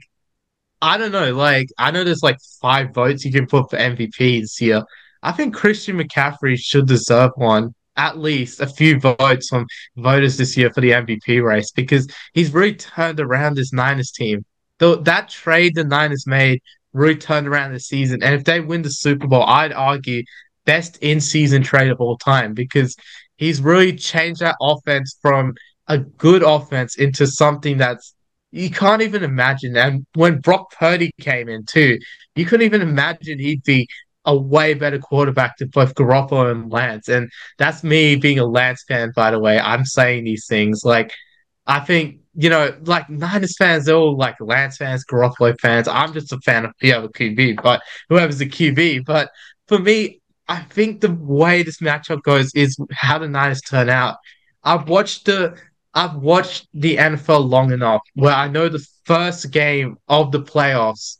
I 0.80 0.96
don't 0.96 1.12
know. 1.12 1.34
Like, 1.34 1.68
I 1.76 1.90
know 1.90 2.04
there's 2.04 2.22
like 2.22 2.38
five 2.62 2.94
votes 2.94 3.26
you 3.26 3.32
can 3.32 3.46
put 3.46 3.68
for 3.68 3.76
MVPs 3.76 4.56
here. 4.56 4.84
I 5.22 5.32
think 5.32 5.54
Christian 5.54 5.98
McCaffrey 5.98 6.58
should 6.58 6.86
deserve 6.86 7.32
one, 7.34 7.74
at 7.96 8.16
least 8.16 8.60
a 8.60 8.66
few 8.66 8.98
votes 8.98 9.50
from 9.50 9.66
voters 9.96 10.38
this 10.38 10.56
year 10.56 10.72
for 10.72 10.80
the 10.80 10.92
MVP 10.92 11.44
race 11.44 11.72
because 11.72 12.08
he's 12.32 12.54
really 12.54 12.74
turned 12.74 13.20
around 13.20 13.56
this 13.56 13.72
Niners 13.74 14.12
team. 14.12 14.46
Though 14.78 14.94
that 14.94 15.28
trade 15.28 15.74
the 15.74 15.84
Niners 15.84 16.26
made 16.26 16.62
really 16.94 17.16
turned 17.16 17.48
around 17.48 17.74
the 17.74 17.80
season. 17.80 18.22
And 18.22 18.34
if 18.34 18.44
they 18.44 18.60
win 18.60 18.80
the 18.80 18.90
Super 18.90 19.26
Bowl, 19.26 19.42
I'd 19.42 19.74
argue 19.74 20.22
best 20.68 20.98
in 21.00 21.18
season 21.18 21.62
trade 21.62 21.90
of 21.90 21.98
all 21.98 22.18
time 22.18 22.52
because 22.52 22.94
he's 23.36 23.62
really 23.62 23.96
changed 23.96 24.40
that 24.40 24.56
offense 24.60 25.16
from 25.22 25.54
a 25.86 25.96
good 25.96 26.42
offense 26.42 26.96
into 26.96 27.26
something 27.26 27.78
that's 27.78 28.14
you 28.50 28.70
can't 28.70 29.00
even 29.00 29.24
imagine. 29.24 29.78
And 29.78 30.04
when 30.14 30.40
Brock 30.40 30.72
Purdy 30.78 31.10
came 31.20 31.48
in 31.48 31.64
too, 31.64 31.98
you 32.34 32.44
couldn't 32.44 32.66
even 32.66 32.82
imagine 32.82 33.38
he'd 33.38 33.62
be 33.62 33.88
a 34.26 34.36
way 34.36 34.74
better 34.74 34.98
quarterback 34.98 35.56
to 35.56 35.66
both 35.66 35.94
Garoppolo 35.94 36.50
and 36.50 36.70
Lance. 36.70 37.08
And 37.08 37.30
that's 37.56 37.82
me 37.82 38.16
being 38.16 38.38
a 38.38 38.44
Lance 38.46 38.84
fan, 38.86 39.12
by 39.16 39.30
the 39.30 39.38
way. 39.38 39.58
I'm 39.58 39.86
saying 39.86 40.24
these 40.24 40.46
things. 40.46 40.84
Like, 40.84 41.12
I 41.66 41.80
think, 41.80 42.20
you 42.34 42.50
know, 42.50 42.76
like 42.82 43.08
Niners 43.08 43.56
fans, 43.56 43.86
they're 43.86 43.96
all 43.96 44.16
like 44.16 44.36
Lance 44.40 44.76
fans, 44.76 45.04
Garoppolo 45.10 45.58
fans. 45.60 45.88
I'm 45.88 46.12
just 46.12 46.32
a 46.32 46.38
fan 46.40 46.66
of 46.66 46.72
the 46.80 46.92
other 46.92 47.08
QB, 47.08 47.62
but 47.62 47.80
whoever's 48.10 48.38
the 48.38 48.48
QB. 48.48 49.06
But 49.06 49.30
for 49.66 49.78
me, 49.78 50.20
I 50.48 50.60
think 50.60 51.00
the 51.00 51.12
way 51.12 51.62
this 51.62 51.78
matchup 51.80 52.22
goes 52.22 52.54
is 52.54 52.76
how 52.92 53.18
the 53.18 53.28
Niners 53.28 53.60
turn 53.60 53.90
out. 53.90 54.16
I've 54.64 54.88
watched 54.88 55.26
the 55.26 55.56
I've 55.94 56.16
watched 56.16 56.68
the 56.74 56.96
NFL 56.96 57.48
long 57.48 57.72
enough 57.72 58.02
where 58.14 58.34
I 58.34 58.48
know 58.48 58.68
the 58.68 58.86
first 59.04 59.50
game 59.50 59.96
of 60.08 60.32
the 60.32 60.40
playoffs 60.40 61.16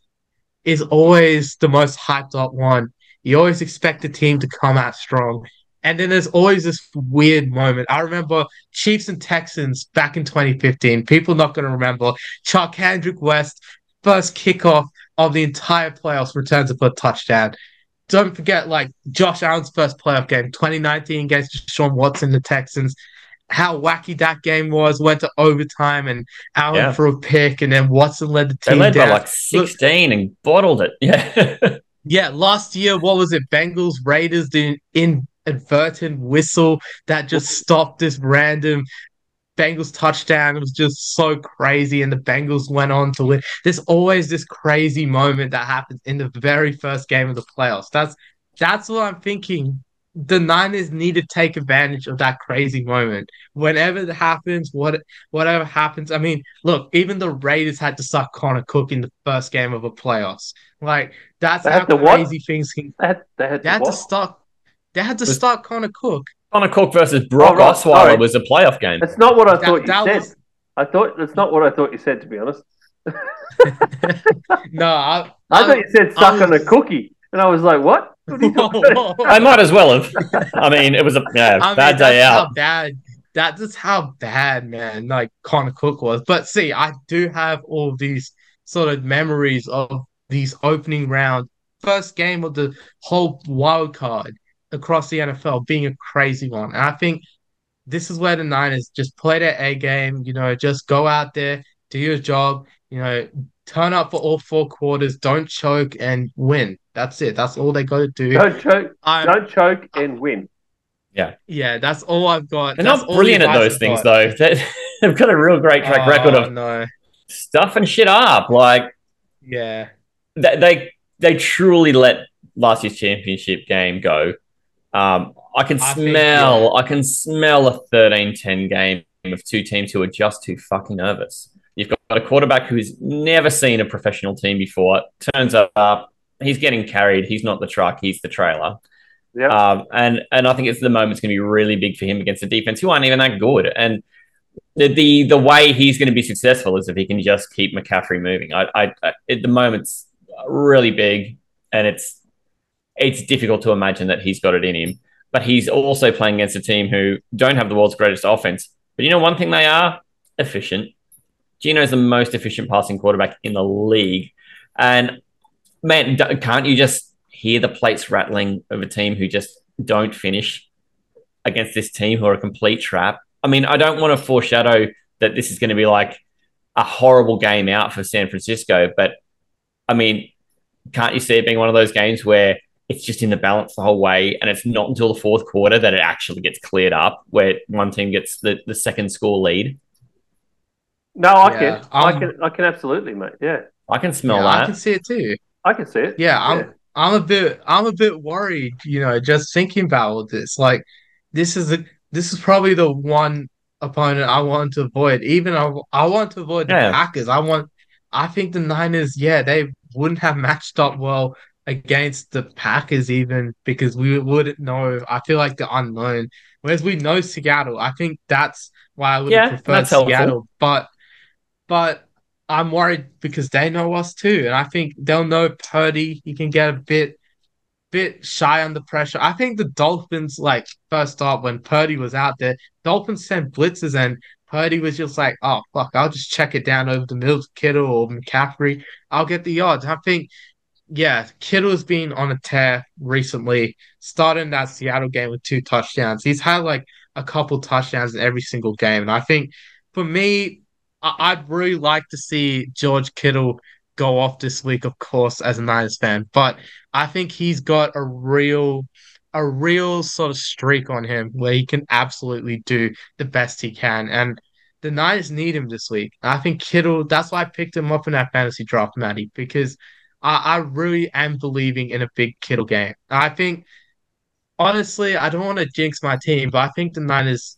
is 0.64 0.82
always 0.82 1.56
the 1.56 1.68
most 1.68 1.98
hyped 1.98 2.34
up 2.34 2.52
one. 2.52 2.92
You 3.22 3.38
always 3.38 3.62
expect 3.62 4.02
the 4.02 4.08
team 4.08 4.38
to 4.38 4.48
come 4.60 4.76
out 4.76 4.94
strong. 4.94 5.46
And 5.82 5.98
then 5.98 6.10
there's 6.10 6.26
always 6.28 6.64
this 6.64 6.86
weird 6.94 7.50
moment. 7.50 7.86
I 7.90 8.00
remember 8.00 8.44
Chiefs 8.72 9.08
and 9.08 9.20
Texans 9.20 9.84
back 9.94 10.16
in 10.16 10.24
2015. 10.24 11.06
People 11.06 11.34
not 11.34 11.54
going 11.54 11.64
to 11.64 11.70
remember. 11.70 12.12
Charcandrick 12.46 13.20
West, 13.20 13.62
first 14.02 14.36
kickoff 14.36 14.86
of 15.16 15.32
the 15.32 15.42
entire 15.42 15.90
playoffs, 15.90 16.34
returns 16.34 16.72
for 16.76 16.88
a 16.88 16.90
touchdown. 16.90 17.54
Don't 18.08 18.34
forget, 18.34 18.68
like 18.68 18.90
Josh 19.10 19.42
Allen's 19.42 19.70
first 19.70 19.98
playoff 19.98 20.28
game, 20.28 20.50
2019 20.52 21.24
against 21.24 21.70
Sean 21.70 21.94
Watson, 21.94 22.30
the 22.30 22.40
Texans 22.40 22.94
how 23.50 23.78
wacky 23.80 24.16
that 24.18 24.42
game 24.42 24.70
was. 24.70 25.00
Went 25.00 25.20
to 25.20 25.30
overtime 25.38 26.06
and 26.06 26.26
Allen 26.54 26.76
yeah. 26.76 26.92
for 26.92 27.06
a 27.06 27.18
pick, 27.18 27.62
and 27.62 27.72
then 27.72 27.88
Watson 27.88 28.28
led 28.28 28.50
the 28.50 28.56
team. 28.58 28.74
They 28.74 28.80
led 28.80 28.94
down. 28.94 29.08
by 29.08 29.14
like 29.14 29.26
sixteen 29.26 30.10
Look, 30.10 30.18
and 30.18 30.42
bottled 30.42 30.82
it. 30.82 30.92
Yeah, 31.00 31.78
yeah. 32.04 32.28
Last 32.28 32.76
year, 32.76 32.98
what 32.98 33.16
was 33.16 33.32
it? 33.32 33.48
Bengals 33.50 33.94
Raiders 34.04 34.48
the 34.50 34.78
inadvertent 34.94 36.20
whistle 36.20 36.80
that 37.06 37.28
just 37.28 37.50
stopped 37.50 37.98
this 37.98 38.18
random 38.18 38.84
Bengals 39.58 39.92
touchdown. 39.92 40.56
It 40.56 40.60
was 40.60 40.70
just 40.70 41.14
so 41.14 41.36
crazy, 41.36 42.02
and 42.02 42.12
the 42.12 42.16
Bengals 42.16 42.70
went 42.70 42.92
on 42.92 43.12
to 43.12 43.24
win. 43.26 43.42
There's 43.64 43.80
always 43.80 44.28
this 44.28 44.44
crazy 44.44 45.04
moment 45.04 45.50
that 45.50 45.66
happens 45.66 46.00
in 46.04 46.16
the 46.16 46.30
very 46.36 46.72
first 46.72 47.08
game 47.08 47.28
of 47.28 47.34
the 47.34 47.42
playoffs. 47.42 47.90
That's 47.90 48.14
that's 48.58 48.88
what 48.88 49.02
I'm 49.02 49.20
thinking 49.20 49.82
the 50.26 50.40
Niners 50.40 50.90
need 50.90 51.14
to 51.14 51.22
take 51.22 51.56
advantage 51.56 52.06
of 52.06 52.18
that 52.18 52.40
crazy 52.40 52.82
moment. 52.82 53.30
Whenever 53.52 53.98
it 53.98 54.08
happens, 54.08 54.70
what 54.72 55.00
whatever 55.30 55.64
happens. 55.64 56.10
I 56.10 56.18
mean, 56.18 56.42
look, 56.64 56.88
even 56.92 57.18
the 57.18 57.30
Raiders 57.30 57.78
had 57.78 57.96
to 57.98 58.02
suck 58.02 58.32
Connor 58.32 58.64
Cook 58.66 58.90
in 58.90 59.00
the 59.00 59.12
first 59.24 59.52
game 59.52 59.72
of 59.72 59.82
the 59.82 59.90
playoffs. 59.90 60.54
Like 60.80 61.12
that's 61.40 61.64
they 61.64 61.70
how 61.70 61.84
crazy 61.84 62.38
what? 62.38 62.46
things 62.46 62.72
can. 62.72 62.94
They 62.98 63.06
had, 63.06 63.22
they 63.36 63.48
had, 63.48 63.62
they 63.62 63.68
had 63.68 63.84
to, 63.84 63.92
start. 63.92 64.38
They 64.94 65.02
had 65.02 65.18
to 65.18 65.22
was, 65.22 65.34
start 65.34 65.62
Connor 65.62 65.90
Cook. 65.92 66.26
Connor 66.52 66.68
Cook 66.68 66.92
versus 66.92 67.26
Brock 67.26 67.54
oh, 67.54 67.58
right. 67.58 67.74
Osweiler 67.74 68.18
was 68.18 68.34
a 68.34 68.40
playoff 68.40 68.80
game. 68.80 69.00
That's 69.00 69.18
not 69.18 69.36
what 69.36 69.48
I 69.48 69.56
that, 69.56 69.64
thought 69.64 69.80
you 69.82 69.86
that 69.86 70.04
said. 70.04 70.16
Was... 70.16 70.36
I 70.76 70.84
thought 70.84 71.18
that's 71.18 71.34
not 71.34 71.52
what 71.52 71.62
I 71.62 71.70
thought 71.70 71.92
you 71.92 71.98
said. 71.98 72.20
To 72.22 72.26
be 72.26 72.38
honest. 72.38 72.62
no, 74.72 74.86
I, 74.86 75.20
I, 75.20 75.32
I, 75.50 75.66
thought 75.66 75.78
you 75.78 75.88
said 75.90 76.12
stuck 76.12 76.34
was... 76.34 76.42
on 76.42 76.52
a 76.54 76.60
cookie, 76.60 77.14
and 77.32 77.42
I 77.42 77.46
was 77.48 77.62
like, 77.62 77.82
what? 77.82 78.14
I 78.28 79.38
might 79.38 79.58
as 79.58 79.72
well 79.72 80.00
have. 80.00 80.14
I 80.54 80.68
mean, 80.68 80.94
it 80.94 81.04
was 81.04 81.16
a 81.16 81.22
yeah, 81.34 81.58
I 81.60 81.74
bad 81.74 81.94
mean, 81.94 81.98
day 81.98 82.22
out. 82.22 82.54
bad 82.54 82.98
that's 83.34 83.74
how 83.74 84.14
bad, 84.18 84.68
man. 84.68 85.08
Like 85.08 85.30
Connor 85.42 85.72
Cook 85.72 86.02
was. 86.02 86.22
But 86.26 86.48
see, 86.48 86.72
I 86.72 86.92
do 87.06 87.28
have 87.28 87.62
all 87.64 87.96
these 87.96 88.32
sort 88.64 88.88
of 88.88 89.04
memories 89.04 89.68
of 89.68 90.04
these 90.28 90.54
opening 90.62 91.08
round 91.08 91.48
first 91.80 92.16
game 92.16 92.44
of 92.44 92.54
the 92.54 92.74
whole 93.00 93.40
wild 93.46 93.94
card 93.94 94.36
across 94.72 95.08
the 95.08 95.18
NFL 95.18 95.66
being 95.66 95.86
a 95.86 95.96
crazy 95.96 96.48
one. 96.48 96.74
And 96.74 96.82
I 96.82 96.92
think 96.92 97.22
this 97.86 98.10
is 98.10 98.18
where 98.18 98.36
the 98.36 98.44
Niners 98.44 98.90
just 98.94 99.16
play 99.16 99.38
their 99.38 99.56
A 99.58 99.74
game, 99.74 100.22
you 100.24 100.32
know, 100.32 100.54
just 100.54 100.86
go 100.86 101.06
out 101.06 101.34
there, 101.34 101.64
do 101.90 101.98
your 101.98 102.18
job, 102.18 102.66
you 102.90 102.98
know, 102.98 103.28
turn 103.66 103.92
up 103.92 104.10
for 104.10 104.20
all 104.20 104.38
four 104.38 104.68
quarters, 104.68 105.16
don't 105.16 105.48
choke 105.48 105.96
and 105.98 106.30
win. 106.36 106.78
That's 106.94 107.20
it. 107.22 107.36
That's 107.36 107.56
all 107.56 107.72
they 107.72 107.84
got 107.84 107.98
to 107.98 108.08
do. 108.08 108.32
Don't 108.32 108.60
choke. 108.60 108.92
I'm, 109.02 109.26
don't 109.26 109.48
choke 109.48 109.88
and 109.94 110.18
win. 110.18 110.48
Yeah. 111.12 111.34
Yeah, 111.46 111.78
that's 111.78 112.02
all 112.02 112.26
I've 112.26 112.48
got. 112.48 112.76
They're 112.76 112.84
that's 112.84 113.02
not 113.02 113.14
brilliant 113.14 113.44
at 113.44 113.54
those 113.54 113.78
things, 113.78 114.02
got. 114.02 114.36
though. 114.38 114.54
They've 115.00 115.16
got 115.16 115.30
a 115.30 115.36
real 115.36 115.60
great 115.60 115.84
track 115.84 116.06
oh, 116.06 116.10
record 116.10 116.34
of 116.34 116.52
no. 116.52 116.86
stuffing 117.28 117.84
shit 117.84 118.08
up. 118.08 118.50
Like, 118.50 118.96
yeah, 119.42 119.90
they, 120.34 120.56
they 120.56 120.92
they 121.20 121.36
truly 121.36 121.92
let 121.92 122.26
last 122.56 122.82
year's 122.82 122.96
championship 122.96 123.66
game 123.66 124.00
go. 124.00 124.34
Um, 124.92 125.34
I 125.56 125.64
can 125.64 125.80
I 125.80 125.94
smell, 125.94 126.60
think, 126.60 126.72
yeah. 126.74 126.80
I 126.80 126.82
can 126.86 127.02
smell 127.02 127.68
a 127.68 127.80
13-10 127.92 128.68
game 128.70 129.04
of 129.24 129.44
two 129.44 129.62
teams 129.62 129.92
who 129.92 130.02
are 130.02 130.06
just 130.06 130.42
too 130.42 130.56
fucking 130.56 130.96
nervous. 130.96 131.50
You've 131.76 131.88
got 131.88 131.98
a 132.10 132.20
quarterback 132.20 132.66
who's 132.66 133.00
never 133.00 133.50
seen 133.50 133.80
a 133.80 133.84
professional 133.84 134.34
team 134.34 134.58
before, 134.58 135.02
turns 135.34 135.54
up, 135.54 136.12
he's 136.40 136.58
getting 136.58 136.86
carried. 136.86 137.26
He's 137.26 137.44
not 137.44 137.60
the 137.60 137.66
truck, 137.66 137.98
he's 138.00 138.20
the 138.20 138.28
trailer. 138.28 138.76
Yeah. 139.34 139.48
Um, 139.48 139.84
and 139.92 140.22
and 140.32 140.48
I 140.48 140.54
think 140.54 140.68
it's 140.68 140.80
the 140.80 140.88
moment's 140.88 141.20
going 141.20 141.30
to 141.30 141.34
be 141.34 141.38
really 141.38 141.76
big 141.76 141.96
for 141.96 142.06
him 142.06 142.20
against 142.20 142.40
the 142.40 142.46
defense 142.46 142.80
who 142.80 142.90
aren't 142.90 143.04
even 143.04 143.18
that 143.18 143.38
good. 143.38 143.70
And 143.74 144.02
the 144.74 144.88
the, 144.88 145.22
the 145.24 145.38
way 145.38 145.72
he's 145.72 145.98
going 145.98 146.08
to 146.08 146.14
be 146.14 146.22
successful 146.22 146.76
is 146.76 146.88
if 146.88 146.96
he 146.96 147.06
can 147.06 147.20
just 147.20 147.52
keep 147.52 147.74
McCaffrey 147.74 148.20
moving. 148.20 148.52
I, 148.52 148.66
I, 148.74 148.92
I 149.02 149.12
at 149.30 149.42
the 149.42 149.48
moment's 149.48 150.06
really 150.48 150.90
big, 150.90 151.38
and 151.72 151.86
it's 151.86 152.20
it's 152.98 153.22
difficult 153.22 153.62
to 153.62 153.70
imagine 153.70 154.08
that 154.08 154.22
he's 154.22 154.40
got 154.40 154.54
it 154.54 154.64
in 154.64 154.74
him. 154.74 155.00
But 155.30 155.42
he's 155.42 155.68
also 155.68 156.10
playing 156.10 156.36
against 156.36 156.56
a 156.56 156.60
team 156.60 156.88
who 156.88 157.18
don't 157.34 157.56
have 157.56 157.68
the 157.68 157.74
world's 157.74 157.94
greatest 157.94 158.24
offense. 158.24 158.68
But 158.96 159.04
you 159.04 159.10
know 159.10 159.18
one 159.18 159.36
thing 159.36 159.50
they 159.50 159.66
are 159.66 160.00
efficient. 160.38 160.90
Geno's 161.60 161.90
the 161.90 161.96
most 161.96 162.34
efficient 162.34 162.68
passing 162.70 162.98
quarterback 162.98 163.36
in 163.42 163.52
the 163.52 163.64
league, 163.64 164.30
and 164.78 165.20
man, 165.82 166.16
can't 166.40 166.66
you 166.66 166.76
just 166.76 167.14
hear 167.28 167.60
the 167.60 167.68
plates 167.68 168.10
rattling 168.10 168.64
of 168.70 168.80
a 168.80 168.86
team 168.86 169.16
who 169.16 169.28
just 169.28 169.60
don't 169.84 170.14
finish 170.14 170.68
against 171.44 171.74
this 171.74 171.90
team 171.90 172.18
who 172.18 172.26
are 172.26 172.34
a 172.34 172.40
complete 172.40 172.80
trap? 172.80 173.20
I 173.42 173.48
mean, 173.48 173.64
I 173.64 173.76
don't 173.76 174.00
want 174.00 174.18
to 174.18 174.24
foreshadow 174.24 174.86
that 175.20 175.34
this 175.34 175.50
is 175.50 175.58
going 175.58 175.70
to 175.70 175.76
be 175.76 175.86
like 175.86 176.18
a 176.76 176.84
horrible 176.84 177.38
game 177.38 177.68
out 177.68 177.92
for 177.92 178.04
San 178.04 178.28
Francisco, 178.28 178.92
but 178.96 179.16
I 179.88 179.94
mean, 179.94 180.30
can't 180.92 181.14
you 181.14 181.20
see 181.20 181.34
it 181.34 181.44
being 181.44 181.58
one 181.58 181.68
of 181.68 181.74
those 181.74 181.92
games 181.92 182.24
where 182.24 182.58
it's 182.88 183.04
just 183.04 183.22
in 183.22 183.30
the 183.30 183.36
balance 183.36 183.74
the 183.76 183.82
whole 183.82 184.00
way, 184.00 184.38
and 184.40 184.50
it's 184.50 184.66
not 184.66 184.88
until 184.88 185.14
the 185.14 185.20
fourth 185.20 185.44
quarter 185.46 185.78
that 185.78 185.94
it 185.94 186.00
actually 186.00 186.40
gets 186.40 186.58
cleared 186.60 186.92
up, 186.92 187.22
where 187.30 187.54
one 187.68 187.90
team 187.90 188.10
gets 188.10 188.38
the, 188.40 188.58
the 188.66 188.74
second 188.74 189.10
score 189.10 189.38
lead? 189.40 189.78
No, 191.14 191.30
I 191.30 191.50
Yeah, 191.50 191.58
can. 191.58 191.88
I 192.00 192.12
um, 192.12 192.18
can. 192.18 192.42
I 192.42 192.48
can 192.50 192.64
absolutely, 192.64 193.14
mate. 193.14 193.32
Yeah, 193.40 193.62
I 193.88 193.98
can 193.98 194.12
smell 194.12 194.42
Yeah, 194.42 194.46
I 194.46 194.60
can 194.60 194.74
see 194.74 194.92
it 194.92 195.04
too. 195.04 195.36
I 195.64 195.74
can 195.74 195.86
see 195.86 196.00
it. 196.00 196.18
Yeah, 196.18 196.38
I'm 196.40 196.74
I'm 196.94 197.14
a 197.14 197.20
bit 197.24 197.60
I'm 197.66 197.86
a 197.86 197.92
bit 197.92 198.20
worried, 198.20 198.74
you 198.84 199.00
know, 199.00 199.20
just 199.20 199.52
thinking 199.54 199.84
about 199.84 200.10
all 200.10 200.26
this. 200.26 200.58
Like 200.58 200.84
this 201.32 201.56
is 201.56 201.72
a 201.72 201.84
this 202.12 202.32
is 202.32 202.40
probably 202.40 202.74
the 202.74 202.90
one 202.92 203.48
opponent 203.80 204.28
I 204.28 204.40
want 204.42 204.74
to 204.74 204.82
avoid. 204.82 205.22
Even 205.22 205.54
I, 205.54 205.72
I 205.92 206.06
want 206.06 206.32
to 206.32 206.42
avoid 206.42 206.68
the 206.68 206.74
Yeah. 206.74 206.90
Packers. 206.90 207.28
I 207.28 207.38
want 207.40 207.70
I 208.12 208.26
think 208.28 208.52
the 208.52 208.60
Niners, 208.60 209.16
yeah, 209.20 209.42
they 209.42 209.68
wouldn't 209.94 210.20
have 210.20 210.36
matched 210.36 210.78
up 210.80 210.98
well 210.98 211.36
against 211.68 212.32
the 212.32 212.44
Packers 212.44 213.12
even 213.12 213.54
because 213.64 213.96
we 213.96 214.18
wouldn't 214.20 214.60
know. 214.60 215.00
I 215.08 215.20
feel 215.26 215.38
like 215.38 215.58
the 215.58 215.68
unknown. 215.74 216.30
Whereas 216.62 216.82
we 216.82 216.96
know 216.96 217.22
Seattle. 217.22 217.78
I 217.78 217.92
think 217.98 218.20
that's 218.28 218.72
why 218.96 219.16
I 219.16 219.20
would 219.22 219.34
Yeah, 219.34 219.46
have 219.50 219.64
preferred 219.64 219.86
that's 219.86 219.90
helpful. 219.90 220.08
Seattle. 220.16 220.48
But 220.60 220.88
but 221.68 222.08
I'm 222.48 222.72
worried 222.72 223.20
because 223.20 223.48
they 223.50 223.70
know 223.70 223.94
us 223.94 224.14
too, 224.14 224.44
and 224.46 224.54
I 224.54 224.64
think 224.64 224.94
they'll 224.98 225.24
know 225.26 225.50
Purdy. 225.50 226.22
He 226.24 226.34
can 226.34 226.50
get 226.50 226.70
a 226.70 226.74
bit, 226.74 227.16
bit 227.92 228.24
shy 228.26 228.64
under 228.64 228.80
pressure. 228.82 229.18
I 229.20 229.32
think 229.32 229.58
the 229.58 229.64
Dolphins, 229.64 230.38
like 230.38 230.66
first 230.90 231.22
up 231.22 231.42
when 231.42 231.60
Purdy 231.60 231.96
was 231.96 232.14
out 232.14 232.34
there, 232.38 232.56
Dolphins 232.84 233.26
sent 233.26 233.52
blitzes, 233.54 233.94
and 233.96 234.18
Purdy 234.48 234.80
was 234.80 234.96
just 234.96 235.18
like, 235.18 235.36
"Oh 235.42 235.62
fuck, 235.72 235.90
I'll 235.94 236.10
just 236.10 236.30
check 236.30 236.54
it 236.54 236.64
down 236.64 236.88
over 236.88 237.06
the 237.06 237.16
middle 237.16 237.42
to 237.42 237.48
Kittle 237.54 237.86
or 237.86 238.08
McCaffrey. 238.08 238.84
I'll 239.10 239.26
get 239.26 239.44
the 239.44 239.52
yards." 239.52 239.84
I 239.86 239.96
think, 240.04 240.30
yeah, 240.88 241.28
Kittle's 241.40 241.84
been 241.84 242.12
on 242.12 242.32
a 242.32 242.38
tear 242.42 242.84
recently, 243.00 243.76
starting 243.98 244.50
that 244.50 244.66
Seattle 244.66 245.08
game 245.08 245.30
with 245.30 245.42
two 245.42 245.60
touchdowns. 245.60 246.24
He's 246.24 246.40
had 246.40 246.58
like 246.58 246.84
a 247.16 247.22
couple 247.22 247.60
touchdowns 247.60 248.14
in 248.14 248.20
every 248.20 248.40
single 248.40 248.74
game, 248.74 249.02
and 249.02 249.10
I 249.10 249.20
think 249.20 249.50
for 249.92 250.04
me, 250.04 250.62
I- 251.02 251.14
I'd 251.18 251.48
really 251.48 251.76
like 251.76 252.04
to 252.10 252.16
see 252.16 252.68
George 252.72 253.14
Kittle 253.14 253.60
go 253.96 254.18
off 254.18 254.38
this 254.38 254.64
week, 254.64 254.84
of 254.84 254.98
course, 254.98 255.40
as 255.40 255.58
a 255.58 255.62
Niners 255.62 255.98
fan. 255.98 256.28
But 256.32 256.58
I 256.92 257.06
think 257.06 257.32
he's 257.32 257.60
got 257.60 257.90
a 257.94 258.02
real, 258.02 258.86
a 259.34 259.46
real 259.46 260.02
sort 260.02 260.30
of 260.30 260.36
streak 260.36 260.88
on 260.90 261.04
him 261.04 261.30
where 261.32 261.52
he 261.52 261.66
can 261.66 261.84
absolutely 261.90 262.62
do 262.64 262.92
the 263.18 263.24
best 263.24 263.60
he 263.60 263.74
can. 263.74 264.08
And 264.08 264.40
the 264.82 264.90
Niners 264.90 265.30
need 265.30 265.56
him 265.56 265.68
this 265.68 265.90
week. 265.90 266.12
I 266.22 266.38
think 266.38 266.62
Kittle. 266.62 267.04
That's 267.04 267.32
why 267.32 267.42
I 267.42 267.44
picked 267.46 267.76
him 267.76 267.92
up 267.92 268.06
in 268.06 268.12
that 268.12 268.32
fantasy 268.32 268.64
draft, 268.64 268.96
Matty, 268.96 269.30
because 269.34 269.76
I, 270.22 270.36
I 270.36 270.56
really 270.58 271.12
am 271.12 271.38
believing 271.38 271.90
in 271.90 272.02
a 272.02 272.08
big 272.14 272.38
Kittle 272.40 272.64
game. 272.64 272.94
I 273.10 273.28
think. 273.28 273.64
Honestly, 274.60 275.16
I 275.16 275.28
don't 275.28 275.46
want 275.46 275.58
to 275.58 275.66
jinx 275.66 276.02
my 276.02 276.18
team, 276.20 276.50
but 276.50 276.58
I 276.58 276.70
think 276.74 276.94
the 276.94 277.00
Niners. 277.00 277.56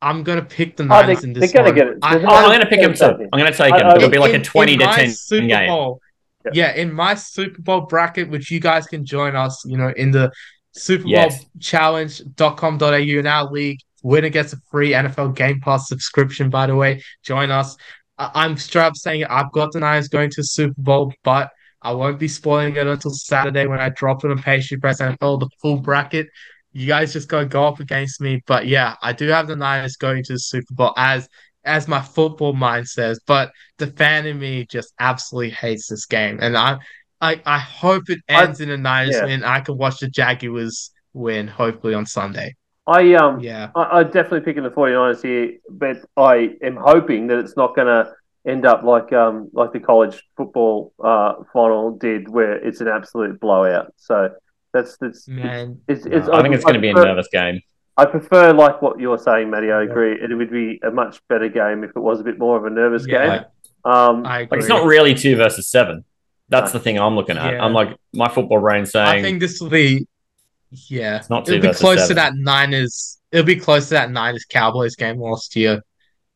I'm 0.00 0.22
gonna 0.22 0.42
pick 0.44 0.76
the 0.76 0.84
Oh, 0.84 0.86
Niners 0.86 1.22
they, 1.22 1.26
in 1.28 1.32
they're 1.32 1.40
this 1.40 1.52
going 1.52 1.64
to 1.64 1.70
one. 1.72 1.74
get 1.74 1.88
it. 1.88 1.98
I- 2.02 2.12
There's 2.14 2.24
Oh, 2.24 2.28
no- 2.28 2.34
I'm 2.36 2.48
going 2.50 2.60
to 2.60 2.66
pick 2.66 2.78
him 2.78 2.94
too. 2.94 3.04
I'm 3.32 3.38
going 3.40 3.50
to 3.50 3.58
take 3.58 3.74
him. 3.74 3.84
I- 3.86 3.90
I- 3.90 3.96
It'll 3.96 4.08
be 4.10 4.18
like 4.18 4.34
a 4.34 4.38
20 4.40 4.76
to 4.76 4.84
10 4.86 5.10
Super 5.10 5.46
game. 5.48 5.68
Bowl, 5.68 6.00
Yeah. 6.44 6.50
yeah, 6.54 6.74
in 6.76 6.92
my 6.92 7.14
Super 7.16 7.60
Bowl 7.60 7.80
bracket, 7.80 8.30
which 8.30 8.48
you 8.52 8.60
guys 8.60 8.86
can 8.86 9.04
join 9.04 9.34
us, 9.34 9.60
you 9.66 9.76
know, 9.76 9.92
in 9.96 10.12
the 10.12 10.30
Super 10.70 11.02
Bowl 11.02 11.10
Yes. 11.10 11.44
challenge.com.au 11.58 12.94
in 12.94 13.26
our 13.26 13.50
league. 13.50 13.80
Winner 14.04 14.28
gets 14.28 14.52
a 14.52 14.56
free 14.70 14.92
NFL 14.94 15.30
Game 15.34 15.60
Pass 15.60 15.88
subscription, 15.88 16.50
by 16.50 16.68
the 16.68 16.76
way. 16.76 17.02
Join 17.24 17.50
us. 17.50 17.76
I- 18.16 18.30
I'm 18.34 18.56
straight 18.56 18.82
up 18.84 18.96
saying. 18.96 19.24
I've 19.24 19.50
got 19.50 19.72
the 19.72 19.80
Niners 19.80 20.06
going 20.06 20.30
to 20.30 20.44
Super 20.44 20.74
Bowl, 20.80 21.12
but 21.24 21.50
I 21.82 21.92
won't 21.92 22.18
be 22.18 22.28
spoiling 22.28 22.76
it 22.76 22.86
until 22.86 23.12
Saturday 23.12 23.66
when 23.66 23.80
I 23.80 23.88
drop 23.90 24.24
it 24.24 24.30
on 24.30 24.42
Pastry 24.42 24.78
Press 24.78 25.00
NFL, 25.00 25.40
the 25.40 25.48
full 25.62 25.78
bracket. 25.78 26.28
You 26.72 26.86
guys 26.86 27.12
just 27.12 27.28
gotta 27.28 27.46
go 27.46 27.64
up 27.64 27.80
against 27.80 28.20
me. 28.20 28.42
But 28.46 28.66
yeah, 28.66 28.96
I 29.02 29.12
do 29.12 29.28
have 29.28 29.46
the 29.46 29.56
Niners 29.56 29.96
going 29.96 30.22
to 30.24 30.34
the 30.34 30.38
Super 30.38 30.74
Bowl 30.74 30.94
as 30.96 31.28
as 31.64 31.88
my 31.88 32.00
football 32.00 32.52
mind 32.52 32.88
says. 32.88 33.20
But 33.26 33.52
the 33.78 33.86
fan 33.88 34.26
in 34.26 34.38
me 34.38 34.66
just 34.66 34.92
absolutely 34.98 35.50
hates 35.50 35.88
this 35.88 36.06
game. 36.06 36.38
And 36.40 36.56
I 36.56 36.78
I, 37.20 37.40
I 37.46 37.58
hope 37.58 38.10
it 38.10 38.20
I- 38.28 38.44
ends 38.44 38.60
in 38.60 38.70
a 38.70 38.76
Niners 38.76 39.16
yeah. 39.16 39.24
win. 39.24 39.44
I 39.44 39.60
can 39.60 39.76
watch 39.76 40.00
the 40.00 40.08
Jaguars 40.08 40.90
win, 41.12 41.48
hopefully 41.48 41.94
on 41.94 42.06
Sunday. 42.06 42.54
I 42.86 43.12
um, 43.14 43.40
Yeah. 43.40 43.70
I, 43.74 44.00
I'm 44.00 44.06
definitely 44.06 44.40
picking 44.40 44.62
the 44.62 44.70
49ers 44.70 45.22
here, 45.22 45.58
but 45.70 45.98
I 46.16 46.54
am 46.62 46.76
hoping 46.76 47.26
that 47.26 47.38
it's 47.38 47.56
not 47.56 47.76
going 47.76 47.86
to 47.86 48.10
end 48.48 48.66
up 48.66 48.82
like 48.82 49.12
um 49.12 49.50
like 49.52 49.72
the 49.72 49.80
college 49.80 50.22
football 50.36 50.92
uh 51.02 51.34
final 51.52 51.92
did, 51.96 52.28
where 52.28 52.54
it's 52.66 52.80
an 52.80 52.88
absolute 52.88 53.38
blowout. 53.40 53.92
So 53.96 54.30
that's 54.72 54.96
that's 54.98 55.28
Man. 55.28 55.80
It's, 55.88 56.04
No, 56.04 56.16
it's, 56.16 56.28
I 56.28 56.42
think 56.42 56.54
it's 56.54 56.64
going 56.64 56.74
to 56.74 56.80
be 56.80 56.88
a 56.90 56.94
nervous 56.94 57.28
game. 57.32 57.60
I 57.96 58.04
prefer 58.04 58.52
like 58.52 58.80
what 58.80 59.00
you're 59.00 59.18
saying, 59.18 59.50
Matty. 59.50 59.70
I 59.72 59.82
Yeah. 59.82 59.90
agree. 59.90 60.12
It 60.20 60.34
would 60.36 60.50
be 60.50 60.80
a 60.84 60.90
much 60.90 61.20
better 61.28 61.48
game 61.48 61.82
if 61.84 61.90
it 61.90 62.00
was 62.00 62.20
a 62.20 62.24
bit 62.24 62.38
more 62.38 62.56
of 62.56 62.64
a 62.64 62.70
nervous 62.70 63.06
Yeah, 63.06 63.26
game. 63.38 63.44
Um, 63.84 64.24
I 64.26 64.40
agree. 64.40 64.56
Like 64.56 64.60
it's 64.60 64.68
not 64.68 64.84
really 64.86 65.14
two 65.14 65.36
versus 65.36 65.68
seven. 65.70 66.04
That's 66.48 66.72
No. 66.72 66.78
the 66.78 66.84
thing 66.84 66.98
I'm 66.98 67.14
looking 67.16 67.36
at. 67.36 67.54
Yeah. 67.54 67.64
I'm 67.64 67.72
like 67.72 67.96
my 68.14 68.28
football 68.28 68.60
brain 68.60 68.86
saying. 68.86 69.06
I 69.08 69.20
think 69.22 69.40
this 69.40 69.60
will 69.60 69.68
be 69.70 70.06
yeah. 70.70 71.16
It's 71.16 71.30
not 71.30 71.44
two 71.46 71.52
It'll 71.54 71.62
be 71.62 71.68
versus 71.68 71.80
close 71.80 71.96
to 71.96 72.06
seven. 72.08 72.16
that 72.16 72.34
Niners 72.36 73.18
it'll 73.32 73.44
be 73.46 73.56
close 73.56 73.88
to 73.88 73.94
that 73.94 74.10
Niners 74.10 74.44
Cowboys 74.44 74.94
game 74.96 75.18
last 75.20 75.56
year. 75.56 75.82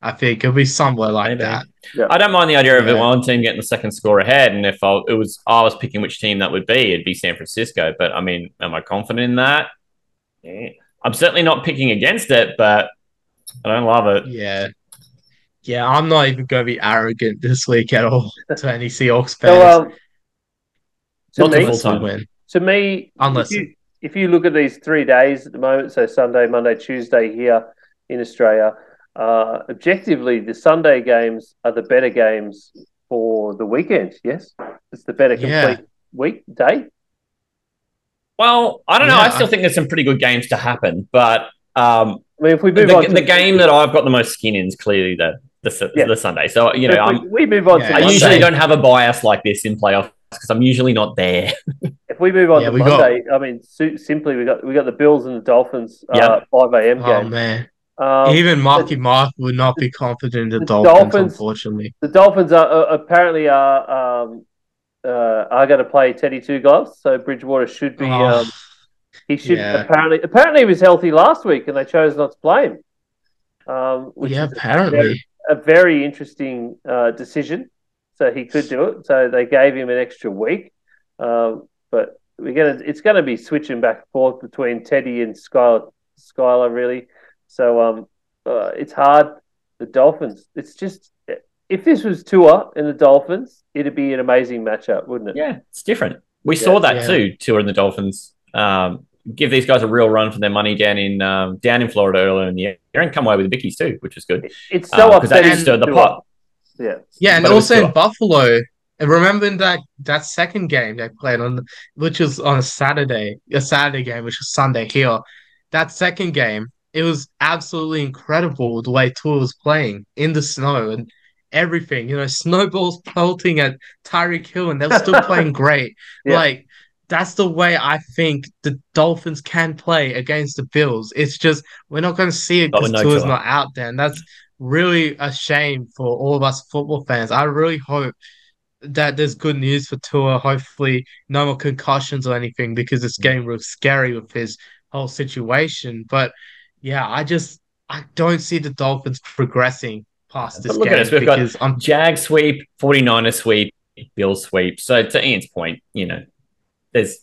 I 0.03 0.13
think 0.13 0.43
it'll 0.43 0.55
be 0.55 0.65
somewhere 0.65 1.11
like 1.11 1.39
Maybe. 1.39 1.45
that. 1.45 1.67
I 2.11 2.19
don't 2.19 2.33
mind 2.33 2.51
the 2.51 2.57
idea 2.57 2.79
of 2.79 2.89
it 2.89 2.95
Yeah. 2.95 3.01
one 3.01 3.23
team 3.23 3.41
getting 3.43 3.61
the 3.61 3.67
second 3.67 3.93
score 3.93 4.19
ahead, 4.19 4.53
and 4.55 4.67
if 4.67 4.83
I, 4.83 5.01
it 5.09 5.13
was 5.15 5.41
I 5.47 5.63
was 5.63 5.77
picking 5.77 6.01
which 6.01 6.19
team 6.21 6.41
that 6.41 6.51
would 6.51 6.67
be, 6.67 6.93
it'd 6.93 7.05
be 7.05 7.15
San 7.15 7.37
Francisco. 7.37 7.95
But 7.99 8.13
I 8.13 8.21
mean, 8.21 8.51
am 8.61 8.75
I 8.75 8.81
confident 8.81 9.21
in 9.25 9.37
that? 9.37 9.69
Eh. 10.45 10.71
I'm 11.05 11.15
certainly 11.15 11.43
not 11.43 11.65
picking 11.65 11.91
against 11.93 12.31
it, 12.31 12.57
but 12.59 12.91
I 13.65 13.69
don't 13.69 13.85
love 13.85 14.07
it. 14.17 14.27
Yeah. 14.27 14.69
Yeah, 15.65 15.87
I'm 15.87 16.09
not 16.09 16.27
even 16.29 16.47
gonna 16.47 16.65
be 16.65 16.81
arrogant 16.81 17.41
this 17.41 17.69
week 17.69 17.93
at 17.93 18.05
all 18.05 18.33
to 18.57 18.73
any 18.73 18.87
Seahawks 18.89 19.39
so 19.39 19.47
fans. 19.49 19.87
um, 19.87 19.93
to 21.35 21.41
Not 21.43 21.51
to 21.53 21.59
me, 21.59 21.65
full 21.65 21.67
Unless 21.67 21.83
time. 21.83 22.03
win. 22.03 22.27
to 22.49 22.61
me, 22.61 23.13
Unless- 23.21 23.53
if 23.53 23.59
you, 23.61 23.75
if 24.01 24.17
you 24.17 24.29
look 24.29 24.45
at 24.45 24.53
these 24.55 24.79
three 24.79 25.05
days 25.05 25.47
at 25.47 25.53
the 25.53 25.59
moment, 25.59 25.93
so 25.93 26.07
Sunday, 26.07 26.47
Monday, 26.49 26.75
Tuesday 26.75 27.33
here 27.33 27.67
in 28.09 28.21
Australia, 28.21 28.75
uh, 29.17 29.59
objectively, 29.69 30.41
the 30.41 30.55
Sunday 30.55 31.03
games 31.03 31.55
are 31.65 31.73
the 31.73 31.83
better 31.83 32.09
games 32.09 32.73
for 33.09 33.55
the 33.55 33.67
weekend. 33.67 34.15
Yes, 34.25 34.55
it's 34.93 35.05
the 35.05 35.13
better 35.13 35.35
Yeah. 35.35 35.67
complete 35.67 35.87
weekday. 36.15 36.87
Well, 38.39 38.83
I 38.89 38.99
don't 38.99 39.09
know. 39.09 39.15
Yeah, 39.17 39.21
I 39.21 39.29
still 39.31 39.47
think 39.47 39.63
there's 39.63 39.75
some 39.75 39.87
pretty 39.89 40.05
good 40.05 40.19
games 40.19 40.49
to 40.49 40.57
happen, 40.57 41.09
but 41.13 41.43
um, 41.77 42.19
I 42.41 42.45
mean, 42.45 42.53
if 42.55 42.63
we 42.63 42.71
the, 42.71 42.87
move 42.87 42.97
on, 42.97 43.05
to 43.05 43.11
the 43.13 43.21
game 43.23 43.59
that 43.59 43.69
I've 43.69 43.93
got 43.93 44.05
the 44.05 44.11
most 44.11 44.33
skin 44.33 44.57
in 44.57 44.67
is 44.67 44.77
clearly 44.77 45.15
the 45.17 45.39
the, 45.63 45.93
Yeah. 45.95 46.07
the 46.07 46.17
Sunday. 46.17 46.49
So 46.49 46.75
you 46.75 46.89
know, 46.89 46.97
I'm, 46.97 47.31
we, 47.31 47.45
we 47.45 47.47
move 47.47 47.69
on 47.69 47.81
Yeah, 47.81 47.89
to 47.89 47.95
I 47.95 48.01
Monday, 48.01 48.15
usually 48.15 48.39
don't 48.39 48.55
have 48.55 48.71
a 48.73 48.77
bias 48.77 49.23
like 49.23 49.43
this 49.45 49.65
in 49.65 49.77
playoffs 49.77 50.11
because 50.31 50.51
I'm 50.51 50.63
usually 50.63 50.93
not 50.93 51.15
there. 51.15 51.53
if 52.09 52.19
we 52.19 52.33
move 52.33 52.51
on 52.51 52.63
Yeah, 52.63 52.69
to 52.69 52.73
we 52.73 52.81
got- 52.81 53.13
I 53.33 53.39
mean, 53.39 53.63
su- 53.63 53.97
simply 53.99 54.35
we 54.35 54.45
got 54.45 54.65
we 54.67 54.75
got 54.75 54.87
the 54.87 54.93
Bills 54.93 55.27
and 55.27 55.37
the 55.37 55.41
Dolphins 55.41 56.05
uh, 56.09 56.41
five 56.51 56.73
a.m. 56.75 57.03
Oh 57.05 57.23
man. 57.25 57.69
Um, 57.99 58.35
Even 58.35 58.61
Marky 58.61 58.97
Mark 58.97 59.33
would 59.39 59.55
not 59.55 59.77
be 59.77 59.91
confident 59.91 60.53
in 60.53 60.61
the, 60.61 60.65
Dolphins, 60.65 60.99
Dolphins- 60.99 61.33
unfortunately. 61.35 61.95
The 62.01 62.09
Dolphins 62.09 62.53
are 62.53 62.67
uh, 62.67 62.95
apparently 62.95 63.49
are 63.49 64.23
um, 64.23 64.47
uh, 65.05 65.45
are 65.51 65.67
going 65.67 65.79
to 65.79 65.85
play 65.85 66.13
Teddy 66.13 66.41
Two 66.41 66.59
Gloves, 66.61 66.99
so 67.01 67.19
Bridgewater 67.19 67.67
should 67.67 67.97
be. 67.97 68.07
Oh, 68.07 68.41
Um, 68.41 68.47
he 69.29 69.37
should 69.37 69.59
yeah. 69.59 69.83
apparently 69.83 70.21
apparently 70.23 70.61
he 70.63 70.65
was 70.65 70.81
healthy 70.81 71.11
last 71.13 71.45
week, 71.45 71.69
and 71.69 71.77
they 71.77 71.85
chose 71.85 72.17
not 72.17 72.33
to 72.33 72.39
play 72.39 72.65
him. 72.65 72.79
Um, 73.67 74.13
yeah, 74.23 74.47
is 74.47 74.53
a 74.53 74.57
apparently. 74.57 74.99
very, 74.99 75.25
a 75.51 75.55
very 75.57 76.05
interesting 76.05 76.79
uh, 76.89 77.11
decision. 77.11 77.69
So 78.15 78.33
he 78.33 78.45
could 78.47 78.69
do 78.69 78.85
it. 78.85 79.07
So 79.07 79.29
they 79.29 79.47
gave 79.47 79.75
him 79.77 79.89
an 79.91 79.99
extra 79.99 80.31
week. 80.31 80.73
Um, 81.19 81.69
but 81.91 82.19
we're 82.39 82.55
gonna 82.55 82.81
it's 82.85 83.01
gonna 83.03 83.23
be 83.23 83.37
switching 83.37 83.81
back 83.81 83.97
and 83.97 84.07
forth 84.13 84.41
between 84.41 84.83
Teddy 84.83 85.23
and 85.23 85.35
Skylar, 85.35 85.93
Skylar 86.19 86.73
really. 86.73 87.09
So 87.53 87.83
um, 87.83 88.07
uh, 88.47 88.71
it's 88.75 88.95
hard. 88.95 89.27
The 89.79 89.85
Dolphins. 89.87 90.47
It's 90.55 90.75
just 90.75 91.11
if 91.69 91.85
this 91.85 92.03
was 92.03 92.25
Tua 92.25 92.71
and 92.77 92.87
the 92.87 92.93
Dolphins, 92.95 93.63
it'd 93.75 93.95
be 93.95 94.15
an 94.15 94.21
amazing 94.21 94.65
matchup, 94.65 95.07
wouldn't 95.07 95.31
it? 95.31 95.37
Yeah, 95.37 95.59
it's 95.71 95.83
different. 95.83 96.17
We 96.45 96.57
Yeah. 96.57 96.63
saw 96.63 96.81
that 96.81 96.97
Yeah. 96.97 97.07
too. 97.07 97.37
Tua 97.39 97.59
and 97.61 97.69
the 97.69 97.73
Dolphins 97.75 98.35
um, 98.55 99.07
give 99.35 99.51
these 99.51 99.67
guys 99.67 99.83
a 99.83 99.87
real 99.87 100.09
run 100.09 100.33
for 100.33 100.39
their 100.39 100.51
money 100.51 100.75
down 100.75 100.97
in 100.99 101.21
um, 101.21 101.59
down 101.59 101.83
in 101.83 101.89
Florida 101.89 102.21
earlier 102.21 102.49
in 102.49 102.55
the 102.55 102.63
year, 102.63 102.77
and 102.95 103.13
come 103.13 103.27
away 103.27 103.37
with 103.37 103.51
the 103.51 103.55
bickies 103.57 103.77
too, 103.77 103.99
which 104.01 104.17
is 104.17 104.25
good. 104.25 104.51
It's 104.71 104.89
so 104.89 105.11
because 105.11 105.29
that 105.31 105.41
upsetting. 105.41 105.59
stirred 105.63 105.81
the 105.81 105.87
Tua. 105.87 105.95
pot. 105.95 106.25
Yeah, 106.79 106.95
Yeah, 107.21 107.37
and 107.37 107.43
But 107.45 107.53
also 107.53 107.85
in 107.87 107.93
Buffalo, 107.93 108.61
and 108.99 109.11
remember 109.11 109.47
in 109.47 109.59
that 109.59 109.81
that 110.05 110.25
second 110.25 110.69
game 110.69 110.97
they 110.97 111.09
played 111.21 111.41
on, 111.41 111.61
which 111.97 112.19
was 112.19 112.41
on 112.41 112.59
a 112.59 112.63
Saturday, 112.63 113.37
a 113.53 113.61
Saturday 113.61 114.03
game, 114.05 114.25
which 114.25 114.39
was 114.41 114.53
Sunday 114.53 114.89
here. 114.91 115.19
That 115.71 115.91
second 115.93 116.33
game, 116.33 116.69
it 116.93 117.03
was 117.03 117.29
absolutely 117.41 118.03
incredible 118.03 118.83
the 118.83 118.91
way 118.91 119.11
Tua 119.11 119.39
was 119.39 119.55
playing 119.55 120.05
in 120.17 120.33
the 120.33 120.43
snow 120.43 120.91
and 120.91 121.11
everything. 121.53 122.09
You 122.09 122.17
know, 122.17 122.27
snowballs 122.27 123.01
pelting 123.03 123.61
at 123.61 123.79
Tyreek 124.05 124.47
Hill, 124.47 124.71
and 124.71 124.81
they 124.81 124.87
were 124.87 124.99
still 124.99 125.21
playing 125.23 125.53
great. 125.63 125.95
Yeah. 126.25 126.37
Like 126.37 126.67
that's 127.09 127.35
the 127.35 127.49
way 127.49 127.77
I 127.77 127.99
think 128.17 128.47
the 128.63 128.81
Dolphins 128.95 129.41
can 129.41 129.75
play 129.75 130.15
against 130.15 130.57
the 130.57 130.65
Bills. 130.65 131.13
It's 131.15 131.39
just 131.39 131.65
we're 131.89 132.01
not 132.01 132.17
going 132.17 132.31
to 132.31 132.37
see 132.37 132.63
it 132.63 132.71
oh, 132.73 132.81
because 132.81 132.93
with 132.93 132.93
no 132.93 133.03
Tua's 133.03 133.23
Tua. 133.23 133.33
not 133.33 133.43
out 133.45 133.69
there, 133.75 133.89
and 133.89 133.99
that's 133.99 134.23
really 134.59 135.17
a 135.19 135.33
shame 135.33 135.87
for 135.97 136.07
all 136.07 136.37
of 136.37 136.43
us 136.43 136.63
football 136.71 137.05
fans. 137.05 137.31
I 137.31 137.45
really 137.45 137.79
hope 137.79 138.15
that 138.83 139.17
there's 139.17 139.35
good 139.35 139.57
news 139.57 139.89
for 139.89 139.97
Tua. 139.99 140.39
Hopefully, 140.39 141.05
no 141.29 141.47
more 141.47 141.57
concussions 141.57 142.27
or 142.27 142.35
anything 142.35 142.75
because 142.75 143.05
it's 143.05 143.19
getting 143.19 143.45
real 143.45 143.59
scary 143.59 144.19
with 144.19 144.33
his 144.33 144.59
whole 144.91 145.09
situation. 145.09 146.05
But 146.09 146.33
yeah, 146.83 147.09
I 147.09 147.25
just 147.25 147.61
I 147.89 148.05
don't 148.15 148.41
see 148.41 148.59
the 148.59 148.71
Dolphins 148.71 149.21
progressing 149.21 150.05
past 150.31 150.63
this 150.63 150.73
But 150.73 150.79
look 150.79 150.89
at 150.89 150.93
game 150.93 151.01
us, 151.03 151.11
we've 151.11 151.25
got- 151.27 151.39
because 151.39 151.57
I'm 151.61 151.79
Jag 151.81 152.19
sweep, 152.19 152.69
49er 152.81 153.33
sweep, 153.35 153.75
Bill 154.15 154.35
sweep. 154.35 154.81
So 154.81 155.03
to 155.03 155.27
Ian's 155.27 155.47
point, 155.47 155.83
you 155.95 156.07
know, 156.07 156.25
there's 156.93 157.19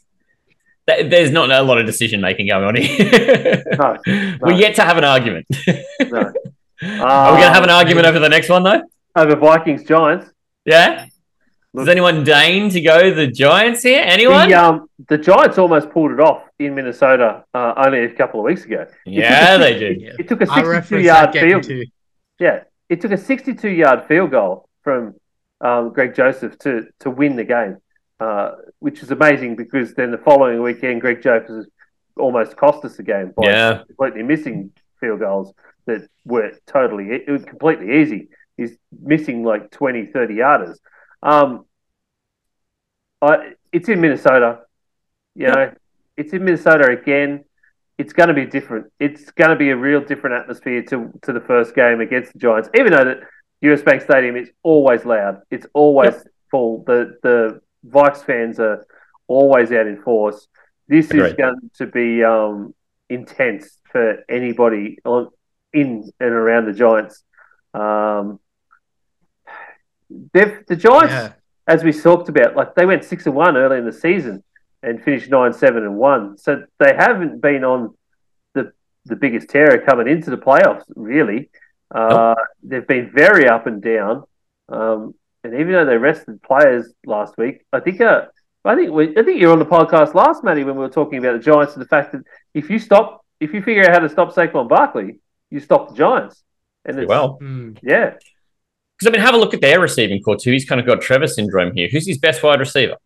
there's 0.87 1.29
not 1.31 1.51
a 1.51 1.61
lot 1.61 1.77
of 1.77 1.85
decision 1.85 2.19
making 2.19 2.47
going 2.47 2.63
on 2.63 2.75
here. 2.75 3.63
No, 3.77 3.97
We're 4.41 4.53
yet 4.53 4.73
to 4.75 4.81
have 4.83 4.97
an 4.97 5.03
argument. 5.03 5.45
no. 5.67 6.33
Are 6.81 7.33
we 7.33 7.39
going 7.41 7.51
to 7.51 7.53
have 7.53 7.63
an 7.63 7.69
Uh, 7.69 7.73
argument 7.75 8.07
over 8.07 8.17
the 8.19 8.29
next 8.29 8.49
one 8.49 8.63
though? 8.63 8.81
Over 9.15 9.35
Vikings 9.35 9.83
Giants. 9.83 10.31
Yeah. 10.65 11.05
Look- 11.73 11.85
Does 11.85 11.91
anyone 11.91 12.23
deign 12.23 12.69
to 12.71 12.81
go 12.81 13.13
the 13.13 13.27
Giants 13.27 13.83
here? 13.83 14.01
Anyone? 14.03 14.49
The 14.49 14.55
um 14.55 14.89
the 15.07 15.17
Giants 15.17 15.57
almost 15.57 15.91
pulled 15.91 16.11
it 16.11 16.19
off 16.19 16.43
in 16.57 16.73
Minnesota 16.75 17.43
uh, 17.53 17.73
only 17.77 17.99
a 18.05 18.09
couple 18.13 18.39
of 18.39 18.45
weeks 18.45 18.65
ago. 18.65 18.85
yeah, 19.05 19.57
they 19.57 19.77
did. 19.77 20.01
yeah. 20.01 20.11
It 20.17 20.27
took 20.27 20.41
a 20.41 20.45
I 20.49 20.55
62 20.55 20.69
referenced 20.71 21.05
yard 21.05 21.27
that 21.27 21.33
game 21.33 21.49
field. 21.49 21.63
too. 21.63 21.83
Yeah, 22.39 22.63
it 22.89 23.01
took 23.01 23.11
a 23.11 23.17
62 23.17 23.69
yard 23.69 24.05
field 24.07 24.31
goal 24.31 24.67
from 24.83 25.15
um, 25.61 25.93
Greg 25.93 26.15
Joseph 26.15 26.57
to 26.59 26.87
to 27.01 27.09
win 27.11 27.35
the 27.35 27.43
game, 27.43 27.77
uh, 28.19 28.51
which 28.79 29.03
is 29.03 29.11
amazing 29.11 29.55
because 29.55 29.93
then 29.93 30.09
the 30.11 30.17
following 30.17 30.61
weekend 30.63 31.01
Greg 31.01 31.21
Joseph 31.21 31.65
almost 32.17 32.57
cost 32.57 32.83
us 32.83 32.97
the 32.97 33.03
game 33.03 33.31
by 33.37 33.45
Yeah. 33.45 33.83
completely 33.85 34.23
missing 34.23 34.71
field 34.99 35.19
goals 35.19 35.53
that 35.85 36.01
were 36.25 36.51
totally 36.65 37.11
it 37.11 37.29
was 37.29 37.45
completely 37.45 38.01
easy. 38.01 38.29
He's 38.57 38.75
missing 39.01 39.43
like 39.43 39.69
20, 39.71 40.07
30 40.07 40.33
yarders. 40.35 40.77
Um, 41.21 41.65
I, 43.21 43.53
it's 43.71 43.89
in 43.89 44.01
Minnesota. 44.01 44.61
You 45.35 45.47
know, 45.47 45.71
it's 46.17 46.33
in 46.33 46.43
Minnesota 46.43 46.87
again. 46.87 47.45
It's 47.97 48.13
going 48.13 48.29
to 48.29 48.33
be 48.33 48.45
different. 48.45 48.91
It's 48.99 49.31
going 49.31 49.49
to 49.49 49.55
be 49.55 49.71
a 49.71 49.75
real 49.75 50.01
different 50.01 50.37
atmosphere 50.37 50.83
to 50.83 51.11
to 51.23 51.33
the 51.33 51.41
first 51.41 51.75
game 51.75 51.99
against 52.01 52.33
the 52.33 52.39
Giants. 52.39 52.69
Even 52.75 52.93
though 52.93 53.03
that 53.03 53.19
US 53.61 53.81
Bank 53.81 54.01
Stadium 54.01 54.37
is 54.37 54.49
always 54.63 55.05
loud, 55.05 55.41
it's 55.51 55.67
always 55.73 56.15
full. 56.49 56.83
The 56.85 57.17
the 57.23 57.61
Vikes 57.87 58.23
fans 58.23 58.59
are 58.59 58.85
always 59.27 59.71
out 59.71 59.87
in 59.87 60.01
force. 60.01 60.47
This 60.87 61.11
is 61.11 61.33
going 61.33 61.69
to 61.77 61.85
be 61.85 62.23
um, 62.23 62.73
intense 63.09 63.77
for 63.91 64.23
anybody 64.29 64.97
on 65.05 65.29
in 65.71 66.09
and 66.19 66.31
around 66.31 66.65
the 66.65 66.73
Giants. 66.73 67.23
Um, 67.73 68.39
they've, 70.33 70.65
the 70.67 70.75
Giants 70.75 71.13
Yeah. 71.13 71.33
as 71.67 71.83
we 71.83 71.93
talked 71.93 72.29
about, 72.29 72.55
like 72.55 72.75
they 72.75 72.85
went 72.85 73.03
six 73.03 73.25
and 73.25 73.35
one 73.35 73.57
early 73.57 73.77
in 73.77 73.85
the 73.85 73.93
season 73.93 74.43
and 74.81 75.03
finished 75.03 75.29
nine 75.29 75.53
seven 75.53 75.83
and 75.83 75.95
one. 75.95 76.37
So 76.37 76.63
they 76.79 76.93
haven't 76.95 77.41
been 77.41 77.63
on 77.63 77.95
the 78.53 78.71
the 79.05 79.15
biggest 79.15 79.49
terror 79.49 79.79
coming 79.79 80.07
into 80.07 80.29
the 80.29 80.37
playoffs. 80.37 80.83
Really, 80.95 81.49
uh, 81.93 82.35
they've 82.63 82.87
been 82.87 83.11
very 83.11 83.47
up 83.47 83.67
and 83.67 83.81
down. 83.81 84.23
Um, 84.69 85.15
and 85.43 85.53
even 85.53 85.71
though 85.71 85.85
they 85.85 85.97
rested 85.97 86.41
players 86.43 86.91
last 87.05 87.37
week, 87.37 87.65
I 87.71 87.79
think 87.79 88.01
uh, 88.01 88.25
I 88.65 88.75
think 88.75 88.91
we, 88.91 89.17
I 89.17 89.23
think 89.23 89.39
you're 89.39 89.53
on 89.53 89.59
the 89.59 89.65
podcast 89.65 90.13
last, 90.13 90.43
Matty, 90.43 90.63
when 90.63 90.75
we 90.75 90.81
were 90.81 90.89
talking 90.89 91.17
about 91.19 91.33
the 91.33 91.39
Giants 91.39 91.73
and 91.73 91.81
the 91.81 91.87
fact 91.87 92.11
that 92.11 92.21
if 92.53 92.69
you 92.69 92.77
stop, 92.77 93.25
if 93.39 93.53
you 93.53 93.61
figure 93.61 93.83
out 93.83 93.93
how 93.93 93.99
to 93.99 94.09
stop 94.09 94.33
Saquon 94.33 94.67
Barkley, 94.67 95.19
you 95.49 95.59
stop 95.59 95.89
the 95.89 95.95
Giants. 95.95 96.43
And 96.85 96.95
Pretty 96.95 97.05
it's, 97.05 97.09
well. 97.09 97.37
Hmm. 97.39 97.71
yeah, 97.81 98.15
Because 98.99 99.11
I 99.13 99.17
mean, 99.17 99.21
have 99.25 99.33
a 99.33 99.37
look 99.37 99.53
at 99.53 99.61
their 99.61 99.79
receiving 99.79 100.21
corps 100.21 100.35
too. 100.35 100.51
He's 100.51 100.65
kind 100.65 100.81
of 100.81 100.85
got 100.85 101.01
Trevor 101.01 101.27
syndrome 101.27 101.73
here. 101.73 101.87
Who's 101.89 102.05
his 102.05 102.17
best 102.17 102.43
wide 102.43 102.59
receiver? 102.59 102.97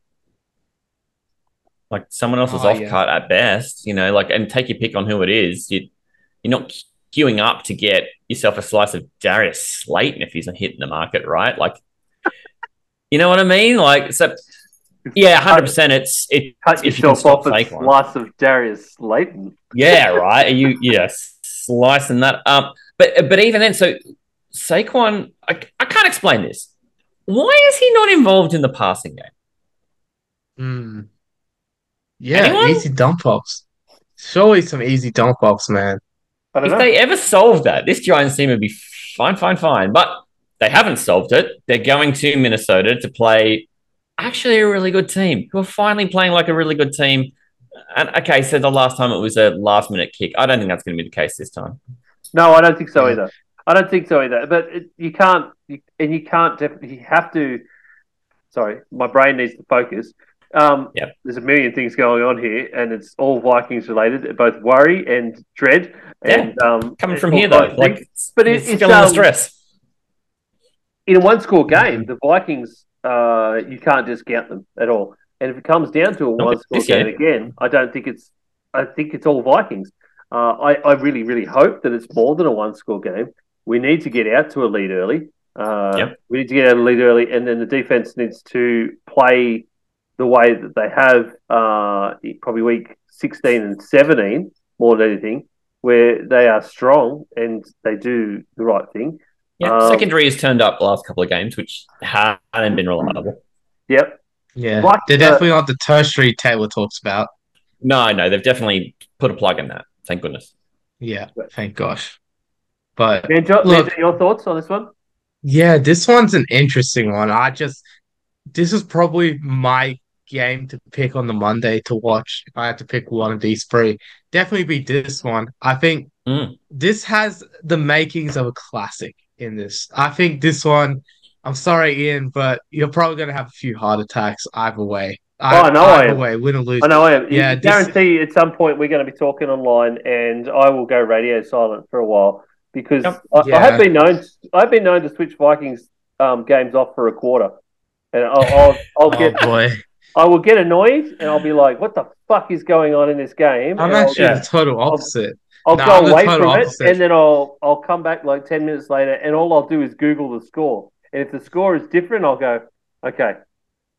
Like 1.92 2.08
someone 2.10 2.40
else's 2.40 2.66
Oh, 2.66 2.70
off 2.70 2.80
yeah. 2.80 2.90
cut 2.90 3.10
at 3.10 3.30
best, 3.30 3.86
you 3.86 3.94
know. 3.94 4.12
Like, 4.12 4.32
and 4.32 4.50
take 4.50 4.70
your 4.70 4.80
pick 4.80 4.96
on 4.96 5.08
who 5.08 5.22
it 5.22 5.30
is. 5.30 5.70
You, 5.70 5.90
you're 6.42 6.50
not 6.50 6.74
queuing 7.16 7.40
up 7.40 7.64
to 7.66 7.76
get 7.76 8.06
yourself 8.28 8.58
a 8.58 8.64
slice 8.64 8.96
of 8.96 9.06
Darius 9.20 9.62
Slayton 9.66 10.24
if 10.24 10.34
he's 10.34 10.50
hitting 10.56 10.80
the 10.80 10.88
market, 10.88 11.28
right? 11.28 11.56
Like, 11.56 11.76
you 13.12 13.20
know 13.20 13.30
what 13.30 13.40
I 13.40 13.44
mean? 13.44 13.78
Like, 13.78 14.14
so 14.14 14.36
yeah, 15.16 15.40
hundred 15.40 15.64
percent. 15.64 15.94
It's 15.94 16.26
it. 16.32 16.56
cut 16.66 16.84
yourself 16.84 17.24
off 17.26 17.46
a 17.46 17.66
slice 17.66 18.16
of 18.16 18.36
Darius 18.38 18.94
Slayton. 18.94 19.56
Yeah, 19.76 20.10
right. 20.10 20.48
Are 20.48 20.56
you 20.56 20.80
yes, 20.82 21.38
slicing 21.44 22.22
that 22.22 22.42
up. 22.46 22.74
But 22.98 23.30
but 23.30 23.40
even 23.40 23.62
then, 23.62 23.74
so 23.74 23.96
Saquon, 24.56 25.32
I, 25.48 25.60
I 25.80 25.86
can't 25.86 26.08
explain 26.08 26.44
this. 26.44 26.70
Why 27.26 27.70
is 27.70 27.78
he 27.78 27.92
not 27.94 28.10
involved 28.10 28.54
in 28.54 28.62
the 28.62 28.70
passing 28.70 29.16
game? 29.16 29.26
Hmm. 30.58 31.02
Yeah, 32.20 32.46
Anyone? 32.46 32.70
easy 32.70 32.90
dump 32.90 33.26
offs. 33.26 33.66
Surely 34.18 34.62
some 34.62 34.82
easy 34.82 35.12
dump 35.12 35.38
offs, 35.42 35.70
man. 35.70 36.00
I 36.54 36.60
don't 36.60 36.68
If 36.68 36.72
know. 36.74 36.78
they 36.78 36.96
ever 36.98 37.18
solve 37.18 37.64
that, 37.64 37.86
this 37.86 38.00
Giants 38.02 38.36
team 38.36 38.50
would 38.50 38.60
be 38.62 38.74
fine, 39.16 39.36
fine, 39.36 39.58
fine. 39.58 39.92
But 39.92 40.08
they 40.60 40.70
haven't 40.70 40.98
solved 40.98 41.32
it. 41.34 41.62
They're 41.68 41.80
going 41.80 42.14
to 42.14 42.38
Minnesota 42.38 43.00
to 43.00 43.10
play 43.10 43.68
actually 44.18 44.60
a 44.60 44.70
really 44.70 44.92
good 44.92 45.10
team 45.10 45.50
who 45.52 45.58
are 45.60 45.64
finally 45.64 46.08
playing 46.08 46.32
like 46.32 46.48
a 46.48 46.54
really 46.54 46.76
good 46.76 46.94
team. 46.94 47.32
And 47.96 48.10
okay, 48.18 48.44
so 48.44 48.60
the 48.60 48.70
last 48.72 48.96
time 48.98 49.12
it 49.12 49.18
was 49.20 49.36
a 49.36 49.50
last 49.50 49.90
minute 49.90 50.14
kick. 50.18 50.34
I 50.38 50.46
don't 50.46 50.60
think 50.60 50.70
that's 50.70 50.84
going 50.84 50.96
to 50.96 51.04
be 51.04 51.10
the 51.10 51.14
case 51.14 51.36
this 51.36 51.50
time. 51.50 51.80
No, 52.34 52.54
I 52.54 52.62
don't 52.62 52.78
think 52.78 52.90
so 52.90 53.08
either. 53.08 53.30
I 53.66 53.74
don't 53.74 53.90
think 53.90 54.08
so 54.08 54.22
either. 54.22 54.46
But 54.48 54.70
it, 54.72 54.90
you 54.98 55.12
can't, 55.12 55.52
you, 55.68 55.82
and 56.00 56.12
you 56.14 56.24
can't. 56.24 56.58
Def- 56.60 56.82
you 56.84 57.00
have 57.08 57.32
to. 57.34 57.62
Sorry, 58.50 58.82
my 58.92 59.08
brain 59.08 59.38
needs 59.38 59.56
to 59.56 59.64
focus. 59.70 60.14
Um, 60.54 60.90
Yep. 60.94 61.16
There's 61.24 61.38
a 61.38 61.42
million 61.42 61.74
things 61.74 61.96
going 61.96 62.22
on 62.24 62.38
here, 62.38 62.70
and 62.76 62.92
it's 62.92 63.16
all 63.18 63.40
Vikings 63.40 63.88
related, 63.90 64.38
both 64.38 64.62
worry 64.62 65.04
and 65.18 65.44
dread. 65.56 65.96
And 66.22 66.62
um, 66.62 66.96
Coming 66.98 67.18
from 67.18 67.32
here 67.32 67.48
though, 67.48 67.74
like 67.76 67.96
things. 67.98 68.32
But 68.36 68.48
it- 68.48 68.58
it's 68.58 68.68
it's, 68.70 68.80
feeling 68.80 68.96
the 68.96 69.04
um, 69.04 69.10
stress. 69.10 69.60
in 71.08 71.16
a 71.16 71.20
one-score 71.20 71.66
game, 71.66 72.06
the 72.06 72.18
Vikings, 72.24 72.86
uh, 73.04 73.60
you 73.68 73.80
can't 73.80 74.06
discount 74.06 74.50
them 74.50 74.68
at 74.80 74.90
all. 74.90 75.16
And 75.42 75.50
if 75.52 75.58
it 75.58 75.64
comes 75.64 75.90
down 75.92 76.16
to 76.18 76.26
a 76.26 76.30
one-score 76.32 76.80
game 76.82 77.08
again, 77.08 77.54
I 77.58 77.68
don't 77.68 77.92
think 77.92 78.08
it's. 78.08 78.30
I 78.76 78.86
think 78.86 79.14
it's 79.16 79.26
all 79.26 79.42
Vikings. 79.42 79.92
Uh, 80.32 80.52
I, 80.70 80.74
I 80.76 80.94
really, 80.94 81.24
really 81.24 81.46
hope 81.46 81.84
that 81.84 81.92
it's 81.94 82.08
more 82.14 82.36
than 82.36 82.46
a 82.48 82.52
one-score 82.52 83.02
game. 83.02 83.28
We 83.66 83.80
need 83.80 84.02
to 84.02 84.10
get 84.10 84.28
out 84.28 84.52
to 84.52 84.64
a 84.66 84.68
lead 84.68 84.92
early. 84.92 85.30
Uh, 85.56 85.94
Yep. 85.98 86.20
We 86.30 86.40
need 86.40 86.48
to 86.50 86.56
get 86.56 86.68
out 86.68 86.78
a 86.78 86.82
lead 86.82 87.00
early, 87.00 87.32
and 87.32 87.48
then 87.48 87.60
the 87.60 87.66
defense 87.66 88.18
needs 88.18 88.42
to 88.44 88.96
play 89.08 89.66
the 90.18 90.26
way 90.26 90.54
that 90.54 90.76
they 90.76 90.90
have 90.90 91.34
uh, 91.50 92.16
probably 92.42 92.62
week 92.62 92.96
16 93.12 93.62
and 93.62 93.82
17 93.82 94.52
more 94.80 94.98
than 94.98 95.12
anything, 95.12 95.48
where 95.82 96.26
they 96.26 96.48
are 96.48 96.62
strong 96.62 97.26
and 97.36 97.64
they 97.84 97.96
do 97.96 98.44
the 98.58 98.64
right 98.64 98.86
thing. 98.92 99.20
Yeah, 99.60 99.78
um, 99.78 99.90
secondary 99.92 100.26
has 100.26 100.38
turned 100.38 100.62
up 100.62 100.80
the 100.80 100.86
last 100.86 101.06
couple 101.06 101.24
of 101.24 101.30
games, 101.30 101.56
which 101.58 101.86
hadn't 102.02 102.76
been 102.76 102.88
reliable. 102.88 103.42
Yep. 103.88 104.20
Yeah, 104.56 104.82
Like, 104.82 105.00
they're 105.08 105.18
uh, 105.18 105.20
definitely 105.20 105.50
not 105.50 105.68
the 105.68 105.76
tertiary 105.76 106.34
Taylor 106.34 106.68
talks 106.68 107.00
about. 107.00 107.30
No, 107.82 108.12
no, 108.12 108.30
they've 108.30 108.44
definitely 108.44 108.96
put 109.20 109.32
a 109.32 109.34
plug 109.34 109.60
in 109.60 109.68
that. 109.70 109.86
Thank 110.08 110.22
goodness. 110.22 110.54
Yeah, 111.00 111.30
thank 111.52 111.76
gosh. 111.76 112.20
But 112.96 113.26
Manjo, 113.30 113.64
Look- 113.66 113.88
Manjo, 113.88 113.98
your 113.98 114.18
thoughts 114.18 114.46
on 114.48 114.56
this 114.56 114.70
one? 114.70 114.90
yeah, 115.42 115.78
this 115.78 116.08
one's 116.08 116.34
an 116.34 116.46
interesting 116.50 117.12
one. 117.12 117.30
I 117.32 117.50
just 117.52 117.84
this 118.52 118.74
is 118.74 118.84
probably 118.84 119.38
my 119.40 119.98
game 120.28 120.68
to 120.68 120.80
pick 120.92 121.16
on 121.16 121.28
the 121.28 121.34
Monday 121.34 121.80
to 121.86 121.96
watch, 121.96 122.44
if 122.48 122.56
I 122.58 122.68
had 122.68 122.78
to 122.80 122.86
pick 122.86 123.10
one 123.12 123.32
of 123.32 123.40
these 123.40 123.66
three, 123.66 123.98
definitely 124.32 124.66
be 124.66 124.80
this 124.84 125.24
one. 125.24 125.48
I 125.62 125.76
think 125.76 126.10
Mm. 126.28 126.58
this 126.72 127.04
has 127.06 127.44
the 127.64 127.78
makings 127.78 128.38
of 128.38 128.46
a 128.48 128.52
classic 128.54 129.16
in 129.38 129.56
this. 129.58 129.90
I 129.96 130.10
think 130.10 130.42
this 130.42 130.64
one, 130.64 131.02
I'm 131.44 131.56
sorry, 131.56 132.08
Ian, 132.08 132.30
but 132.30 132.62
you're 132.70 132.88
probably 132.88 133.18
going 133.18 133.28
to 133.28 133.34
have 133.36 133.48
a 133.48 133.52
few 133.52 133.78
heart 133.78 134.00
attacks 134.00 134.46
either 134.54 134.84
way. 134.84 135.20
I, 135.40 135.60
Oh, 135.60 135.64
I 135.64 135.70
know 135.72 135.84
I 135.84 136.00
Either 136.04 136.10
am. 136.12 136.18
way, 136.18 136.36
win 136.38 136.56
or 136.56 136.62
lose. 136.62 136.82
I 136.84 136.88
know 136.88 137.02
I 137.04 137.14
am. 137.14 137.24
Yeah, 137.24 137.30
Yeah, 137.30 137.56
this- 137.56 137.64
guarantee 137.64 138.22
at 138.22 138.32
some 138.32 138.54
point 138.54 138.78
we're 138.80 138.88
going 138.88 139.06
to 139.06 139.12
be 139.12 139.18
talking 139.18 139.50
online, 139.50 139.98
and 140.06 140.48
I 140.50 140.70
will 140.70 140.86
go 140.86 141.00
radio 141.00 141.42
silent 141.42 141.90
for 141.90 142.00
a 142.00 142.06
while 142.06 142.44
because 142.74 143.04
Yep. 143.04 143.22
I, 143.34 143.38
I 143.40 143.44
Yeah. 143.48 143.60
have 143.60 143.80
been 143.80 143.94
known. 143.94 144.22
I've 144.54 144.72
been 144.72 144.84
known 144.84 145.02
to 145.04 145.10
switch 145.16 145.36
Vikings 145.38 145.88
um, 146.20 146.44
games 146.46 146.76
off 146.76 146.96
for 146.96 147.08
a 147.08 147.14
quarter, 147.14 147.50
and 148.12 148.24
I'll, 148.24 148.44
I'll, 148.44 148.72
I'll 149.00 149.08
Oh 149.08 149.10
get 149.12 149.40
boy, 149.40 149.70
I 150.16 150.26
will 150.26 150.40
get 150.40 150.58
annoyed, 150.58 151.06
and 151.20 151.24
I'll 151.30 151.40
be 151.44 151.54
like, 151.54 151.80
"What 151.80 151.96
the 151.96 152.06
fuck 152.28 152.52
is 152.52 152.64
going 152.64 152.94
on 152.94 153.10
in 153.10 153.18
this 153.18 153.34
game?" 153.34 153.80
I'm 153.80 153.90
And 153.90 153.96
I'll- 153.98 154.08
actually 154.10 154.26
yeah. 154.26 154.36
the 154.36 154.46
total 154.46 154.80
opposite. 154.82 155.38
I'll 155.66 155.78
No, 155.78 155.84
I'm 155.86 156.04
go 156.06 156.12
away 156.12 156.26
from 156.26 156.48
opposite. 156.50 156.86
it, 156.86 156.92
and 156.92 157.00
then 157.02 157.12
I'll 157.12 157.58
I'll 157.62 157.78
come 157.78 158.04
back 158.04 158.24
like 158.26 158.46
ten 158.46 158.66
minutes 158.66 158.90
later, 158.90 159.14
and 159.14 159.34
all 159.34 159.54
I'll 159.54 159.68
do 159.68 159.82
is 159.82 159.94
Google 159.94 160.38
the 160.38 160.46
score. 160.46 160.90
And 161.14 161.22
if 161.22 161.32
the 161.32 161.40
score 161.40 161.76
is 161.76 161.88
different, 161.88 162.26
I'll 162.26 162.36
go, 162.36 162.62
"Okay, 163.06 163.34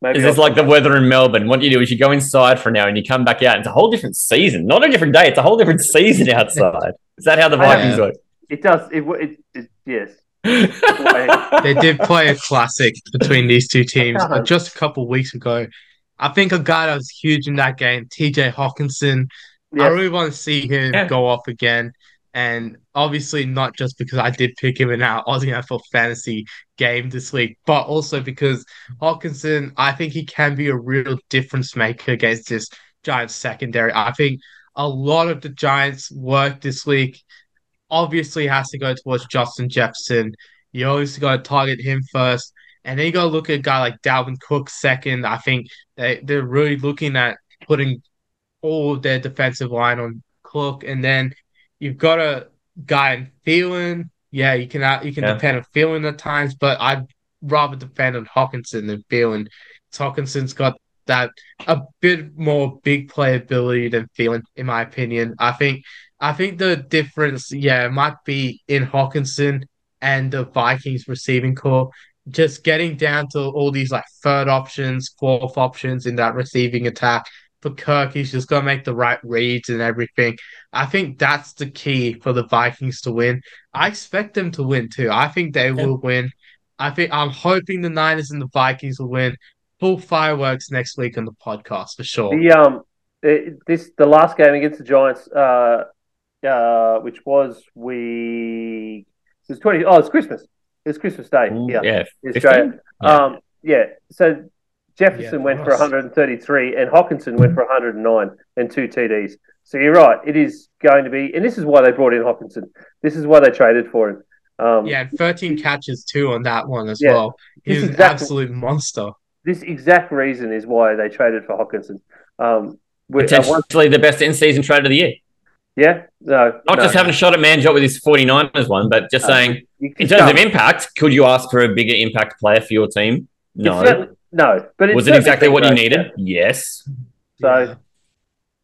maybe." 0.02 0.18
Is 0.18 0.24
this 0.24 0.36
like 0.38 0.54
the 0.56 0.62
weather 0.64 0.94
in 0.96 1.08
Melbourne? 1.08 1.48
What 1.48 1.62
you 1.62 1.70
do 1.70 1.80
is 1.80 1.90
you 1.90 1.98
go 1.98 2.10
inside 2.12 2.60
for 2.60 2.68
an 2.68 2.76
hour 2.76 2.88
and 2.88 2.96
you 2.98 3.02
come 3.04 3.24
back 3.24 3.42
out. 3.42 3.58
It's 3.58 3.66
a 3.66 3.72
whole 3.72 3.90
different 3.90 4.14
season, 4.16 4.66
not 4.66 4.84
a 4.86 4.90
different 4.90 5.14
day. 5.14 5.26
It's 5.28 5.38
a 5.38 5.42
whole 5.42 5.56
different 5.56 5.80
season 5.80 6.28
outside. 6.30 6.92
Is 7.18 7.24
that 7.24 7.38
how 7.38 7.48
the 7.48 7.56
Vikings 7.56 7.96
know. 7.96 8.04
work? 8.06 8.14
It 8.48 8.62
does. 8.62 8.90
It, 8.92 9.02
it, 9.02 9.38
it 9.54 9.70
yes. 9.86 10.10
They 11.62 11.74
did 11.74 11.98
play 12.00 12.28
a 12.28 12.36
classic 12.36 12.94
between 13.12 13.46
these 13.46 13.68
two 13.68 13.84
teams 13.84 14.22
uh, 14.22 14.42
just 14.42 14.74
a 14.74 14.78
couple 14.78 15.04
of 15.04 15.08
weeks 15.08 15.34
ago. 15.34 15.66
I 16.18 16.28
think 16.28 16.52
a 16.52 16.58
guy 16.58 16.86
that 16.86 16.94
was 16.96 17.08
huge 17.08 17.48
in 17.48 17.56
that 17.56 17.78
game, 17.78 18.06
TJ 18.06 18.52
Hockenson. 18.52 19.26
I 19.78 19.88
really 19.88 20.08
want 20.08 20.32
to 20.32 20.38
see 20.38 20.68
him 20.68 20.92
Yeah. 20.92 21.08
go 21.08 21.26
off 21.26 21.48
again. 21.48 21.92
And 22.34 22.76
obviously, 22.94 23.46
not 23.46 23.76
just 23.76 23.96
because 23.96 24.18
I 24.18 24.30
did 24.30 24.54
pick 24.56 24.78
him 24.78 24.90
in 24.90 25.02
our 25.02 25.24
Aussie 25.24 25.52
NFL 25.54 25.80
fantasy 25.92 26.46
game 26.76 27.08
this 27.08 27.32
week, 27.32 27.58
but 27.64 27.86
also 27.86 28.20
because 28.20 28.64
Hockenson, 29.00 29.72
I 29.76 29.92
think 29.92 30.12
he 30.12 30.24
can 30.24 30.56
be 30.56 30.68
a 30.68 30.76
real 30.76 31.16
difference 31.30 31.76
maker 31.76 32.12
against 32.12 32.48
this 32.48 32.68
Giants 33.04 33.34
secondary. 33.34 33.92
I 33.94 34.12
think 34.12 34.40
a 34.76 34.86
lot 34.88 35.28
of 35.28 35.40
the 35.42 35.48
Giants' 35.48 36.10
work 36.10 36.60
this 36.60 36.84
week 36.84 37.22
obviously 37.90 38.46
has 38.46 38.68
to 38.70 38.78
go 38.78 38.94
towards 38.94 39.26
Justin 39.26 39.68
Jefferson. 39.68 40.32
You 40.72 40.88
always 40.88 41.18
got 41.18 41.36
to 41.36 41.42
target 41.42 41.80
him 41.80 42.02
first. 42.12 42.52
And 42.84 42.98
then 42.98 43.06
you 43.06 43.12
got 43.12 43.24
to 43.24 43.28
look 43.30 43.48
at 43.48 43.56
a 43.60 43.62
guy 43.62 43.80
like 43.80 44.02
Dalvin 44.02 44.38
Cook 44.40 44.68
second. 44.68 45.26
I 45.26 45.38
think 45.38 45.68
they, 45.96 46.20
they're 46.22 46.42
really 46.42 46.76
looking 46.76 47.16
at 47.16 47.38
putting 47.66 48.02
all 48.60 48.96
their 48.96 49.18
defensive 49.18 49.70
line 49.70 49.98
on 50.00 50.22
Cook. 50.42 50.84
And 50.84 51.02
then 51.02 51.32
you've 51.78 51.96
got 51.96 52.18
a 52.18 52.48
guy 52.84 53.14
in 53.14 53.30
Thielen. 53.46 54.10
Yeah, 54.30 54.54
you 54.54 54.66
can 54.66 55.06
you 55.06 55.12
can 55.14 55.24
Yeah. 55.24 55.34
depend 55.34 55.58
on 55.58 55.64
Thielen 55.74 56.06
at 56.08 56.18
times, 56.18 56.56
but 56.56 56.80
I'd 56.80 57.06
rather 57.40 57.76
depend 57.76 58.16
on 58.16 58.26
Hockenson 58.26 58.86
than 58.86 59.04
Thielen. 59.10 59.46
Hockenson's 59.92 60.52
got 60.54 60.76
that 61.06 61.30
a 61.66 61.82
bit 62.00 62.36
more 62.36 62.80
big 62.82 63.10
playability 63.10 63.90
than 63.90 64.08
Thielen, 64.18 64.42
in 64.56 64.66
my 64.66 64.82
opinion. 64.82 65.34
I 65.38 65.52
think 65.52 65.84
I 66.24 66.32
think 66.32 66.56
the 66.56 66.76
difference, 66.76 67.52
yeah, 67.52 67.88
might 67.88 68.16
be 68.24 68.62
in 68.66 68.86
Hockenson 68.86 69.64
and 70.00 70.32
the 70.32 70.46
Vikings 70.46 71.06
receiving 71.06 71.54
corps. 71.54 71.90
Just 72.30 72.64
getting 72.64 72.96
down 72.96 73.28
to 73.32 73.40
all 73.40 73.70
these 73.70 73.90
like 73.92 74.06
third 74.22 74.48
options, 74.48 75.14
fourth 75.20 75.58
options 75.58 76.06
in 76.06 76.16
that 76.16 76.34
receiving 76.34 76.86
attack. 76.86 77.26
For 77.60 77.68
Kirk, 77.68 78.14
he's 78.14 78.32
just 78.32 78.48
gonna 78.48 78.64
make 78.64 78.84
the 78.84 78.94
right 78.94 79.18
reads 79.22 79.68
and 79.68 79.82
everything. 79.82 80.38
I 80.72 80.86
think 80.86 81.18
that's 81.18 81.52
the 81.52 81.68
key 81.68 82.14
for 82.14 82.32
the 82.32 82.46
Vikings 82.46 83.02
to 83.02 83.12
win. 83.12 83.42
I 83.74 83.88
expect 83.88 84.32
them 84.32 84.50
to 84.52 84.62
win 84.62 84.88
too. 84.88 85.10
I 85.12 85.28
think 85.28 85.52
they 85.52 85.72
will 85.72 85.98
win. 85.98 86.30
I 86.78 86.88
think 86.90 87.12
I'm 87.12 87.30
hoping 87.30 87.82
the 87.82 87.90
Niners 87.90 88.30
and 88.30 88.40
the 88.40 88.48
Vikings 88.48 88.98
will 88.98 89.10
win. 89.10 89.36
Full 89.78 89.98
fireworks 89.98 90.70
next 90.70 90.96
week 90.96 91.18
on 91.18 91.26
the 91.26 91.32
podcast 91.32 91.96
for 91.96 92.04
sure. 92.04 92.30
The 92.30 92.50
um, 92.50 92.82
it, 93.22 93.58
this 93.66 93.90
the 93.98 94.06
last 94.06 94.38
game 94.38 94.54
against 94.54 94.78
the 94.78 94.84
Giants, 94.84 95.28
uh, 95.28 95.84
uh, 96.44 96.98
which 97.00 97.24
was 97.24 97.62
we 97.74 99.06
it 99.48 99.52
was 99.52 99.58
twenty. 99.58 99.84
Oh, 99.84 99.98
it's 99.98 100.08
Christmas. 100.08 100.46
It's 100.84 100.98
Christmas 100.98 101.28
Day. 101.30 101.48
yeah, 101.68 101.80
yeah. 101.82 102.04
in 102.22 102.32
15? 102.34 102.36
Australia. 102.36 102.78
Yeah. 103.02 103.08
Um, 103.16 103.38
yeah. 103.62 103.84
So 104.10 104.44
Jefferson 104.98 105.40
Yeah, 105.40 105.44
went 105.44 105.60
for 105.64 105.70
133, 105.70 106.76
and 106.76 106.90
Hockenson 106.90 107.36
went 107.38 107.54
for 107.54 107.64
109 107.64 108.30
and 108.56 108.70
two 108.70 108.86
TDs. 108.86 109.32
So 109.64 109.78
you're 109.78 109.94
right. 109.94 110.18
It 110.26 110.36
is 110.36 110.68
going 110.82 111.04
to 111.04 111.10
be, 111.10 111.34
and 111.34 111.42
this 111.44 111.56
is 111.58 111.64
why 111.64 111.80
they 111.80 111.90
brought 111.90 112.12
in 112.12 112.22
Hockenson. 112.22 112.64
This 113.02 113.16
is 113.16 113.26
why 113.26 113.40
they 113.40 113.50
traded 113.50 113.90
for 113.90 114.10
him. 114.10 114.22
Um, 114.58 114.86
Yeah, 114.86 115.08
13 115.16 115.58
catches 115.58 116.04
too 116.04 116.32
on 116.32 116.42
that 116.42 116.68
one 116.68 116.88
as 116.90 117.00
Yeah. 117.02 117.12
well. 117.14 117.36
He's 117.64 117.76
This 117.76 117.84
an 117.84 117.90
exactly- 117.90 118.12
absolute 118.12 118.50
monster. 118.52 119.10
This 119.44 119.62
exact 119.62 120.12
reason 120.12 120.52
is 120.52 120.66
why 120.66 120.94
they 120.96 121.08
traded 121.08 121.44
for 121.46 121.56
Hockenson. 121.56 122.00
Um, 122.38 122.78
we- 123.08 123.24
uh, 123.24 123.42
once- 123.42 123.48
Potentially 123.66 123.88
the 123.88 123.98
best 123.98 124.20
in-season 124.22 124.62
trade 124.62 124.84
of 124.84 124.90
the 124.90 124.96
year. 124.96 125.12
Yeah, 125.76 126.02
no, 126.20 126.60
Not 126.68 126.76
no. 126.78 126.82
just 126.84 126.94
having 126.94 127.10
a 127.10 127.12
shot 127.12 127.34
at 127.34 127.40
Manjot 127.40 127.74
with 127.74 127.82
his 127.82 128.00
49ers 128.00 128.68
one, 128.68 128.88
but 128.88 129.10
just 129.10 129.24
Uh, 129.24 129.28
saying, 129.28 129.62
in 129.80 130.06
terms 130.06 130.30
of 130.30 130.36
impact, 130.36 130.94
could 130.96 131.12
you 131.12 131.24
ask 131.24 131.50
for 131.50 131.60
a 131.64 131.68
bigger 131.74 131.94
impact 131.96 132.38
player 132.40 132.60
for 132.60 132.72
your 132.72 132.86
team? 132.86 133.26
No. 133.56 133.82
certainly- 133.84 134.08
no, 134.30 134.66
but 134.78 134.90
it's 134.90 134.94
Was 134.96 135.08
it 135.08 135.16
exactly 135.16 135.48
what 135.48 135.64
you 135.64 135.70
great. 135.70 135.82
needed? 135.90 136.12
Yes. 136.16 136.88
So 137.40 137.58
yeah. 137.58 137.74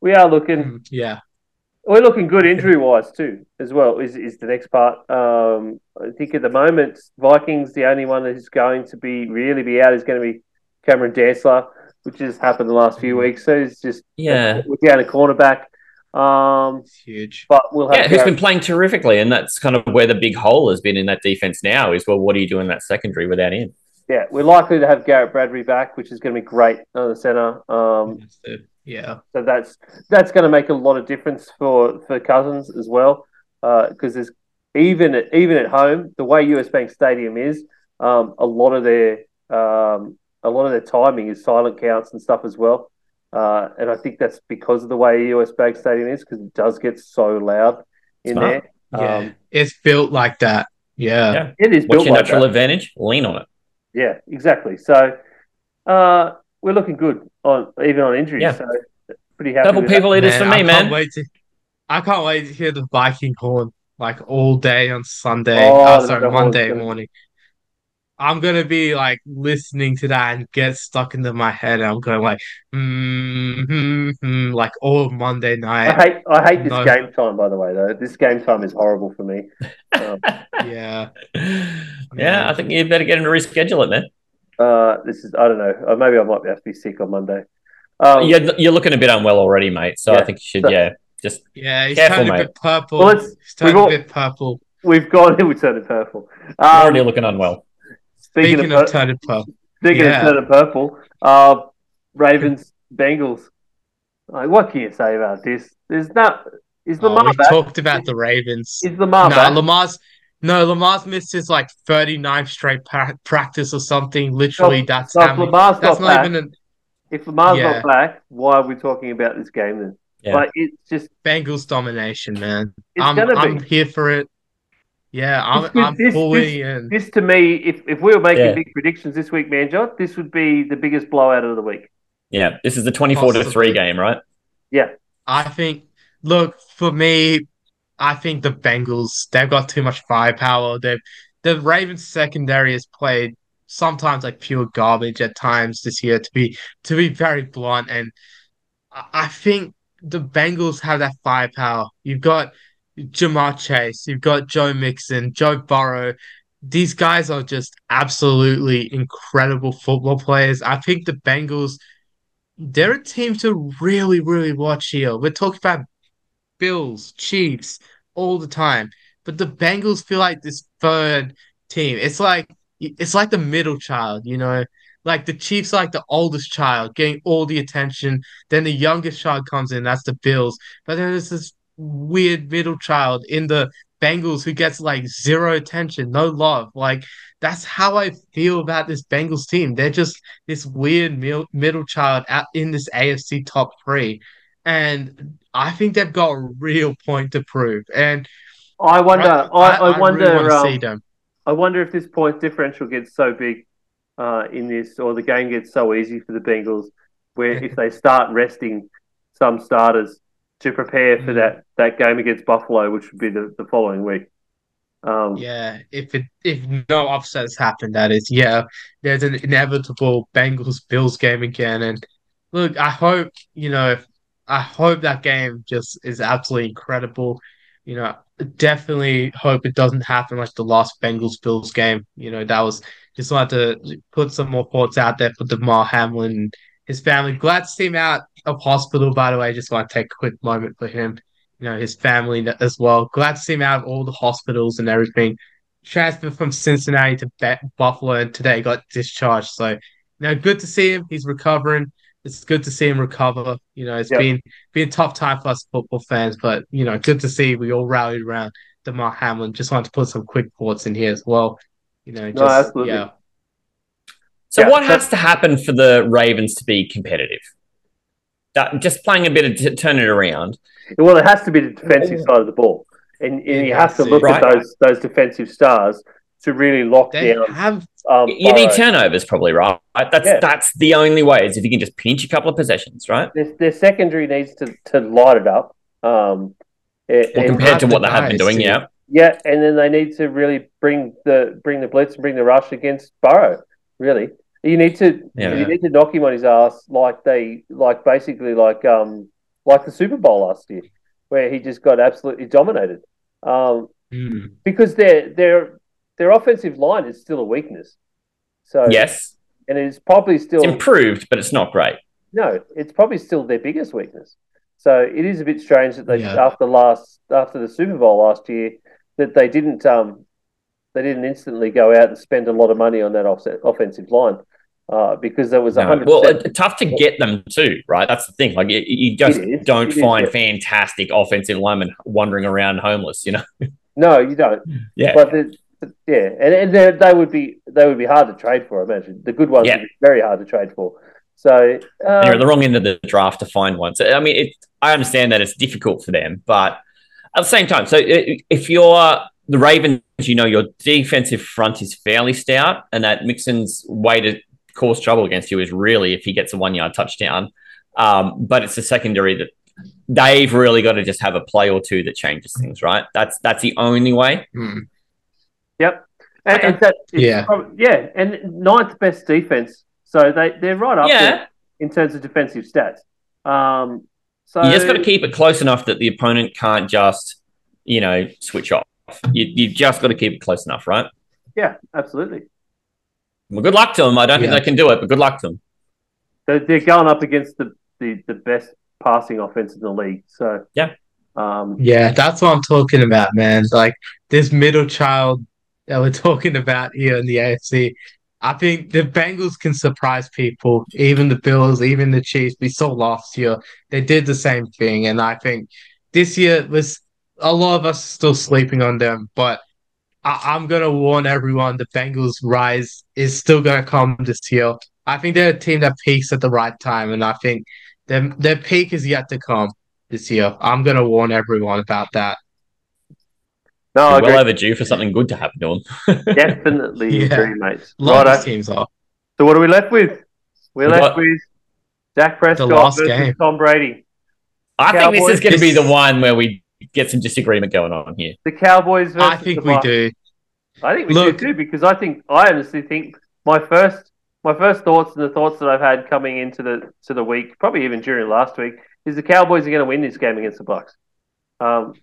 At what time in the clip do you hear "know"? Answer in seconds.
85.59-85.73, 174.37-174.65, 223.71-223.97, 227.97-228.17, 232.33-232.45, 241.69-241.79, 250.21-250.35, 253.87-253.99, 256.85-256.99, 262.13-262.33, 333.33-333.43, 350.35-350.45, 378.01-378.29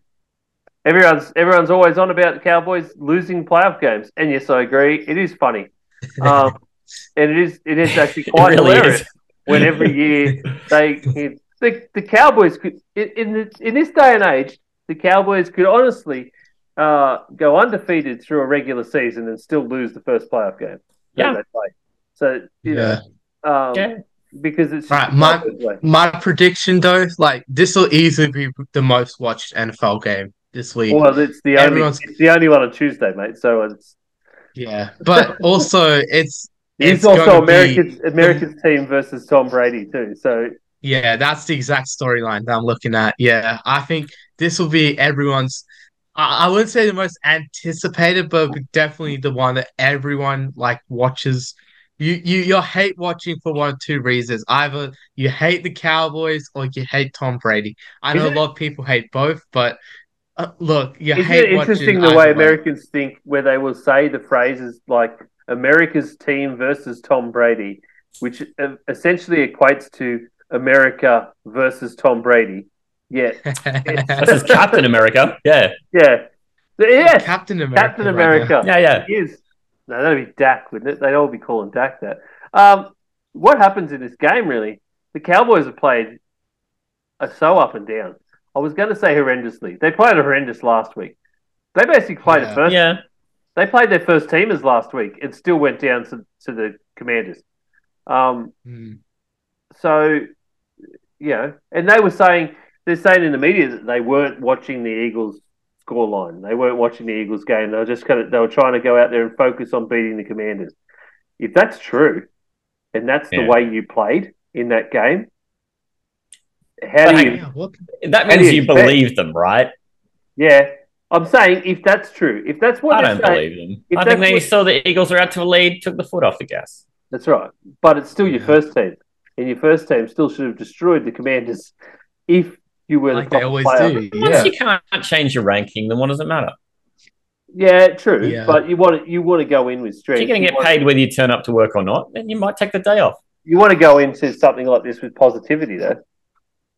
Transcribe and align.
everyone's 0.85 1.31
everyone's 1.35 1.71
always 1.71 1.97
on 1.97 2.11
about 2.11 2.35
the 2.35 2.39
Cowboys 2.39 2.91
losing 2.95 3.45
playoff 3.45 3.81
games, 3.81 4.11
and 4.15 4.29
yes, 4.29 4.49
I 4.49 4.61
agree. 4.61 5.03
It 5.07 5.17
is 5.17 5.33
funny, 5.33 5.67
um, 6.21 6.57
and 7.15 7.31
it 7.31 7.37
is 7.37 7.59
it 7.65 7.77
is 7.79 7.97
actually 7.97 8.23
quite 8.31 8.49
really 8.51 8.75
hilarious 8.75 9.01
is. 9.01 9.07
when 9.45 9.63
every 9.63 9.95
year 9.95 10.43
they 10.69 11.39
the, 11.61 11.87
the 11.93 12.01
Cowboys 12.01 12.57
could 12.57 12.79
in 12.95 13.09
in, 13.17 13.33
the, 13.33 13.51
in 13.61 13.73
this 13.73 13.89
day 13.89 14.13
and 14.13 14.23
age 14.23 14.59
the 14.88 14.95
Cowboys 14.95 15.49
could 15.49 15.65
honestly 15.65 16.31
uh, 16.77 17.19
go 17.35 17.57
undefeated 17.57 18.22
through 18.22 18.41
a 18.41 18.45
regular 18.45 18.84
season 18.84 19.27
and 19.27 19.39
still 19.39 19.65
lose 19.68 19.93
the 19.93 19.99
first 20.01 20.30
playoff 20.31 20.59
game 20.59 20.80
Yeah. 21.15 21.41
So 22.14 22.41
you 22.64 22.76
Yeah. 22.76 22.99
know, 23.43 23.51
um, 23.51 23.73
Yeah. 23.76 23.97
because 24.41 24.72
it's 24.73 24.89
Right, 24.89 25.11
my- 25.11 25.41
My 25.81 26.09
prediction 26.11 26.80
though, 26.80 27.07
like 27.18 27.43
this 27.47 27.76
will 27.76 27.91
easily 27.93 28.31
be 28.31 28.49
the 28.73 28.81
most 28.81 29.19
watched 29.19 29.55
NFL 29.55 29.99
game 30.03 30.34
this 30.53 30.76
week. 30.76 30.93
well, 30.95 31.18
it's 31.18 31.41
the 31.43 31.57
only 31.57 31.68
everyone's- 31.68 31.99
it's 32.03 32.18
the 32.19 32.30
only 32.30 32.47
one 32.47 32.61
on 32.61 32.72
Tuesday, 32.72 33.11
mate. 33.15 33.38
So 33.38 33.64
it's 33.64 33.95
yeah, 34.55 34.89
but 35.01 35.38
also 35.41 35.99
it's 36.07 36.49
it's, 36.80 36.97
It's 36.97 37.05
also 37.05 37.26
gonna 37.26 37.45
be- 37.45 37.53
America's 37.53 37.99
America's 38.14 38.61
team 38.61 38.85
versus 38.85 39.26
Tom 39.26 39.49
Brady 39.49 39.85
too. 39.85 40.14
So 40.15 40.49
Yeah, 40.81 41.15
that's 41.17 41.45
the 41.45 41.55
exact 41.55 41.87
storyline 41.87 42.45
that 42.45 42.55
I'm 42.55 42.63
looking 42.63 42.95
at. 42.95 43.15
Yeah, 43.17 43.59
I 43.65 43.81
think 43.81 44.09
this 44.37 44.59
will 44.59 44.69
be 44.69 44.97
everyone's. 44.97 45.65
I, 46.15 46.45
I 46.45 46.49
wouldn't 46.49 46.69
say 46.69 46.85
the 46.85 46.93
most 46.93 47.19
anticipated, 47.25 48.29
but 48.29 48.51
definitely 48.71 49.17
the 49.17 49.33
one 49.33 49.55
that 49.55 49.69
everyone 49.77 50.53
like 50.55 50.81
watches. 50.87 51.55
You 51.97 52.13
you 52.13 52.41
you 52.41 52.61
hate 52.61 52.97
watching 52.97 53.37
for 53.41 53.53
one 53.53 53.69
of 53.69 53.79
two 53.79 54.01
reasons. 54.01 54.43
Either 54.47 54.91
you 55.15 55.29
hate 55.29 55.63
the 55.63 55.71
Cowboys 55.71 56.47
or 56.53 56.65
you 56.65 56.85
hate 56.89 57.13
Tom 57.13 57.39
Brady. 57.39 57.75
I 58.03 58.13
know 58.13 58.27
a 58.27 58.29
lot 58.29 58.51
of 58.51 58.55
people 58.55 58.83
hate 58.83 59.11
both, 59.11 59.41
but 59.51 59.79
uh, 60.37 60.51
look, 60.59 61.01
you 61.01 61.13
Isn't 61.13 61.25
hate 61.25 61.45
it 61.45 61.53
interesting 61.53 61.99
watching 61.99 62.11
the 62.11 62.15
way 62.15 62.31
Americans 62.31 62.87
think, 62.89 63.17
where 63.23 63.41
they 63.41 63.57
will 63.57 63.73
say 63.73 64.07
the 64.07 64.19
phrases 64.19 64.79
like 64.87 65.17
America's 65.47 66.15
team 66.17 66.55
versus 66.55 67.01
Tom 67.01 67.31
Brady, 67.31 67.81
which 68.19 68.43
uh, 68.61 68.75
essentially 68.87 69.47
equates 69.47 69.89
to 69.93 70.27
America 70.49 71.34
versus 71.45 71.95
Tom 71.95 72.22
Brady. 72.22 72.68
Yeah, 73.10 73.32
This 73.45 74.30
is 74.30 74.44
Captain 74.44 74.86
America. 74.86 75.38
Yeah. 75.45 75.74
yeah, 75.94 76.26
Yeah. 76.80 77.19
Captain 77.19 77.61
America. 77.61 77.82
Captain 77.88 78.06
right 78.06 78.14
America. 78.14 78.64
Yeah, 78.65 78.78
yeah. 78.78 79.06
He 79.07 79.14
is. 79.14 79.41
No, 79.88 80.03
that'd 80.03 80.26
be 80.28 80.34
Dak, 80.38 80.72
wouldn't 80.74 80.91
it? 80.91 80.99
They'd 80.99 81.14
all 81.14 81.28
be 81.30 81.38
calling 81.38 81.72
Dak 81.72 82.02
that. 82.02 82.18
Um, 82.53 82.90
what 83.32 83.57
happens 83.60 83.91
in 83.94 84.02
this 84.02 84.15
game, 84.18 84.48
really? 84.48 84.82
The 85.14 85.22
Cowboys 85.22 85.65
have 85.65 85.78
played 85.78 86.19
are 87.22 87.32
so 87.34 87.57
up 87.57 87.76
and 87.76 87.88
down. 87.88 88.15
I 88.53 88.60
was 88.60 88.74
going 88.74 88.90
to 88.90 88.95
say 88.95 89.15
horrendously. 89.15 89.80
They 89.80 89.91
played 89.91 90.15
horrendous 90.18 90.61
last 90.64 90.95
week. 90.98 91.15
They 91.76 91.86
basically 91.86 92.15
played 92.18 92.41
Yeah. 92.44 92.52
a 92.52 92.56
first 92.56 92.74
Yeah. 92.74 92.94
they 93.56 93.65
played 93.68 93.90
their 93.90 94.02
first 94.02 94.28
teamers 94.28 94.64
last 94.64 94.94
week 94.94 95.19
and 95.22 95.34
still 95.34 95.57
went 95.57 95.80
down 95.80 96.03
to, 96.06 96.26
to 96.45 96.52
the 96.52 96.76
Commanders. 96.98 97.41
Um, 98.06 98.52
Hmm. 98.65 98.94
so, 99.78 100.19
you 101.19 101.30
know, 101.30 101.53
and 101.72 101.89
they 101.89 101.99
were 101.99 102.11
saying 102.11 102.56
they're 102.85 102.95
saying 102.95 103.23
in 103.23 103.31
the 103.31 103.38
media 103.38 103.69
that 103.69 103.85
they 103.85 104.02
weren't 104.02 104.39
watching 104.41 104.84
the 104.84 104.89
Eagles 104.89 105.39
scoreline. 105.88 106.41
They 106.48 106.53
weren't 106.56 106.77
watching 106.77 107.06
the 107.07 107.14
Eagles 107.14 107.44
game. 107.44 107.72
They 107.72 107.77
were 107.77 107.85
just 107.85 108.06
kind 108.06 108.19
of 108.22 108.31
they 108.31 108.39
were 108.39 108.48
trying 108.48 108.73
to 108.73 108.80
go 108.80 108.98
out 108.98 109.10
there 109.11 109.26
and 109.27 109.35
focus 109.38 109.73
on 109.73 109.88
beating 109.88 110.18
the 110.18 110.23
Commanders. 110.23 110.73
If 111.39 111.53
that's 111.53 111.80
true, 111.80 112.27
and 112.94 113.07
that's 113.07 113.30
the 113.30 113.45
way 113.45 113.64
you 113.69 113.84
played 113.88 114.34
in 114.53 114.69
that 114.69 114.91
game, 114.91 115.27
how 116.81 117.06
But 117.11 117.15
do 117.23 117.30
you? 117.30 117.31
Yeah. 118.02 118.10
That 118.10 118.27
means 118.27 118.41
you 118.52 118.61
you 118.61 118.65
believe 118.68 119.15
them, 119.15 119.34
right? 119.34 119.69
Yeah, 120.35 120.69
I'm 121.10 121.26
saying 121.26 121.64
if 121.65 121.84
that's 121.84 122.11
true, 122.11 122.44
if 122.45 122.60
that's 122.60 122.81
what 122.81 122.98
I 122.98 123.02
they're 123.02 123.15
don't 123.22 123.26
saying- 123.35 123.49
believe 123.56 123.69
them. 123.77 123.85
if 123.89 123.98
I 123.98 124.03
think 124.06 124.19
they 124.19 124.34
what- 124.34 124.44
saw 124.44 124.64
the 124.64 124.88
Eagles 124.88 125.10
were 125.11 125.19
out 125.19 125.31
to 125.31 125.41
a 125.41 125.45
lead, 125.45 125.81
took 125.81 125.98
the 125.98 126.03
foot 126.03 126.23
off 126.23 126.38
the 126.38 126.45
gas. 126.45 126.85
That's 127.11 127.27
right. 127.27 127.49
But 127.81 127.98
it's 127.98 128.10
still 128.10 128.27
your 128.27 128.39
Yeah. 128.41 128.45
first 128.45 128.73
team. 128.76 128.95
And 129.38 129.47
your 129.47 129.57
first 129.57 129.88
team 129.88 130.07
still 130.07 130.30
should 130.30 130.47
have 130.47 130.57
destroyed 130.57 131.05
the 131.05 131.11
Commanders 131.11 131.73
if 132.27 132.57
you 132.88 132.99
were 132.99 133.14
Like 133.14 133.30
the 133.30 133.35
they 133.38 133.41
top 133.41 133.49
always 133.49 133.65
player. 133.65 133.89
do. 134.01 134.09
Once 134.19 134.34
Yeah. 134.35 134.43
you 134.43 134.51
can't 134.51 134.81
change 135.03 135.35
your 135.35 135.43
ranking, 135.43 135.88
then 135.89 135.97
what 135.97 136.07
does 136.07 136.19
it 136.19 136.27
matter? 136.27 136.51
Yeah, 137.53 137.89
true. 137.89 138.26
Yeah. 138.27 138.45
But 138.45 138.68
you 138.69 138.76
want 138.77 139.03
to, 139.05 139.09
you 139.09 139.22
want 139.22 139.41
to 139.41 139.45
go 139.45 139.68
in 139.69 139.81
with 139.81 139.95
strength. 139.95 140.22
If 140.22 140.27
strength. 140.27 140.30
you're 140.30 140.35
going 140.38 140.41
to 140.41 140.47
get 140.47 140.53
want- 140.55 140.65
paid 140.65 140.84
whether 140.85 140.99
you 140.99 141.09
turn 141.09 141.31
up 141.31 141.43
to 141.45 141.51
work 141.51 141.76
or 141.76 141.84
not, 141.84 142.14
then 142.14 142.30
you 142.30 142.38
might 142.38 142.57
take 142.57 142.72
the 142.72 142.80
day 142.80 142.99
off. 142.99 143.15
You 143.43 143.57
want 143.57 143.72
to 143.72 143.77
go 143.77 143.99
into 143.99 144.34
something 144.34 144.65
like 144.65 144.84
this 144.84 145.01
with 145.01 145.15
positivity, 145.15 145.77
though. 145.77 145.95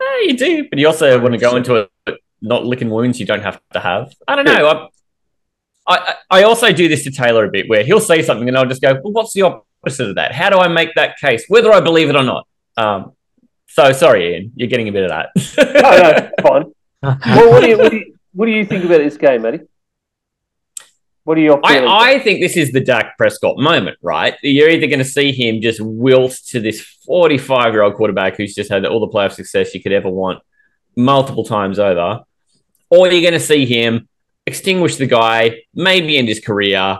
Yeah, 0.01 0.19
you 0.27 0.37
do, 0.37 0.67
but 0.69 0.79
you 0.79 0.87
also 0.87 1.19
want 1.19 1.33
to 1.33 1.39
go 1.39 1.55
into 1.55 1.75
it 2.07 2.19
not 2.41 2.65
licking 2.65 2.89
wounds 2.89 3.19
you 3.19 3.25
don't 3.25 3.41
have 3.41 3.59
to 3.73 3.79
have. 3.79 4.13
I 4.27 4.35
don't 4.35 4.45
know. 4.45 4.89
I, 5.87 5.95
I, 5.97 6.13
I 6.29 6.43
also 6.43 6.71
do 6.71 6.87
this 6.87 7.03
to 7.05 7.11
Taylor 7.11 7.45
a 7.45 7.49
bit, 7.49 7.67
where 7.69 7.83
he'll 7.83 7.99
say 7.99 8.21
something 8.21 8.47
and 8.47 8.57
I'll 8.57 8.65
just 8.67 8.81
go, 8.81 8.93
"Well, 9.03 9.11
what's 9.11 9.33
the 9.33 9.41
opposite 9.41 10.09
of 10.09 10.15
that? 10.15 10.31
How 10.33 10.49
do 10.49 10.57
I 10.57 10.67
make 10.69 10.93
that 10.95 11.17
case, 11.17 11.43
whether 11.49 11.73
I 11.73 11.81
believe 11.81 12.09
it 12.09 12.15
or 12.15 12.23
not?" 12.23 12.47
Um, 12.79 13.13
so 13.67 13.91
sorry, 13.91 14.33
Ian, 14.33 14.51
you're 14.55 14.69
getting 14.69 14.87
a 14.87 14.91
bit 14.91 15.03
of 15.03 15.09
that. 15.09 15.29
No, 15.57 16.41
no, 16.41 16.49
fine. 16.49 16.73
Well, 17.01 17.51
what 17.51 17.61
do 17.61 17.69
you, 17.69 17.77
what 17.77 17.91
do 17.91 17.97
you, 17.97 18.15
what 18.33 18.45
do 18.45 18.51
you 18.51 18.65
think 18.65 18.85
about 18.85 18.99
this 18.99 19.17
game, 19.17 19.41
Matty? 19.41 19.61
What 21.23 21.37
are 21.37 21.41
your? 21.41 21.59
I, 21.63 22.13
I 22.15 22.19
think 22.19 22.39
this 22.39 22.57
is 22.57 22.71
the 22.71 22.79
Dak 22.79 23.17
Prescott 23.17 23.57
moment, 23.57 23.97
right? 24.01 24.35
You're 24.41 24.69
either 24.69 24.87
going 24.87 24.99
to 24.99 25.05
see 25.05 25.31
him 25.31 25.61
just 25.61 25.79
wilt 25.81 26.37
to 26.47 26.59
this 26.59 26.81
45 27.05 27.73
year 27.73 27.83
old 27.83 27.95
quarterback 27.95 28.37
who's 28.37 28.55
just 28.55 28.71
had 28.71 28.85
all 28.85 28.99
the 28.99 29.13
playoff 29.13 29.33
success 29.33 29.75
you 29.75 29.83
could 29.83 29.91
ever 29.91 30.09
want 30.09 30.41
multiple 30.95 31.43
times 31.43 31.77
over, 31.79 32.21
or 32.89 33.07
you're 33.09 33.21
going 33.21 33.39
to 33.39 33.45
see 33.45 33.65
him 33.65 34.07
extinguish 34.47 34.95
the 34.95 35.05
guy, 35.05 35.61
maybe 35.73 36.17
end 36.17 36.27
his 36.27 36.39
career, 36.39 36.97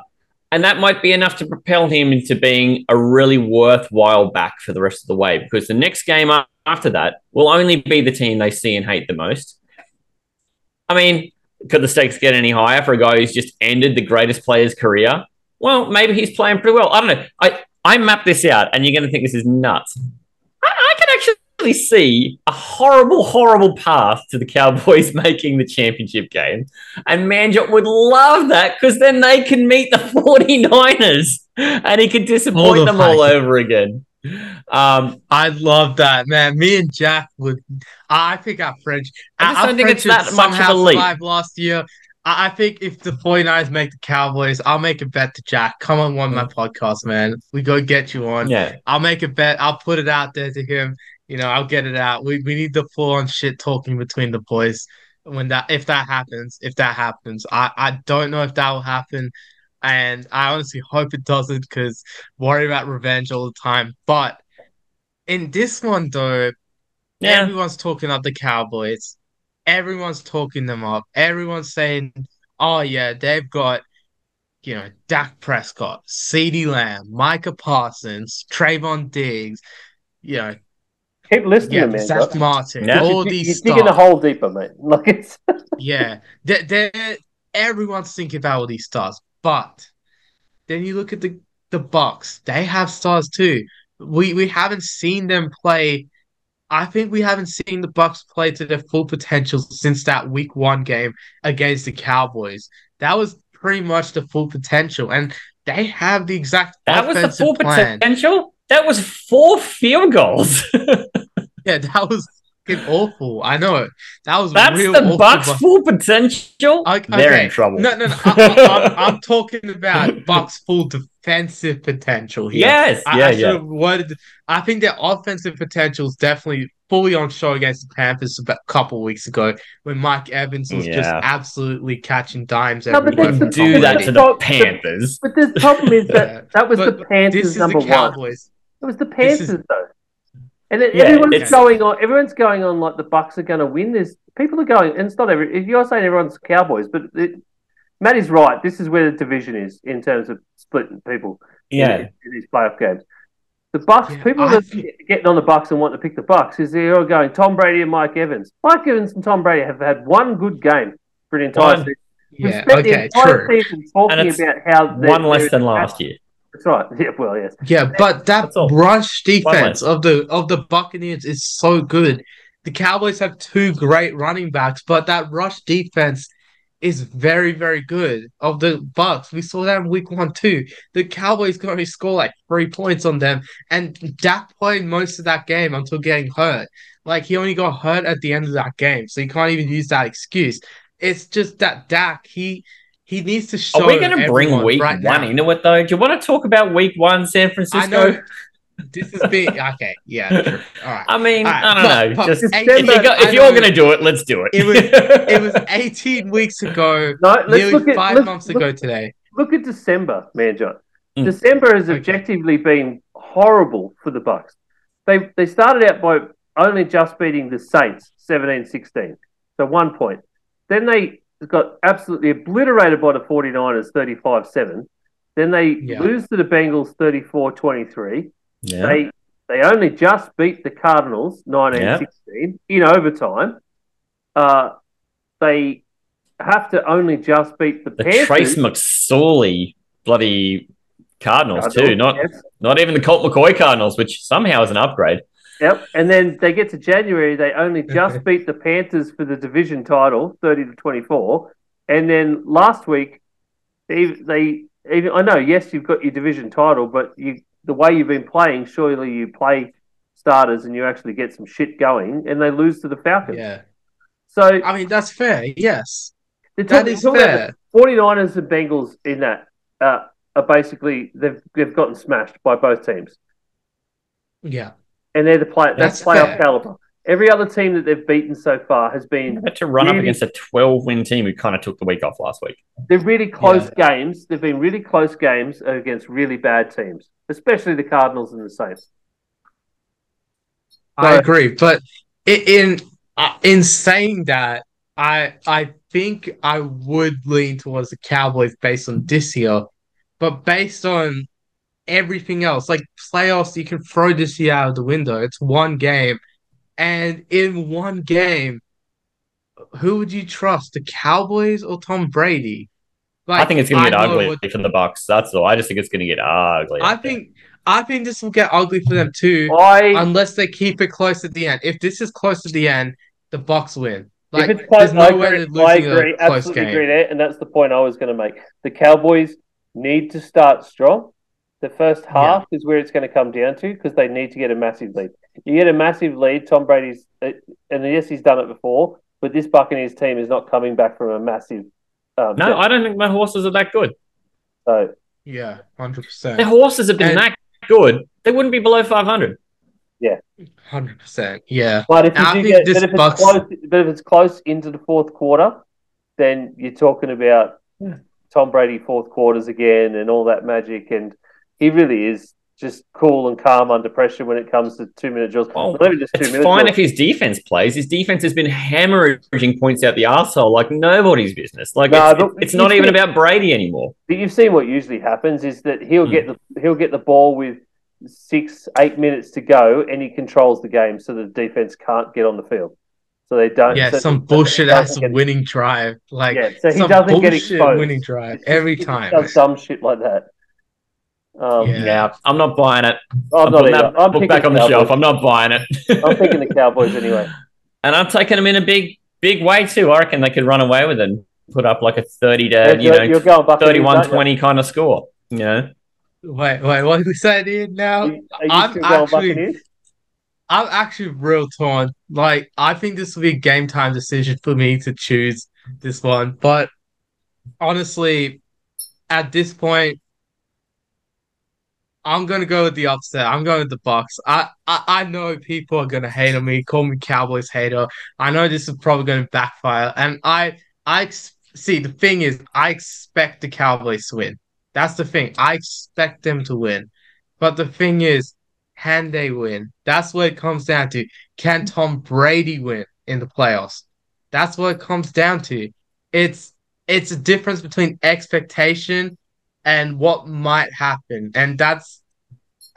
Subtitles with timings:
[0.52, 4.74] and that might be enough to propel him into being a really worthwhile back for
[4.74, 6.32] the rest of the way because the next game
[6.66, 9.60] after that will only be the team they see and hate the most.
[10.88, 11.32] I mean,
[11.70, 14.74] could the stakes get any higher for a guy who's just ended the greatest player's
[14.74, 15.26] career?
[15.60, 16.90] Well, maybe he's playing pretty well.
[16.90, 17.26] I don't know.
[17.42, 20.00] I, I mapped this out, and you're going to think this is nuts.
[20.64, 20.99] I, I
[21.74, 26.66] see a horrible, horrible path to the Cowboys making the championship game.
[27.06, 32.26] And Manjot would love that because then they can meet the 49ers and he could
[32.26, 34.06] disappoint All the them all over again.
[34.68, 36.58] Um, I love that, man.
[36.58, 37.64] Me and Jack would.
[38.10, 39.12] I think our French.
[39.38, 41.22] I just don't think it's that much of a somehow leap.
[41.22, 41.86] last year.
[42.26, 45.80] I, think if the 49ers make the Cowboys, I'll make a bet to Jack.
[45.80, 47.36] Come on one of my podcast, man.
[47.54, 48.50] We go get you on.
[48.50, 48.76] yeah.
[48.86, 49.60] I'll make a bet.
[49.60, 50.96] I'll put it out there to him.
[51.30, 52.26] You know, I'll get it out.
[52.26, 54.88] We we need the full on shit talking between the boys.
[55.24, 58.82] When that if that happens, if that happens, I I don't know if that will
[58.82, 59.32] happen,
[59.84, 62.04] and I honestly hope it doesn't because
[62.40, 63.94] worry about revenge all the time.
[64.08, 64.42] But
[65.28, 66.52] in this one though,
[67.20, 67.42] Yeah.
[67.42, 69.18] everyone's talking up the Cowboys.
[69.68, 71.04] Everyone's talking them up.
[71.16, 72.14] Everyone's saying,
[72.60, 73.84] "Oh yeah, they've got
[74.64, 79.62] you know, Dak Prescott, CeeDee Lamb, Micah Parsons, Trevon Diggs,
[80.22, 80.56] you know,
[81.32, 82.06] Keep listening, yeah, man.
[82.06, 82.36] Zack Josh.
[82.40, 83.02] Martin, Yeah.
[83.02, 84.72] all You- these You're digging a hole deeper, mate.
[84.80, 85.38] Like it's
[85.78, 87.18] Yeah, they're, they're,
[87.54, 89.88] everyone's thinking about all these stars, but
[90.68, 91.40] then you look at the
[91.72, 92.44] the Bucs.
[92.46, 93.64] They have stars too.
[94.00, 96.08] We we haven't seen them play.
[96.72, 100.56] I think we haven't seen the Bucs play to their full potential since that Week
[100.56, 102.70] One game against the Cowboys.
[103.00, 105.34] That was pretty much the full potential, and
[105.66, 108.00] they have the exact That was the full plan.
[108.00, 108.54] potential.
[108.70, 110.64] That was four field goals.
[111.66, 112.28] Yeah, that was
[112.88, 113.44] awful.
[113.44, 113.92] I know it.
[114.26, 116.84] That was That's real the awful, Bucs' but- full potential.
[116.86, 117.44] I- They're okay.
[117.46, 117.80] in trouble.
[117.80, 118.16] No, no, no.
[118.26, 122.62] I, I, I'm, I'm talking about Bucs' full defensive potential here.
[122.62, 123.58] Yes, I, yeah, I yeah.
[123.58, 124.14] worded.
[124.48, 129.04] I think their offensive potential is definitely fully on show against the Panthers a couple
[129.04, 133.82] weeks ago when Mike Evans was just absolutely catching dimes No, but that's the- Do
[133.82, 135.20] that to the- the Panthers.
[135.22, 136.42] But the problem is that Yeah.
[136.54, 138.36] that was But the Panthers This is number the one.
[138.82, 138.82] Cowboys.
[138.82, 139.86] It was the This is- Panthers though.
[140.72, 141.98] And then Yeah, everyone's it's- going on.
[142.02, 144.16] Everyone's going on like the Bucs are going to win this.
[144.36, 145.66] People are going, and it's not every.
[145.66, 147.42] You're saying everyone's Cowboys, but it,
[148.00, 148.62] Matt is right.
[148.62, 151.42] This is where the division is in terms of splitting people.
[151.72, 151.96] Yeah.
[151.96, 153.04] in, in these playoff games.
[153.74, 156.16] The Bucs, Yeah, people I that are getting on the Bucs and want to pick
[156.16, 158.52] the Bucks is they're all going Tom Brady and Mike Evans.
[158.64, 160.94] Mike Evans and Tom Brady have had one good game
[161.30, 161.78] for an entire One.
[161.80, 161.94] season.
[162.32, 162.66] We've Yeah.
[162.66, 163.04] the Okay.
[163.06, 163.62] entire True.
[163.62, 166.16] season talking And it's about how One less than last year.
[166.54, 166.86] That's right.
[167.00, 167.56] Yeah, well, yes.
[167.66, 172.24] Yeah, but that rush defense of the of the Buccaneers is so good.
[172.66, 176.28] The Cowboys have two great running backs, but that rush defense
[176.82, 178.28] is very, very good.
[178.40, 180.66] Of the Bucs, we saw that in Week One too.
[180.94, 185.26] The Cowboys could only score like three points on them, and Dak played most of
[185.26, 186.68] that game until getting hurt.
[187.06, 189.70] Like he only got hurt at the end of that game, so you can't even
[189.70, 190.60] use that excuse.
[191.00, 192.64] It's just that Dak he
[193.10, 193.82] he needs to show.
[193.82, 195.28] Are we going to bring week right one now.
[195.28, 195.84] into it though?
[195.84, 197.90] Do you want to talk about week one, San I Francisco?
[197.90, 198.22] know
[198.94, 199.96] this is being okay.
[200.06, 200.60] Yeah, true.
[200.86, 201.06] All right.
[201.08, 202.16] I mean, All right, I don't but- know.
[202.16, 204.52] but Just December- if, you got, if you're going to do it, let's do it.
[204.54, 204.78] It was-
[205.36, 208.72] It was 18 weeks ago, No, let's nearly look at 5 let's months look- ago
[208.72, 209.14] today.
[209.36, 210.76] Look at December, man, John.
[211.18, 211.26] Mm.
[211.26, 211.98] December has Okay.
[212.00, 214.52] objectively been horrible for the Bucs.
[215.08, 216.20] They they started out by
[216.58, 219.16] only just beating the Saints 17-16,
[219.58, 220.20] so one point.
[220.70, 224.86] Then they got absolutely obliterated by the 49ers 35-7.
[225.36, 226.02] Then they Yeah.
[226.02, 228.32] lose to the Bengals 34-23.
[228.62, 228.86] yeah.
[228.86, 229.12] They
[229.48, 233.58] they only just beat the Cardinals 19-16 in overtime.
[234.36, 234.74] Uh,
[235.42, 235.82] they
[236.40, 238.28] have to only just beat the, the Panthers.
[238.28, 239.74] Trace McSorley
[240.06, 240.70] bloody
[241.20, 241.96] Cardinals, too.
[241.96, 242.42] Not Yes.
[242.60, 245.22] not even the Colt McCoy Cardinals, which somehow is an upgrade.
[245.60, 245.88] Yep.
[245.94, 249.84] And then they get to January, they only just beat the Panthers for the division
[249.84, 251.54] title, 30 to 24.
[251.88, 253.22] And then last week,
[253.88, 257.92] they, they even, I know, yes, you've got your division title, but you the way
[257.94, 259.74] you've been playing, surely you play
[260.16, 263.38] starters and you actually get some shit going, and they lose to the Falcons.
[263.38, 263.62] Yeah.
[264.28, 265.46] So I mean, that's fair.
[265.58, 266.14] Yes.
[266.58, 267.56] That is fair.
[267.74, 269.48] the 49ers and Bengals in that
[269.80, 270.06] uh,
[270.36, 273.16] are basically, they've, they've gotten smashed by both teams.
[274.44, 274.72] Yeah.
[275.20, 276.38] And they're the play, that's, That's playoff fair.
[276.38, 276.76] caliber.
[277.06, 280.22] Every other team that they've beaten so far has been Had to run up against
[280.22, 282.56] a 12 win team who kind of took the week off last week.
[282.88, 284.28] They're really close games.
[284.28, 288.88] They've been really close games against really bad teams, especially the Cardinals and the Saints.
[290.98, 291.82] I agree, but
[292.26, 292.80] in
[293.18, 294.66] uh, in saying that,
[294.96, 299.64] I I think I would lean towards the Cowboys based on this year,
[300.20, 301.28] but based on
[301.90, 302.82] everything else, like
[303.14, 305.22] playoffs, you can throw this year out of the window.
[305.22, 306.20] It's one game,
[306.78, 308.62] and in one game,
[309.80, 312.70] who would you trust, the Cowboys or Tom Brady?
[313.28, 315.06] Like, I think it's going to get ugly what- for the Bucs.
[315.08, 315.46] That's all.
[315.46, 316.80] I just think it's going to get ugly.
[316.82, 317.36] I think
[317.68, 319.50] I think this will get ugly for them too.
[319.60, 321.62] I unless they keep it close at the end.
[321.64, 322.96] If this is close at the end,
[323.30, 324.10] the Bucs win.
[324.32, 326.32] Like, if it's close, there's I no way agree, they're I losing agree a close
[326.38, 326.70] absolutely game.
[326.74, 328.34] agree there, and that's the point I was going to make.
[328.64, 329.36] The Cowboys
[329.76, 331.12] need to start strong.
[331.62, 334.40] The first half is where it's going to come down to because they need to
[334.40, 335.10] get a massive lead.
[335.44, 336.48] You get a massive lead.
[336.48, 337.32] Tom Brady's, uh,
[337.70, 341.10] and yes, he's done it before, but this Buccaneers team is not coming back from
[341.10, 341.66] a massive.
[342.18, 343.94] Um, no, I don't think my horses are that good.
[344.66, 344.94] so
[345.26, 347.36] Yeah, hundred Their percent, horses have been And- that
[347.68, 348.08] good.
[348.24, 349.38] They wouldn't be below 500.
[350.02, 350.20] Yeah,
[350.70, 351.44] hundred percent.
[351.48, 353.88] Yeah, But if you do think get, this but if it's Bucs- close, but if
[353.88, 355.58] it's close into the fourth quarter,
[356.18, 357.60] then you're talking about
[358.34, 361.14] Tom Brady fourth quarters again and all that magic, and
[361.60, 365.32] he really is just cool and calm under pressure when it comes to two minute
[365.32, 365.48] drills.
[365.56, 366.78] Well, Not even just two It's minute fine drills.
[366.78, 367.74] if his defense plays.
[367.76, 371.76] His defense has been hemorrhaging points out the arsehole like nobody's business.
[371.76, 373.94] Like No, it's, it's not even about Brady anymore.
[374.10, 376.12] But you've seen what usually happens is that he'll Hmm.
[376.12, 377.60] get the he'll get the ball with
[378.08, 382.26] six eight minutes to go, and he controls the game so the defense can't get
[382.26, 382.76] on the field.
[383.28, 383.76] So they don't.
[383.78, 385.96] Yeah, so- some bullshit he ass get- winning drive.
[386.12, 387.80] Like yeah, so he some doesn't get bullshit exposed.
[387.80, 389.12] winning drive It's just- every he time.
[389.12, 390.26] Does some shit like that.
[391.40, 391.84] Um, Yeah.
[391.86, 392.96] Yeah, I'm not buying it.
[393.12, 393.92] I'm, I'm not putting either.
[393.92, 394.70] that I'm book back on the Cowboys.
[394.72, 394.92] shelf.
[394.92, 395.62] I'm not buying it.
[396.04, 397.30] I'm picking the Cowboys anyway.
[397.84, 399.92] and I'm taking them in a big, big way too.
[399.92, 402.56] I reckon they could run away with it and put up like a 30 to,
[402.56, 405.08] You're, you know, you're going 31 20 kind of score.
[405.30, 405.70] You know,
[406.22, 408.02] Wait, wait, what we said here now?
[408.02, 409.56] Are you, are you I'm actually-
[410.50, 411.92] I'm actually real torn.
[412.10, 415.48] Like, I think this will be a game time decision for me to choose
[415.80, 416.32] this one.
[416.42, 416.70] But
[417.62, 418.42] honestly,
[419.10, 420.00] at this point,
[422.06, 423.26] I'm gonna go with the upset.
[423.26, 424.20] I'm going with the Bucs.
[424.26, 427.88] I, I I know people are gonna hate on me, call me Cowboys hater.
[428.18, 432.42] I know this is probably gonna backfire, and I I ex- see the thing is
[432.54, 434.40] I expect the Cowboys to win.
[434.74, 435.36] That's the thing.
[435.38, 436.90] I expect them to win.
[437.40, 438.34] But the thing is,
[438.78, 439.72] can they win?
[439.86, 441.06] That's what it comes down to.
[441.38, 443.84] Can Tom Brady win in the playoffs?
[444.32, 445.70] That's what it comes down to.
[446.14, 446.54] It's
[446.88, 449.18] it's a difference between expectation
[449.70, 451.32] and what might happen.
[451.36, 452.02] And that's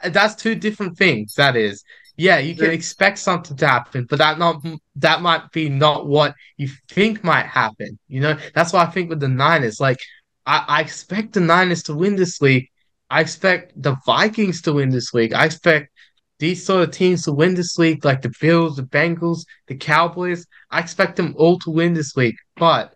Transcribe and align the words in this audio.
that's 0.03 0.35
two 0.35 0.53
different 0.53 0.95
things. 0.95 1.33
That 1.35 1.55
is. 1.55 1.83
Yeah, 2.15 2.37
you 2.37 2.55
can 2.55 2.69
expect 2.69 3.17
something 3.17 3.57
to 3.57 3.67
happen, 3.67 4.05
but 4.07 4.19
that 4.19 4.37
not 4.37 4.63
that 4.97 5.23
might 5.23 5.51
be 5.51 5.67
not 5.69 6.05
what 6.05 6.35
you 6.57 6.69
think 6.89 7.23
might 7.23 7.47
happen. 7.47 7.97
You 8.07 8.21
know, 8.21 8.37
that's 8.53 8.71
why 8.71 8.83
I 8.83 8.85
think 8.85 9.09
with 9.09 9.19
the 9.19 9.27
Niners, 9.27 9.79
like 9.79 9.97
I, 10.45 10.63
I 10.67 10.81
expect 10.81 11.33
the 11.33 11.39
Niners 11.39 11.81
to 11.83 11.95
win 11.95 12.15
this 12.15 12.39
week. 12.39 12.69
I 13.09 13.21
expect 13.21 13.73
the 13.81 13.95
Vikings 14.05 14.61
to 14.63 14.73
win 14.73 14.89
this 14.91 15.11
week. 15.11 15.33
I 15.33 15.45
expect 15.45 15.89
these 16.37 16.63
sort 16.63 16.83
of 16.87 16.91
teams 16.91 17.23
to 17.23 17.31
win 17.31 17.55
this 17.55 17.75
week, 17.79 18.05
like 18.05 18.21
the 18.21 18.33
Bills, 18.39 18.75
the 18.75 18.83
Bengals, 18.83 19.45
the 19.65 19.75
Cowboys. 19.75 20.45
I 20.69 20.79
expect 20.81 21.15
them 21.15 21.33
all 21.39 21.57
to 21.59 21.71
win 21.71 21.95
this 21.95 22.15
week. 22.15 22.35
But 22.55 22.93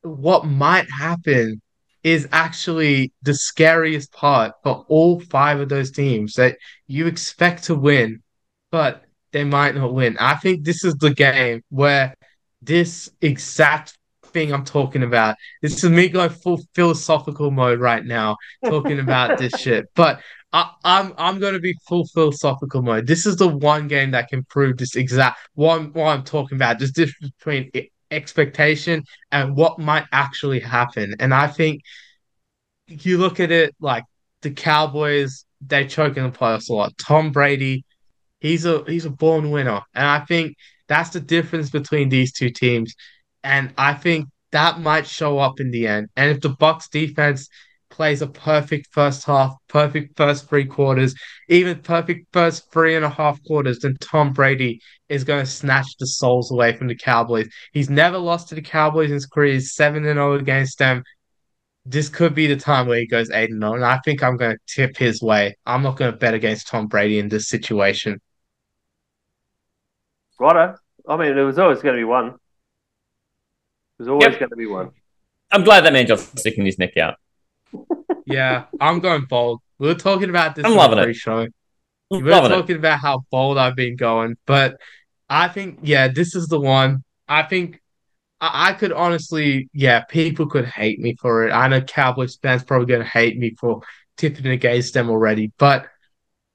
what 0.00 0.46
might 0.46 0.90
happen 0.90 1.60
is 2.04 2.28
actually 2.32 3.12
the 3.22 3.34
scariest 3.34 4.12
part 4.12 4.52
for 4.62 4.84
all 4.88 5.20
five 5.20 5.58
of 5.58 5.70
those 5.70 5.90
teams 5.90 6.34
that 6.34 6.58
you 6.86 7.06
expect 7.06 7.64
to 7.64 7.74
win, 7.74 8.22
but 8.70 9.04
they 9.32 9.42
might 9.42 9.74
not 9.74 9.94
win. 9.94 10.16
I 10.20 10.36
think 10.36 10.64
this 10.64 10.84
is 10.84 10.94
the 10.96 11.10
game 11.10 11.62
where 11.70 12.14
this 12.60 13.10
exact 13.22 13.96
thing 14.26 14.52
I'm 14.52 14.64
talking 14.64 15.02
about. 15.02 15.36
This 15.62 15.82
is 15.82 15.90
me 15.90 16.08
going 16.08 16.28
full 16.28 16.60
philosophical 16.74 17.50
mode 17.50 17.80
right 17.80 18.04
now, 18.04 18.36
talking 18.64 19.00
about 19.00 19.38
this 19.38 19.52
shit. 19.58 19.86
But 19.94 20.20
I, 20.52 20.70
I'm 20.84 21.14
I'm 21.16 21.40
gonna 21.40 21.58
be 21.58 21.74
full 21.88 22.06
philosophical 22.06 22.82
mode. 22.82 23.06
This 23.06 23.24
is 23.24 23.36
the 23.36 23.48
one 23.48 23.88
game 23.88 24.10
that 24.10 24.28
can 24.28 24.44
prove 24.44 24.76
this 24.76 24.94
exact 24.94 25.38
what, 25.54 25.94
what 25.94 26.08
I'm 26.08 26.22
talking 26.22 26.56
about. 26.56 26.78
This 26.78 26.92
difference 26.92 27.32
between 27.38 27.70
expectation 28.14 29.04
and 29.30 29.56
what 29.56 29.78
might 29.78 30.06
actually 30.12 30.60
happen. 30.60 31.14
And 31.20 31.34
I 31.34 31.48
think 31.48 31.82
you 32.88 33.18
look 33.18 33.40
at 33.40 33.50
it 33.50 33.74
like 33.80 34.04
the 34.42 34.50
Cowboys, 34.50 35.44
they 35.60 35.86
choke 35.86 36.16
in 36.16 36.24
the 36.24 36.30
playoffs 36.30 36.68
a 36.68 36.74
lot. 36.74 36.96
Tom 36.98 37.32
Brady, 37.32 37.84
he's 38.40 38.64
a 38.66 38.84
he's 38.86 39.04
a 39.04 39.10
born 39.10 39.50
winner. 39.50 39.80
And 39.94 40.06
I 40.06 40.20
think 40.20 40.56
that's 40.88 41.10
the 41.10 41.20
difference 41.20 41.70
between 41.70 42.08
these 42.08 42.32
two 42.32 42.50
teams. 42.50 42.94
And 43.42 43.72
I 43.76 43.94
think 43.94 44.28
that 44.52 44.80
might 44.80 45.06
show 45.06 45.38
up 45.38 45.60
in 45.60 45.70
the 45.70 45.86
end. 45.86 46.08
And 46.16 46.30
if 46.30 46.40
the 46.40 46.50
Bucs 46.50 46.88
defense 46.88 47.48
plays 47.94 48.22
a 48.22 48.26
perfect 48.26 48.88
first 48.90 49.24
half, 49.24 49.54
perfect 49.68 50.16
first 50.16 50.48
three 50.48 50.64
quarters, 50.64 51.14
even 51.48 51.78
perfect 51.78 52.26
first 52.32 52.70
three 52.72 52.96
and 52.96 53.04
a 53.04 53.08
half 53.08 53.42
quarters, 53.44 53.78
then 53.78 53.96
Tom 54.00 54.32
Brady 54.32 54.80
is 55.08 55.22
going 55.22 55.44
to 55.44 55.50
snatch 55.50 55.86
the 55.98 56.06
souls 56.06 56.50
away 56.50 56.76
from 56.76 56.88
the 56.88 56.96
Cowboys. 56.96 57.48
He's 57.72 57.88
never 57.88 58.18
lost 58.18 58.48
to 58.48 58.56
the 58.56 58.62
Cowboys 58.62 59.10
in 59.10 59.14
his 59.14 59.26
career. 59.26 59.54
He's 59.54 59.74
7 59.74 60.04
and 60.04 60.16
0 60.16 60.34
against 60.34 60.78
them. 60.78 61.04
This 61.86 62.08
could 62.08 62.34
be 62.34 62.48
the 62.48 62.56
time 62.56 62.88
where 62.88 62.98
he 62.98 63.06
goes 63.06 63.30
8 63.30 63.50
and 63.50 63.62
0. 63.62 63.74
And 63.74 63.84
I 63.84 64.00
think 64.04 64.24
I'm 64.24 64.36
going 64.36 64.56
to 64.56 64.74
tip 64.74 64.96
his 64.96 65.22
way. 65.22 65.54
I'm 65.64 65.82
not 65.82 65.96
going 65.96 66.10
to 66.10 66.18
bet 66.18 66.34
against 66.34 66.66
Tom 66.66 66.88
Brady 66.88 67.20
in 67.20 67.28
this 67.28 67.48
situation. 67.48 68.20
Righto. 70.40 70.74
I 71.08 71.16
mean, 71.16 71.36
there 71.36 71.44
was 71.46 71.60
always 71.60 71.80
going 71.80 71.94
to 71.94 72.00
be 72.00 72.04
one. 72.04 72.34
There's 73.98 74.08
always 74.08 74.30
Yep. 74.30 74.40
going 74.40 74.50
to 74.50 74.56
be 74.56 74.66
one. 74.66 74.90
I'm 75.52 75.62
glad 75.62 75.82
that 75.82 75.92
man 75.92 76.08
just 76.08 76.36
sticking 76.36 76.66
his 76.66 76.78
neck 76.78 76.96
out. 76.96 77.14
Yeah, 78.26 78.66
I'm 78.80 79.00
going 79.00 79.24
bold. 79.24 79.60
We 79.78 79.88
were 79.88 79.94
talking 79.94 80.30
about 80.30 80.54
this 80.54 80.64
I'm 80.64 80.74
loving 80.76 80.98
it. 80.98 81.16
We 82.10 82.22
were 82.22 82.30
Loving 82.30 82.52
it. 82.52 82.54
talking 82.56 82.76
about 82.76 83.00
how 83.00 83.24
bold 83.30 83.58
I've 83.58 83.76
been 83.76 83.96
going, 83.96 84.36
but 84.46 84.76
I 85.28 85.48
think 85.48 85.80
yeah, 85.82 86.08
this 86.08 86.34
is 86.34 86.46
the 86.48 86.60
one. 86.60 87.02
I 87.28 87.42
think 87.42 87.80
I, 88.40 88.70
I 88.70 88.72
could 88.74 88.92
honestly, 88.92 89.68
yeah, 89.72 90.02
people 90.04 90.46
could 90.46 90.66
hate 90.66 91.00
me 91.00 91.16
for 91.20 91.46
it. 91.48 91.52
I 91.52 91.68
know 91.68 91.80
Cowboys 91.80 92.36
fans 92.36 92.64
probably 92.64 92.86
gonna 92.86 93.04
hate 93.04 93.38
me 93.38 93.54
for 93.58 93.82
tipping 94.16 94.46
against 94.46 94.94
them 94.94 95.10
already, 95.10 95.52
but 95.58 95.86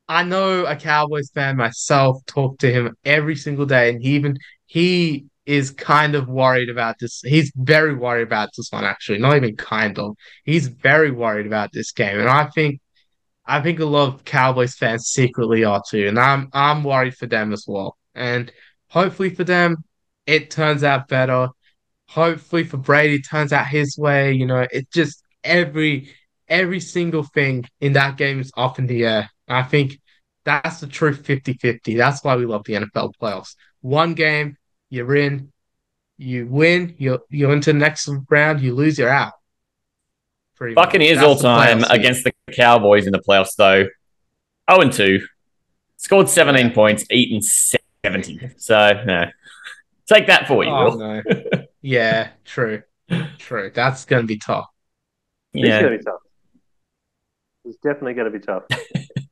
I 0.08 0.24
know 0.24 0.66
a 0.66 0.76
Cowboys 0.76 1.30
fan 1.34 1.58
myself. 1.58 2.26
Talk 2.26 2.60
to 2.60 2.72
him 2.72 2.98
every 3.06 3.36
single 3.36 3.66
day, 3.66 3.90
and 3.92 4.02
he 4.02 4.16
even 4.16 4.38
he 4.66 5.26
is 5.50 5.72
kind 5.72 6.14
of 6.14 6.30
worried 6.30 6.70
about 6.70 7.00
this. 7.00 7.22
He's 7.24 7.52
very 7.56 7.96
worried 7.96 8.28
about 8.28 8.50
this 8.56 8.68
one, 8.70 8.84
actually. 8.84 9.18
Not 9.18 9.36
even 9.36 9.56
kind 9.56 9.98
of. 9.98 10.16
He's 10.46 10.68
very 10.68 11.10
worried 11.10 11.48
about 11.48 11.72
this 11.74 11.92
game, 11.92 12.20
and 12.20 12.30
I 12.30 12.46
think 12.46 12.80
I 13.48 13.62
think 13.62 13.80
a 13.80 13.86
lot 13.86 14.14
of 14.14 14.26
Cowboys 14.26 14.76
fans 14.76 15.08
secretly 15.08 15.64
are 15.64 15.82
too, 15.90 16.08
and 16.08 16.20
I'm 16.20 16.50
I'm 16.54 16.84
worried 16.84 17.16
for 17.16 17.26
them 17.26 17.52
as 17.52 17.66
well. 17.68 17.98
And 18.14 18.52
hopefully 18.90 19.32
for 19.32 19.44
them, 19.44 19.84
it 20.28 20.52
turns 20.52 20.84
out 20.84 21.08
better. 21.08 21.50
Hopefully 22.10 22.64
for 22.64 22.78
Brady, 22.78 23.20
turns 23.22 23.52
out 23.52 23.68
his 23.68 23.98
way. 23.98 24.34
You 24.34 24.46
know, 24.46 24.68
it 24.72 24.92
just 24.92 25.24
every 25.44 26.14
every 26.48 26.80
single 26.80 27.24
thing 27.24 27.66
in 27.82 27.94
that 27.94 28.18
game 28.18 28.40
is 28.40 28.52
up 28.56 28.78
in 28.78 28.86
the 28.86 29.04
air. 29.06 29.30
I 29.48 29.64
think 29.64 30.00
that's 30.46 30.80
the 30.80 30.88
true 30.88 31.16
50-50. 31.16 31.98
That's 31.98 32.24
why 32.24 32.36
we 32.36 32.46
love 32.46 32.64
the 32.66 32.74
NFL 32.74 33.14
playoffs. 33.22 33.56
One 33.82 34.14
game, 34.14 34.58
you're 34.90 35.16
in, 35.16 35.52
you 36.18 36.48
win, 36.48 36.96
you're 36.98 37.20
you're 37.30 37.54
into 37.54 37.72
the 37.74 37.80
next 37.80 38.10
round, 38.30 38.62
you 38.62 38.74
lose, 38.76 38.98
you're 38.98 39.10
out. 39.10 39.34
Pretty 40.56 40.76
much. 40.76 40.86
Buccaneers 40.86 41.18
That's 41.18 41.28
all 41.28 41.36
the 41.36 41.42
time 41.44 41.80
playoffs 41.80 41.90
against 41.94 42.24
the 42.26 42.34
Cowboys 42.52 43.06
in 43.06 43.12
the 43.14 43.20
playoffs, 43.20 43.56
though. 43.56 43.86
0 44.70 44.82
and 44.82 44.92
2. 44.92 45.26
Scored 45.98 46.30
17 46.30 46.72
points, 46.74 47.06
eaten 47.10 47.42
70. 47.42 48.52
So, 48.58 49.04
no. 49.06 49.26
Take 50.08 50.28
that 50.28 50.48
for 50.48 50.56
what 50.58 50.68
you 50.68 50.74
Oh 50.74 50.84
will. 50.98 50.98
no. 50.98 51.22
yeah, 51.82 52.30
true. 52.46 52.84
True. 53.38 53.72
That's 53.74 54.06
gonna 54.06 54.24
be 54.24 54.38
tough. 54.38 54.68
It's 55.54 55.68
Yeah. 55.68 55.82
going 55.82 55.94
to 55.94 55.98
be 55.98 56.04
tough. 56.04 56.20
It's 57.66 57.78
definitely 57.78 58.14
going 58.14 58.32
to 58.32 58.38
be 58.40 58.46
tough. 58.46 58.64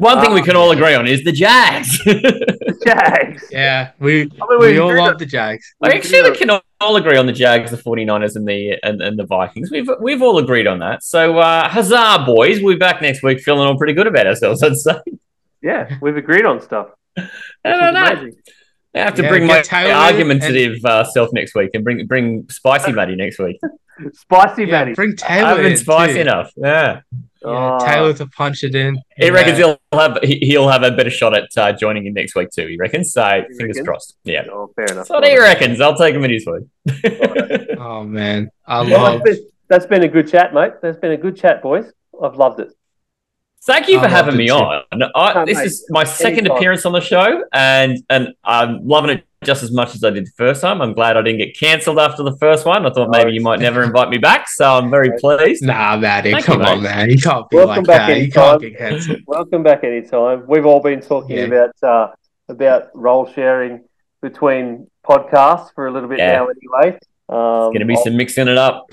One 0.00 0.20
thing 0.20 0.32
we 0.32 0.40
Ah, 0.40 0.44
can 0.44 0.56
all 0.56 0.70
agree 0.72 0.94
on 0.94 1.06
is 1.06 1.22
the 1.22 1.30
Jags. 1.32 1.98
The 2.04 2.80
Jags. 2.86 3.44
Yeah, 3.52 3.90
we 3.98 4.22
I 4.22 4.24
mean, 4.24 4.58
we 4.58 4.72
we 4.72 4.78
all 4.78 4.88
love 4.96 5.12
on- 5.12 5.16
the 5.18 5.26
Jags. 5.26 5.74
I 5.82 5.90
actually 5.90 6.22
we 6.30 6.36
can 6.36 6.50
all 6.80 6.96
agree 6.96 7.16
on 7.18 7.26
the 7.26 7.32
Jags, 7.32 7.70
the 7.70 7.76
49ers, 7.76 8.34
and 8.36 8.46
the 8.48 8.78
and, 8.82 9.00
and 9.02 9.18
the 9.18 9.26
Vikings. 9.26 9.70
We've 9.70 9.88
we've 10.00 10.22
all 10.22 10.38
agreed 10.38 10.66
on 10.66 10.78
that. 10.80 11.02
So 11.04 11.38
uh 11.38 11.68
huzzah, 11.68 12.24
boys. 12.26 12.62
We'll 12.62 12.74
be 12.74 12.78
back 12.78 13.00
next 13.02 13.22
week 13.22 13.40
feeling 13.40 13.66
all 13.66 13.76
pretty 13.76 13.92
good 13.92 14.06
about 14.06 14.26
ourselves, 14.26 14.62
I'd 14.62 14.76
say. 14.76 14.94
Yeah, 15.62 15.98
we've 16.00 16.16
agreed 16.16 16.46
on 16.46 16.60
stuff. 16.60 16.88
I 17.18 17.22
don't 17.64 17.94
know. 17.94 18.04
amazing. 18.06 18.36
I 18.94 18.98
have 19.00 19.14
to 19.14 19.22
Yeah, 19.22 19.28
bring 19.28 19.46
my 19.46 19.62
tailor-made 19.62 19.94
argumentative 19.94 20.84
uh, 20.84 21.04
self 21.04 21.30
next 21.32 21.54
week 21.54 21.70
and 21.74 21.84
bring 21.84 22.06
bring 22.06 22.48
spicy 22.50 22.92
Matty 22.92 23.14
next 23.16 23.38
week. 23.38 23.58
Spicy 24.14 24.62
Yeah, 24.64 24.70
Matty. 24.70 24.94
bring 24.94 25.10
I 25.10 25.14
Taylor 25.14 25.46
haven't 25.48 25.64
been 25.64 25.76
spicy 25.76 26.14
too. 26.14 26.20
enough. 26.20 26.50
Yeah. 26.56 27.00
Yeah, 27.12 27.20
Oh. 27.42 27.84
Taylor 27.84 28.12
to 28.14 28.26
punch 28.28 28.64
it 28.64 28.74
in. 28.74 28.96
He 29.16 29.26
Yeah. 29.26 29.32
reckons 29.32 29.58
he'll 29.58 29.78
have 29.92 30.18
he- 30.22 30.38
he'll 30.40 30.68
have 30.68 30.82
a 30.82 30.90
better 30.90 31.10
shot 31.10 31.36
at 31.36 31.48
uh, 31.56 31.72
joining 31.74 32.06
in 32.06 32.14
next 32.14 32.34
week 32.34 32.48
too. 32.50 32.66
He 32.66 32.76
reckons. 32.78 33.12
So 33.12 33.22
You 33.34 33.42
fingers 33.58 33.76
reckon? 33.76 33.84
crossed. 33.84 34.16
Yeah. 34.24 34.44
Oh, 34.50 34.70
fair 34.74 34.86
enough. 34.86 34.96
That's 35.08 35.10
what 35.10 35.24
he 35.26 35.38
reckons. 35.38 35.80
I'll 35.82 35.96
take 35.96 36.14
him 36.14 36.24
at 36.24 36.30
his 36.30 36.46
word. 36.46 36.68
Oh 37.78 38.04
man, 38.04 38.50
I 38.66 38.82
Well, 38.82 38.90
love. 38.90 39.22
that's, 39.24 39.38
been, 39.38 39.48
that's 39.68 39.86
been 39.86 40.02
a 40.02 40.08
good 40.08 40.28
chat, 40.28 40.52
mate. 40.54 40.72
That's 40.82 40.98
been 40.98 41.12
a 41.12 41.16
good 41.16 41.36
chat, 41.36 41.62
boys. 41.62 41.90
I've 42.22 42.36
loved 42.36 42.60
it. 42.60 42.68
Thank 43.62 43.88
you 43.88 43.98
I 43.98 44.02
for 44.04 44.08
loved 44.08 44.14
having 44.14 44.36
me 44.36 44.46
too. 44.48 44.54
on. 44.54 44.82
I, 45.14 45.32
Oh, 45.34 45.44
this 45.44 45.58
mate, 45.58 45.66
is 45.66 45.86
my 45.90 46.04
second 46.04 46.40
anytime. 46.40 46.56
appearance 46.56 46.86
on 46.86 46.92
the 46.92 47.00
show, 47.00 47.44
and 47.52 47.98
and 48.08 48.28
I'm 48.42 48.86
loving 48.86 49.10
it 49.10 49.24
just 49.44 49.62
as 49.62 49.70
much 49.70 49.94
as 49.94 50.02
I 50.02 50.10
did 50.10 50.26
the 50.26 50.30
first 50.36 50.62
time. 50.62 50.80
I'm 50.80 50.94
glad 50.94 51.16
I 51.18 51.22
didn't 51.22 51.38
get 51.40 51.56
cancelled 51.58 51.98
after 51.98 52.22
the 52.22 52.36
first 52.38 52.64
one. 52.64 52.86
I 52.86 52.90
thought 52.90 53.10
maybe 53.10 53.32
you 53.32 53.42
might 53.42 53.60
never 53.60 53.82
invite 53.88 54.08
me 54.08 54.16
back, 54.18 54.48
so 54.48 54.64
I'm 54.78 54.90
very 54.90 55.10
pleased. 55.18 55.62
Nah, 55.64 55.96
Matty, 55.98 56.32
Thank 56.32 56.46
you, 56.48 56.54
come 56.54 56.62
on, 56.62 56.82
man. 56.82 57.10
You 57.10 57.18
can't 57.18 57.48
be 57.50 57.56
Welcome 57.58 57.76
like 57.76 57.86
back 57.86 58.08
that. 58.08 58.16
You 58.16 58.22
anytime. 58.22 58.60
can't 58.60 58.62
get 58.62 58.78
cancelled. 58.78 59.18
Welcome 59.26 59.62
back 59.62 59.84
anytime. 59.84 60.44
We've 60.48 60.64
all 60.66 60.80
been 60.80 61.00
talking 61.02 61.36
Yeah. 61.36 61.44
about 61.44 61.82
uh, 61.82 62.08
about 62.48 62.88
role 62.94 63.30
sharing 63.32 63.84
between 64.22 64.86
podcasts 65.06 65.68
for 65.74 65.86
a 65.86 65.92
little 65.92 66.08
bit 66.08 66.18
Yeah. 66.18 66.32
now, 66.32 66.48
anyway. 66.48 66.98
Um, 67.28 67.36
Going 67.72 67.80
to 67.80 67.84
be 67.84 67.96
I'll, 67.96 68.04
some 68.04 68.16
mixing 68.16 68.48
it 68.48 68.56
up. 68.58 68.90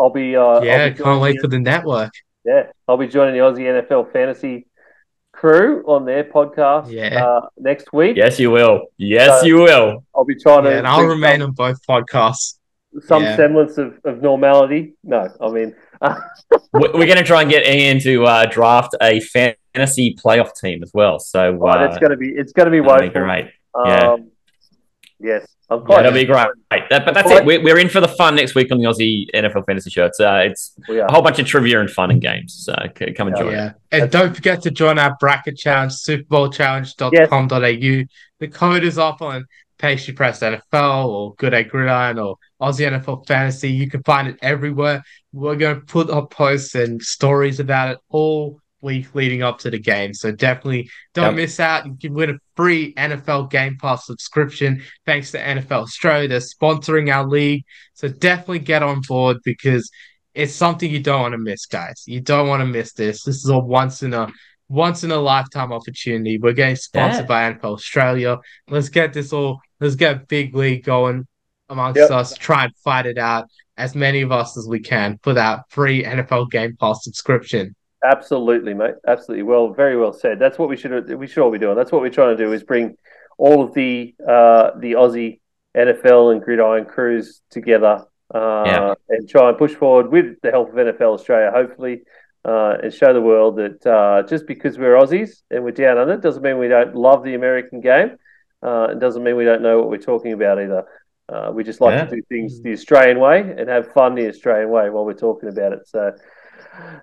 I'll 0.00 0.10
be. 0.10 0.36
Uh, 0.36 0.40
I'll 0.42 0.64
Yeah, 0.64 0.88
be 0.90 1.02
can't 1.02 1.20
wait 1.20 1.36
the- 1.36 1.42
for 1.42 1.48
the 1.48 1.58
network. 1.60 2.12
Yeah, 2.48 2.62
I'll 2.88 2.96
be 2.96 3.06
joining 3.08 3.34
the 3.34 3.40
Aussie 3.40 3.66
NFL 3.90 4.10
fantasy 4.12 4.66
crew 5.32 5.84
on 5.86 6.04
their 6.06 6.24
podcast 6.24 6.90
Yeah. 6.90 7.22
uh, 7.24 7.40
next 7.58 7.92
week. 7.92 8.16
Yes, 8.16 8.40
you 8.40 8.50
will. 8.50 8.86
Yes, 8.96 9.40
So- 9.42 9.46
you 9.46 9.56
will. 9.58 10.04
I'll 10.14 10.24
be 10.24 10.34
trying 10.34 10.64
to 10.64 10.78
and 10.78 10.86
I'll 10.86 11.04
remain 11.04 11.40
some, 11.40 11.50
on 11.50 11.52
both 11.52 11.78
podcasts. 11.86 12.54
some 13.02 13.22
yeah. 13.22 13.36
semblance 13.36 13.76
of, 13.76 13.98
of 14.04 14.22
normality. 14.22 14.94
No, 15.04 15.28
I 15.40 15.50
mean, 15.50 15.74
uh, 16.00 16.18
We- 16.72 16.88
We're 16.94 17.06
going 17.06 17.18
to 17.18 17.22
try 17.24 17.42
and 17.42 17.50
get 17.50 17.66
Ian 17.66 17.98
to 18.00 18.24
uh, 18.24 18.46
draft 18.46 18.96
a 19.02 19.20
fantasy 19.20 20.16
playoff 20.24 20.56
team 20.58 20.82
as 20.82 20.90
well. 20.94 21.18
So 21.18 21.58
oh, 21.62 21.66
uh, 21.66 21.84
it's 21.90 21.98
going 21.98 22.12
to 22.12 22.16
be 22.16 22.30
it's 22.30 22.52
going 22.52 22.66
to 22.66 22.70
be 22.70 22.80
that'll 22.80 22.98
be 23.00 23.06
woeful. 23.08 23.22
great. 23.24 23.46
Um, 23.74 23.86
Yeah. 23.86 24.16
Yes, 25.20 25.46
of 25.68 25.84
course. 25.84 25.98
Yeah, 25.98 26.02
that'll 26.02 26.18
be 26.18 26.24
great. 26.24 26.48
That, 26.90 27.04
but 27.04 27.12
that's 27.12 27.30
it. 27.30 27.44
We're, 27.44 27.62
we're 27.62 27.78
in 27.78 27.88
for 27.88 28.00
the 28.00 28.08
fun 28.08 28.36
next 28.36 28.54
week 28.54 28.70
on 28.70 28.78
the 28.78 28.84
Aussie 28.84 29.26
NFL 29.34 29.66
Fantasy 29.66 29.90
Show. 29.90 30.06
It's, 30.06 30.20
uh, 30.20 30.42
it's 30.44 30.74
a 30.88 31.10
whole 31.10 31.22
bunch 31.22 31.38
of 31.38 31.46
trivia 31.46 31.80
and 31.80 31.90
fun 31.90 32.10
and 32.10 32.20
games. 32.20 32.54
So 32.64 32.74
c- 32.96 33.12
come 33.12 33.28
and 33.28 33.36
join. 33.36 33.52
Yeah. 33.52 33.72
And 33.90 34.10
don't 34.10 34.34
forget 34.34 34.62
to 34.62 34.70
join 34.70 34.98
our 34.98 35.16
bracket 35.18 35.56
challenge, 35.56 35.92
superbowlchallenge.com.au. 35.94 38.04
The 38.40 38.48
code 38.48 38.84
is 38.84 38.98
up 38.98 39.20
on 39.20 39.46
Pastry 39.78 40.14
Press 40.14 40.40
NFL 40.40 41.06
or 41.06 41.34
Good 41.34 41.54
Egg 41.54 41.70
Gridiron 41.70 42.18
or 42.18 42.36
Aussie 42.60 42.88
NFL 42.88 43.26
Fantasy. 43.26 43.70
You 43.70 43.90
can 43.90 44.02
find 44.02 44.28
it 44.28 44.38
everywhere. 44.42 45.02
We're 45.32 45.56
going 45.56 45.80
to 45.80 45.86
put 45.86 46.10
up 46.10 46.30
posts 46.30 46.74
and 46.74 47.02
stories 47.02 47.60
about 47.60 47.90
it 47.90 47.98
all 48.08 48.60
week 48.80 49.14
leading 49.14 49.42
up 49.42 49.58
to 49.60 49.70
the 49.70 49.78
game. 49.78 50.14
So 50.14 50.30
definitely 50.30 50.90
don't 51.14 51.26
Yep. 51.26 51.34
miss 51.34 51.60
out. 51.60 51.86
You 51.86 51.96
can 52.00 52.14
win 52.14 52.30
a 52.30 52.34
free 52.56 52.94
NFL 52.96 53.50
Game 53.50 53.76
Pass 53.80 54.06
subscription 54.06 54.82
thanks 55.06 55.32
to 55.32 55.38
NFL 55.38 55.82
Australia. 55.82 56.28
They're 56.28 56.38
sponsoring 56.40 57.12
our 57.14 57.26
league. 57.26 57.64
So 57.94 58.08
definitely 58.08 58.60
get 58.60 58.82
on 58.82 59.00
board 59.06 59.38
because 59.44 59.90
it's 60.34 60.54
something 60.54 60.90
you 60.90 61.00
don't 61.02 61.22
want 61.22 61.32
to 61.32 61.38
miss, 61.38 61.66
guys. 61.66 62.04
You 62.06 62.20
don't 62.20 62.46
want 62.48 62.60
to 62.60 62.66
miss 62.66 62.92
this. 62.92 63.24
This 63.24 63.36
is 63.36 63.48
a 63.50 63.58
once 63.58 64.02
in 64.02 64.14
a 64.14 64.28
once 64.70 65.02
in 65.02 65.10
a 65.10 65.16
lifetime 65.16 65.72
opportunity. 65.72 66.38
We're 66.38 66.52
getting 66.52 66.76
sponsored 66.76 67.22
Yeah. 67.22 67.26
by 67.26 67.42
NFL 67.44 67.72
Australia. 67.72 68.36
Let's 68.68 68.90
get 68.90 69.12
this 69.14 69.32
all. 69.32 69.60
Let's 69.80 69.94
get 69.94 70.28
big 70.28 70.54
league 70.54 70.84
going 70.84 71.26
amongst 71.70 71.98
Yep. 71.98 72.10
us. 72.10 72.34
Try 72.36 72.64
and 72.64 72.72
fight 72.84 73.06
it 73.06 73.16
out 73.18 73.46
as 73.78 73.94
many 73.94 74.20
of 74.20 74.30
us 74.30 74.58
as 74.58 74.66
we 74.68 74.80
can 74.80 75.18
for 75.22 75.32
that 75.34 75.60
free 75.70 76.04
NFL 76.04 76.44
Game 76.50 76.76
Pass 76.78 77.02
subscription. 77.02 77.74
Absolutely, 78.04 78.74
mate. 78.74 78.94
Absolutely. 79.06 79.42
Well, 79.42 79.72
very 79.72 79.96
well 79.96 80.12
said. 80.12 80.38
That's 80.38 80.58
what 80.58 80.68
we 80.68 80.76
should 80.76 81.12
we 81.18 81.26
should 81.26 81.42
all 81.42 81.50
be 81.50 81.58
doing. 81.58 81.76
That's 81.76 81.90
what 81.92 82.00
we're 82.00 82.10
trying 82.10 82.36
to 82.36 82.44
do 82.44 82.52
is 82.52 82.62
bring 82.62 82.96
all 83.38 83.62
of 83.62 83.74
the 83.74 84.14
uh, 84.26 84.70
the 84.78 84.92
Aussie 84.92 85.40
NFL 85.76 86.32
and 86.32 86.42
gridiron 86.42 86.84
crews 86.84 87.40
together 87.50 88.04
uh, 88.34 88.62
Yeah. 88.66 88.94
and 89.08 89.28
try 89.28 89.48
and 89.48 89.58
push 89.58 89.74
forward 89.74 90.10
with 90.10 90.40
the 90.42 90.50
help 90.50 90.68
of 90.70 90.74
NFL 90.76 91.14
Australia, 91.14 91.50
hopefully, 91.52 92.02
uh, 92.44 92.76
and 92.82 92.92
show 92.94 93.12
the 93.12 93.20
world 93.20 93.56
that 93.56 93.84
uh, 93.86 94.22
just 94.28 94.46
because 94.46 94.78
we're 94.78 94.94
Aussies 94.96 95.42
and 95.50 95.64
we're 95.64 95.72
down 95.72 95.98
under 95.98 96.16
doesn't 96.16 96.42
mean 96.42 96.58
we 96.58 96.68
don't 96.68 96.94
love 96.94 97.24
the 97.24 97.34
American 97.34 97.80
game. 97.80 98.16
Uh, 98.62 98.88
it 98.92 98.98
doesn't 99.00 99.22
mean 99.22 99.36
we 99.36 99.44
don't 99.44 99.62
know 99.62 99.78
what 99.78 99.88
we're 99.90 99.98
talking 99.98 100.32
about 100.32 100.60
either. 100.60 100.84
Uh, 101.28 101.50
we 101.52 101.62
just 101.62 101.80
like 101.80 101.94
Yeah. 101.94 102.04
to 102.06 102.16
do 102.16 102.22
things 102.28 102.60
the 102.62 102.72
Australian 102.72 103.20
way 103.20 103.40
and 103.40 103.68
have 103.68 103.92
fun 103.92 104.14
the 104.14 104.28
Australian 104.28 104.70
way 104.70 104.88
while 104.90 105.04
we're 105.04 105.12
talking 105.12 105.48
about 105.48 105.72
it. 105.72 105.86
So, 105.86 106.12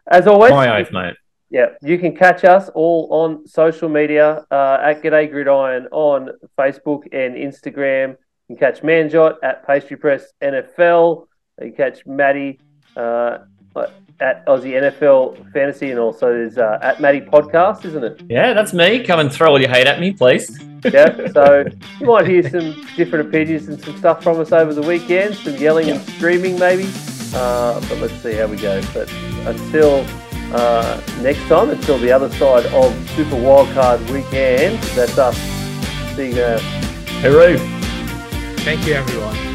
as 0.08 0.28
always, 0.28 0.52
My 0.52 0.80
oath, 0.82 0.92
mate. 0.92 1.16
yeah, 1.50 1.68
you 1.82 1.98
can 1.98 2.16
catch 2.16 2.44
us 2.44 2.70
all 2.70 3.08
on 3.12 3.48
social 3.48 3.90
media 3.90 4.46
uh, 4.52 4.78
at 4.82 5.02
G'day 5.02 5.30
Gridiron 5.30 5.88
on 5.92 6.30
Facebook 6.58 7.04
and 7.12 7.36
Instagram. 7.36 8.16
You 8.48 8.56
can 8.56 8.58
catch 8.58 8.82
Manjot 8.82 9.38
at 9.44 9.66
Pastry 9.66 9.98
Press 9.98 10.32
NFL. 10.42 11.28
You 11.62 11.72
can 11.72 11.76
catch 11.76 12.06
Matty 12.06 12.60
uh, 12.96 13.40
at 14.22 14.46
Aussie 14.46 14.74
NFL 14.82 15.52
Fantasy, 15.52 15.92
and 15.92 16.00
also 16.00 16.28
there's 16.32 16.58
uh, 16.58 16.80
at 16.82 17.02
Matty 17.02 17.22
Podcast, 17.22 17.84
isn't 17.86 18.04
it? 18.04 18.22
Yeah, 18.30 18.54
that's 18.54 18.74
me. 18.74 19.04
Come 19.04 19.20
and 19.20 19.32
throw 19.32 19.50
all 19.50 19.60
your 19.60 19.70
hate 19.70 19.88
at 19.88 20.00
me, 20.00 20.14
please. 20.14 20.58
Yeah. 20.86 21.28
So 21.34 21.66
you 22.00 22.06
might 22.06 22.28
hear 22.28 22.48
some 22.48 22.86
different 22.96 23.28
opinions 23.28 23.68
and 23.68 23.82
some 23.84 23.98
stuff 23.98 24.22
from 24.24 24.40
us 24.40 24.52
over 24.52 24.74
the 24.74 24.84
weekend, 24.84 25.36
some 25.36 25.56
yelling 25.56 25.90
and 25.90 26.00
screaming 26.02 26.60
maybe. 26.60 26.84
Uh, 27.36 27.80
but 27.90 28.00
let's 28.00 28.14
see 28.24 28.34
how 28.34 28.48
we 28.48 28.58
go. 28.58 28.82
But 28.94 29.12
until 29.46 30.06
uh, 30.54 31.02
next 31.22 31.46
time, 31.48 31.70
until 31.70 31.98
the 31.98 32.12
other 32.12 32.30
side 32.32 32.66
of 32.68 33.10
Super 33.12 33.36
Wildcard 33.36 34.10
Weekend, 34.10 34.82
that's 34.96 35.18
us. 35.18 35.38
See 36.16 36.30
you 36.30 36.36
now. 36.36 36.58
Hooroo. 37.22 37.58
Thank 38.60 38.88
you, 38.88 38.94
everyone. 38.94 39.55